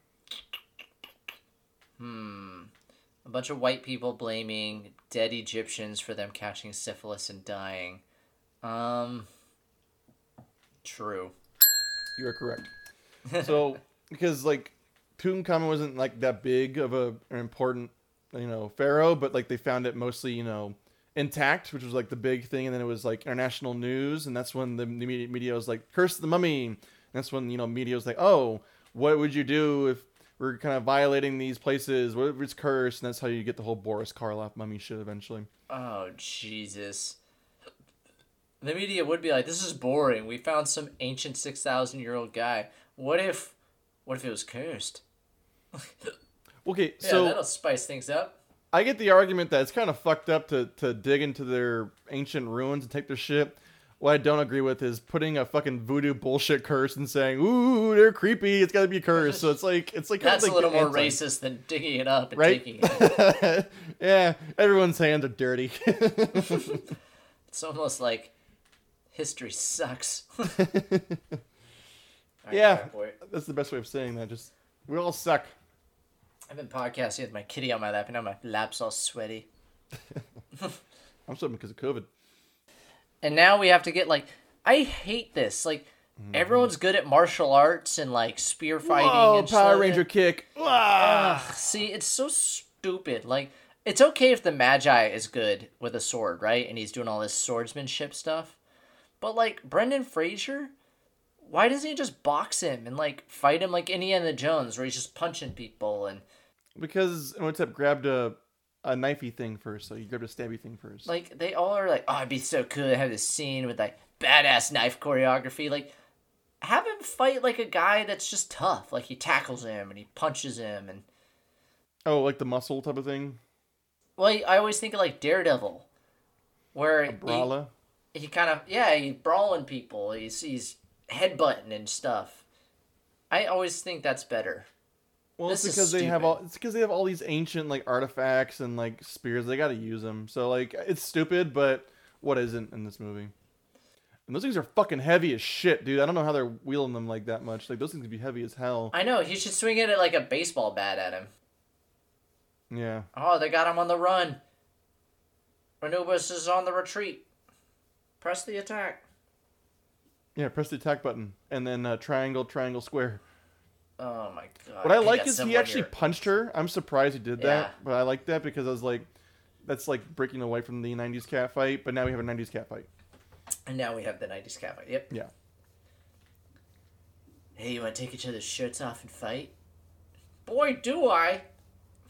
Hmm. 1.99 2.61
A 3.25 3.29
bunch 3.29 3.49
of 3.49 3.59
white 3.59 3.83
people 3.83 4.13
blaming 4.13 4.93
dead 5.09 5.33
Egyptians 5.33 5.99
for 5.99 6.13
them 6.13 6.31
catching 6.31 6.73
syphilis 6.73 7.29
and 7.29 7.43
dying. 7.43 8.01
Um. 8.63 9.27
True. 10.83 11.31
You 12.17 12.27
are 12.27 12.33
correct. 12.33 12.67
so 13.43 13.77
because 14.09 14.43
like 14.43 14.71
Tutankhamun 15.17 15.67
wasn't 15.67 15.97
like 15.97 16.19
that 16.21 16.41
big 16.41 16.77
of 16.77 16.93
a 16.93 17.13
an 17.29 17.37
important 17.37 17.91
you 18.33 18.47
know 18.47 18.69
pharaoh, 18.69 19.15
but 19.15 19.33
like 19.33 19.47
they 19.47 19.57
found 19.57 19.85
it 19.85 19.95
mostly 19.95 20.33
you 20.33 20.43
know 20.43 20.73
intact, 21.19 21.73
which 21.73 21.83
was 21.83 21.93
like 21.93 22.09
the 22.09 22.15
big 22.15 22.45
thing, 22.45 22.65
and 22.65 22.73
then 22.73 22.81
it 22.81 22.85
was 22.85 23.03
like 23.03 23.25
international 23.25 23.73
news, 23.73 24.25
and 24.25 24.35
that's 24.35 24.55
when 24.55 24.77
the 24.77 24.85
media, 24.85 25.27
media 25.27 25.53
was 25.53 25.67
like 25.67 25.91
curse 25.91 26.17
the 26.17 26.27
mummy. 26.27 26.65
And 26.67 26.77
that's 27.13 27.31
when 27.31 27.49
you 27.49 27.57
know 27.57 27.67
media 27.67 27.95
was 27.95 28.05
like, 28.05 28.19
oh, 28.19 28.61
what 28.93 29.19
would 29.19 29.33
you 29.33 29.43
do 29.43 29.87
if 29.87 30.03
we're 30.39 30.57
kind 30.57 30.75
of 30.75 30.83
violating 30.83 31.37
these 31.37 31.57
places? 31.57 32.15
What 32.15 32.29
if 32.29 32.41
it's 32.41 32.53
cursed? 32.53 33.01
And 33.01 33.07
that's 33.07 33.19
how 33.19 33.27
you 33.27 33.43
get 33.43 33.57
the 33.57 33.63
whole 33.63 33.75
Boris 33.75 34.13
Karloff 34.13 34.55
mummy 34.55 34.77
shit 34.77 34.99
eventually. 34.99 35.45
Oh, 35.69 36.09
Jesus. 36.15 37.17
The 38.61 38.73
media 38.73 39.05
would 39.05 39.21
be 39.21 39.31
like, 39.31 39.45
this 39.45 39.63
is 39.63 39.73
boring. 39.73 40.25
We 40.25 40.37
found 40.37 40.67
some 40.67 40.89
ancient 40.99 41.37
6,000 41.37 41.99
year 41.99 42.15
old 42.15 42.33
guy. 42.33 42.67
What 42.95 43.19
if. 43.19 43.53
What 44.05 44.17
if 44.17 44.25
it 44.25 44.29
was 44.29 44.43
cursed? 44.43 45.01
Okay, 46.67 46.93
Yeah, 47.01 47.09
so 47.09 47.23
that'll 47.23 47.43
spice 47.43 47.87
things 47.87 48.09
up. 48.09 48.38
I 48.71 48.83
get 48.83 48.97
the 48.99 49.09
argument 49.11 49.49
that 49.49 49.61
it's 49.61 49.71
kind 49.71 49.89
of 49.89 49.97
fucked 49.99 50.29
up 50.29 50.47
to, 50.49 50.67
to 50.77 50.93
dig 50.93 51.21
into 51.21 51.43
their 51.43 51.89
ancient 52.11 52.47
ruins 52.47 52.83
and 52.83 52.91
take 52.91 53.07
their 53.07 53.17
shit. 53.17 53.57
What 53.97 54.13
I 54.13 54.17
don't 54.17 54.39
agree 54.39 54.61
with 54.61 54.81
is 54.81 54.99
putting 55.01 55.37
a 55.37 55.45
fucking 55.45 55.81
voodoo 55.81 56.13
bullshit 56.13 56.63
curse 56.63 56.95
and 56.95 57.09
saying, 57.09 57.39
"Ooh, 57.39 57.93
they're 57.95 58.13
creepy. 58.13 58.61
It's 58.61 58.71
got 58.71 58.83
to 58.83 58.87
be 58.87 58.97
a 58.97 59.01
curse." 59.01 59.37
So 59.39 59.49
it's 59.49 59.61
like 59.63 59.93
it's 59.93 60.09
like 60.09 60.21
That's 60.21 60.43
like 60.43 60.53
a 60.53 60.55
little 60.55 60.71
more 60.71 60.87
anti- 60.87 61.07
racist 61.07 61.41
than 61.41 61.63
digging 61.67 61.99
it 61.99 62.07
up 62.07 62.31
and 62.31 62.39
right? 62.39 62.63
taking 62.63 62.79
it. 62.81 63.71
yeah, 63.99 64.33
everyone's 64.57 64.97
hands 64.97 65.25
are 65.25 65.29
dirty. 65.29 65.71
It's 67.49 67.63
almost 67.63 67.99
like 67.99 68.31
history 69.09 69.49
sucks. 69.51 70.23
Alright, 70.39 71.17
Yeah. 72.51 72.85
That's 73.31 73.47
the 73.47 73.53
best 73.53 73.71
way 73.71 73.79
of 73.79 73.87
saying 73.87 74.15
that. 74.15 74.29
Just 74.29 74.53
we 74.87 74.97
all 74.97 75.11
suck. 75.11 75.45
I've 76.49 76.57
been 76.57 76.67
podcasting 76.67 77.21
with 77.21 77.33
my 77.33 77.43
kitty 77.43 77.71
on 77.71 77.79
my 77.79 77.91
lap, 77.91 78.07
and 78.07 78.15
now 78.15 78.21
my 78.21 78.35
lap's 78.43 78.81
all 78.81 78.89
sweaty. 78.89 79.47
I'm 80.61 81.35
sweating 81.35 81.57
because 81.57 81.69
of 81.69 81.77
COVID. 81.77 82.05
And 83.21 83.35
now 83.35 83.59
we 83.59 83.67
have 83.67 83.83
to 83.83 83.91
get 83.91 84.07
like, 84.07 84.25
I 84.65 84.81
hate 84.81 85.35
this. 85.35 85.63
Like, 85.63 85.85
mm-hmm. 86.19 86.31
everyone's 86.33 86.77
good 86.77 86.95
at 86.95 87.05
martial 87.05 87.53
arts 87.53 87.99
and 87.99 88.11
like 88.11 88.39
spear 88.39 88.79
fighting 88.79 89.11
Oh, 89.13 89.37
and 89.37 89.47
Power 89.47 89.71
stuff. 89.71 89.79
Ranger 89.79 90.03
kick! 90.03 90.47
Ugh, 90.57 91.53
see, 91.53 91.85
it's 91.87 92.07
so 92.07 92.27
stupid. 92.27 93.25
Like, 93.25 93.51
it's 93.85 94.01
okay 94.01 94.31
if 94.31 94.41
the 94.41 94.51
Magi 94.51 95.07
is 95.07 95.27
good 95.27 95.67
with 95.79 95.95
a 95.95 95.99
sword, 95.99 96.41
right? 96.41 96.67
And 96.67 96.79
he's 96.79 96.91
doing 96.91 97.07
all 97.07 97.19
this 97.19 97.33
swordsmanship 97.33 98.15
stuff. 98.15 98.57
But 99.19 99.35
like 99.35 99.61
Brendan 99.63 100.03
Fraser, 100.03 100.69
why 101.37 101.69
doesn't 101.69 101.87
he 101.87 101.95
just 101.95 102.23
box 102.23 102.61
him 102.61 102.87
and 102.87 102.97
like 102.97 103.23
fight 103.27 103.61
him 103.61 103.71
like 103.71 103.89
Indiana 103.89 104.33
Jones, 104.33 104.77
where 104.77 104.85
he's 104.85 104.95
just 104.95 105.13
punching 105.13 105.51
people 105.51 106.07
and 106.07 106.21
Because 106.79 107.33
Imhotep 107.37 107.73
grabbed 107.73 108.05
a 108.05 108.35
a 108.83 108.93
knifey 108.93 109.33
thing 109.33 109.57
first, 109.57 109.87
so 109.89 109.95
you 109.95 110.05
grabbed 110.05 110.23
a 110.23 110.27
stabby 110.27 110.59
thing 110.59 110.77
first. 110.77 111.05
like 111.07 111.37
they 111.37 111.53
all 111.53 111.73
are 111.73 111.89
like, 111.89 112.05
oh, 112.07 112.17
it'd 112.17 112.29
be 112.29 112.39
so 112.39 112.63
cool 112.63 112.89
to 112.89 112.95
have 112.97 113.09
this 113.09 113.27
scene 113.27 113.67
with 113.67 113.77
like 113.77 113.99
badass 114.19 114.71
knife 114.71 114.99
choreography. 114.99 115.69
Like, 115.69 115.93
have 116.61 116.85
him 116.85 116.99
fight 117.01 117.43
like 117.43 117.59
a 117.59 117.65
guy 117.65 118.05
that's 118.05 118.29
just 118.29 118.49
tough. 118.51 118.93
Like 118.93 119.05
he 119.05 119.15
tackles 119.15 119.65
him 119.65 119.89
and 119.89 119.97
he 119.99 120.07
punches 120.15 120.57
him 120.57 120.87
and 120.89 121.03
oh, 122.05 122.21
like 122.21 122.37
the 122.37 122.45
muscle 122.45 122.81
type 122.81 122.97
of 122.97 123.05
thing, 123.05 123.39
well, 124.15 124.27
I 124.47 124.57
always 124.57 124.79
think 124.79 124.93
of 124.93 124.99
like 124.99 125.19
Daredevil, 125.19 125.85
where 126.73 127.05
he- 127.05 127.11
brawler. 127.11 127.67
he 128.13 128.27
kind 128.27 128.49
of 128.49 128.61
yeah 128.67 128.95
he's 128.95 129.13
brawling 129.13 129.65
people 129.65 130.11
he's 130.11 130.39
he's 130.41 130.77
headbutting 131.09 131.71
and 131.71 131.89
stuff 131.89 132.43
i 133.31 133.45
always 133.45 133.81
think 133.81 134.03
that's 134.03 134.23
better 134.23 134.65
Well, 135.39 135.49
it's 135.51 135.63
This 135.63 135.71
is 135.71 135.75
because 135.75 135.91
they 135.93 136.03
have 136.05 136.23
all. 136.23 136.41
It's 136.43 136.53
because 136.55 136.73
they 136.73 136.81
have 136.81 136.91
all 136.91 137.05
these 137.05 137.23
ancient 137.25 137.69
like 137.69 137.83
artifacts 137.87 138.59
and 138.59 138.75
like 138.77 139.03
spears. 139.03 139.45
They 139.45 139.57
got 139.57 139.69
to 139.69 139.73
use 139.73 140.01
them. 140.01 140.27
So 140.27 140.49
like, 140.49 140.75
it's 140.87 141.01
stupid, 141.01 141.53
but 141.53 141.87
what 142.19 142.37
isn't 142.37 142.73
in 142.73 142.83
this 142.83 142.99
movie? 142.99 143.29
And 144.27 144.35
those 144.35 144.43
things 144.43 144.57
are 144.57 144.63
fucking 144.63 144.99
heavy 144.99 145.33
as 145.33 145.41
shit, 145.41 145.85
dude. 145.85 145.99
I 146.01 146.05
don't 146.05 146.13
know 146.13 146.23
how 146.25 146.33
they're 146.33 146.45
wheeling 146.45 146.93
them 146.93 147.07
like 147.07 147.25
that 147.25 147.43
much. 147.43 147.67
Like 147.69 147.79
those 147.79 147.91
things 147.93 148.01
would 148.03 148.11
be 148.11 148.17
heavy 148.19 148.43
as 148.43 148.53
hell. 148.53 148.91
i 148.93 149.01
know 149.01 149.21
he 149.23 149.35
should 149.35 149.53
swing 149.53 149.77
it 149.79 149.89
at 149.89 149.97
like 149.97 150.13
a 150.13 150.19
baseball 150.19 150.69
bat 150.71 150.99
at 150.99 151.13
him 151.13 151.27
Yeah. 152.69 153.03
oh 153.17 153.39
they 153.39 153.49
got 153.49 153.65
him 153.65 153.79
on 153.79 153.87
the 153.87 153.97
run 153.97 154.35
Anubis 155.81 156.29
is 156.29 156.47
on 156.47 156.65
the 156.65 156.73
retreat 156.73 157.25
press 158.19 158.43
the 158.45 158.57
attack 158.57 159.03
Yeah. 160.35 160.49
Press 160.49 160.69
the 160.69 160.75
attack 160.75 161.01
button 161.01 161.33
and 161.49 161.65
then 161.65 161.85
uh, 161.85 161.97
triangle, 161.97 162.45
triangle, 162.45 162.81
square. 162.81 163.21
Oh 163.99 164.31
my 164.35 164.45
god 164.67 164.83
What 164.85 164.91
I 164.91 164.99
like 164.99 165.27
is 165.27 165.37
he 165.39 165.55
actually 165.57 165.81
here. 165.81 165.89
punched 165.91 166.23
her. 166.25 166.51
I'm 166.55 166.67
surprised 166.67 167.13
he 167.13 167.19
did 167.19 167.41
that, 167.41 167.67
Yeah. 167.67 167.69
but 167.83 167.93
I 167.93 168.01
like 168.03 168.25
that 168.25 168.43
because 168.43 168.65
I 168.67 168.71
was 168.71 168.81
like, 168.83 169.05
that's 169.65 169.87
like 169.87 170.07
breaking 170.15 170.41
away 170.41 170.61
from 170.61 170.81
the 170.81 170.93
'90s 170.95 171.27
cat 171.27 171.53
fight. 171.53 171.83
But 171.83 171.93
now 171.93 172.05
we 172.05 172.11
have 172.11 172.19
a 172.19 172.23
'90s 172.23 172.51
cat 172.51 172.67
fight. 172.69 172.85
and 173.67 173.77
now 173.77 173.95
we 173.95 174.03
have 174.03 174.19
the 174.19 174.27
90s 174.27 174.59
cat 174.59 174.75
fight 174.75 174.87
yep 174.89 175.07
Yeah. 175.11 175.23
hey 177.55 177.71
you 177.73 177.81
want 177.81 177.95
to 177.95 178.01
take 178.01 178.13
each 178.13 178.27
other's 178.27 178.43
shirts 178.43 178.79
off 178.81 179.01
and 179.01 179.09
fight 179.11 179.51
boy 180.45 180.73
do 180.81 181.09
i 181.09 181.41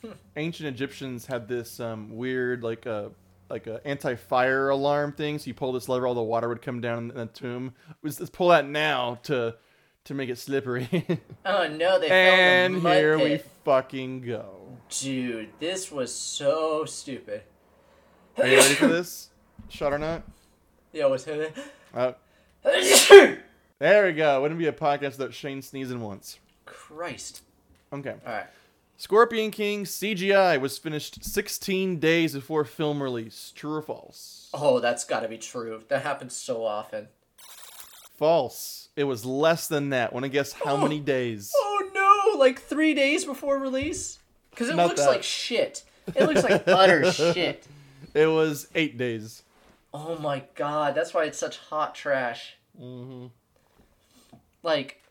ancient 0.37 0.67
Egyptians 0.67 1.25
had 1.25 1.47
this 1.49 1.79
um, 1.81 2.15
weird 2.15 2.63
like 2.63 2.85
a 2.85 3.11
like 3.49 3.67
a 3.67 3.81
anti-fire 3.85 4.69
alarm 4.69 5.11
thing. 5.11 5.37
So 5.39 5.47
you 5.47 5.53
pull 5.53 5.73
this 5.73 5.89
lever, 5.89 6.07
all 6.07 6.13
the 6.13 6.21
water 6.21 6.47
would 6.47 6.61
come 6.61 6.79
down 6.79 7.09
in 7.09 7.17
the 7.17 7.25
tomb. 7.25 7.73
Let's 8.01 8.29
pull 8.29 8.47
that 8.49 8.65
now 8.65 9.19
to 9.23 9.55
to 10.09 10.15
make 10.15 10.29
it 10.29 10.37
slippery. 10.39 10.87
oh 11.45 11.67
no 11.67 11.99
they 11.99 12.09
and 12.09 12.81
the 12.81 12.93
here 12.93 13.17
we 13.17 13.37
fucking 13.63 14.21
go. 14.21 14.77
dude 14.89 15.49
this 15.59 15.91
was 15.91 16.13
so 16.13 16.83
stupid 16.83 17.43
Are 18.37 18.47
you 18.47 18.57
ready 18.57 18.73
for 18.73 18.87
this? 18.87 19.29
shot 19.69 19.93
or 19.93 19.99
not? 19.99 20.23
Yeah, 20.91 21.05
what's 21.05 21.27
it? 21.27 21.55
Uh, 21.93 22.13
there 22.63 24.05
we 24.07 24.13
go. 24.13 24.41
Wouldn't 24.41 24.59
be 24.59 24.65
a 24.65 24.73
podcast 24.73 25.11
without 25.19 25.33
Shane 25.33 25.61
sneezing 25.61 26.01
once. 26.01 26.39
Christ. 26.65 27.43
Okay. 27.93 28.15
All 28.25 28.33
right. 28.33 28.47
Scorpion 28.97 29.51
King 29.51 29.83
CGI 29.83 30.59
was 30.59 30.79
finished 30.79 31.23
16 31.23 31.99
days 31.99 32.33
before 32.33 32.65
film 32.65 33.03
release. 33.03 33.53
True 33.55 33.75
or 33.75 33.81
false? 33.83 34.49
Oh, 34.55 34.79
that's 34.79 35.03
got 35.05 35.19
to 35.19 35.27
be 35.27 35.37
true. 35.37 35.83
That 35.87 36.01
happens 36.01 36.33
so 36.33 36.65
often. 36.65 37.09
False. 38.17 38.78
It 38.99 39.05
was 39.05 39.25
less 39.25 39.69
than 39.69 39.91
that. 39.91 40.11
Want 40.11 40.25
to 40.25 40.29
guess 40.29 40.51
how 40.51 40.75
many 40.75 40.99
days? 40.99 41.53
Oh 41.55 41.89
no! 42.33 42.37
Like 42.37 42.61
three 42.61 42.93
days 42.93 43.23
before 43.23 43.57
release? 43.57 44.19
Because 44.49 44.67
it 44.67 44.75
Not 44.75 44.89
looks 44.89 44.99
that. 44.99 45.07
like 45.09 45.23
shit. 45.23 45.83
It 46.07 46.25
looks 46.25 46.43
like 46.43 46.67
utter 46.67 47.09
shit. 47.13 47.65
It 48.13 48.27
was 48.27 48.67
eight 48.75 48.97
days. 48.97 49.43
Oh 49.93 50.17
my 50.17 50.43
god, 50.55 50.95
that's 50.95 51.13
why 51.13 51.23
it's 51.23 51.37
such 51.37 51.59
hot 51.59 51.95
trash. 51.95 52.57
Mm-hmm. 52.77 53.27
Like, 54.63 55.01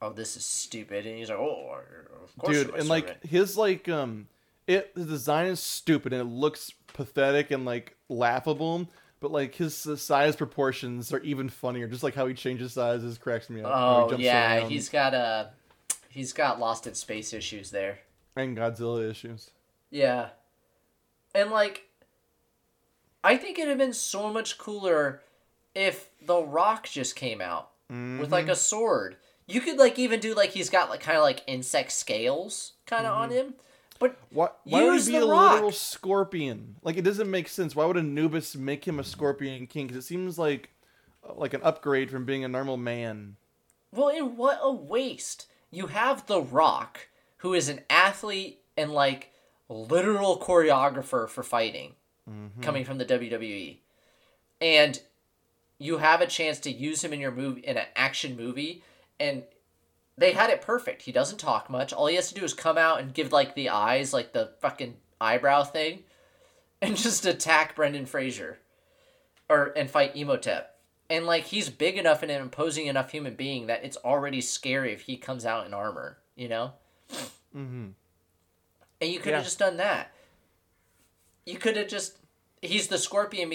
oh, 0.00 0.12
this 0.12 0.36
is 0.36 0.44
stupid, 0.44 1.06
and 1.06 1.18
he's 1.18 1.28
like, 1.28 1.40
oh, 1.40 1.80
of 2.22 2.38
course. 2.38 2.56
Dude, 2.56 2.74
and 2.76 2.88
like 2.88 3.08
it." 3.08 3.28
his 3.28 3.56
like 3.56 3.88
um, 3.88 4.28
it 4.68 4.94
the 4.94 5.04
design 5.04 5.48
is 5.48 5.58
stupid 5.58 6.12
and 6.12 6.22
it 6.22 6.32
looks 6.32 6.70
pathetic 6.86 7.50
and 7.50 7.64
like 7.64 7.96
laughable. 8.08 8.88
But 9.20 9.32
like 9.32 9.54
his 9.54 9.74
size 9.74 10.36
proportions 10.36 11.12
are 11.12 11.20
even 11.20 11.48
funnier. 11.48 11.88
Just 11.88 12.02
like 12.02 12.14
how 12.14 12.26
he 12.26 12.34
changes 12.34 12.74
sizes 12.74 13.18
cracks 13.18 13.48
me 13.48 13.62
up. 13.62 13.72
how 13.72 14.08
he 14.08 14.14
oh 14.14 14.18
yeah, 14.18 14.58
around. 14.58 14.70
he's 14.70 14.88
got 14.88 15.14
uh, 15.14 15.46
he's 16.08 16.32
got 16.32 16.60
Lost 16.60 16.86
in 16.86 16.94
Space 16.94 17.32
issues 17.32 17.70
there. 17.70 18.00
and 18.36 18.56
Godzilla 18.56 19.10
issues. 19.10 19.50
Yeah, 19.90 20.28
and 21.34 21.50
like, 21.50 21.84
I 23.24 23.36
think 23.36 23.58
it'd 23.58 23.68
have 23.70 23.78
been 23.78 23.92
so 23.92 24.32
much 24.32 24.58
cooler 24.58 25.22
if 25.74 26.10
The 26.24 26.42
Rock 26.42 26.88
just 26.88 27.16
came 27.16 27.40
out 27.40 27.70
with 27.88 28.32
like 28.32 28.48
a 28.48 28.56
sword. 28.56 29.16
You 29.46 29.60
could 29.60 29.78
like 29.78 29.98
even 29.98 30.18
do 30.20 30.34
like 30.34 30.50
he's 30.50 30.70
got 30.70 30.90
like 30.90 31.00
kind 31.00 31.16
of 31.16 31.22
like 31.22 31.42
insect 31.46 31.92
scales 31.92 32.72
kind 32.84 33.06
of 33.06 33.16
on 33.16 33.30
him, 33.30 33.54
but 33.98 34.16
Why, 34.30 34.48
why 34.64 34.84
would 34.84 35.00
he 35.00 35.12
be 35.12 35.16
a 35.16 35.26
rock. 35.26 35.54
literal 35.54 35.72
scorpion? 35.72 36.76
Like 36.82 36.96
it 36.96 37.02
doesn't 37.02 37.30
make 37.30 37.48
sense. 37.48 37.74
Why 37.74 37.84
would 37.84 37.96
Anubis 37.96 38.56
make 38.56 38.86
him 38.86 38.98
a 38.98 39.04
scorpion 39.04 39.66
king? 39.66 39.86
Because 39.86 40.04
it 40.04 40.06
seems 40.06 40.38
like 40.38 40.70
uh, 41.28 41.34
like 41.34 41.54
an 41.54 41.62
upgrade 41.62 42.10
from 42.10 42.24
being 42.24 42.44
a 42.44 42.48
normal 42.48 42.76
man. 42.76 43.36
Well, 43.92 44.08
and 44.08 44.36
what 44.36 44.58
a 44.62 44.72
waste. 44.72 45.46
You 45.70 45.88
have 45.88 46.26
The 46.26 46.40
Rock, 46.40 47.08
who 47.38 47.54
is 47.54 47.68
an 47.68 47.80
athlete 47.88 48.60
and 48.76 48.92
like 48.92 49.32
literal 49.68 50.38
choreographer 50.38 51.28
for 51.28 51.42
fighting, 51.42 51.94
mm-hmm. 52.28 52.60
coming 52.60 52.84
from 52.84 52.98
the 52.98 53.04
WWE. 53.04 53.78
And 54.60 55.00
you 55.78 55.98
have 55.98 56.20
a 56.20 56.26
chance 56.26 56.58
to 56.60 56.70
use 56.70 57.02
him 57.04 57.12
in 57.12 57.20
your 57.20 57.30
movie 57.30 57.60
in 57.60 57.76
an 57.76 57.86
action 57.94 58.36
movie 58.36 58.82
and 59.20 59.42
they 60.18 60.32
had 60.32 60.50
it 60.50 60.62
perfect. 60.62 61.02
He 61.02 61.12
doesn't 61.12 61.38
talk 61.38 61.68
much. 61.68 61.92
All 61.92 62.06
he 62.06 62.16
has 62.16 62.28
to 62.28 62.34
do 62.34 62.44
is 62.44 62.54
come 62.54 62.78
out 62.78 63.00
and 63.00 63.12
give 63.14 63.32
like 63.32 63.54
the 63.54 63.68
eyes, 63.68 64.12
like 64.12 64.32
the 64.32 64.52
fucking 64.60 64.96
eyebrow 65.20 65.64
thing, 65.64 66.04
and 66.80 66.96
just 67.06 67.26
attack 67.26 67.76
Brendan 67.76 68.06
Fraser. 68.06 68.58
Or 69.48 69.72
and 69.76 69.88
fight 69.88 70.16
Imhotep. 70.16 70.76
And 71.08 71.24
like 71.24 71.44
he's 71.44 71.70
big 71.70 71.96
enough 71.96 72.22
and 72.22 72.32
an 72.32 72.42
imposing 72.42 72.86
enough 72.86 73.12
human 73.12 73.34
being 73.36 73.68
that 73.68 73.84
it's 73.84 73.96
already 73.98 74.40
scary 74.40 74.92
if 74.92 75.02
he 75.02 75.16
comes 75.16 75.46
out 75.46 75.66
in 75.66 75.72
armor, 75.72 76.18
you 76.34 76.48
know? 76.48 76.72
Mm-hmm. 77.56 77.86
And 79.00 79.10
you 79.12 79.20
could 79.20 79.32
have 79.34 79.42
Yeah. 79.42 79.44
just 79.44 79.58
done 79.60 79.76
that. 79.76 80.10
You 81.44 81.58
could 81.58 81.76
have 81.76 81.86
just 81.86 82.16
he's 82.60 82.88
the 82.88 82.98
scorpion 82.98 83.50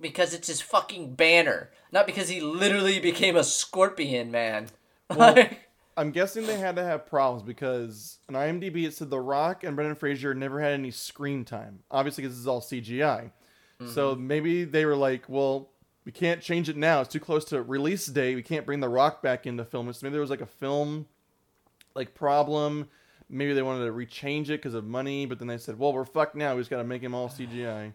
because 0.00 0.32
it's 0.32 0.46
his 0.46 0.60
fucking 0.60 1.14
banner, 1.14 1.70
not 1.90 2.06
because 2.06 2.28
he 2.28 2.40
literally 2.40 3.00
became 3.00 3.34
a 3.36 3.42
scorpion 3.44 4.30
man. 4.30 4.68
Like, 5.14 5.58
I'm 5.96 6.10
guessing 6.10 6.46
they 6.46 6.58
had 6.58 6.76
to 6.76 6.84
have 6.84 7.06
problems 7.06 7.42
because 7.42 8.18
on 8.28 8.34
IMDb 8.34 8.86
it 8.86 8.94
said 8.94 9.10
The 9.10 9.20
Rock 9.20 9.64
and 9.64 9.76
Brendan 9.76 9.96
Fraser 9.96 10.34
never 10.34 10.60
had 10.60 10.72
any 10.72 10.90
screen 10.90 11.44
time. 11.44 11.80
Obviously, 11.90 12.22
because 12.22 12.36
this 12.36 12.40
is 12.40 12.48
all 12.48 12.60
CGI. 12.60 13.30
So 13.86 14.14
mm-hmm. 14.14 14.26
maybe 14.26 14.64
they 14.64 14.84
were 14.84 14.96
like, 14.96 15.24
well, 15.28 15.70
we 16.04 16.12
can't 16.12 16.40
change 16.40 16.68
it 16.68 16.76
now. 16.76 17.00
It's 17.00 17.12
too 17.12 17.20
close 17.20 17.44
to 17.46 17.62
release 17.62 18.06
day. 18.06 18.34
We 18.34 18.42
can't 18.42 18.66
bring 18.66 18.80
The 18.80 18.88
Rock 18.88 19.22
back 19.22 19.46
into 19.46 19.64
film. 19.64 19.92
So 19.92 20.00
maybe 20.02 20.12
there 20.12 20.20
was 20.20 20.30
like 20.30 20.40
a 20.40 20.46
film 20.46 21.06
like 21.94 22.14
problem. 22.14 22.88
Maybe 23.28 23.54
they 23.54 23.62
wanted 23.62 23.86
to 23.86 23.92
rechange 23.92 24.44
it 24.44 24.60
because 24.60 24.74
of 24.74 24.84
money, 24.84 25.26
but 25.26 25.38
then 25.38 25.48
they 25.48 25.58
said, 25.58 25.78
well, 25.78 25.92
we're 25.92 26.04
fucked 26.04 26.34
now. 26.34 26.54
We 26.54 26.60
just 26.60 26.70
got 26.70 26.78
to 26.78 26.84
make 26.84 27.02
him 27.02 27.14
all 27.14 27.28
CGI. 27.28 27.92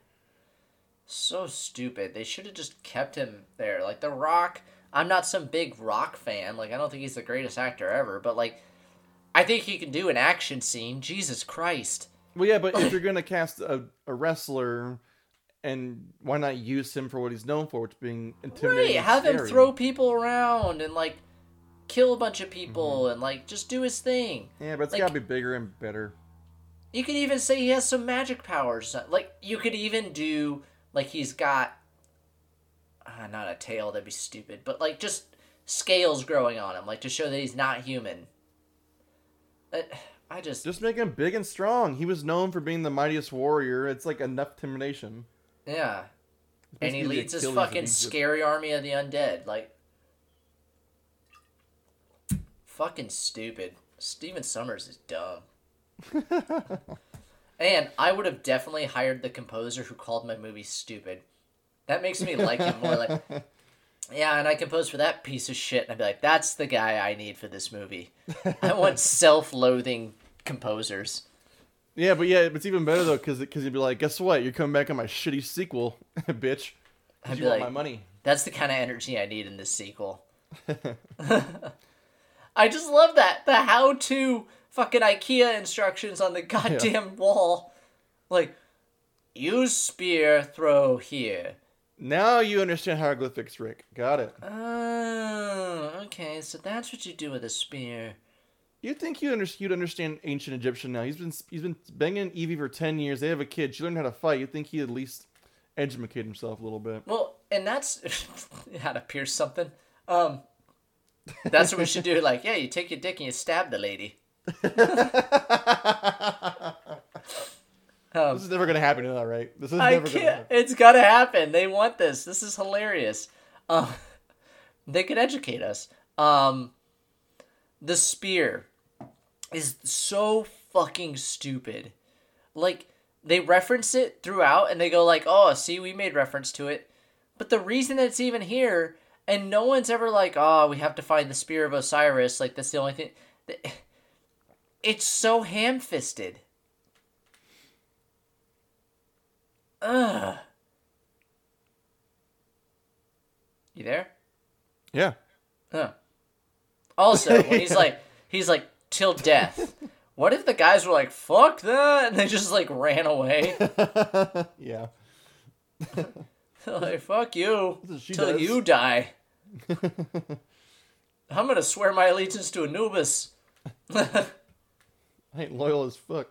so 1.06 1.48
stupid. 1.48 2.14
They 2.14 2.24
should 2.24 2.46
have 2.46 2.56
just 2.56 2.82
kept 2.84 3.16
him 3.16 3.44
there. 3.58 3.84
Like 3.84 4.00
The 4.00 4.10
Rock, 4.10 4.62
I'm 4.94 5.08
not 5.08 5.26
some 5.26 5.46
big 5.46 5.80
Rock 5.80 6.18
fan. 6.18 6.58
Like 6.58 6.72
I 6.72 6.78
don't 6.78 6.90
think 6.90 7.02
he's 7.02 7.16
the 7.16 7.22
greatest 7.22 7.58
actor 7.58 7.90
ever, 7.90 8.20
but 8.20 8.36
like 8.36 8.62
I 9.36 9.44
think 9.44 9.64
he 9.64 9.78
can 9.78 9.92
do 9.92 10.10
an 10.10 10.18
action 10.18 10.62
scene. 10.62 11.02
Jesus 11.02 11.44
Christ. 11.44 12.10
Well, 12.36 12.48
yeah, 12.48 12.60
but 12.60 12.80
if 12.80 12.92
you're 12.92 13.02
gonna 13.02 13.24
cast 13.24 13.60
a, 13.60 13.86
a 14.06 14.14
wrestler, 14.14 15.00
and 15.64 16.14
why 16.22 16.38
not 16.38 16.58
use 16.58 16.96
him 16.96 17.10
for 17.10 17.20
what 17.20 17.32
he's 17.32 17.46
known 17.46 17.68
for, 17.68 17.82
which 17.82 18.00
being 18.00 18.34
intimidating? 18.44 18.96
Right, 18.96 19.04
have 19.04 19.26
him 19.26 19.38
throw 19.40 19.72
people 19.72 20.12
around 20.12 20.82
and 20.82 20.94
like 20.94 21.18
kill 21.88 22.14
a 22.14 22.18
bunch 22.18 22.42
of 22.42 22.50
mm-hmm. 22.50 22.60
people 22.60 23.08
and 23.10 23.22
like 23.22 23.48
just 23.48 23.70
do 23.70 23.82
his 23.82 24.00
thing. 24.00 24.50
Yeah, 24.60 24.76
but 24.76 24.84
it's 24.84 24.94
like- 24.94 25.02
gotta 25.02 25.14
be 25.14 25.20
bigger 25.20 25.56
and 25.56 25.78
better. 25.80 26.14
You 26.94 27.04
could 27.04 27.16
even 27.16 27.40
say 27.40 27.60
he 27.60 27.70
has 27.70 27.88
some 27.88 28.06
magic 28.06 28.44
powers. 28.44 28.96
Like 29.10 29.32
you 29.42 29.58
could 29.58 29.76
even 29.76 30.14
do 30.14 30.64
like 30.94 31.08
he's 31.08 31.34
got 31.34 31.77
uh, 33.08 33.28
not 33.28 33.50
a 33.50 33.56
tail, 33.56 33.92
that'd 33.92 34.06
be 34.06 34.12
stupid, 34.12 34.62
but 34.64 34.80
like 34.80 35.00
just 35.00 35.36
scales 35.66 36.24
growing 36.24 36.60
on 36.60 36.76
him, 36.76 36.86
like 36.86 37.02
to 37.02 37.10
show 37.10 37.30
that 37.30 37.40
he's 37.40 37.56
not 37.56 37.82
human. 37.82 38.28
Uh, 39.72 39.80
I 40.30 40.42
just 40.42 40.64
Just 40.66 40.82
make 40.82 40.98
him 40.98 41.12
big 41.12 41.36
and 41.36 41.46
strong. 41.46 41.96
He 41.96 42.06
was 42.06 42.24
known 42.24 42.52
for 42.52 42.60
being 42.60 42.84
the 42.84 42.90
mightiest 42.90 43.32
warrior. 43.32 43.88
It's 43.88 44.06
like 44.06 44.20
enough 44.20 44.52
intimidation. 44.58 45.26
yeah. 45.66 46.04
And 46.82 46.94
he 46.94 47.06
leads 47.06 47.34
his 47.34 47.48
fucking 47.48 47.88
scary 47.88 48.44
army 48.44 48.72
of 48.72 48.84
the 48.84 48.90
undead. 48.90 49.46
Like, 49.48 49.72
fucking 52.66 53.10
stupid. 53.10 53.74
Stephen 53.98 54.44
Sommers 54.44 54.88
is 54.88 54.98
dumb. 55.08 55.40
and 57.60 57.90
I 57.98 58.12
would 58.12 58.26
have 58.26 58.44
definitely 58.44 58.86
hired 58.86 59.24
the 59.24 59.30
composer 59.30 59.84
who 59.84 59.96
called 59.96 60.28
my 60.28 60.38
movie 60.38 60.62
stupid. 60.62 61.22
That 61.88 62.02
makes 62.02 62.22
me 62.22 62.36
like 62.36 62.60
him 62.60 62.76
more. 62.82 62.96
Like, 62.96 63.22
yeah, 64.14 64.38
and 64.38 64.48
I 64.48 64.56
composed 64.56 64.92
for 64.92 64.98
that 64.98 65.24
piece 65.24 65.50
of 65.50 65.56
shit. 65.56 65.84
And 65.84 65.92
I'd 65.92 65.98
be 65.98 66.04
like, 66.04 66.22
that's 66.22 66.54
the 66.54 66.68
guy 66.68 67.00
I 67.00 67.16
need 67.16 67.38
for 67.38 67.48
this 67.48 67.72
movie. 67.72 68.12
I 68.62 68.74
want 68.74 69.00
self-loathing 69.00 70.14
composers. 70.46 71.24
Yeah, 71.96 72.14
but 72.14 72.28
yeah, 72.28 72.42
it's 72.42 72.66
even 72.66 72.86
better 72.86 73.04
though, 73.04 73.18
because 73.18 73.40
because 73.40 73.64
you'd 73.64 73.74
be 73.74 73.80
like, 73.80 73.98
guess 74.00 74.20
what? 74.20 74.44
You're 74.44 74.52
coming 74.52 74.74
back 74.74 74.90
on 74.90 74.96
my 74.98 75.06
shitty 75.06 75.44
sequel, 75.44 75.98
bitch. 76.28 76.74
I'd 77.26 77.38
you 77.38 77.44
be 77.44 77.50
want 77.50 77.62
like, 77.62 77.70
my 77.70 77.70
money. 77.70 78.02
That's 78.24 78.44
the 78.44 78.52
kind 78.52 78.72
of 78.72 78.78
energy 78.78 79.20
I 79.20 79.26
need 79.26 79.48
in 79.48 79.58
this 79.58 79.72
sequel. 79.72 80.22
I 82.56 82.68
just 82.68 82.90
love 82.90 83.16
that 83.16 83.46
the 83.46 83.56
how-to 83.56 84.46
fucking 84.70 85.02
IKEA 85.02 85.58
instructions 85.58 86.20
on 86.22 86.34
the 86.34 86.42
goddamn 86.42 87.16
wall. 87.16 87.74
Like, 88.30 88.56
use 89.34 89.76
spear, 89.76 90.44
throw 90.44 90.98
here. 90.98 91.54
Now 92.00 92.40
you 92.42 92.62
understand 92.62 93.00
hieroglyphics, 93.00 93.60
Rick. 93.60 93.86
Got 93.96 94.20
it. 94.20 94.36
Oh, 94.44 95.94
okay. 96.04 96.42
So 96.42 96.60
that's 96.60 96.94
what 96.94 97.06
you 97.06 97.14
do 97.14 97.32
with 97.32 97.44
a 97.44 97.50
spear. 97.50 98.14
You 98.82 98.94
think 98.94 99.24
you 99.24 99.32
under- 99.32 99.46
you'd 99.58 99.72
understand 99.72 100.20
ancient 100.24 100.56
Egyptian 100.56 100.92
now? 100.92 101.02
He's 101.04 101.18
been 101.18 101.34
he's 101.50 101.64
been 101.64 101.76
banging 101.94 102.32
Evie 102.34 102.56
for 102.56 102.70
ten 102.70 103.00
years. 103.00 103.20
They 103.20 103.30
have 103.30 103.42
a 103.42 103.46
kid. 103.46 103.74
She 103.74 103.84
learned 103.84 103.98
how 103.98 104.04
to 104.04 104.12
fight. 104.12 104.40
You 104.40 104.46
think 104.46 104.68
he'd 104.68 104.82
at 104.82 104.92
least 104.92 105.26
educate 105.76 106.26
himself 106.26 106.60
a 106.60 106.64
little 106.64 106.80
bit? 106.80 107.02
Well, 107.08 107.38
and 107.52 107.66
that's 107.66 108.48
how 108.80 108.94
to 108.94 109.00
pierce 109.00 109.34
something. 109.34 109.72
Um, 110.08 110.42
that's 111.46 111.72
what 111.72 111.80
we 111.80 111.86
should 111.86 112.04
do. 112.04 112.22
Like, 112.22 112.44
yeah, 112.44 112.56
you 112.56 112.68
take 112.68 112.92
your 112.92 113.00
dick 113.00 113.20
and 113.20 113.26
you 113.26 113.32
stab 113.32 113.72
the 113.72 113.80
lady. 113.80 114.20
This 118.34 118.44
is 118.44 118.50
never 118.50 118.66
gonna 118.66 118.80
happen, 118.80 119.06
all 119.10 119.26
right? 119.26 119.52
This 119.60 119.72
is 119.72 119.80
I 119.80 119.92
never 119.92 120.08
gonna 120.08 120.20
happen. 120.20 120.46
It's 120.50 120.74
gotta 120.74 121.02
happen. 121.02 121.52
They 121.52 121.68
want 121.68 121.98
this. 121.98 122.24
This 122.24 122.44
is 122.44 122.56
hilarious. 122.56 123.30
Um, 123.70 123.94
they 124.88 125.04
could 125.04 125.18
educate 125.18 125.62
us. 125.62 125.90
Um, 126.18 126.72
the 127.82 127.96
spear 127.96 128.66
is 129.54 129.76
so 129.84 130.46
fucking 130.74 131.18
stupid. 131.18 131.94
Like 132.56 132.88
they 133.24 133.40
reference 133.40 133.94
it 133.94 134.24
throughout, 134.24 134.72
and 134.72 134.80
they 134.80 134.90
go 134.90 135.04
like, 135.06 135.24
"Oh, 135.28 135.54
see, 135.54 135.80
we 135.80 135.94
made 135.94 136.16
reference 136.16 136.52
to 136.54 136.68
it." 136.68 136.90
But 137.38 137.50
the 137.50 137.60
reason 137.60 137.98
that 137.98 138.08
it's 138.08 138.20
even 138.20 138.42
here, 138.42 138.96
and 139.28 139.50
no 139.50 139.66
one's 139.66 139.90
ever 139.90 140.10
like, 140.10 140.36
"Oh, 140.38 140.68
we 140.68 140.78
have 140.78 140.96
to 140.96 141.02
find 141.02 141.30
the 141.30 141.36
spear 141.36 141.66
of 141.66 141.74
Osiris." 141.74 142.40
Like 142.40 142.56
that's 142.56 142.72
the 142.72 142.80
only 142.80 142.94
thing. 142.94 143.10
It's 144.84 145.06
so 145.06 145.42
ham-fisted. 145.42 146.40
Ugh. 149.82 150.38
You 153.74 153.84
there? 153.84 154.08
Yeah. 154.94 155.14
Huh. 155.72 155.92
Also, 156.98 157.42
when 157.44 157.60
he's 157.60 157.76
like, 157.76 158.00
he's 158.28 158.50
like, 158.50 158.68
till 158.90 159.14
death. 159.14 159.76
What 160.16 160.34
if 160.34 160.46
the 160.48 160.54
guys 160.54 160.86
were 160.86 160.94
like, 160.94 161.12
fuck 161.12 161.62
that, 161.62 162.08
and 162.08 162.16
they 162.16 162.26
just 162.28 162.52
like 162.52 162.68
ran 162.72 163.06
away? 163.06 163.56
yeah. 164.58 164.88
like, 166.66 167.02
fuck 167.02 167.36
you, 167.36 167.78
That's 167.84 167.92
what 167.92 168.02
she 168.02 168.14
till 168.14 168.32
does. 168.32 168.42
you 168.42 168.62
die. 168.62 169.14
I'm 171.30 171.46
gonna 171.46 171.62
swear 171.62 171.94
my 171.94 172.08
allegiance 172.08 172.50
to 172.52 172.64
Anubis. 172.64 173.32
I 173.94 174.26
ain't 175.38 175.56
loyal 175.56 175.84
as 175.84 175.96
fuck. 175.96 176.30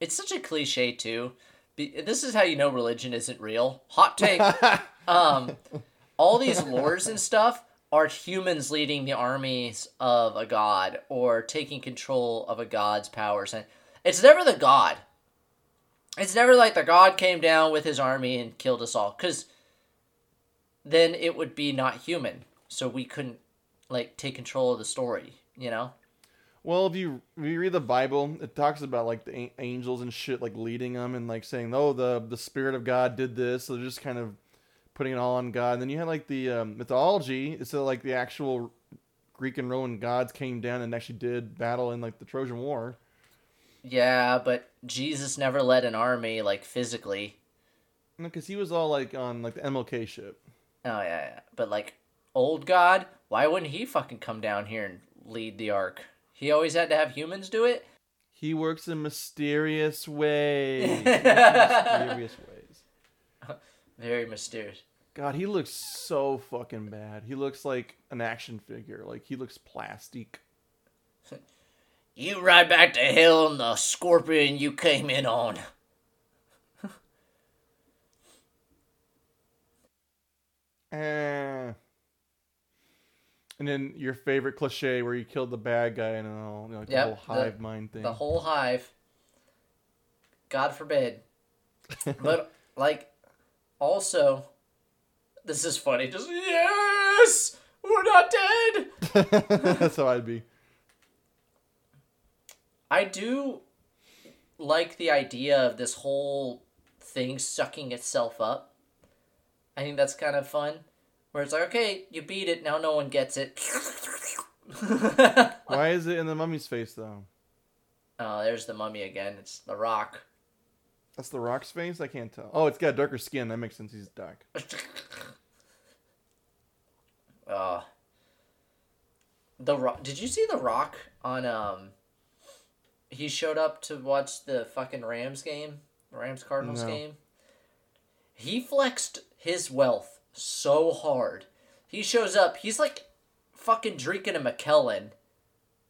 It's 0.00 0.14
such 0.14 0.32
a 0.32 0.40
cliche 0.40 0.92
too. 0.92 1.32
This 1.76 2.24
is 2.24 2.34
how 2.34 2.42
you 2.42 2.56
know 2.56 2.68
religion 2.68 3.12
isn't 3.12 3.40
real. 3.40 3.82
Hot 3.88 4.18
take. 4.18 4.42
um, 5.08 5.56
all 6.16 6.38
these 6.38 6.60
lores 6.60 7.08
and 7.08 7.18
stuff 7.18 7.64
are 7.90 8.06
humans 8.06 8.70
leading 8.70 9.04
the 9.04 9.12
armies 9.12 9.88
of 9.98 10.36
a 10.36 10.44
god 10.44 10.98
or 11.08 11.42
taking 11.42 11.80
control 11.80 12.44
of 12.48 12.58
a 12.58 12.66
god's 12.66 13.08
powers, 13.08 13.54
and 13.54 13.64
it's 14.04 14.22
never 14.22 14.44
the 14.44 14.58
god. 14.58 14.98
It's 16.16 16.34
never 16.34 16.54
like 16.54 16.74
the 16.74 16.82
god 16.82 17.16
came 17.16 17.40
down 17.40 17.72
with 17.72 17.84
his 17.84 18.00
army 18.00 18.38
and 18.38 18.58
killed 18.58 18.82
us 18.82 18.94
all, 18.94 19.14
because 19.16 19.46
then 20.84 21.14
it 21.14 21.36
would 21.36 21.54
be 21.54 21.72
not 21.72 21.98
human. 21.98 22.44
So 22.68 22.88
we 22.88 23.04
couldn't 23.04 23.38
like 23.88 24.16
take 24.16 24.34
control 24.34 24.72
of 24.72 24.78
the 24.78 24.84
story. 24.84 25.34
You 25.56 25.70
know. 25.70 25.92
Well, 26.68 26.86
if 26.86 26.94
you 26.96 27.22
if 27.38 27.46
you 27.46 27.58
read 27.58 27.72
the 27.72 27.80
Bible, 27.80 28.36
it 28.42 28.54
talks 28.54 28.82
about 28.82 29.06
like 29.06 29.24
the 29.24 29.34
a- 29.34 29.52
angels 29.58 30.02
and 30.02 30.12
shit, 30.12 30.42
like 30.42 30.54
leading 30.54 30.92
them 30.92 31.14
and 31.14 31.26
like 31.26 31.44
saying, 31.44 31.72
"Oh, 31.74 31.94
the 31.94 32.20
the 32.20 32.36
Spirit 32.36 32.74
of 32.74 32.84
God 32.84 33.16
did 33.16 33.36
this." 33.36 33.64
So 33.64 33.74
they're 33.74 33.84
just 33.86 34.02
kind 34.02 34.18
of 34.18 34.34
putting 34.92 35.14
it 35.14 35.16
all 35.16 35.36
on 35.36 35.50
God. 35.50 35.72
And 35.72 35.80
then 35.80 35.88
you 35.88 35.96
had 35.96 36.08
like 36.08 36.26
the 36.26 36.50
um, 36.50 36.76
mythology. 36.76 37.54
It's 37.54 37.72
uh, 37.72 37.82
like 37.82 38.02
the 38.02 38.12
actual 38.12 38.70
Greek 39.32 39.56
and 39.56 39.70
Roman 39.70 39.98
gods 39.98 40.30
came 40.30 40.60
down 40.60 40.82
and 40.82 40.94
actually 40.94 41.18
did 41.18 41.56
battle 41.56 41.90
in 41.92 42.02
like 42.02 42.18
the 42.18 42.26
Trojan 42.26 42.58
War. 42.58 42.98
Yeah, 43.82 44.38
but 44.38 44.68
Jesus 44.84 45.38
never 45.38 45.62
led 45.62 45.86
an 45.86 45.94
army 45.94 46.42
like 46.42 46.64
physically. 46.64 47.38
Because 48.20 48.46
he 48.46 48.56
was 48.56 48.72
all 48.72 48.90
like 48.90 49.14
on 49.14 49.40
like 49.40 49.54
the 49.54 49.62
MLK 49.62 50.06
ship. 50.06 50.38
Oh 50.84 51.00
yeah, 51.00 51.30
yeah. 51.30 51.40
But 51.56 51.70
like 51.70 51.94
old 52.34 52.66
God, 52.66 53.06
why 53.28 53.46
wouldn't 53.46 53.72
he 53.72 53.86
fucking 53.86 54.18
come 54.18 54.42
down 54.42 54.66
here 54.66 54.84
and 54.84 55.00
lead 55.24 55.56
the 55.56 55.70
ark? 55.70 56.02
He 56.38 56.52
always 56.52 56.74
had 56.74 56.88
to 56.90 56.96
have 56.96 57.10
humans 57.10 57.48
do 57.48 57.64
it. 57.64 57.84
He 58.30 58.54
works 58.54 58.86
in 58.86 59.02
mysterious 59.02 60.06
ways. 60.08 60.86
He 60.88 61.04
works 61.04 61.26
in 61.26 62.06
mysterious 62.20 62.36
ways. 62.38 63.56
Very 63.98 64.24
mysterious. 64.24 64.82
God, 65.14 65.34
he 65.34 65.46
looks 65.46 65.70
so 65.70 66.38
fucking 66.38 66.90
bad. 66.90 67.24
He 67.26 67.34
looks 67.34 67.64
like 67.64 67.96
an 68.12 68.20
action 68.20 68.60
figure. 68.60 69.02
Like 69.04 69.24
he 69.26 69.34
looks 69.34 69.58
plastic. 69.58 70.40
You 72.14 72.40
ride 72.40 72.68
back 72.68 72.94
to 72.94 72.98
hell 73.00 73.46
in 73.48 73.58
the 73.58 73.76
scorpion 73.76 74.58
you 74.58 74.72
came 74.72 75.08
in 75.08 75.24
on. 75.24 75.56
Eh. 80.92 81.72
And 83.58 83.66
then 83.66 83.94
your 83.96 84.14
favorite 84.14 84.54
cliche 84.54 85.02
where 85.02 85.14
you 85.14 85.24
killed 85.24 85.50
the 85.50 85.58
bad 85.58 85.96
guy 85.96 86.10
and 86.10 86.28
all, 86.28 86.66
you 86.68 86.74
know, 86.74 86.80
like 86.80 86.90
Yep, 86.90 87.08
the 87.08 87.14
whole 87.16 87.36
the- 87.36 87.42
hive 87.42 87.60
mind 87.60 87.92
thing. 87.92 88.02
The 88.02 88.12
whole 88.12 88.40
hive. 88.40 88.92
God 90.48 90.68
forbid. 90.74 91.20
but 92.22 92.52
like, 92.76 93.10
also, 93.80 94.44
this 95.44 95.64
is 95.64 95.76
funny. 95.76 96.08
Just 96.08 96.28
yes, 96.30 97.56
we're 97.82 98.02
not 98.02 98.30
dead. 98.30 98.86
That's 99.78 99.96
how 99.96 100.08
I'd 100.08 100.24
be. 100.26 100.42
I 102.90 103.04
do 103.04 103.60
like 104.56 104.96
the 104.96 105.10
idea 105.10 105.58
of 105.58 105.76
this 105.76 105.94
whole 105.94 106.62
thing 107.00 107.38
sucking 107.38 107.92
itself 107.92 108.40
up. 108.40 108.74
I 109.76 109.82
think 109.82 109.96
that's 109.96 110.14
kind 110.14 110.34
of 110.34 110.48
fun. 110.48 110.80
Where 111.32 111.42
it's 111.44 111.52
like, 111.52 111.62
okay, 111.64 112.04
you 112.10 112.22
beat 112.22 112.48
it, 112.48 112.62
now 112.64 112.78
no 112.78 112.96
one 112.96 113.08
gets 113.08 113.36
it. 113.36 113.60
Why 115.66 115.88
is 115.90 116.06
it 116.06 116.18
in 116.18 116.26
the 116.26 116.34
mummy's 116.34 116.66
face 116.66 116.94
though? 116.94 117.24
oh, 118.20 118.42
there's 118.42 118.66
the 118.66 118.74
mummy 118.74 119.02
again. 119.02 119.36
It's 119.38 119.60
the 119.60 119.76
rock. 119.76 120.22
That's 121.16 121.28
the 121.30 121.40
rock's 121.40 121.70
face? 121.70 122.00
I 122.00 122.06
can't 122.06 122.32
tell. 122.32 122.50
Oh, 122.52 122.66
it's 122.66 122.78
got 122.78 122.96
darker 122.96 123.18
skin. 123.18 123.48
That 123.48 123.56
makes 123.58 123.76
sense. 123.76 123.92
He's 123.92 124.08
dark. 124.08 124.44
Uh, 127.46 127.80
the 129.58 129.76
rock. 129.76 130.02
Did 130.02 130.20
you 130.20 130.28
see 130.28 130.44
the 130.50 130.58
rock 130.58 130.96
on 131.24 131.46
um? 131.46 131.88
He 133.10 133.28
showed 133.28 133.56
up 133.56 133.80
to 133.82 133.96
watch 133.96 134.44
the 134.44 134.66
fucking 134.66 135.02
Rams 135.02 135.40
game, 135.40 135.80
The 136.12 136.18
Rams 136.18 136.42
Cardinals 136.44 136.82
No. 136.82 136.88
game. 136.88 137.16
He 138.34 138.60
flexed 138.60 139.20
his 139.38 139.70
wealth 139.70 140.17
so 140.38 140.92
hard. 140.92 141.46
He 141.86 142.02
shows 142.02 142.36
up. 142.36 142.58
He's 142.58 142.78
like 142.78 143.04
fucking 143.52 143.96
drinking 143.96 144.36
a 144.36 144.40
Macallan 144.40 145.12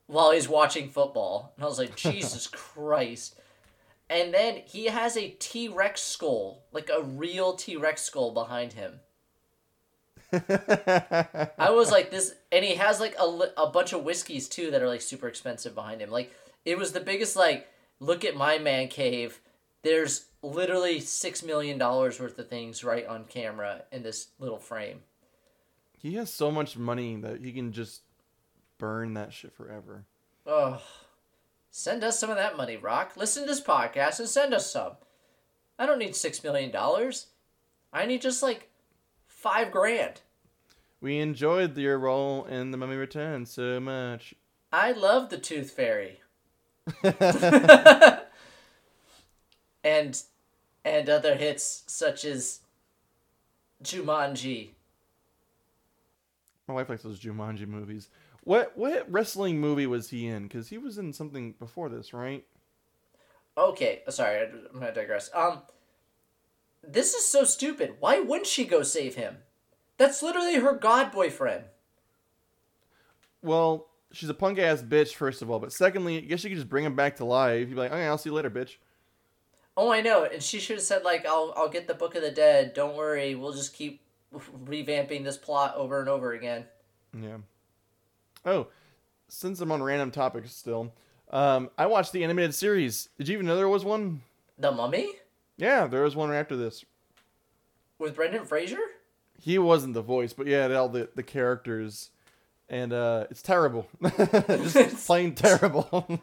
while 0.06 0.32
he's 0.32 0.48
watching 0.48 0.88
football, 0.88 1.52
and 1.56 1.64
I 1.64 1.68
was 1.68 1.78
like, 1.78 1.96
Jesus 1.96 2.46
Christ. 2.46 3.38
And 4.10 4.32
then 4.32 4.62
he 4.64 4.86
has 4.86 5.16
a 5.16 5.28
T 5.28 5.68
Rex 5.68 6.02
skull, 6.02 6.62
like 6.72 6.90
a 6.90 7.02
real 7.02 7.52
T 7.54 7.76
Rex 7.76 8.02
skull 8.02 8.32
behind 8.32 8.72
him. 8.72 9.00
I 10.32 11.70
was 11.70 11.90
like 11.90 12.10
this, 12.10 12.34
and 12.50 12.64
he 12.64 12.74
has 12.74 13.00
like 13.00 13.16
a, 13.18 13.52
a 13.56 13.70
bunch 13.70 13.92
of 13.92 14.04
whiskeys 14.04 14.48
too 14.48 14.70
that 14.70 14.82
are 14.82 14.88
like 14.88 15.02
super 15.02 15.28
expensive 15.28 15.74
behind 15.74 16.00
him. 16.00 16.10
Like 16.10 16.32
it 16.64 16.78
was 16.78 16.92
the 16.92 17.00
biggest 17.00 17.36
like 17.36 17.68
look 18.00 18.24
at 18.24 18.36
my 18.36 18.58
man 18.58 18.88
cave. 18.88 19.40
There's 19.82 20.26
literally 20.42 21.00
six 21.00 21.42
million 21.42 21.78
dollars 21.78 22.20
worth 22.20 22.38
of 22.38 22.48
things 22.48 22.84
right 22.84 23.06
on 23.06 23.24
camera 23.24 23.82
in 23.90 24.02
this 24.02 24.28
little 24.38 24.58
frame. 24.58 25.00
he 25.98 26.14
has 26.14 26.32
so 26.32 26.50
much 26.50 26.76
money 26.76 27.16
that 27.16 27.44
he 27.44 27.52
can 27.52 27.72
just 27.72 28.02
burn 28.78 29.14
that 29.14 29.32
shit 29.32 29.52
forever. 29.52 30.04
Oh, 30.46 30.80
send 31.70 32.04
us 32.04 32.18
some 32.18 32.30
of 32.30 32.36
that 32.36 32.56
money, 32.56 32.76
Rock. 32.76 33.16
Listen 33.16 33.42
to 33.42 33.48
this 33.48 33.60
podcast 33.60 34.20
and 34.20 34.28
send 34.28 34.54
us 34.54 34.70
some. 34.70 34.92
I 35.78 35.86
don't 35.86 35.98
need 35.98 36.14
six 36.16 36.42
million 36.44 36.70
dollars. 36.70 37.26
I 37.92 38.06
need 38.06 38.22
just 38.22 38.42
like 38.42 38.70
five 39.26 39.70
grand. 39.70 40.20
We 41.00 41.18
enjoyed 41.18 41.76
your 41.76 41.98
role 41.98 42.44
in 42.44 42.70
The 42.70 42.76
Mummy 42.76 42.96
Returns 42.96 43.50
so 43.50 43.78
much. 43.80 44.34
I 44.72 44.92
love 44.92 45.30
the 45.30 45.38
Tooth 45.38 45.70
Fairy. 45.70 46.20
and 49.88 50.22
and 50.84 51.08
other 51.08 51.34
hits 51.34 51.84
such 51.86 52.24
as 52.24 52.60
Jumanji. 53.82 54.70
My 56.66 56.74
wife 56.74 56.88
likes 56.88 57.02
those 57.02 57.20
Jumanji 57.20 57.66
movies. 57.66 58.08
What 58.44 58.76
what 58.76 59.10
wrestling 59.10 59.60
movie 59.60 59.86
was 59.86 60.10
he 60.10 60.26
in? 60.26 60.44
Because 60.44 60.68
he 60.68 60.78
was 60.78 60.98
in 60.98 61.12
something 61.12 61.54
before 61.58 61.88
this, 61.88 62.12
right? 62.12 62.44
Okay, 63.56 64.02
sorry, 64.08 64.46
I'm 64.46 64.80
gonna 64.80 64.92
digress. 64.92 65.30
Um, 65.34 65.62
this 66.86 67.14
is 67.14 67.26
so 67.26 67.44
stupid. 67.44 67.96
Why 67.98 68.20
wouldn't 68.20 68.46
she 68.46 68.64
go 68.64 68.82
save 68.82 69.16
him? 69.16 69.38
That's 69.96 70.22
literally 70.22 70.56
her 70.56 70.74
god 70.74 71.10
boyfriend. 71.10 71.64
Well, 73.42 73.88
she's 74.12 74.28
a 74.28 74.34
punk 74.34 74.58
ass 74.58 74.82
bitch, 74.82 75.14
first 75.14 75.42
of 75.42 75.50
all. 75.50 75.58
But 75.58 75.72
secondly, 75.72 76.18
I 76.18 76.20
guess 76.20 76.44
you 76.44 76.50
could 76.50 76.56
just 76.56 76.68
bring 76.68 76.84
him 76.84 76.94
back 76.94 77.16
to 77.16 77.24
life. 77.24 77.60
You'd 77.60 77.70
be 77.70 77.76
like, 77.76 77.90
okay, 77.90 78.06
I'll 78.06 78.18
see 78.18 78.30
you 78.30 78.34
later, 78.34 78.50
bitch. 78.50 78.76
Oh, 79.80 79.92
I 79.92 80.00
know, 80.00 80.24
and 80.24 80.42
she 80.42 80.58
should 80.58 80.76
have 80.78 80.84
said 80.84 81.04
like, 81.04 81.24
"I'll 81.24 81.54
I'll 81.56 81.68
get 81.68 81.86
the 81.86 81.94
Book 81.94 82.16
of 82.16 82.22
the 82.22 82.32
Dead. 82.32 82.74
Don't 82.74 82.96
worry, 82.96 83.36
we'll 83.36 83.52
just 83.52 83.74
keep 83.74 84.00
revamping 84.66 85.22
this 85.22 85.36
plot 85.36 85.76
over 85.76 86.00
and 86.00 86.08
over 86.08 86.32
again." 86.32 86.64
Yeah. 87.18 87.36
Oh, 88.44 88.66
since 89.28 89.60
I'm 89.60 89.70
on 89.70 89.80
random 89.82 90.10
topics 90.10 90.52
still, 90.52 90.92
um, 91.30 91.70
I 91.78 91.86
watched 91.86 92.10
the 92.12 92.24
animated 92.24 92.54
series. 92.56 93.08
Did 93.18 93.28
you 93.28 93.34
even 93.34 93.46
know 93.46 93.56
there 93.56 93.68
was 93.68 93.84
one? 93.84 94.22
The 94.58 94.72
Mummy 94.72 95.10
Yeah, 95.56 95.86
there 95.86 96.02
was 96.02 96.16
one 96.16 96.28
right 96.30 96.38
after 96.38 96.56
this. 96.56 96.84
with 98.00 98.16
Brendan 98.16 98.44
Fraser. 98.44 98.80
He 99.40 99.56
wasn't 99.58 99.94
the 99.94 100.02
voice, 100.02 100.32
but 100.32 100.48
yeah, 100.48 100.66
all 100.74 100.88
the 100.88 101.08
the 101.14 101.22
characters, 101.22 102.10
and 102.68 102.92
uh, 102.92 103.26
it's 103.30 103.42
terrible. 103.42 103.86
just 104.48 105.06
plain 105.06 105.36
terrible. 105.36 106.20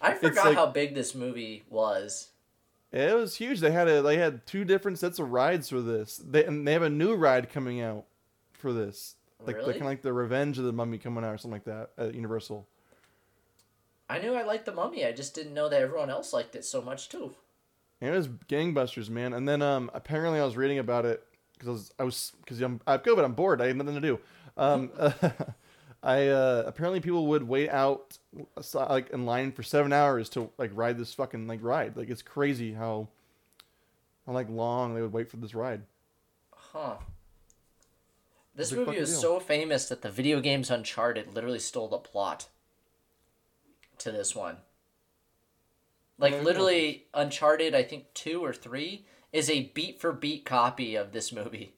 I 0.00 0.14
forgot 0.14 0.46
like- 0.46 0.54
how 0.56 0.66
big 0.66 0.94
this 0.94 1.14
movie 1.14 1.64
was. 1.68 2.29
It 2.92 3.14
was 3.14 3.36
huge. 3.36 3.60
They 3.60 3.70
had 3.70 3.86
a 3.88 4.02
they 4.02 4.16
had 4.16 4.46
two 4.46 4.64
different 4.64 4.98
sets 4.98 5.18
of 5.18 5.30
rides 5.30 5.68
for 5.68 5.80
this. 5.80 6.16
They 6.16 6.44
and 6.44 6.66
they 6.66 6.72
have 6.72 6.82
a 6.82 6.90
new 6.90 7.14
ride 7.14 7.48
coming 7.50 7.80
out 7.80 8.04
for 8.52 8.72
this. 8.72 9.14
Like 9.38 9.56
the 9.56 9.60
Really? 9.62 9.72
kind 9.74 9.82
of 9.82 9.88
like 9.88 10.02
the 10.02 10.12
Revenge 10.12 10.58
of 10.58 10.64
the 10.64 10.72
Mummy 10.72 10.98
coming 10.98 11.24
out 11.24 11.34
or 11.34 11.38
something 11.38 11.52
like 11.52 11.64
that 11.64 11.90
at 11.96 12.14
Universal. 12.14 12.66
I 14.08 14.18
knew 14.18 14.34
I 14.34 14.42
liked 14.42 14.66
the 14.66 14.72
Mummy. 14.72 15.06
I 15.06 15.12
just 15.12 15.34
didn't 15.34 15.54
know 15.54 15.68
that 15.68 15.80
everyone 15.80 16.10
else 16.10 16.32
liked 16.32 16.56
it 16.56 16.64
so 16.64 16.82
much 16.82 17.08
too. 17.08 17.34
It 18.00 18.10
was 18.10 18.28
gangbusters, 18.28 19.08
man. 19.08 19.32
And 19.34 19.48
then 19.48 19.62
um, 19.62 19.90
apparently 19.94 20.40
I 20.40 20.44
was 20.44 20.56
reading 20.56 20.78
about 20.78 21.06
it 21.06 21.22
because 21.58 21.68
I 21.68 21.72
was 21.72 21.92
I 22.00 22.04
was 22.04 22.32
because 22.42 22.60
I'm 22.60 22.80
I 22.86 22.92
have 22.92 23.02
COVID. 23.02 23.24
I'm 23.24 23.34
bored. 23.34 23.62
I 23.62 23.68
had 23.68 23.76
nothing 23.76 23.94
to 23.94 24.00
do. 24.00 24.18
Um, 24.56 24.90
I 26.02 26.28
uh, 26.28 26.64
apparently 26.66 27.00
people 27.00 27.26
would 27.26 27.42
wait 27.42 27.68
out 27.68 28.18
like 28.72 29.10
in 29.10 29.26
line 29.26 29.52
for 29.52 29.62
seven 29.62 29.92
hours 29.92 30.28
to 30.30 30.50
like 30.56 30.70
ride 30.74 30.98
this 30.98 31.12
fucking 31.12 31.46
like 31.46 31.62
ride. 31.62 31.96
Like 31.96 32.08
it's 32.08 32.22
crazy 32.22 32.72
how 32.72 33.08
how 34.26 34.32
like 34.32 34.48
long 34.48 34.94
they 34.94 35.02
would 35.02 35.12
wait 35.12 35.30
for 35.30 35.36
this 35.36 35.54
ride. 35.54 35.82
Huh. 36.52 36.96
This 38.54 38.72
movie 38.72 38.96
is 38.96 39.10
deal. 39.10 39.20
so 39.20 39.40
famous 39.40 39.88
that 39.88 40.02
the 40.02 40.10
video 40.10 40.40
games 40.40 40.70
Uncharted 40.70 41.34
literally 41.34 41.58
stole 41.58 41.88
the 41.88 41.98
plot 41.98 42.48
to 43.98 44.10
this 44.10 44.34
one. 44.34 44.58
Like 46.18 46.42
literally 46.42 47.06
Uncharted, 47.14 47.74
I 47.74 47.82
think 47.82 48.12
2 48.14 48.44
or 48.44 48.52
3 48.52 49.06
is 49.32 49.48
a 49.48 49.70
beat 49.74 50.00
for 50.00 50.12
beat 50.12 50.44
copy 50.44 50.94
of 50.94 51.12
this 51.12 51.32
movie. 51.32 51.72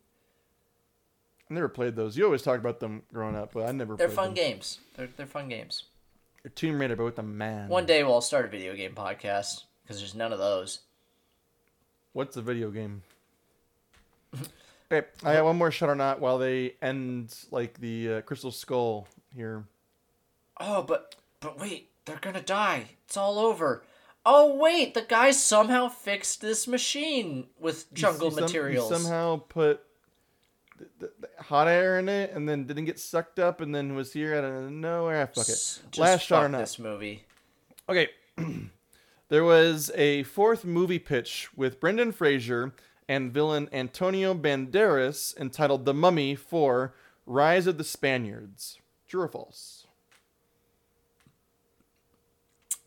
I 1.51 1.55
never 1.55 1.69
played 1.69 1.97
those. 1.97 2.17
You 2.17 2.25
always 2.25 2.43
talk 2.43 2.59
about 2.59 2.81
them 2.81 3.03
growing 3.13 3.37
up, 3.37 3.53
but 3.53 3.69
I 3.69 3.73
never. 3.73 3.97
Played. 3.97 4.09
They're 4.09 4.15
fun 4.17 4.27
them. 4.27 4.35
games. 4.35 4.79
They're 4.97 5.09
they're 5.17 5.27
fun 5.27 5.49
games. 5.49 5.85
They're 6.43 6.51
Tomb 6.55 6.81
Raider, 6.81 6.97
but 6.97 7.05
with 7.05 7.19
a 7.19 7.23
man. 7.23 7.69
One 7.69 7.87
day 7.87 8.03
we'll 8.05 8.21
start 8.21 8.47
a 8.47 8.49
video 8.49 8.75
game 8.75 8.95
podcast 8.95 9.65
because 9.83 9.99
there's 9.99 10.15
none 10.15 10.33
of 10.33 10.39
those. 10.39 10.81
What's 12.15 12.37
a 12.37 12.43
video 12.43 12.71
game? 12.71 13.03
Babe, 14.89 15.05
I 15.25 15.35
got 15.35 15.45
one 15.45 15.57
more 15.57 15.71
shot 15.71 15.89
or 15.89 15.95
not 15.95 16.21
while 16.21 16.39
they 16.39 16.75
end 16.83 17.35
like 17.51 17.79
the 17.81 18.15
uh, 18.15 18.21
Crystal 18.23 18.51
Skull 18.51 19.09
here. 19.35 19.65
Oh, 20.61 20.83
but 20.83 21.15
but 21.41 21.59
wait, 21.59 21.91
they're 22.05 22.19
gonna 22.21 22.43
die. 22.43 22.87
It's 23.07 23.17
all 23.17 23.39
over. 23.39 23.85
Oh 24.25 24.55
wait, 24.57 24.95
the 24.95 25.03
guy 25.03 25.31
somehow 25.33 25.89
fixed 25.89 26.41
this 26.41 26.67
machine 26.69 27.47
with 27.59 27.87
He- 27.91 27.97
jungle 27.97 28.29
he 28.31 28.35
some- 28.35 28.39
he 28.43 28.45
materials. 28.45 28.89
somehow 28.89 29.37
put 29.49 29.81
th- 30.83 30.91
th- 31.01 31.13
th- 31.21 31.33
hot 31.47 31.69
air 31.69 31.99
in 31.99 32.09
it 32.09 32.33
and 32.33 32.49
then 32.49 32.67
didn't 32.67 32.85
get 32.87 32.99
sucked 32.99 33.39
up 33.39 33.61
and 33.61 33.75
then 33.75 33.95
was 33.95 34.13
here 34.13 34.35
out 34.35 34.45
of 34.45 34.71
nowhere. 34.71 35.23
Ah, 35.23 35.27
Fuck 35.27 35.49
it. 35.49 35.81
Just 35.91 35.99
Last 35.99 36.27
shot 36.27 36.45
or 36.45 36.49
not. 36.49 36.59
this 36.59 36.79
movie. 36.79 37.25
Okay. 37.89 38.09
there 39.29 39.45
was 39.45 39.91
a 39.95 40.23
fourth 40.25 40.65
movie 40.65 40.99
pitch 40.99 41.49
with 41.57 41.81
Brendan 41.81 42.13
Fraser 42.13 42.73
and 43.09 43.33
villain 43.33 43.69
Antonio 43.73 44.35
Banderas 44.35 45.37
entitled 45.37 45.85
The 45.85 45.95
Mummy 45.95 46.35
for 46.35 46.95
Rise 47.27 47.67
of 47.67 47.79
the 47.79 47.85
Spaniards. 47.85 48.79
True 49.09 49.23
or 49.23 49.29
false? 49.29 49.87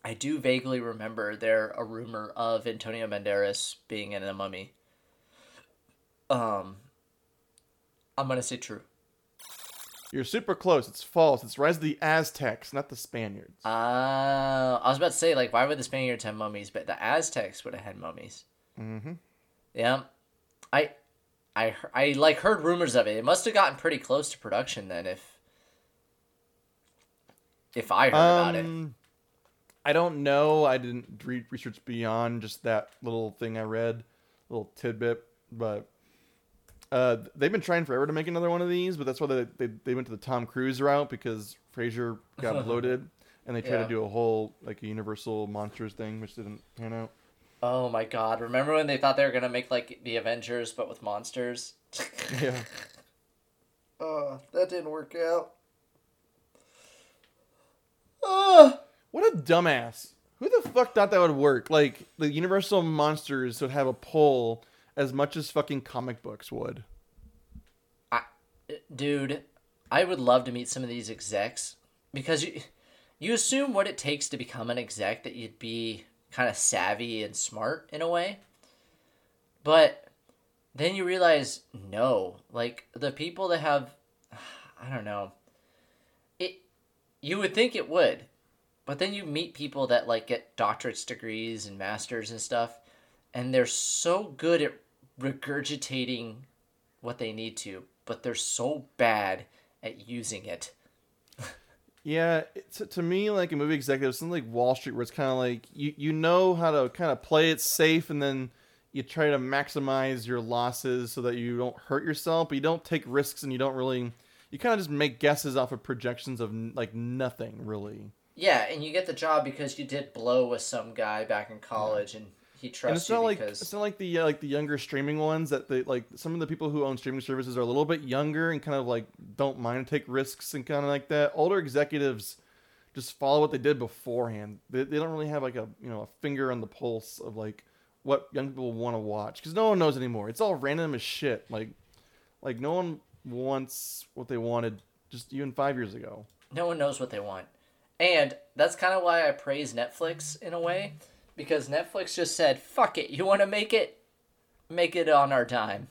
I 0.04 0.14
do 0.14 0.38
vaguely 0.40 0.80
remember 0.80 1.36
there 1.36 1.74
a 1.78 1.84
rumor 1.84 2.32
of 2.36 2.68
Antonio 2.68 3.08
Banderas 3.08 3.76
being 3.88 4.12
in 4.12 4.24
a 4.24 4.34
mummy. 4.34 4.72
Um, 6.30 6.78
I'm 8.18 8.28
gonna 8.28 8.44
say 8.44 8.58
true. 8.58 8.82
You're 10.12 10.24
super 10.24 10.56
close. 10.56 10.88
It's 10.88 11.04
false. 11.04 11.44
It's 11.44 11.58
Rise 11.58 11.78
of 11.78 11.82
the 11.82 11.98
Aztecs, 12.02 12.72
not 12.72 12.88
the 12.90 12.96
Spaniards. 12.96 13.60
Uh, 13.66 14.80
I 14.82 14.88
was 14.88 14.98
about 14.98 15.12
to 15.12 15.18
say 15.18 15.36
like, 15.36 15.52
why 15.52 15.66
would 15.66 15.78
the 15.78 15.84
Spaniards 15.84 16.24
have 16.24 16.36
mummies, 16.36 16.70
but 16.70 16.88
the 16.88 17.02
Aztecs 17.04 17.66
would 17.66 17.76
have 17.76 17.84
had 17.84 17.98
mummies. 17.98 18.46
mm-hmm. 18.80 19.14
Yeah, 19.74 20.04
I, 20.72 20.92
I, 21.54 21.76
I 21.94 22.14
like 22.14 22.40
heard 22.40 22.64
rumors 22.64 22.96
of 22.96 23.08
it. 23.08 23.18
It 23.18 23.26
must 23.26 23.44
have 23.44 23.54
gotten 23.54 23.78
pretty 23.78 23.98
close 23.98 24.30
to 24.30 24.38
production 24.38 24.88
then, 24.88 25.06
if, 25.06 25.38
if 27.76 27.92
I 27.92 28.06
heard 28.06 28.10
about 28.14 28.56
it. 28.56 28.64
Um, 28.64 28.96
I 29.84 29.92
don't 29.92 30.24
know. 30.24 30.64
I 30.64 30.78
didn't 30.78 31.22
read 31.26 31.46
research 31.50 31.84
beyond 31.84 32.42
just 32.42 32.64
that 32.64 32.88
little 33.04 33.32
thing 33.32 33.58
I 33.58 33.64
read, 33.64 34.06
little 34.50 34.72
tidbit. 34.76 35.24
But 35.52 35.90
uh, 36.91 37.18
they've 37.36 37.52
been 37.52 37.62
trying 37.62 37.86
forever 37.86 38.06
to 38.07 38.14
make 38.14 38.28
another 38.28 38.49
one 38.49 38.62
of 38.62 38.70
these. 38.70 38.98
But 38.98 39.06
that's 39.06 39.20
why 39.22 39.28
they 39.28 39.48
they, 39.57 39.68
they 39.84 39.95
went 39.95 40.07
to 40.07 40.12
the 40.12 40.18
Tom 40.18 40.45
Cruise 40.45 40.82
route 40.82 41.10
because 41.10 41.56
Fraser 41.72 42.18
got 42.41 42.66
bloated, 42.66 43.07
and 43.48 43.56
they 43.56 43.62
tried 43.62 43.72
Yeah. 43.72 43.84
to 43.84 43.90
do 43.90 44.03
a 44.03 44.07
whole 44.07 44.56
like 44.64 44.82
a 44.84 44.88
Universal 44.88 45.48
monsters 45.48 45.94
thing, 45.94 46.22
which 46.22 46.36
didn't 46.36 46.62
pan 46.76 46.94
out. 46.94 47.12
Oh 47.64 47.90
my 47.90 48.03
god! 48.06 48.41
Remember 48.41 48.74
when 48.74 48.88
they 48.88 48.98
thought 48.98 49.18
they 49.18 49.26
were 49.26 49.32
gonna 49.32 49.49
make 49.49 49.72
like 49.72 49.99
the 50.03 50.18
Avengers 50.18 50.72
but 50.72 50.88
with 50.90 51.02
monsters? 51.02 51.74
Yeah. 52.41 52.57
Oh, 53.98 54.41
that 54.52 54.68
didn't 54.70 54.90
work 54.90 55.16
out. 55.16 55.52
Oh. 58.22 58.80
What 59.12 59.34
a 59.34 59.38
dumbass. 59.38 60.10
Who 60.40 60.49
the 60.49 60.70
fuck 60.70 60.94
thought 60.94 61.12
that 61.12 61.20
would 61.22 61.32
work? 61.32 61.70
Like 61.70 61.99
the 62.18 62.30
Universal 62.30 62.82
monsters 62.82 63.62
would 63.62 63.72
have 63.72 63.88
a 63.88 63.94
pull 63.94 64.66
as 64.98 65.14
much 65.14 65.36
as 65.36 65.52
fucking 65.52 65.82
comic 65.82 66.22
books 66.22 66.52
would. 66.52 66.84
I, 68.12 68.22
dude, 68.94 69.44
I 69.92 70.04
would 70.04 70.20
love 70.20 70.46
to 70.46 70.52
meet 70.52 70.70
some 70.70 70.84
of 70.84 70.90
these 70.90 71.10
execs 71.10 71.76
because 72.14 72.44
you 72.44 72.62
you 73.20 73.34
assume 73.34 73.74
what 73.74 73.88
it 73.88 73.98
takes 73.98 74.28
to 74.30 74.38
become 74.38 74.70
an 74.70 74.78
exec 74.78 75.24
that 75.24 75.36
you'd 75.36 75.58
be 75.58 76.04
kind 76.32 76.50
of 76.50 76.58
savvy 76.58 77.24
and 77.24 77.36
smart 77.36 77.90
in 77.94 78.02
a 78.02 78.10
way. 78.10 78.40
But 79.64 80.08
then 80.74 80.96
you 80.96 81.06
realize 81.06 81.62
no, 81.74 82.38
like 82.52 82.88
the 82.94 83.12
people 83.12 83.48
that 83.50 83.60
have 83.60 83.94
I 84.82 84.94
don't 84.94 85.06
know. 85.06 85.32
It 86.40 86.62
you 87.22 87.38
would 87.40 87.54
think 87.54 87.76
it 87.76 87.90
would. 87.90 88.26
But 88.86 89.00
then 89.00 89.14
you 89.16 89.26
meet 89.26 89.56
people 89.56 89.88
that 89.88 90.08
like 90.08 90.28
get 90.28 90.56
doctorates 90.58 91.06
degrees 91.06 91.66
and 91.66 91.78
masters 91.78 92.32
and 92.32 92.40
stuff 92.40 92.80
and 93.36 93.54
they're 93.54 93.66
so 93.66 94.34
good 94.38 94.62
at 94.62 94.74
regurgitating 95.20 96.36
what 97.02 97.18
they 97.18 97.32
need 97.32 97.58
to, 97.58 97.84
but 98.06 98.24
they're 98.24 98.36
so 98.36 98.86
bad 98.98 99.46
at 99.84 100.08
using 100.08 100.46
it. 100.46 100.74
Yeah, 102.08 102.44
it's, 102.54 102.84
to 102.88 103.02
me, 103.02 103.32
like 103.32 103.52
a 103.52 103.56
movie 103.56 103.74
executive, 103.74 104.16
something 104.16 104.32
like 104.32 104.54
Wall 104.54 104.76
Street, 104.76 104.94
where 104.94 105.02
it's 105.02 105.10
kind 105.10 105.32
of 105.32 105.38
like 105.40 105.66
you 105.74 105.92
you 105.98 106.14
know 106.14 106.54
how 106.54 106.70
to 106.70 106.88
kind 106.90 107.10
of 107.10 107.24
play 107.24 107.50
it 107.50 107.60
safe, 107.60 108.12
and 108.12 108.22
then 108.22 108.52
you 108.92 109.02
try 109.02 109.32
to 109.32 109.40
maximize 109.40 110.28
your 110.28 110.40
losses 110.40 111.12
so 111.12 111.24
that 111.24 111.36
you 111.36 111.58
don't 111.58 111.76
hurt 111.88 112.04
yourself, 112.06 112.50
but 112.50 112.56
you 112.58 112.62
don't 112.62 112.86
take 112.86 113.04
risks, 113.08 113.42
and 113.42 113.52
you 113.52 113.58
don't 113.58 113.74
really, 113.74 114.12
you 114.52 114.60
kind 114.60 114.74
of 114.74 114.80
just 114.82 114.92
make 114.92 115.20
guesses 115.20 115.58
off 115.58 115.72
of 115.72 115.82
projections 115.82 116.40
of 116.40 116.54
like 116.76 116.94
nothing 116.94 117.66
really. 117.66 118.12
Yeah, 118.36 118.68
and 118.70 118.84
you 118.84 118.92
get 118.92 119.08
the 119.08 119.14
job 119.14 119.44
because 119.44 119.80
you 119.80 119.86
did 119.86 120.14
blow 120.14 120.48
with 120.48 120.62
some 120.62 120.94
guy 120.94 121.26
back 121.26 121.50
in 121.50 121.58
college 121.58 122.14
and 122.14 122.28
he 122.66 122.70
and 122.70 122.76
trusts 122.76 123.04
it's 123.04 123.10
you 123.10 123.16
not 123.16 123.24
like 123.24 123.40
because 123.40 123.62
it's 123.62 123.72
not 123.74 123.80
like 123.80 123.98
the 123.98 124.20
uh, 124.20 124.24
like 124.24 124.40
the 124.40 124.48
younger 124.48 124.78
streaming 124.78 125.20
ones 125.20 125.52
that 125.52 125.70
they 125.70 125.84
like 125.84 126.04
some 126.16 126.34
of 126.34 126.40
the 126.40 126.48
people 126.48 126.70
who 126.70 126.84
own 126.84 126.98
streaming 126.98 127.22
services 127.22 127.58
are 127.58 127.62
a 127.62 127.66
little 127.66 127.86
bit 127.86 128.02
younger 128.02 128.52
and 128.52 128.62
kind 128.62 128.76
of 128.76 128.88
like 128.88 129.06
don't 129.38 129.60
mind 129.60 129.86
to 129.86 129.90
take 129.90 130.04
risks 130.08 130.54
and 130.54 130.66
kind 130.66 130.84
of 130.84 130.90
like 130.90 131.08
that. 131.10 131.32
Older 131.36 131.60
executives 131.60 132.38
just 132.96 133.20
follow 133.20 133.42
what 133.42 133.52
they 133.52 133.58
did 133.58 133.78
beforehand. 133.78 134.60
They, 134.70 134.84
they 134.84 134.98
don't 134.98 135.12
really 135.12 135.28
have 135.28 135.44
like 135.44 135.56
a 135.56 135.68
you 135.82 135.90
know 135.90 136.02
a 136.02 136.08
finger 136.22 136.52
on 136.52 136.60
the 136.62 136.68
pulse 136.68 137.20
of 137.20 137.38
like 137.38 137.64
what 138.04 138.28
young 138.32 138.50
people 138.50 138.74
want 138.74 138.96
to 138.96 139.00
watch 139.00 139.42
because 139.42 139.54
no 139.54 139.70
one 139.70 139.80
knows 139.80 139.98
anymore. 139.98 140.30
It's 140.30 140.42
all 140.42 140.56
random 140.56 140.96
as 140.96 141.02
shit. 141.04 141.46
Like 141.50 141.70
like 142.42 142.60
no 142.60 142.74
one 142.74 143.00
wants 143.24 144.08
what 144.16 144.28
they 144.28 144.38
wanted 144.38 144.82
just 145.10 145.34
even 145.34 145.52
five 145.52 145.76
years 145.76 145.94
ago. 145.94 146.26
no 146.52 146.66
one 146.68 146.78
knows 146.80 147.00
what 147.00 147.12
they 147.12 147.20
want. 147.20 147.46
And 148.00 148.36
that's 148.56 148.76
kind 148.76 148.94
of 148.94 149.04
why 149.04 149.28
I 149.28 149.32
praise 149.32 149.74
Netflix 149.74 150.42
in 150.42 150.54
a 150.54 150.60
way 150.60 150.94
because 151.36 151.70
Netflix 151.70 152.16
just 152.16 152.36
said, 152.36 152.60
"Fuck 152.60 152.98
it, 152.98 153.10
you 153.10 153.26
want 153.26 153.41
to 153.41 153.48
make 153.48 153.74
it? 153.74 153.98
Make 154.70 154.95
it 154.95 155.10
on 155.10 155.32
our 155.32 155.45
time." 155.45 155.88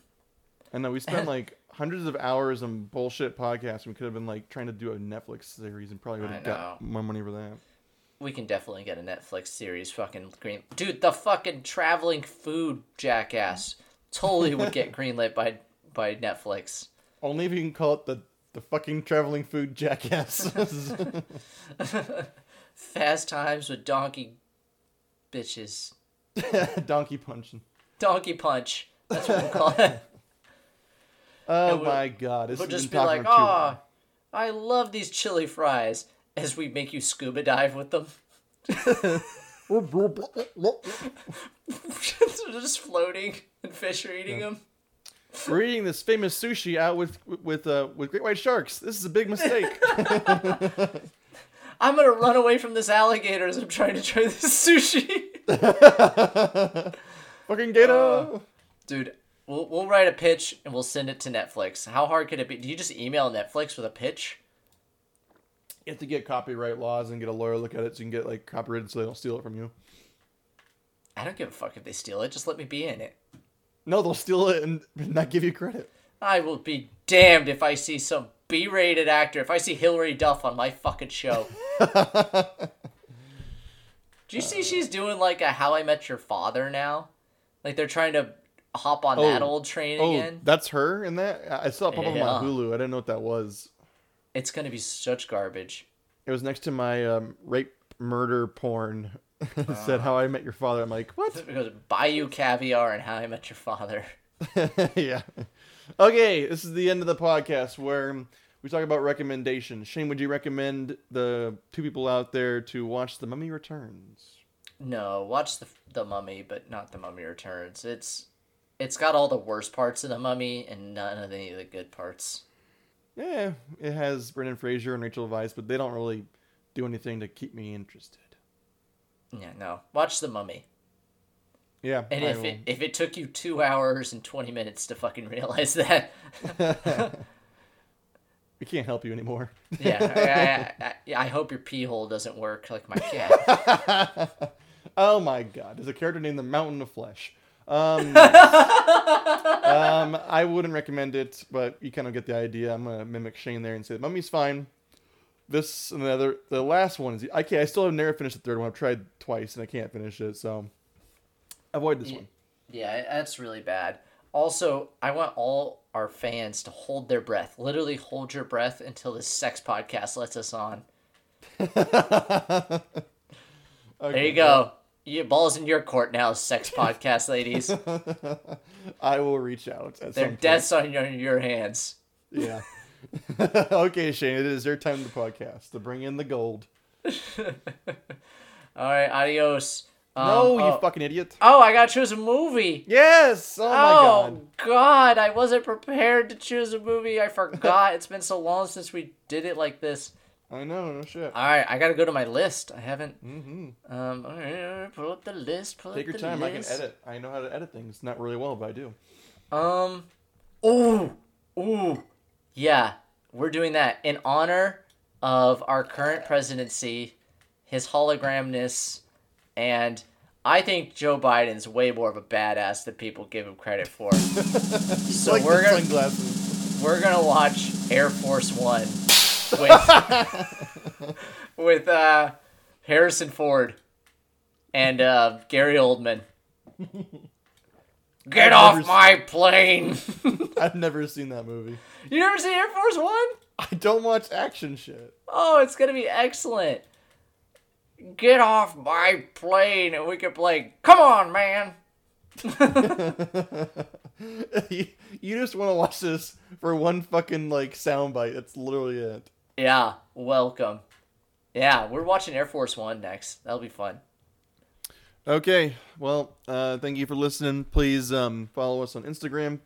And 0.72 0.84
then 0.84 0.92
we 0.92 1.00
spent 1.00 1.26
like 1.28 1.58
hundreds 1.72 2.06
of 2.06 2.16
hours 2.16 2.62
on 2.62 2.84
bullshit 2.84 3.36
podcasts. 3.36 3.86
We 3.86 3.94
could 3.94 4.04
have 4.04 4.14
been 4.14 4.26
like 4.26 4.48
trying 4.48 4.66
to 4.66 4.72
do 4.72 4.92
a 4.92 4.96
Netflix 4.96 5.44
series 5.44 5.90
and 5.90 6.00
probably 6.00 6.22
would 6.22 6.30
have 6.30 6.44
got 6.44 6.80
more 6.80 7.02
money 7.02 7.22
for 7.22 7.32
that. 7.32 7.52
We 8.20 8.32
can 8.32 8.46
definitely 8.46 8.84
get 8.84 8.96
a 8.96 9.02
Netflix 9.02 9.48
series 9.48 9.90
fucking 9.90 10.34
green. 10.40 10.62
Dude, 10.76 11.00
the 11.00 11.12
fucking 11.12 11.62
traveling 11.62 12.22
food 12.22 12.82
jackass 12.96 13.76
totally 14.12 14.54
would 14.54 14.72
get 14.72 14.92
greenlit 14.96 15.34
by 15.34 15.58
by 15.92 16.14
Netflix. 16.14 16.88
Only 17.22 17.44
if 17.44 17.52
you 17.52 17.60
can 17.60 17.72
call 17.72 17.94
it 17.94 18.06
the 18.06 18.22
the 18.52 18.60
fucking 18.60 19.02
traveling 19.02 19.44
food 19.44 19.74
jackass. 19.74 20.48
Fast 22.74 23.28
times 23.28 23.68
with 23.68 23.84
donkey 23.84 24.36
bitches. 25.34 25.92
Donkey 26.86 27.16
punching. 27.18 27.60
Donkey 27.98 28.34
punch. 28.34 28.88
That's 29.08 29.28
what 29.28 29.42
we'll 29.42 29.50
call 29.52 29.68
it. 29.78 30.00
Oh 31.48 31.76
we'll- 31.76 31.84
my 31.84 32.08
god! 32.08 32.50
This 32.50 32.58
We'll 32.58 32.68
just 32.68 32.90
be 32.90 32.98
like, 32.98 33.22
oh, 33.26 33.78
I 34.32 34.50
love 34.50 34.92
these 34.92 35.10
chili 35.10 35.46
fries 35.46 36.06
as 36.36 36.56
we 36.56 36.68
make 36.68 36.92
you 36.92 37.00
scuba 37.00 37.42
dive 37.42 37.74
with 37.74 37.90
them. 37.90 38.06
They're 38.66 39.20
just 42.52 42.80
floating 42.80 43.36
and 43.62 43.74
fish 43.74 44.06
are 44.06 44.12
eating 44.12 44.40
them. 44.40 44.60
We're 45.48 45.62
eating 45.62 45.84
this 45.84 46.00
famous 46.02 46.38
sushi 46.38 46.78
out 46.78 46.96
with 46.96 47.18
with 47.42 47.66
uh, 47.66 47.88
with 47.96 48.10
great 48.10 48.22
white 48.22 48.38
sharks. 48.38 48.78
This 48.78 48.98
is 48.98 49.04
a 49.04 49.10
big 49.10 49.28
mistake. 49.28 49.80
I'm 51.84 51.96
gonna 51.96 52.12
run 52.12 52.34
away 52.34 52.56
from 52.56 52.72
this 52.72 52.88
alligator 52.88 53.46
as 53.46 53.58
I'm 53.58 53.68
trying 53.68 53.94
to 53.94 54.02
try 54.02 54.22
this 54.22 54.42
sushi. 54.66 55.06
Fucking 57.46 57.72
Gato. 57.72 58.36
Uh, 58.36 58.38
dude, 58.86 59.12
we'll 59.46 59.68
we'll 59.68 59.86
write 59.86 60.08
a 60.08 60.12
pitch 60.12 60.58
and 60.64 60.72
we'll 60.72 60.82
send 60.82 61.10
it 61.10 61.20
to 61.20 61.30
Netflix. 61.30 61.86
How 61.86 62.06
hard 62.06 62.28
could 62.28 62.40
it 62.40 62.48
be? 62.48 62.56
Do 62.56 62.70
you 62.70 62.76
just 62.76 62.90
email 62.90 63.30
Netflix 63.30 63.76
with 63.76 63.84
a 63.84 63.90
pitch? 63.90 64.38
you 65.84 65.92
have 65.92 66.00
to 66.00 66.06
get 66.06 66.24
copyright 66.24 66.78
laws 66.78 67.10
and 67.10 67.20
get 67.20 67.28
a 67.28 67.32
lawyer 67.32 67.58
look 67.58 67.74
at 67.74 67.84
it 67.84 67.94
so 67.94 68.00
you 68.02 68.04
can 68.04 68.10
get 68.10 68.26
like 68.26 68.46
copyrighted 68.46 68.90
so 68.90 68.98
they 68.98 69.04
don't 69.04 69.16
steal 69.16 69.36
it 69.36 69.42
from 69.42 69.54
you. 69.54 69.70
I 71.16 71.24
don't 71.24 71.36
give 71.36 71.48
a 71.48 71.52
fuck 71.52 71.76
if 71.76 71.84
they 71.84 71.92
steal 71.92 72.22
it. 72.22 72.32
Just 72.32 72.46
let 72.46 72.56
me 72.56 72.64
be 72.64 72.86
in 72.86 73.02
it. 73.02 73.14
No, 73.84 74.00
they'll 74.00 74.14
steal 74.14 74.48
it 74.48 74.62
and 74.62 74.80
not 74.96 75.28
give 75.28 75.44
you 75.44 75.52
credit. 75.52 75.90
I 76.22 76.40
will 76.40 76.56
be 76.56 76.88
damned 77.06 77.50
if 77.50 77.62
I 77.62 77.74
see 77.74 77.98
some 77.98 78.28
B-rated 78.48 79.08
actor. 79.08 79.40
If 79.40 79.50
I 79.50 79.58
see 79.58 79.74
Hilary 79.74 80.14
Duff 80.14 80.44
on 80.44 80.56
my 80.56 80.70
fucking 80.70 81.08
show. 81.08 81.46
Do 84.28 84.36
you 84.36 84.40
see 84.42 84.62
she's 84.62 84.88
doing 84.88 85.18
like 85.18 85.40
a 85.40 85.48
How 85.52 85.74
I 85.74 85.82
Met 85.82 86.08
Your 86.08 86.18
Father 86.18 86.70
now? 86.70 87.08
Like 87.62 87.76
they're 87.76 87.86
trying 87.86 88.14
to 88.14 88.32
hop 88.74 89.04
on 89.04 89.18
that 89.18 89.42
Oh. 89.42 89.46
old 89.46 89.64
train 89.64 89.98
Oh, 90.00 90.10
again. 90.14 90.40
that's 90.44 90.68
her 90.68 91.04
in 91.04 91.16
that? 91.16 91.42
I 91.50 91.70
saw 91.70 91.88
it 91.88 91.94
pop 91.96 92.06
up 92.06 92.14
Yeah. 92.14 92.28
on 92.28 92.44
Hulu. 92.44 92.68
I 92.68 92.72
didn't 92.72 92.90
know 92.90 92.96
what 92.96 93.06
that 93.06 93.22
was. 93.22 93.68
It's 94.34 94.50
gonna 94.50 94.70
be 94.70 94.78
such 94.78 95.28
garbage. 95.28 95.86
It 96.26 96.30
was 96.30 96.42
next 96.42 96.60
to 96.60 96.70
my 96.70 97.06
um, 97.06 97.36
rape 97.44 97.72
murder 97.98 98.46
porn. 98.46 99.10
it 99.56 99.76
said 99.84 100.00
how 100.00 100.16
I 100.16 100.26
met 100.26 100.42
your 100.42 100.52
father. 100.52 100.82
I'm 100.82 100.88
like, 100.90 101.12
what? 101.12 101.34
Because 101.46 101.68
Bayou 101.88 102.28
Caviar 102.28 102.92
and 102.92 103.02
How 103.02 103.16
I 103.16 103.26
Met 103.26 103.48
Your 103.50 103.56
Father. 103.56 104.04
yeah. 104.96 105.22
Okay, 105.98 106.46
this 106.46 106.64
is 106.64 106.72
the 106.72 106.90
end 106.90 107.00
of 107.00 107.06
the 107.06 107.14
podcast 107.14 107.78
where 107.78 108.24
we 108.62 108.70
talk 108.70 108.82
about 108.82 109.02
recommendations. 109.02 109.86
Shane, 109.86 110.08
would 110.08 110.20
you 110.20 110.28
recommend 110.28 110.96
the 111.10 111.56
two 111.72 111.82
people 111.82 112.08
out 112.08 112.32
there 112.32 112.60
to 112.62 112.86
watch 112.86 113.18
The 113.18 113.26
Mummy 113.26 113.50
Returns? 113.50 114.38
No, 114.80 115.22
watch 115.22 115.58
the 115.58 115.66
the 115.92 116.04
Mummy, 116.04 116.42
but 116.42 116.70
not 116.70 116.90
the 116.90 116.98
Mummy 116.98 117.22
Returns. 117.22 117.84
It's 117.84 118.26
it's 118.78 118.96
got 118.96 119.14
all 119.14 119.28
the 119.28 119.36
worst 119.36 119.72
parts 119.72 120.02
of 120.04 120.10
the 120.10 120.18
Mummy 120.18 120.66
and 120.66 120.94
none 120.94 121.18
of 121.18 121.32
any 121.32 121.50
of 121.50 121.58
the 121.58 121.64
good 121.64 121.92
parts. 121.92 122.42
Yeah, 123.16 123.52
it 123.78 123.92
has 123.92 124.30
Brendan 124.32 124.56
Fraser 124.56 124.94
and 124.94 125.02
Rachel 125.02 125.28
Weisz, 125.28 125.54
but 125.54 125.68
they 125.68 125.76
don't 125.76 125.92
really 125.92 126.24
do 126.74 126.84
anything 126.84 127.20
to 127.20 127.28
keep 127.28 127.54
me 127.54 127.74
interested. 127.74 128.18
Yeah, 129.30 129.52
no. 129.58 129.80
Watch 129.92 130.20
the 130.20 130.28
Mummy. 130.28 130.66
Yeah, 131.84 132.04
And 132.10 132.24
I 132.24 132.28
if 132.28 132.36
will. 132.38 132.44
it 132.46 132.60
if 132.64 132.80
it 132.80 132.94
took 132.94 133.18
you 133.18 133.26
two 133.26 133.62
hours 133.62 134.14
and 134.14 134.24
twenty 134.24 134.50
minutes 134.50 134.86
to 134.86 134.94
fucking 134.94 135.28
realize 135.28 135.74
that, 135.74 136.12
we 138.58 138.64
can't 138.64 138.86
help 138.86 139.04
you 139.04 139.12
anymore. 139.12 139.50
yeah, 139.78 140.72
I, 140.80 141.12
I, 141.12 141.26
I, 141.26 141.28
hope 141.28 141.50
your 141.50 141.60
pee 141.60 141.84
hole 141.84 142.08
doesn't 142.08 142.38
work 142.38 142.70
like 142.70 142.88
my 142.88 142.96
cat. 142.96 144.56
oh 144.96 145.20
my 145.20 145.42
god, 145.42 145.76
there's 145.76 145.86
a 145.86 145.92
character 145.92 146.20
named 146.20 146.38
the 146.38 146.42
Mountain 146.42 146.80
of 146.80 146.90
Flesh. 146.90 147.34
Um, 147.68 148.06
um, 148.16 150.18
I 150.26 150.46
wouldn't 150.48 150.72
recommend 150.72 151.14
it, 151.14 151.44
but 151.50 151.76
you 151.82 151.92
kind 151.92 152.08
of 152.08 152.14
get 152.14 152.24
the 152.24 152.34
idea. 152.34 152.72
I'm 152.72 152.84
gonna 152.84 153.04
mimic 153.04 153.36
Shane 153.36 153.60
there 153.60 153.74
and 153.74 153.84
say 153.84 153.96
the 153.96 154.00
Mummy's 154.00 154.30
fine. 154.30 154.68
This 155.50 155.90
and 155.90 156.00
the 156.00 156.08
other, 156.08 156.36
the 156.48 156.62
last 156.62 156.98
one 156.98 157.12
is 157.12 157.26
I 157.34 157.42
can't. 157.42 157.60
I 157.60 157.66
still 157.66 157.84
have 157.84 157.92
never 157.92 158.14
finished 158.14 158.36
the 158.36 158.42
third 158.42 158.56
one. 158.56 158.68
I've 158.68 158.74
tried 158.74 159.04
twice 159.20 159.54
and 159.54 159.62
I 159.62 159.66
can't 159.66 159.92
finish 159.92 160.18
it, 160.22 160.38
so 160.38 160.70
avoid 161.74 162.00
this 162.00 162.12
one. 162.12 162.28
Yeah, 162.70 163.02
that's 163.02 163.38
really 163.38 163.60
bad. 163.60 163.98
Also, 164.32 164.88
I 165.02 165.10
want 165.10 165.32
all 165.36 165.82
our 165.92 166.08
fans 166.08 166.62
to 166.64 166.70
hold 166.70 167.08
their 167.08 167.20
breath. 167.20 167.58
Literally 167.58 167.96
hold 167.96 168.32
your 168.34 168.44
breath 168.44 168.80
until 168.80 169.12
this 169.12 169.28
sex 169.28 169.60
podcast 169.60 170.16
lets 170.16 170.36
us 170.36 170.52
on. 170.52 170.82
There 174.00 174.26
you 174.26 174.32
go. 174.34 174.72
You 175.06 175.24
balls 175.24 175.56
in 175.56 175.66
your 175.66 175.80
court 175.80 176.12
now, 176.12 176.32
sex 176.34 176.70
podcast 176.70 177.28
ladies. 177.28 177.70
I 179.00 179.20
will 179.20 179.38
reach 179.38 179.66
out 179.68 179.98
at 180.02 180.14
Their 180.14 180.30
deaths 180.30 180.72
on 180.72 180.92
your, 180.92 181.06
your 181.08 181.38
hands. 181.38 181.96
Yeah. 182.30 182.60
okay, 183.40 184.12
Shane. 184.12 184.36
It 184.36 184.46
is 184.46 184.66
your 184.66 184.76
time 184.76 185.02
to 185.04 185.10
podcast 185.10 185.70
to 185.70 185.78
bring 185.78 186.02
in 186.02 186.16
the 186.16 186.24
gold. 186.24 186.66
All 187.06 187.14
right, 188.76 189.08
adios. 189.08 189.84
Um, 190.16 190.26
no, 190.28 190.58
you 190.58 190.64
oh, 190.64 190.78
fucking 190.80 191.02
idiot. 191.02 191.36
oh, 191.42 191.60
I 191.60 191.72
gotta 191.72 191.92
choose 191.92 192.12
a 192.12 192.16
movie. 192.16 192.84
Yes. 192.86 193.58
Oh 193.60 193.68
my 193.68 193.74
Oh 193.76 194.40
god. 194.56 194.66
God, 194.66 195.18
I 195.18 195.30
wasn't 195.30 195.64
prepared 195.64 196.30
to 196.30 196.36
choose 196.36 196.72
a 196.72 196.78
movie. 196.78 197.20
I 197.20 197.28
forgot. 197.28 197.94
it's 197.94 198.06
been 198.06 198.20
so 198.22 198.38
long 198.38 198.68
since 198.68 198.92
we 198.92 199.12
did 199.28 199.44
it 199.44 199.56
like 199.56 199.80
this. 199.80 200.12
I 200.52 200.62
know. 200.62 200.92
No 200.92 201.02
shit. 201.04 201.34
All 201.34 201.42
right, 201.44 201.66
I 201.68 201.78
gotta 201.78 201.94
go 201.94 202.04
to 202.04 202.12
my 202.12 202.24
list. 202.26 202.70
I 202.76 202.80
haven't. 202.80 203.24
Mm-hmm. 203.26 203.92
Um, 203.92 204.22
right, 204.24 204.88
pull 204.94 205.10
up 205.10 205.24
the 205.24 205.32
list. 205.32 205.78
Pull 205.78 205.94
Take 205.94 206.06
up 206.06 206.12
your 206.12 206.20
time. 206.20 206.42
I 206.44 206.50
can 206.50 206.64
edit. 206.64 206.96
I 207.04 207.18
know 207.18 207.30
how 207.32 207.40
to 207.40 207.52
edit 207.52 207.72
things. 207.72 208.02
Not 208.04 208.20
really 208.20 208.36
well, 208.36 208.54
but 208.54 208.68
I 208.68 208.72
do. 208.72 208.94
Um, 209.50 210.04
ooh, 210.64 211.16
ooh, 211.58 212.02
yeah, 212.54 212.92
we're 213.32 213.50
doing 213.50 213.72
that 213.72 213.98
in 214.04 214.18
honor 214.24 214.80
of 215.22 215.64
our 215.66 215.82
current 215.82 216.24
presidency, 216.24 217.16
his 217.64 217.88
hologramness, 217.88 219.00
and 219.56 220.02
I 220.44 220.60
think 220.60 220.94
Joe 220.94 221.18
Biden's 221.18 221.66
way 221.66 221.90
more 221.90 222.10
of 222.10 222.16
a 222.16 222.22
badass 222.22 222.84
than 222.84 222.94
people 222.94 223.24
give 223.24 223.46
him 223.46 223.56
credit 223.56 223.88
for. 223.88 224.12
so 224.14 225.32
like 225.32 225.42
we're 225.42 225.62
gonna 225.62 225.80
sunglasses. 225.80 226.82
we're 226.82 227.00
gonna 227.00 227.24
watch 227.24 227.70
Air 227.90 228.10
Force 228.10 228.52
One 228.52 228.86
with 229.58 231.16
with 231.56 231.88
uh, 231.88 232.32
Harrison 232.82 233.30
Ford 233.30 233.74
and 234.74 235.00
uh, 235.00 235.38
Gary 235.48 235.76
Oldman. 235.76 236.20
Get 238.28 238.52
I've 238.52 238.78
off 238.78 238.86
my 238.86 239.16
plane! 239.26 239.96
I've 240.58 240.74
never 240.74 241.06
seen 241.06 241.28
that 241.28 241.44
movie. 241.46 241.78
You 242.10 242.18
never 242.18 242.38
seen 242.38 242.54
Air 242.54 242.68
Force 242.68 242.96
One? 242.96 243.26
I 243.58 243.66
don't 243.78 244.02
watch 244.02 244.32
action 244.32 244.76
shit. 244.76 245.14
Oh, 245.28 245.60
it's 245.62 245.76
gonna 245.76 245.92
be 245.92 246.08
excellent. 246.08 246.82
Get 248.16 248.40
off 248.40 248.76
my 248.76 249.24
plane 249.34 249.94
and 249.94 250.06
we 250.06 250.16
can 250.16 250.32
play. 250.32 250.74
Come 250.82 250.98
on, 250.98 251.32
man. 251.32 251.74
you, 254.68 254.86
you 255.20 255.38
just 255.38 255.54
want 255.54 255.70
to 255.70 255.74
watch 255.74 256.00
this 256.00 256.36
for 256.60 256.74
one 256.74 257.02
fucking 257.02 257.48
like 257.50 257.74
soundbite. 257.74 258.34
That's 258.34 258.56
literally 258.56 258.98
it. 258.98 259.30
Yeah, 259.56 259.94
welcome. 260.14 260.80
Yeah, 261.54 261.88
we're 261.88 262.02
watching 262.02 262.34
Air 262.34 262.46
Force 262.46 262.76
One 262.76 263.00
next. 263.00 263.44
That'll 263.44 263.60
be 263.60 263.68
fun. 263.68 264.00
Okay. 265.26 265.76
Well, 265.98 266.36
uh, 266.46 266.78
thank 266.78 266.98
you 266.98 267.06
for 267.06 267.14
listening. 267.14 267.64
Please 267.64 268.12
um, 268.12 268.50
follow 268.52 268.82
us 268.82 268.94
on 268.94 269.04
Instagram, 269.04 269.60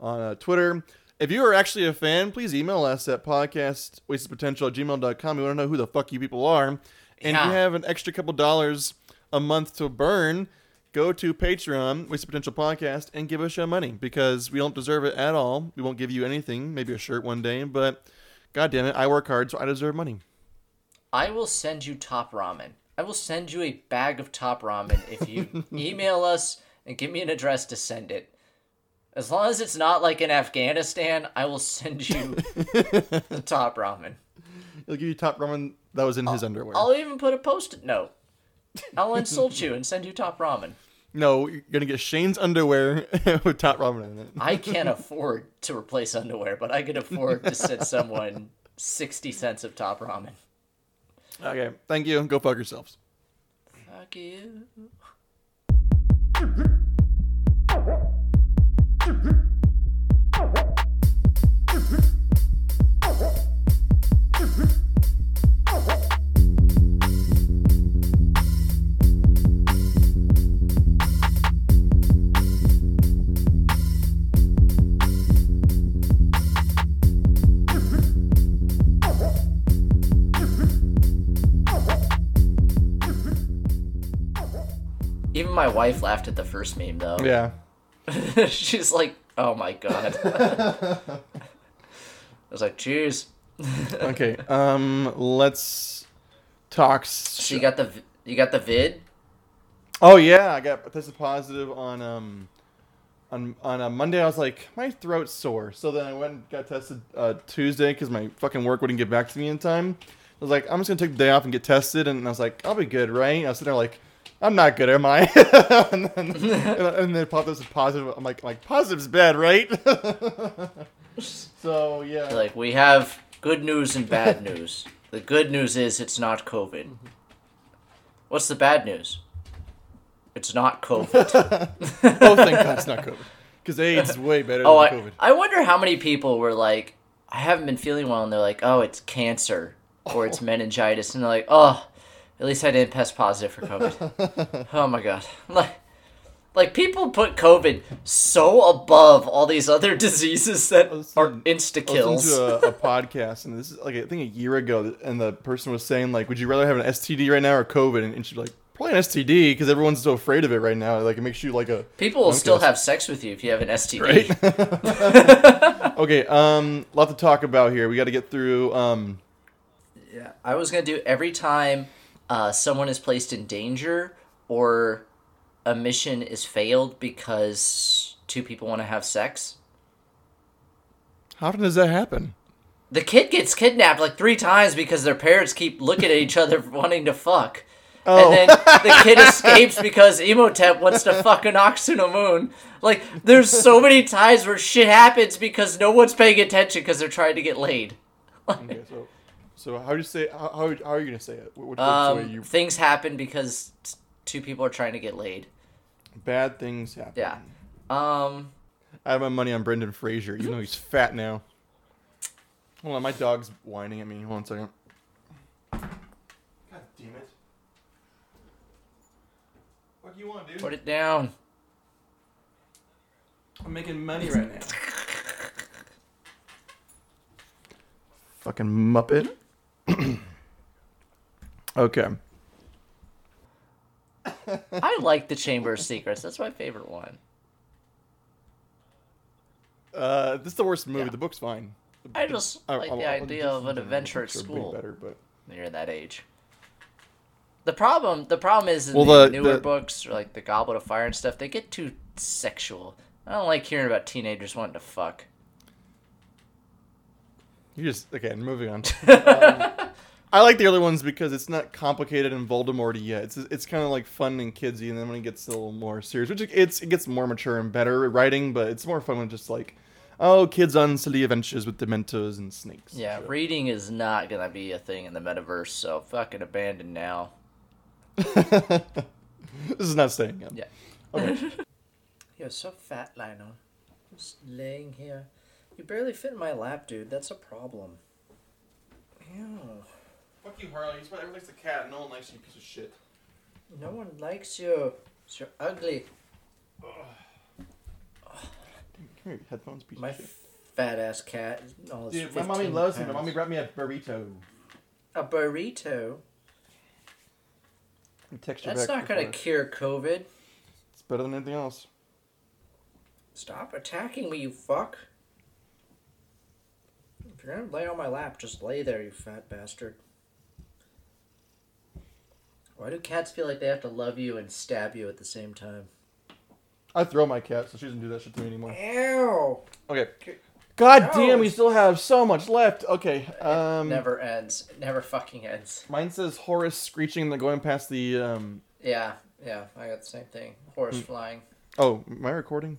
on 0.00 0.20
uh, 0.20 0.34
Twitter. 0.34 0.84
If 1.20 1.30
you 1.30 1.44
are 1.44 1.52
actually 1.52 1.86
a 1.86 1.92
fan, 1.92 2.32
please 2.32 2.54
email 2.54 2.84
us 2.84 3.06
at 3.08 3.24
podcast 3.24 4.00
podcastwastedpotential 4.08 4.68
at 4.68 4.74
gmail.com. 4.74 5.36
We 5.36 5.42
want 5.42 5.58
to 5.58 5.62
know 5.62 5.68
who 5.68 5.76
the 5.76 5.86
fuck 5.86 6.12
you 6.12 6.18
people 6.18 6.46
are. 6.46 6.80
And 7.22 7.36
if 7.36 7.40
Yeah. 7.42 7.46
you 7.46 7.52
have 7.52 7.74
an 7.74 7.84
extra 7.86 8.12
couple 8.12 8.32
dollars 8.32 8.94
a 9.32 9.40
month 9.40 9.76
to 9.76 9.88
burn, 9.88 10.48
go 10.92 11.12
to 11.12 11.34
Patreon, 11.34 12.08
Wasted 12.08 12.28
Potential 12.28 12.52
Podcast, 12.52 13.08
and 13.12 13.28
give 13.28 13.40
us 13.40 13.56
your 13.56 13.66
money 13.66 13.90
because 13.92 14.50
we 14.50 14.58
don't 14.58 14.74
deserve 14.74 15.04
it 15.04 15.14
at 15.14 15.34
all. 15.34 15.72
We 15.76 15.82
won't 15.82 15.98
give 15.98 16.10
you 16.10 16.24
anything, 16.24 16.74
maybe 16.74 16.92
a 16.94 16.98
shirt 16.98 17.24
one 17.24 17.42
day, 17.42 17.64
but 17.64 18.06
god 18.52 18.70
damn 18.70 18.86
it, 18.86 18.96
I 18.96 19.06
work 19.06 19.26
hard, 19.28 19.50
so 19.50 19.58
I 19.58 19.64
deserve 19.66 19.94
money. 19.94 20.18
I 21.12 21.30
will 21.30 21.46
send 21.46 21.86
you 21.86 21.94
top 21.94 22.32
ramen. 22.32 22.70
I 22.96 23.02
will 23.02 23.14
send 23.14 23.52
you 23.52 23.62
a 23.62 23.72
bag 23.88 24.18
of 24.20 24.32
top 24.32 24.62
ramen 24.62 25.00
if 25.10 25.28
you 25.28 25.64
email 25.72 26.24
us 26.24 26.60
and 26.86 26.96
give 26.98 27.10
me 27.10 27.20
an 27.20 27.28
address 27.30 27.64
to 27.66 27.76
send 27.76 28.10
it. 28.10 28.34
As 29.14 29.30
long 29.30 29.48
as 29.50 29.60
it's 29.60 29.76
not 29.76 30.02
like 30.02 30.20
in 30.20 30.30
Afghanistan, 30.30 31.28
I 31.34 31.44
will 31.46 31.58
send 31.58 32.08
you 32.08 32.34
the 32.54 33.42
top 33.44 33.76
ramen. 33.76 34.14
He'll 34.86 34.96
give 34.96 35.08
you 35.08 35.14
top 35.14 35.38
ramen 35.38 35.74
that 35.98 36.04
was 36.04 36.16
in 36.16 36.26
his 36.26 36.42
uh, 36.42 36.46
underwear. 36.46 36.76
I'll 36.76 36.94
even 36.94 37.18
put 37.18 37.34
a 37.34 37.38
post-it 37.38 37.84
note. 37.84 38.12
I'll 38.96 39.16
insult 39.16 39.60
you 39.60 39.74
and 39.74 39.84
send 39.84 40.04
you 40.04 40.12
top 40.12 40.38
ramen. 40.38 40.74
No, 41.12 41.48
you're 41.48 41.62
gonna 41.72 41.86
get 41.86 41.98
Shane's 41.98 42.38
underwear 42.38 43.06
with 43.44 43.58
top 43.58 43.78
ramen 43.78 44.12
in 44.12 44.18
it. 44.20 44.28
I 44.38 44.56
can't 44.56 44.88
afford 44.88 45.46
to 45.62 45.76
replace 45.76 46.14
underwear, 46.14 46.56
but 46.56 46.70
I 46.70 46.82
can 46.82 46.96
afford 46.96 47.42
to 47.44 47.54
send 47.54 47.84
someone 47.84 48.50
60 48.76 49.32
cents 49.32 49.64
of 49.64 49.74
top 49.74 49.98
ramen. 49.98 50.30
Okay, 51.42 51.74
thank 51.88 52.06
you. 52.06 52.22
Go 52.24 52.38
fuck 52.38 52.56
yourselves. 52.56 52.96
Fuck 53.90 54.14
you. 54.14 54.62
Even 85.38 85.52
my 85.52 85.68
wife 85.68 86.02
laughed 86.02 86.26
at 86.26 86.34
the 86.34 86.44
first 86.44 86.76
meme 86.76 86.98
though. 86.98 87.18
Yeah. 87.22 87.52
She's 88.48 88.90
like, 88.90 89.14
"Oh 89.36 89.54
my 89.54 89.72
god." 89.72 90.18
I 90.24 91.20
was 92.50 92.60
like, 92.60 92.76
"Jeez." 92.76 93.26
Okay. 93.92 94.36
Um. 94.48 95.12
Let's 95.16 96.08
talk. 96.70 97.04
So 97.04 97.54
you 97.54 97.60
got 97.60 97.76
the 97.76 97.92
you 98.24 98.34
got 98.34 98.50
the 98.50 98.58
vid? 98.58 99.00
Oh 100.02 100.16
yeah, 100.16 100.54
I 100.54 100.60
got 100.60 100.92
tested 100.92 101.16
positive 101.16 101.70
on 101.70 102.02
um 102.02 102.48
on 103.30 103.54
on 103.62 103.80
a 103.80 103.88
Monday. 103.88 104.20
I 104.20 104.26
was 104.26 104.38
like, 104.38 104.68
my 104.76 104.90
throat's 104.90 105.32
sore. 105.32 105.70
So 105.70 105.92
then 105.92 106.04
I 106.04 106.14
went 106.14 106.32
and 106.32 106.50
got 106.50 106.66
tested 106.66 107.00
uh, 107.16 107.34
Tuesday 107.46 107.92
because 107.92 108.10
my 108.10 108.28
fucking 108.38 108.64
work 108.64 108.80
wouldn't 108.80 108.98
get 108.98 109.08
back 109.08 109.28
to 109.28 109.38
me 109.38 109.46
in 109.46 109.58
time. 109.58 109.96
I 110.00 110.04
was 110.40 110.50
like, 110.50 110.68
I'm 110.68 110.80
just 110.80 110.88
gonna 110.88 110.98
take 110.98 111.12
the 111.12 111.18
day 111.18 111.30
off 111.30 111.44
and 111.44 111.52
get 111.52 111.62
tested, 111.62 112.08
and 112.08 112.26
I 112.26 112.28
was 112.28 112.40
like, 112.40 112.64
I'll 112.64 112.74
be 112.74 112.86
good, 112.86 113.08
right? 113.10 113.44
I 113.44 113.48
was 113.48 113.58
sitting 113.58 113.70
there 113.70 113.76
like, 113.76 114.00
I'm 114.40 114.54
not 114.54 114.76
good, 114.76 114.88
am 114.88 115.04
I? 115.04 115.20
and, 115.92 116.06
then, 116.06 116.30
and 116.36 117.14
then 117.14 117.26
popped 117.26 117.48
up 117.48 117.52
as 117.52 117.64
positive. 117.64 118.14
I'm 118.16 118.22
like, 118.22 118.42
like 118.42 118.62
positive's 118.62 119.08
bad, 119.08 119.36
right? 119.36 119.68
so 121.18 122.02
yeah. 122.02 122.28
Like 122.32 122.54
we 122.54 122.72
have 122.72 123.20
good 123.40 123.64
news 123.64 123.96
and 123.96 124.08
bad 124.08 124.42
news. 124.42 124.86
The 125.10 125.20
good 125.20 125.50
news 125.50 125.76
is 125.76 125.98
it's 126.00 126.18
not 126.18 126.44
COVID. 126.44 126.84
Mm-hmm. 126.84 127.06
What's 128.28 128.46
the 128.46 128.54
bad 128.54 128.84
news? 128.84 129.20
It's 130.34 130.54
not 130.54 130.82
COVID. 130.82 131.34
oh, 132.20 132.36
thank 132.36 132.56
God 132.58 132.78
it's 132.78 132.86
not 132.86 133.04
COVID. 133.04 133.16
Because 133.62 133.80
AIDS 133.80 134.10
is 134.10 134.18
way 134.18 134.42
better 134.42 134.64
oh, 134.66 134.82
than 134.82 134.94
I, 134.94 135.02
COVID. 135.02 135.12
I 135.18 135.32
wonder 135.32 135.62
how 135.64 135.78
many 135.78 135.96
people 135.96 136.38
were 136.38 136.54
like, 136.54 136.94
I 137.28 137.38
haven't 137.40 137.66
been 137.66 137.76
feeling 137.76 138.08
well, 138.08 138.22
and 138.22 138.32
they're 138.32 138.38
like, 138.38 138.60
oh, 138.62 138.80
it's 138.80 139.00
cancer 139.00 139.74
or 140.04 140.26
it's 140.26 140.40
oh. 140.40 140.44
meningitis, 140.44 141.14
and 141.14 141.24
they're 141.24 141.28
like, 141.28 141.46
oh, 141.48 141.86
at 142.40 142.46
least 142.46 142.64
I 142.64 142.70
didn't 142.70 142.92
test 142.92 143.16
positive 143.16 143.52
for 143.52 143.62
COVID. 143.62 144.66
oh 144.72 144.86
my 144.86 145.00
god, 145.00 145.24
like, 145.48 145.80
like 146.54 146.74
people 146.74 147.10
put 147.10 147.36
COVID 147.36 147.82
so 148.04 148.70
above 148.70 149.26
all 149.26 149.46
these 149.46 149.68
other 149.68 149.96
diseases 149.96 150.68
that 150.70 150.86
are 151.16 151.30
insta 151.30 151.78
I 151.78 151.80
listened 151.80 151.86
kills. 151.86 152.36
to 152.36 152.66
a, 152.66 152.68
a 152.68 152.72
podcast, 152.72 153.44
and 153.44 153.58
this 153.58 153.70
is 153.70 153.78
like 153.78 153.96
I 153.96 154.02
think 154.02 154.22
a 154.22 154.38
year 154.38 154.56
ago, 154.56 154.94
and 155.02 155.20
the 155.20 155.32
person 155.32 155.72
was 155.72 155.84
saying 155.84 156.12
like, 156.12 156.28
"Would 156.28 156.38
you 156.38 156.46
rather 156.46 156.66
have 156.66 156.76
an 156.78 156.86
STD 156.86 157.30
right 157.30 157.42
now 157.42 157.54
or 157.54 157.64
COVID?" 157.64 158.04
And, 158.04 158.14
and 158.14 158.24
she's 158.24 158.38
like, 158.38 158.50
"Probably 158.74 158.92
an 158.94 158.98
STD 158.98 159.52
because 159.52 159.68
everyone's 159.68 160.02
so 160.02 160.12
afraid 160.12 160.44
of 160.44 160.52
it 160.52 160.58
right 160.58 160.76
now. 160.76 161.00
Like 161.00 161.18
it 161.18 161.22
makes 161.22 161.42
you 161.42 161.52
like 161.52 161.68
a 161.68 161.84
People 161.96 162.24
will 162.24 162.32
still 162.32 162.58
have 162.60 162.78
sex 162.78 163.08
with 163.08 163.24
you 163.24 163.32
if 163.32 163.42
you 163.42 163.50
have 163.50 163.62
an 163.62 163.68
STD. 163.68 164.00
right." 164.00 165.98
okay, 165.98 166.24
um, 166.26 166.86
lot 166.94 167.08
to 167.08 167.14
talk 167.14 167.42
about 167.42 167.72
here. 167.72 167.88
We 167.88 167.96
got 167.96 168.04
to 168.04 168.12
get 168.12 168.30
through. 168.30 168.72
Um, 168.74 169.18
Yeah, 170.14 170.32
I 170.44 170.54
was 170.54 170.70
gonna 170.70 170.84
do 170.84 171.00
every 171.04 171.32
time 171.32 171.88
uh, 172.28 172.52
someone 172.52 172.88
is 172.88 172.98
placed 172.98 173.32
in 173.32 173.46
danger 173.46 174.16
or 174.48 175.06
a 175.64 175.74
mission 175.74 176.22
is 176.22 176.44
failed 176.44 176.98
because 176.98 178.16
two 178.26 178.42
people 178.42 178.68
want 178.68 178.80
to 178.80 178.86
have 178.86 179.04
sex. 179.04 179.56
how 181.36 181.52
does 181.52 181.74
that 181.74 181.88
happen? 181.88 182.34
The 182.90 183.02
kid 183.02 183.30
gets 183.30 183.54
kidnapped 183.54 184.00
like 184.00 184.16
three 184.16 184.36
times 184.36 184.74
because 184.74 185.04
their 185.04 185.14
parents 185.14 185.52
keep 185.52 185.80
looking 185.80 186.06
at 186.06 186.16
each 186.16 186.36
other 186.36 186.60
wanting 186.72 187.04
to 187.04 187.12
fuck. 187.12 187.64
Oh. 188.06 188.32
And 188.32 188.48
then 188.48 188.48
the 188.48 189.00
kid 189.02 189.18
escapes 189.18 189.80
because 189.80 190.18
Imhotep 190.18 190.80
wants 190.80 191.02
to 191.02 191.22
fuck 191.22 191.42
Anck-su-namun. 191.42 192.50
Like, 192.80 193.02
there's 193.22 193.50
so 193.50 193.80
many 193.82 194.02
times 194.04 194.46
where 194.46 194.56
shit 194.56 194.88
happens 194.88 195.36
because 195.36 195.78
no 195.78 195.90
one's 195.90 196.14
paying 196.14 196.40
attention 196.40 196.80
because 196.80 196.98
they're 196.98 197.08
trying 197.08 197.34
to 197.34 197.42
get 197.42 197.58
laid. 197.58 197.96
Okay, 198.48 198.80
so 198.88 199.06
so 199.58 199.78
how 199.78 199.90
do 199.90 199.96
you 199.96 200.02
say 200.04 200.28
how, 200.28 200.38
how, 200.38 200.68
how 200.84 200.90
are 200.92 201.00
you 201.00 201.06
gonna 201.06 201.18
say 201.20 201.34
it? 201.34 201.52
What, 201.56 201.66
what's 201.68 201.78
the 201.78 201.82
Um, 201.84 202.16
way 202.18 202.26
you 202.26 202.42
things 202.42 202.76
happen 202.76 203.16
because 203.16 203.72
two 204.24 204.40
people 204.40 204.64
are 204.64 204.70
trying 204.70 204.92
to 204.92 205.00
get 205.00 205.16
laid. 205.16 205.46
bad 206.24 206.58
things 206.58 206.94
happen? 206.94 207.12
Yeah. 207.16 207.38
Um, 207.90 208.52
I 209.04 209.12
have 209.12 209.20
my 209.20 209.28
money 209.28 209.52
on 209.52 209.62
Brendan 209.62 209.92
Fraser, 209.92 210.36
even 210.36 210.52
though 210.52 210.60
he's 210.60 210.74
fat 210.92 211.14
now. 211.14 211.42
Hold 212.82 212.96
on, 212.96 213.02
my 213.02 213.12
dog's 213.12 213.50
whining 213.64 214.00
at 214.00 214.06
me. 214.06 214.22
Hold 214.22 214.36
on 214.36 214.42
a 214.42 214.46
second. 214.46 214.68
God 215.72 215.90
damn 216.96 217.08
it. 217.08 217.28
What 220.02 220.14
do 220.16 220.20
you 220.22 220.28
want, 220.28 220.46
dude? 220.46 220.60
put 220.60 220.72
it 220.72 220.84
down. 220.86 221.32
I'm 223.64 223.72
making 223.72 224.04
money 224.04 224.30
right 224.30 224.52
now. 224.54 224.60
Fucking 228.40 228.66
Muppet. 228.66 229.32
okay. 231.76 232.06
I 234.72 234.98
like 235.00 235.28
the 235.28 235.36
Chamber 235.36 235.72
of 235.72 235.80
Secrets. 235.80 236.22
That's 236.22 236.38
my 236.38 236.50
favorite 236.50 236.88
one. 236.88 237.18
Uh, 239.94 240.36
this 240.38 240.48
is 240.48 240.54
the 240.54 240.64
worst 240.64 240.86
movie. 240.86 241.00
Yeah. 241.04 241.10
The 241.10 241.16
book's 241.18 241.38
fine. 241.38 241.74
I 242.14 242.26
just 242.26 242.60
I- 242.68 242.76
like 242.76 242.90
I- 242.92 242.96
the 242.96 243.04
I- 243.06 243.14
idea 243.16 243.48
of 243.48 243.66
an 243.66 243.78
adventure 243.78 244.22
at 244.22 244.28
books 244.28 244.36
are 244.36 244.38
way 244.40 244.44
school. 244.60 244.72
Better, 244.72 244.96
but 245.00 245.16
when 245.46 245.58
you're 245.58 245.70
that 245.70 245.88
age. 245.88 246.22
The 247.64 247.72
problem, 247.72 248.26
the 248.28 248.38
problem 248.38 248.68
is 248.74 248.88
in 248.88 248.94
Well, 248.96 249.04
the, 249.04 249.24
the- 249.26 249.30
newer 249.30 249.52
the- 249.54 249.60
books, 249.60 250.06
or 250.06 250.12
like 250.12 250.32
the 250.32 250.40
Goblet 250.40 250.76
of 250.76 250.82
Fire 250.84 251.04
and 251.04 251.14
stuff, 251.14 251.36
they 251.38 251.48
get 251.48 251.70
too 251.70 251.92
sexual. 252.16 252.96
I 253.26 253.32
don't 253.32 253.46
like 253.46 253.66
hearing 253.66 253.86
about 253.86 254.06
teenagers 254.06 254.54
wanting 254.56 254.72
to 254.74 254.80
fuck. 254.80 255.24
You 257.78 257.84
just 257.84 258.12
okay. 258.14 258.34
Moving 258.34 258.68
on. 258.68 258.82
um, 259.08 259.88
I 260.30 260.42
like 260.42 260.58
the 260.58 260.66
early 260.66 260.78
ones 260.78 261.02
because 261.02 261.32
it's 261.32 261.48
not 261.48 261.72
complicated 261.72 262.34
and 262.34 262.46
Voldemorty 262.46 263.02
yet. 263.02 263.22
It's 263.24 263.36
it's 263.38 263.64
kind 263.64 263.82
of 263.82 263.88
like 263.90 264.06
fun 264.06 264.38
and 264.40 264.54
kidsy, 264.54 264.90
and 264.90 264.98
then 264.98 265.08
when 265.08 265.16
it 265.18 265.22
gets 265.22 265.46
a 265.48 265.50
little 265.52 265.72
more 265.72 266.02
serious, 266.02 266.28
which 266.28 266.42
it- 266.42 266.50
it's 266.52 266.80
it 266.82 266.90
gets 266.90 267.06
more 267.08 267.26
mature 267.26 267.58
and 267.58 267.72
better 267.72 268.10
writing, 268.10 268.52
but 268.52 268.68
it's 268.68 268.86
more 268.86 269.00
fun 269.00 269.16
when 269.18 269.30
just 269.30 269.48
like, 269.48 269.76
oh, 270.20 270.46
kids 270.46 270.76
on 270.76 270.98
silly 270.98 271.22
adventures 271.24 271.64
with 271.64 271.78
Dementors 271.78 272.36
and 272.36 272.52
snakes. 272.52 272.92
Yeah, 272.92 273.20
So- 273.20 273.26
reading 273.26 273.68
is 273.68 273.90
not 273.90 274.28
gonna 274.28 274.50
be 274.50 274.72
a 274.72 274.78
thing 274.78 275.06
in 275.06 275.14
the 275.14 275.20
metaverse, 275.20 275.68
so 275.68 276.00
fucking 276.00 276.42
abandon 276.42 276.92
now. 276.92 277.30
this 278.16 278.74
is 279.78 279.94
not 279.94 280.10
staying 280.12 280.42
in. 280.42 280.56
Yeah. 280.56 280.64
Okay. 281.14 281.38
You're 282.38 282.50
so 282.50 282.70
fat, 282.70 283.12
Lionel. 283.16 283.52
Just 284.14 284.36
laying 284.48 284.92
here. 284.92 285.26
You 285.78 285.84
barely 285.84 286.12
fit 286.12 286.32
in 286.32 286.38
my 286.38 286.52
lap, 286.52 286.88
dude. 286.88 287.08
That's 287.08 287.30
a 287.30 287.36
problem. 287.36 287.92
Ew. 289.36 289.60
Fuck 290.42 290.60
you, 290.60 290.68
Harley. 290.72 290.98
Everyone 291.00 291.32
likes 291.32 291.46
the 291.46 291.52
cat. 291.52 291.88
No 291.88 292.00
one 292.00 292.10
likes 292.10 292.32
you, 292.32 292.40
piece 292.40 292.56
of 292.56 292.62
shit. 292.62 292.92
No 293.80 293.90
one 293.90 294.08
likes 294.18 294.58
you. 294.58 294.92
You're 295.28 295.48
ugly. 295.60 296.04
Come 296.82 297.66
here, 299.24 299.40
headphones, 299.48 299.84
piece 299.84 299.98
My 300.00 300.08
of 300.08 300.16
shit. 300.16 300.28
fat 300.74 300.98
ass 300.98 301.20
cat. 301.20 301.62
is 301.64 301.90
all 301.90 302.10
Dude, 302.10 302.34
my 302.34 302.42
mommy 302.42 302.64
15 302.64 302.74
loves 302.74 302.98
me. 302.98 303.04
My 303.04 303.12
pounds. 303.12 303.22
mommy 303.22 303.32
brought 303.32 303.50
me 303.50 303.56
a 303.56 303.68
burrito. 303.68 304.32
A 305.14 305.22
burrito. 305.22 306.16
Texture 308.40 308.74
That's 308.74 308.88
not 308.88 309.06
gonna 309.06 309.26
cure 309.26 309.64
COVID. 309.64 310.24
It's 310.92 311.02
better 311.08 311.22
than 311.22 311.34
anything 311.34 311.54
else. 311.54 311.86
Stop 313.34 313.74
attacking 313.74 314.28
me, 314.28 314.38
you 314.38 314.50
fuck. 314.50 314.98
If 317.48 317.54
you're 317.56 317.62
gonna 317.64 317.72
lay 317.74 317.86
on 317.86 317.96
my 317.96 318.08
lap, 318.08 318.38
just 318.38 318.62
lay 318.62 318.82
there, 318.82 319.00
you 319.02 319.10
fat 319.10 319.48
bastard. 319.48 319.94
Why 322.76 322.90
do 322.90 322.98
cats 323.00 323.30
feel 323.30 323.46
like 323.46 323.58
they 323.58 323.68
have 323.68 323.80
to 323.80 323.88
love 323.88 324.18
you 324.18 324.36
and 324.36 324.52
stab 324.52 324.94
you 324.94 325.08
at 325.08 325.16
the 325.16 325.24
same 325.24 325.54
time? 325.54 325.84
I 326.94 327.04
throw 327.04 327.24
my 327.24 327.40
cat, 327.40 327.70
so 327.70 327.78
she 327.78 327.86
doesn't 327.86 328.02
do 328.02 328.08
that 328.10 328.20
shit 328.20 328.34
to 328.34 328.42
me 328.42 328.48
anymore. 328.48 328.76
Ew! 328.78 329.60
Okay. 329.88 330.08
God 330.76 331.08
No. 331.14 331.26
damn, 331.26 331.40
we 331.40 331.48
still 331.48 331.70
have 331.70 331.98
so 331.98 332.26
much 332.26 332.50
left. 332.50 332.84
Okay. 332.84 333.24
Um, 333.40 333.88
Never 333.88 334.20
ends. 334.20 334.68
It 334.68 334.78
never 334.78 335.00
fucking 335.00 335.46
ends. 335.46 335.86
Mine 335.88 336.10
says 336.10 336.36
Horace 336.36 336.76
screeching 336.76 337.22
and 337.22 337.32
then 337.32 337.38
going 337.38 337.60
past 337.60 337.88
the. 337.88 338.20
um 338.20 338.60
Yeah, 338.84 339.12
yeah, 339.42 339.64
I 339.74 339.86
got 339.88 340.00
the 340.00 340.06
same 340.06 340.26
thing. 340.26 340.54
Horse 340.74 341.00
flying. 341.00 341.40
Oh, 341.78 342.04
am 342.10 342.26
I 342.26 342.30
recording? 342.30 342.78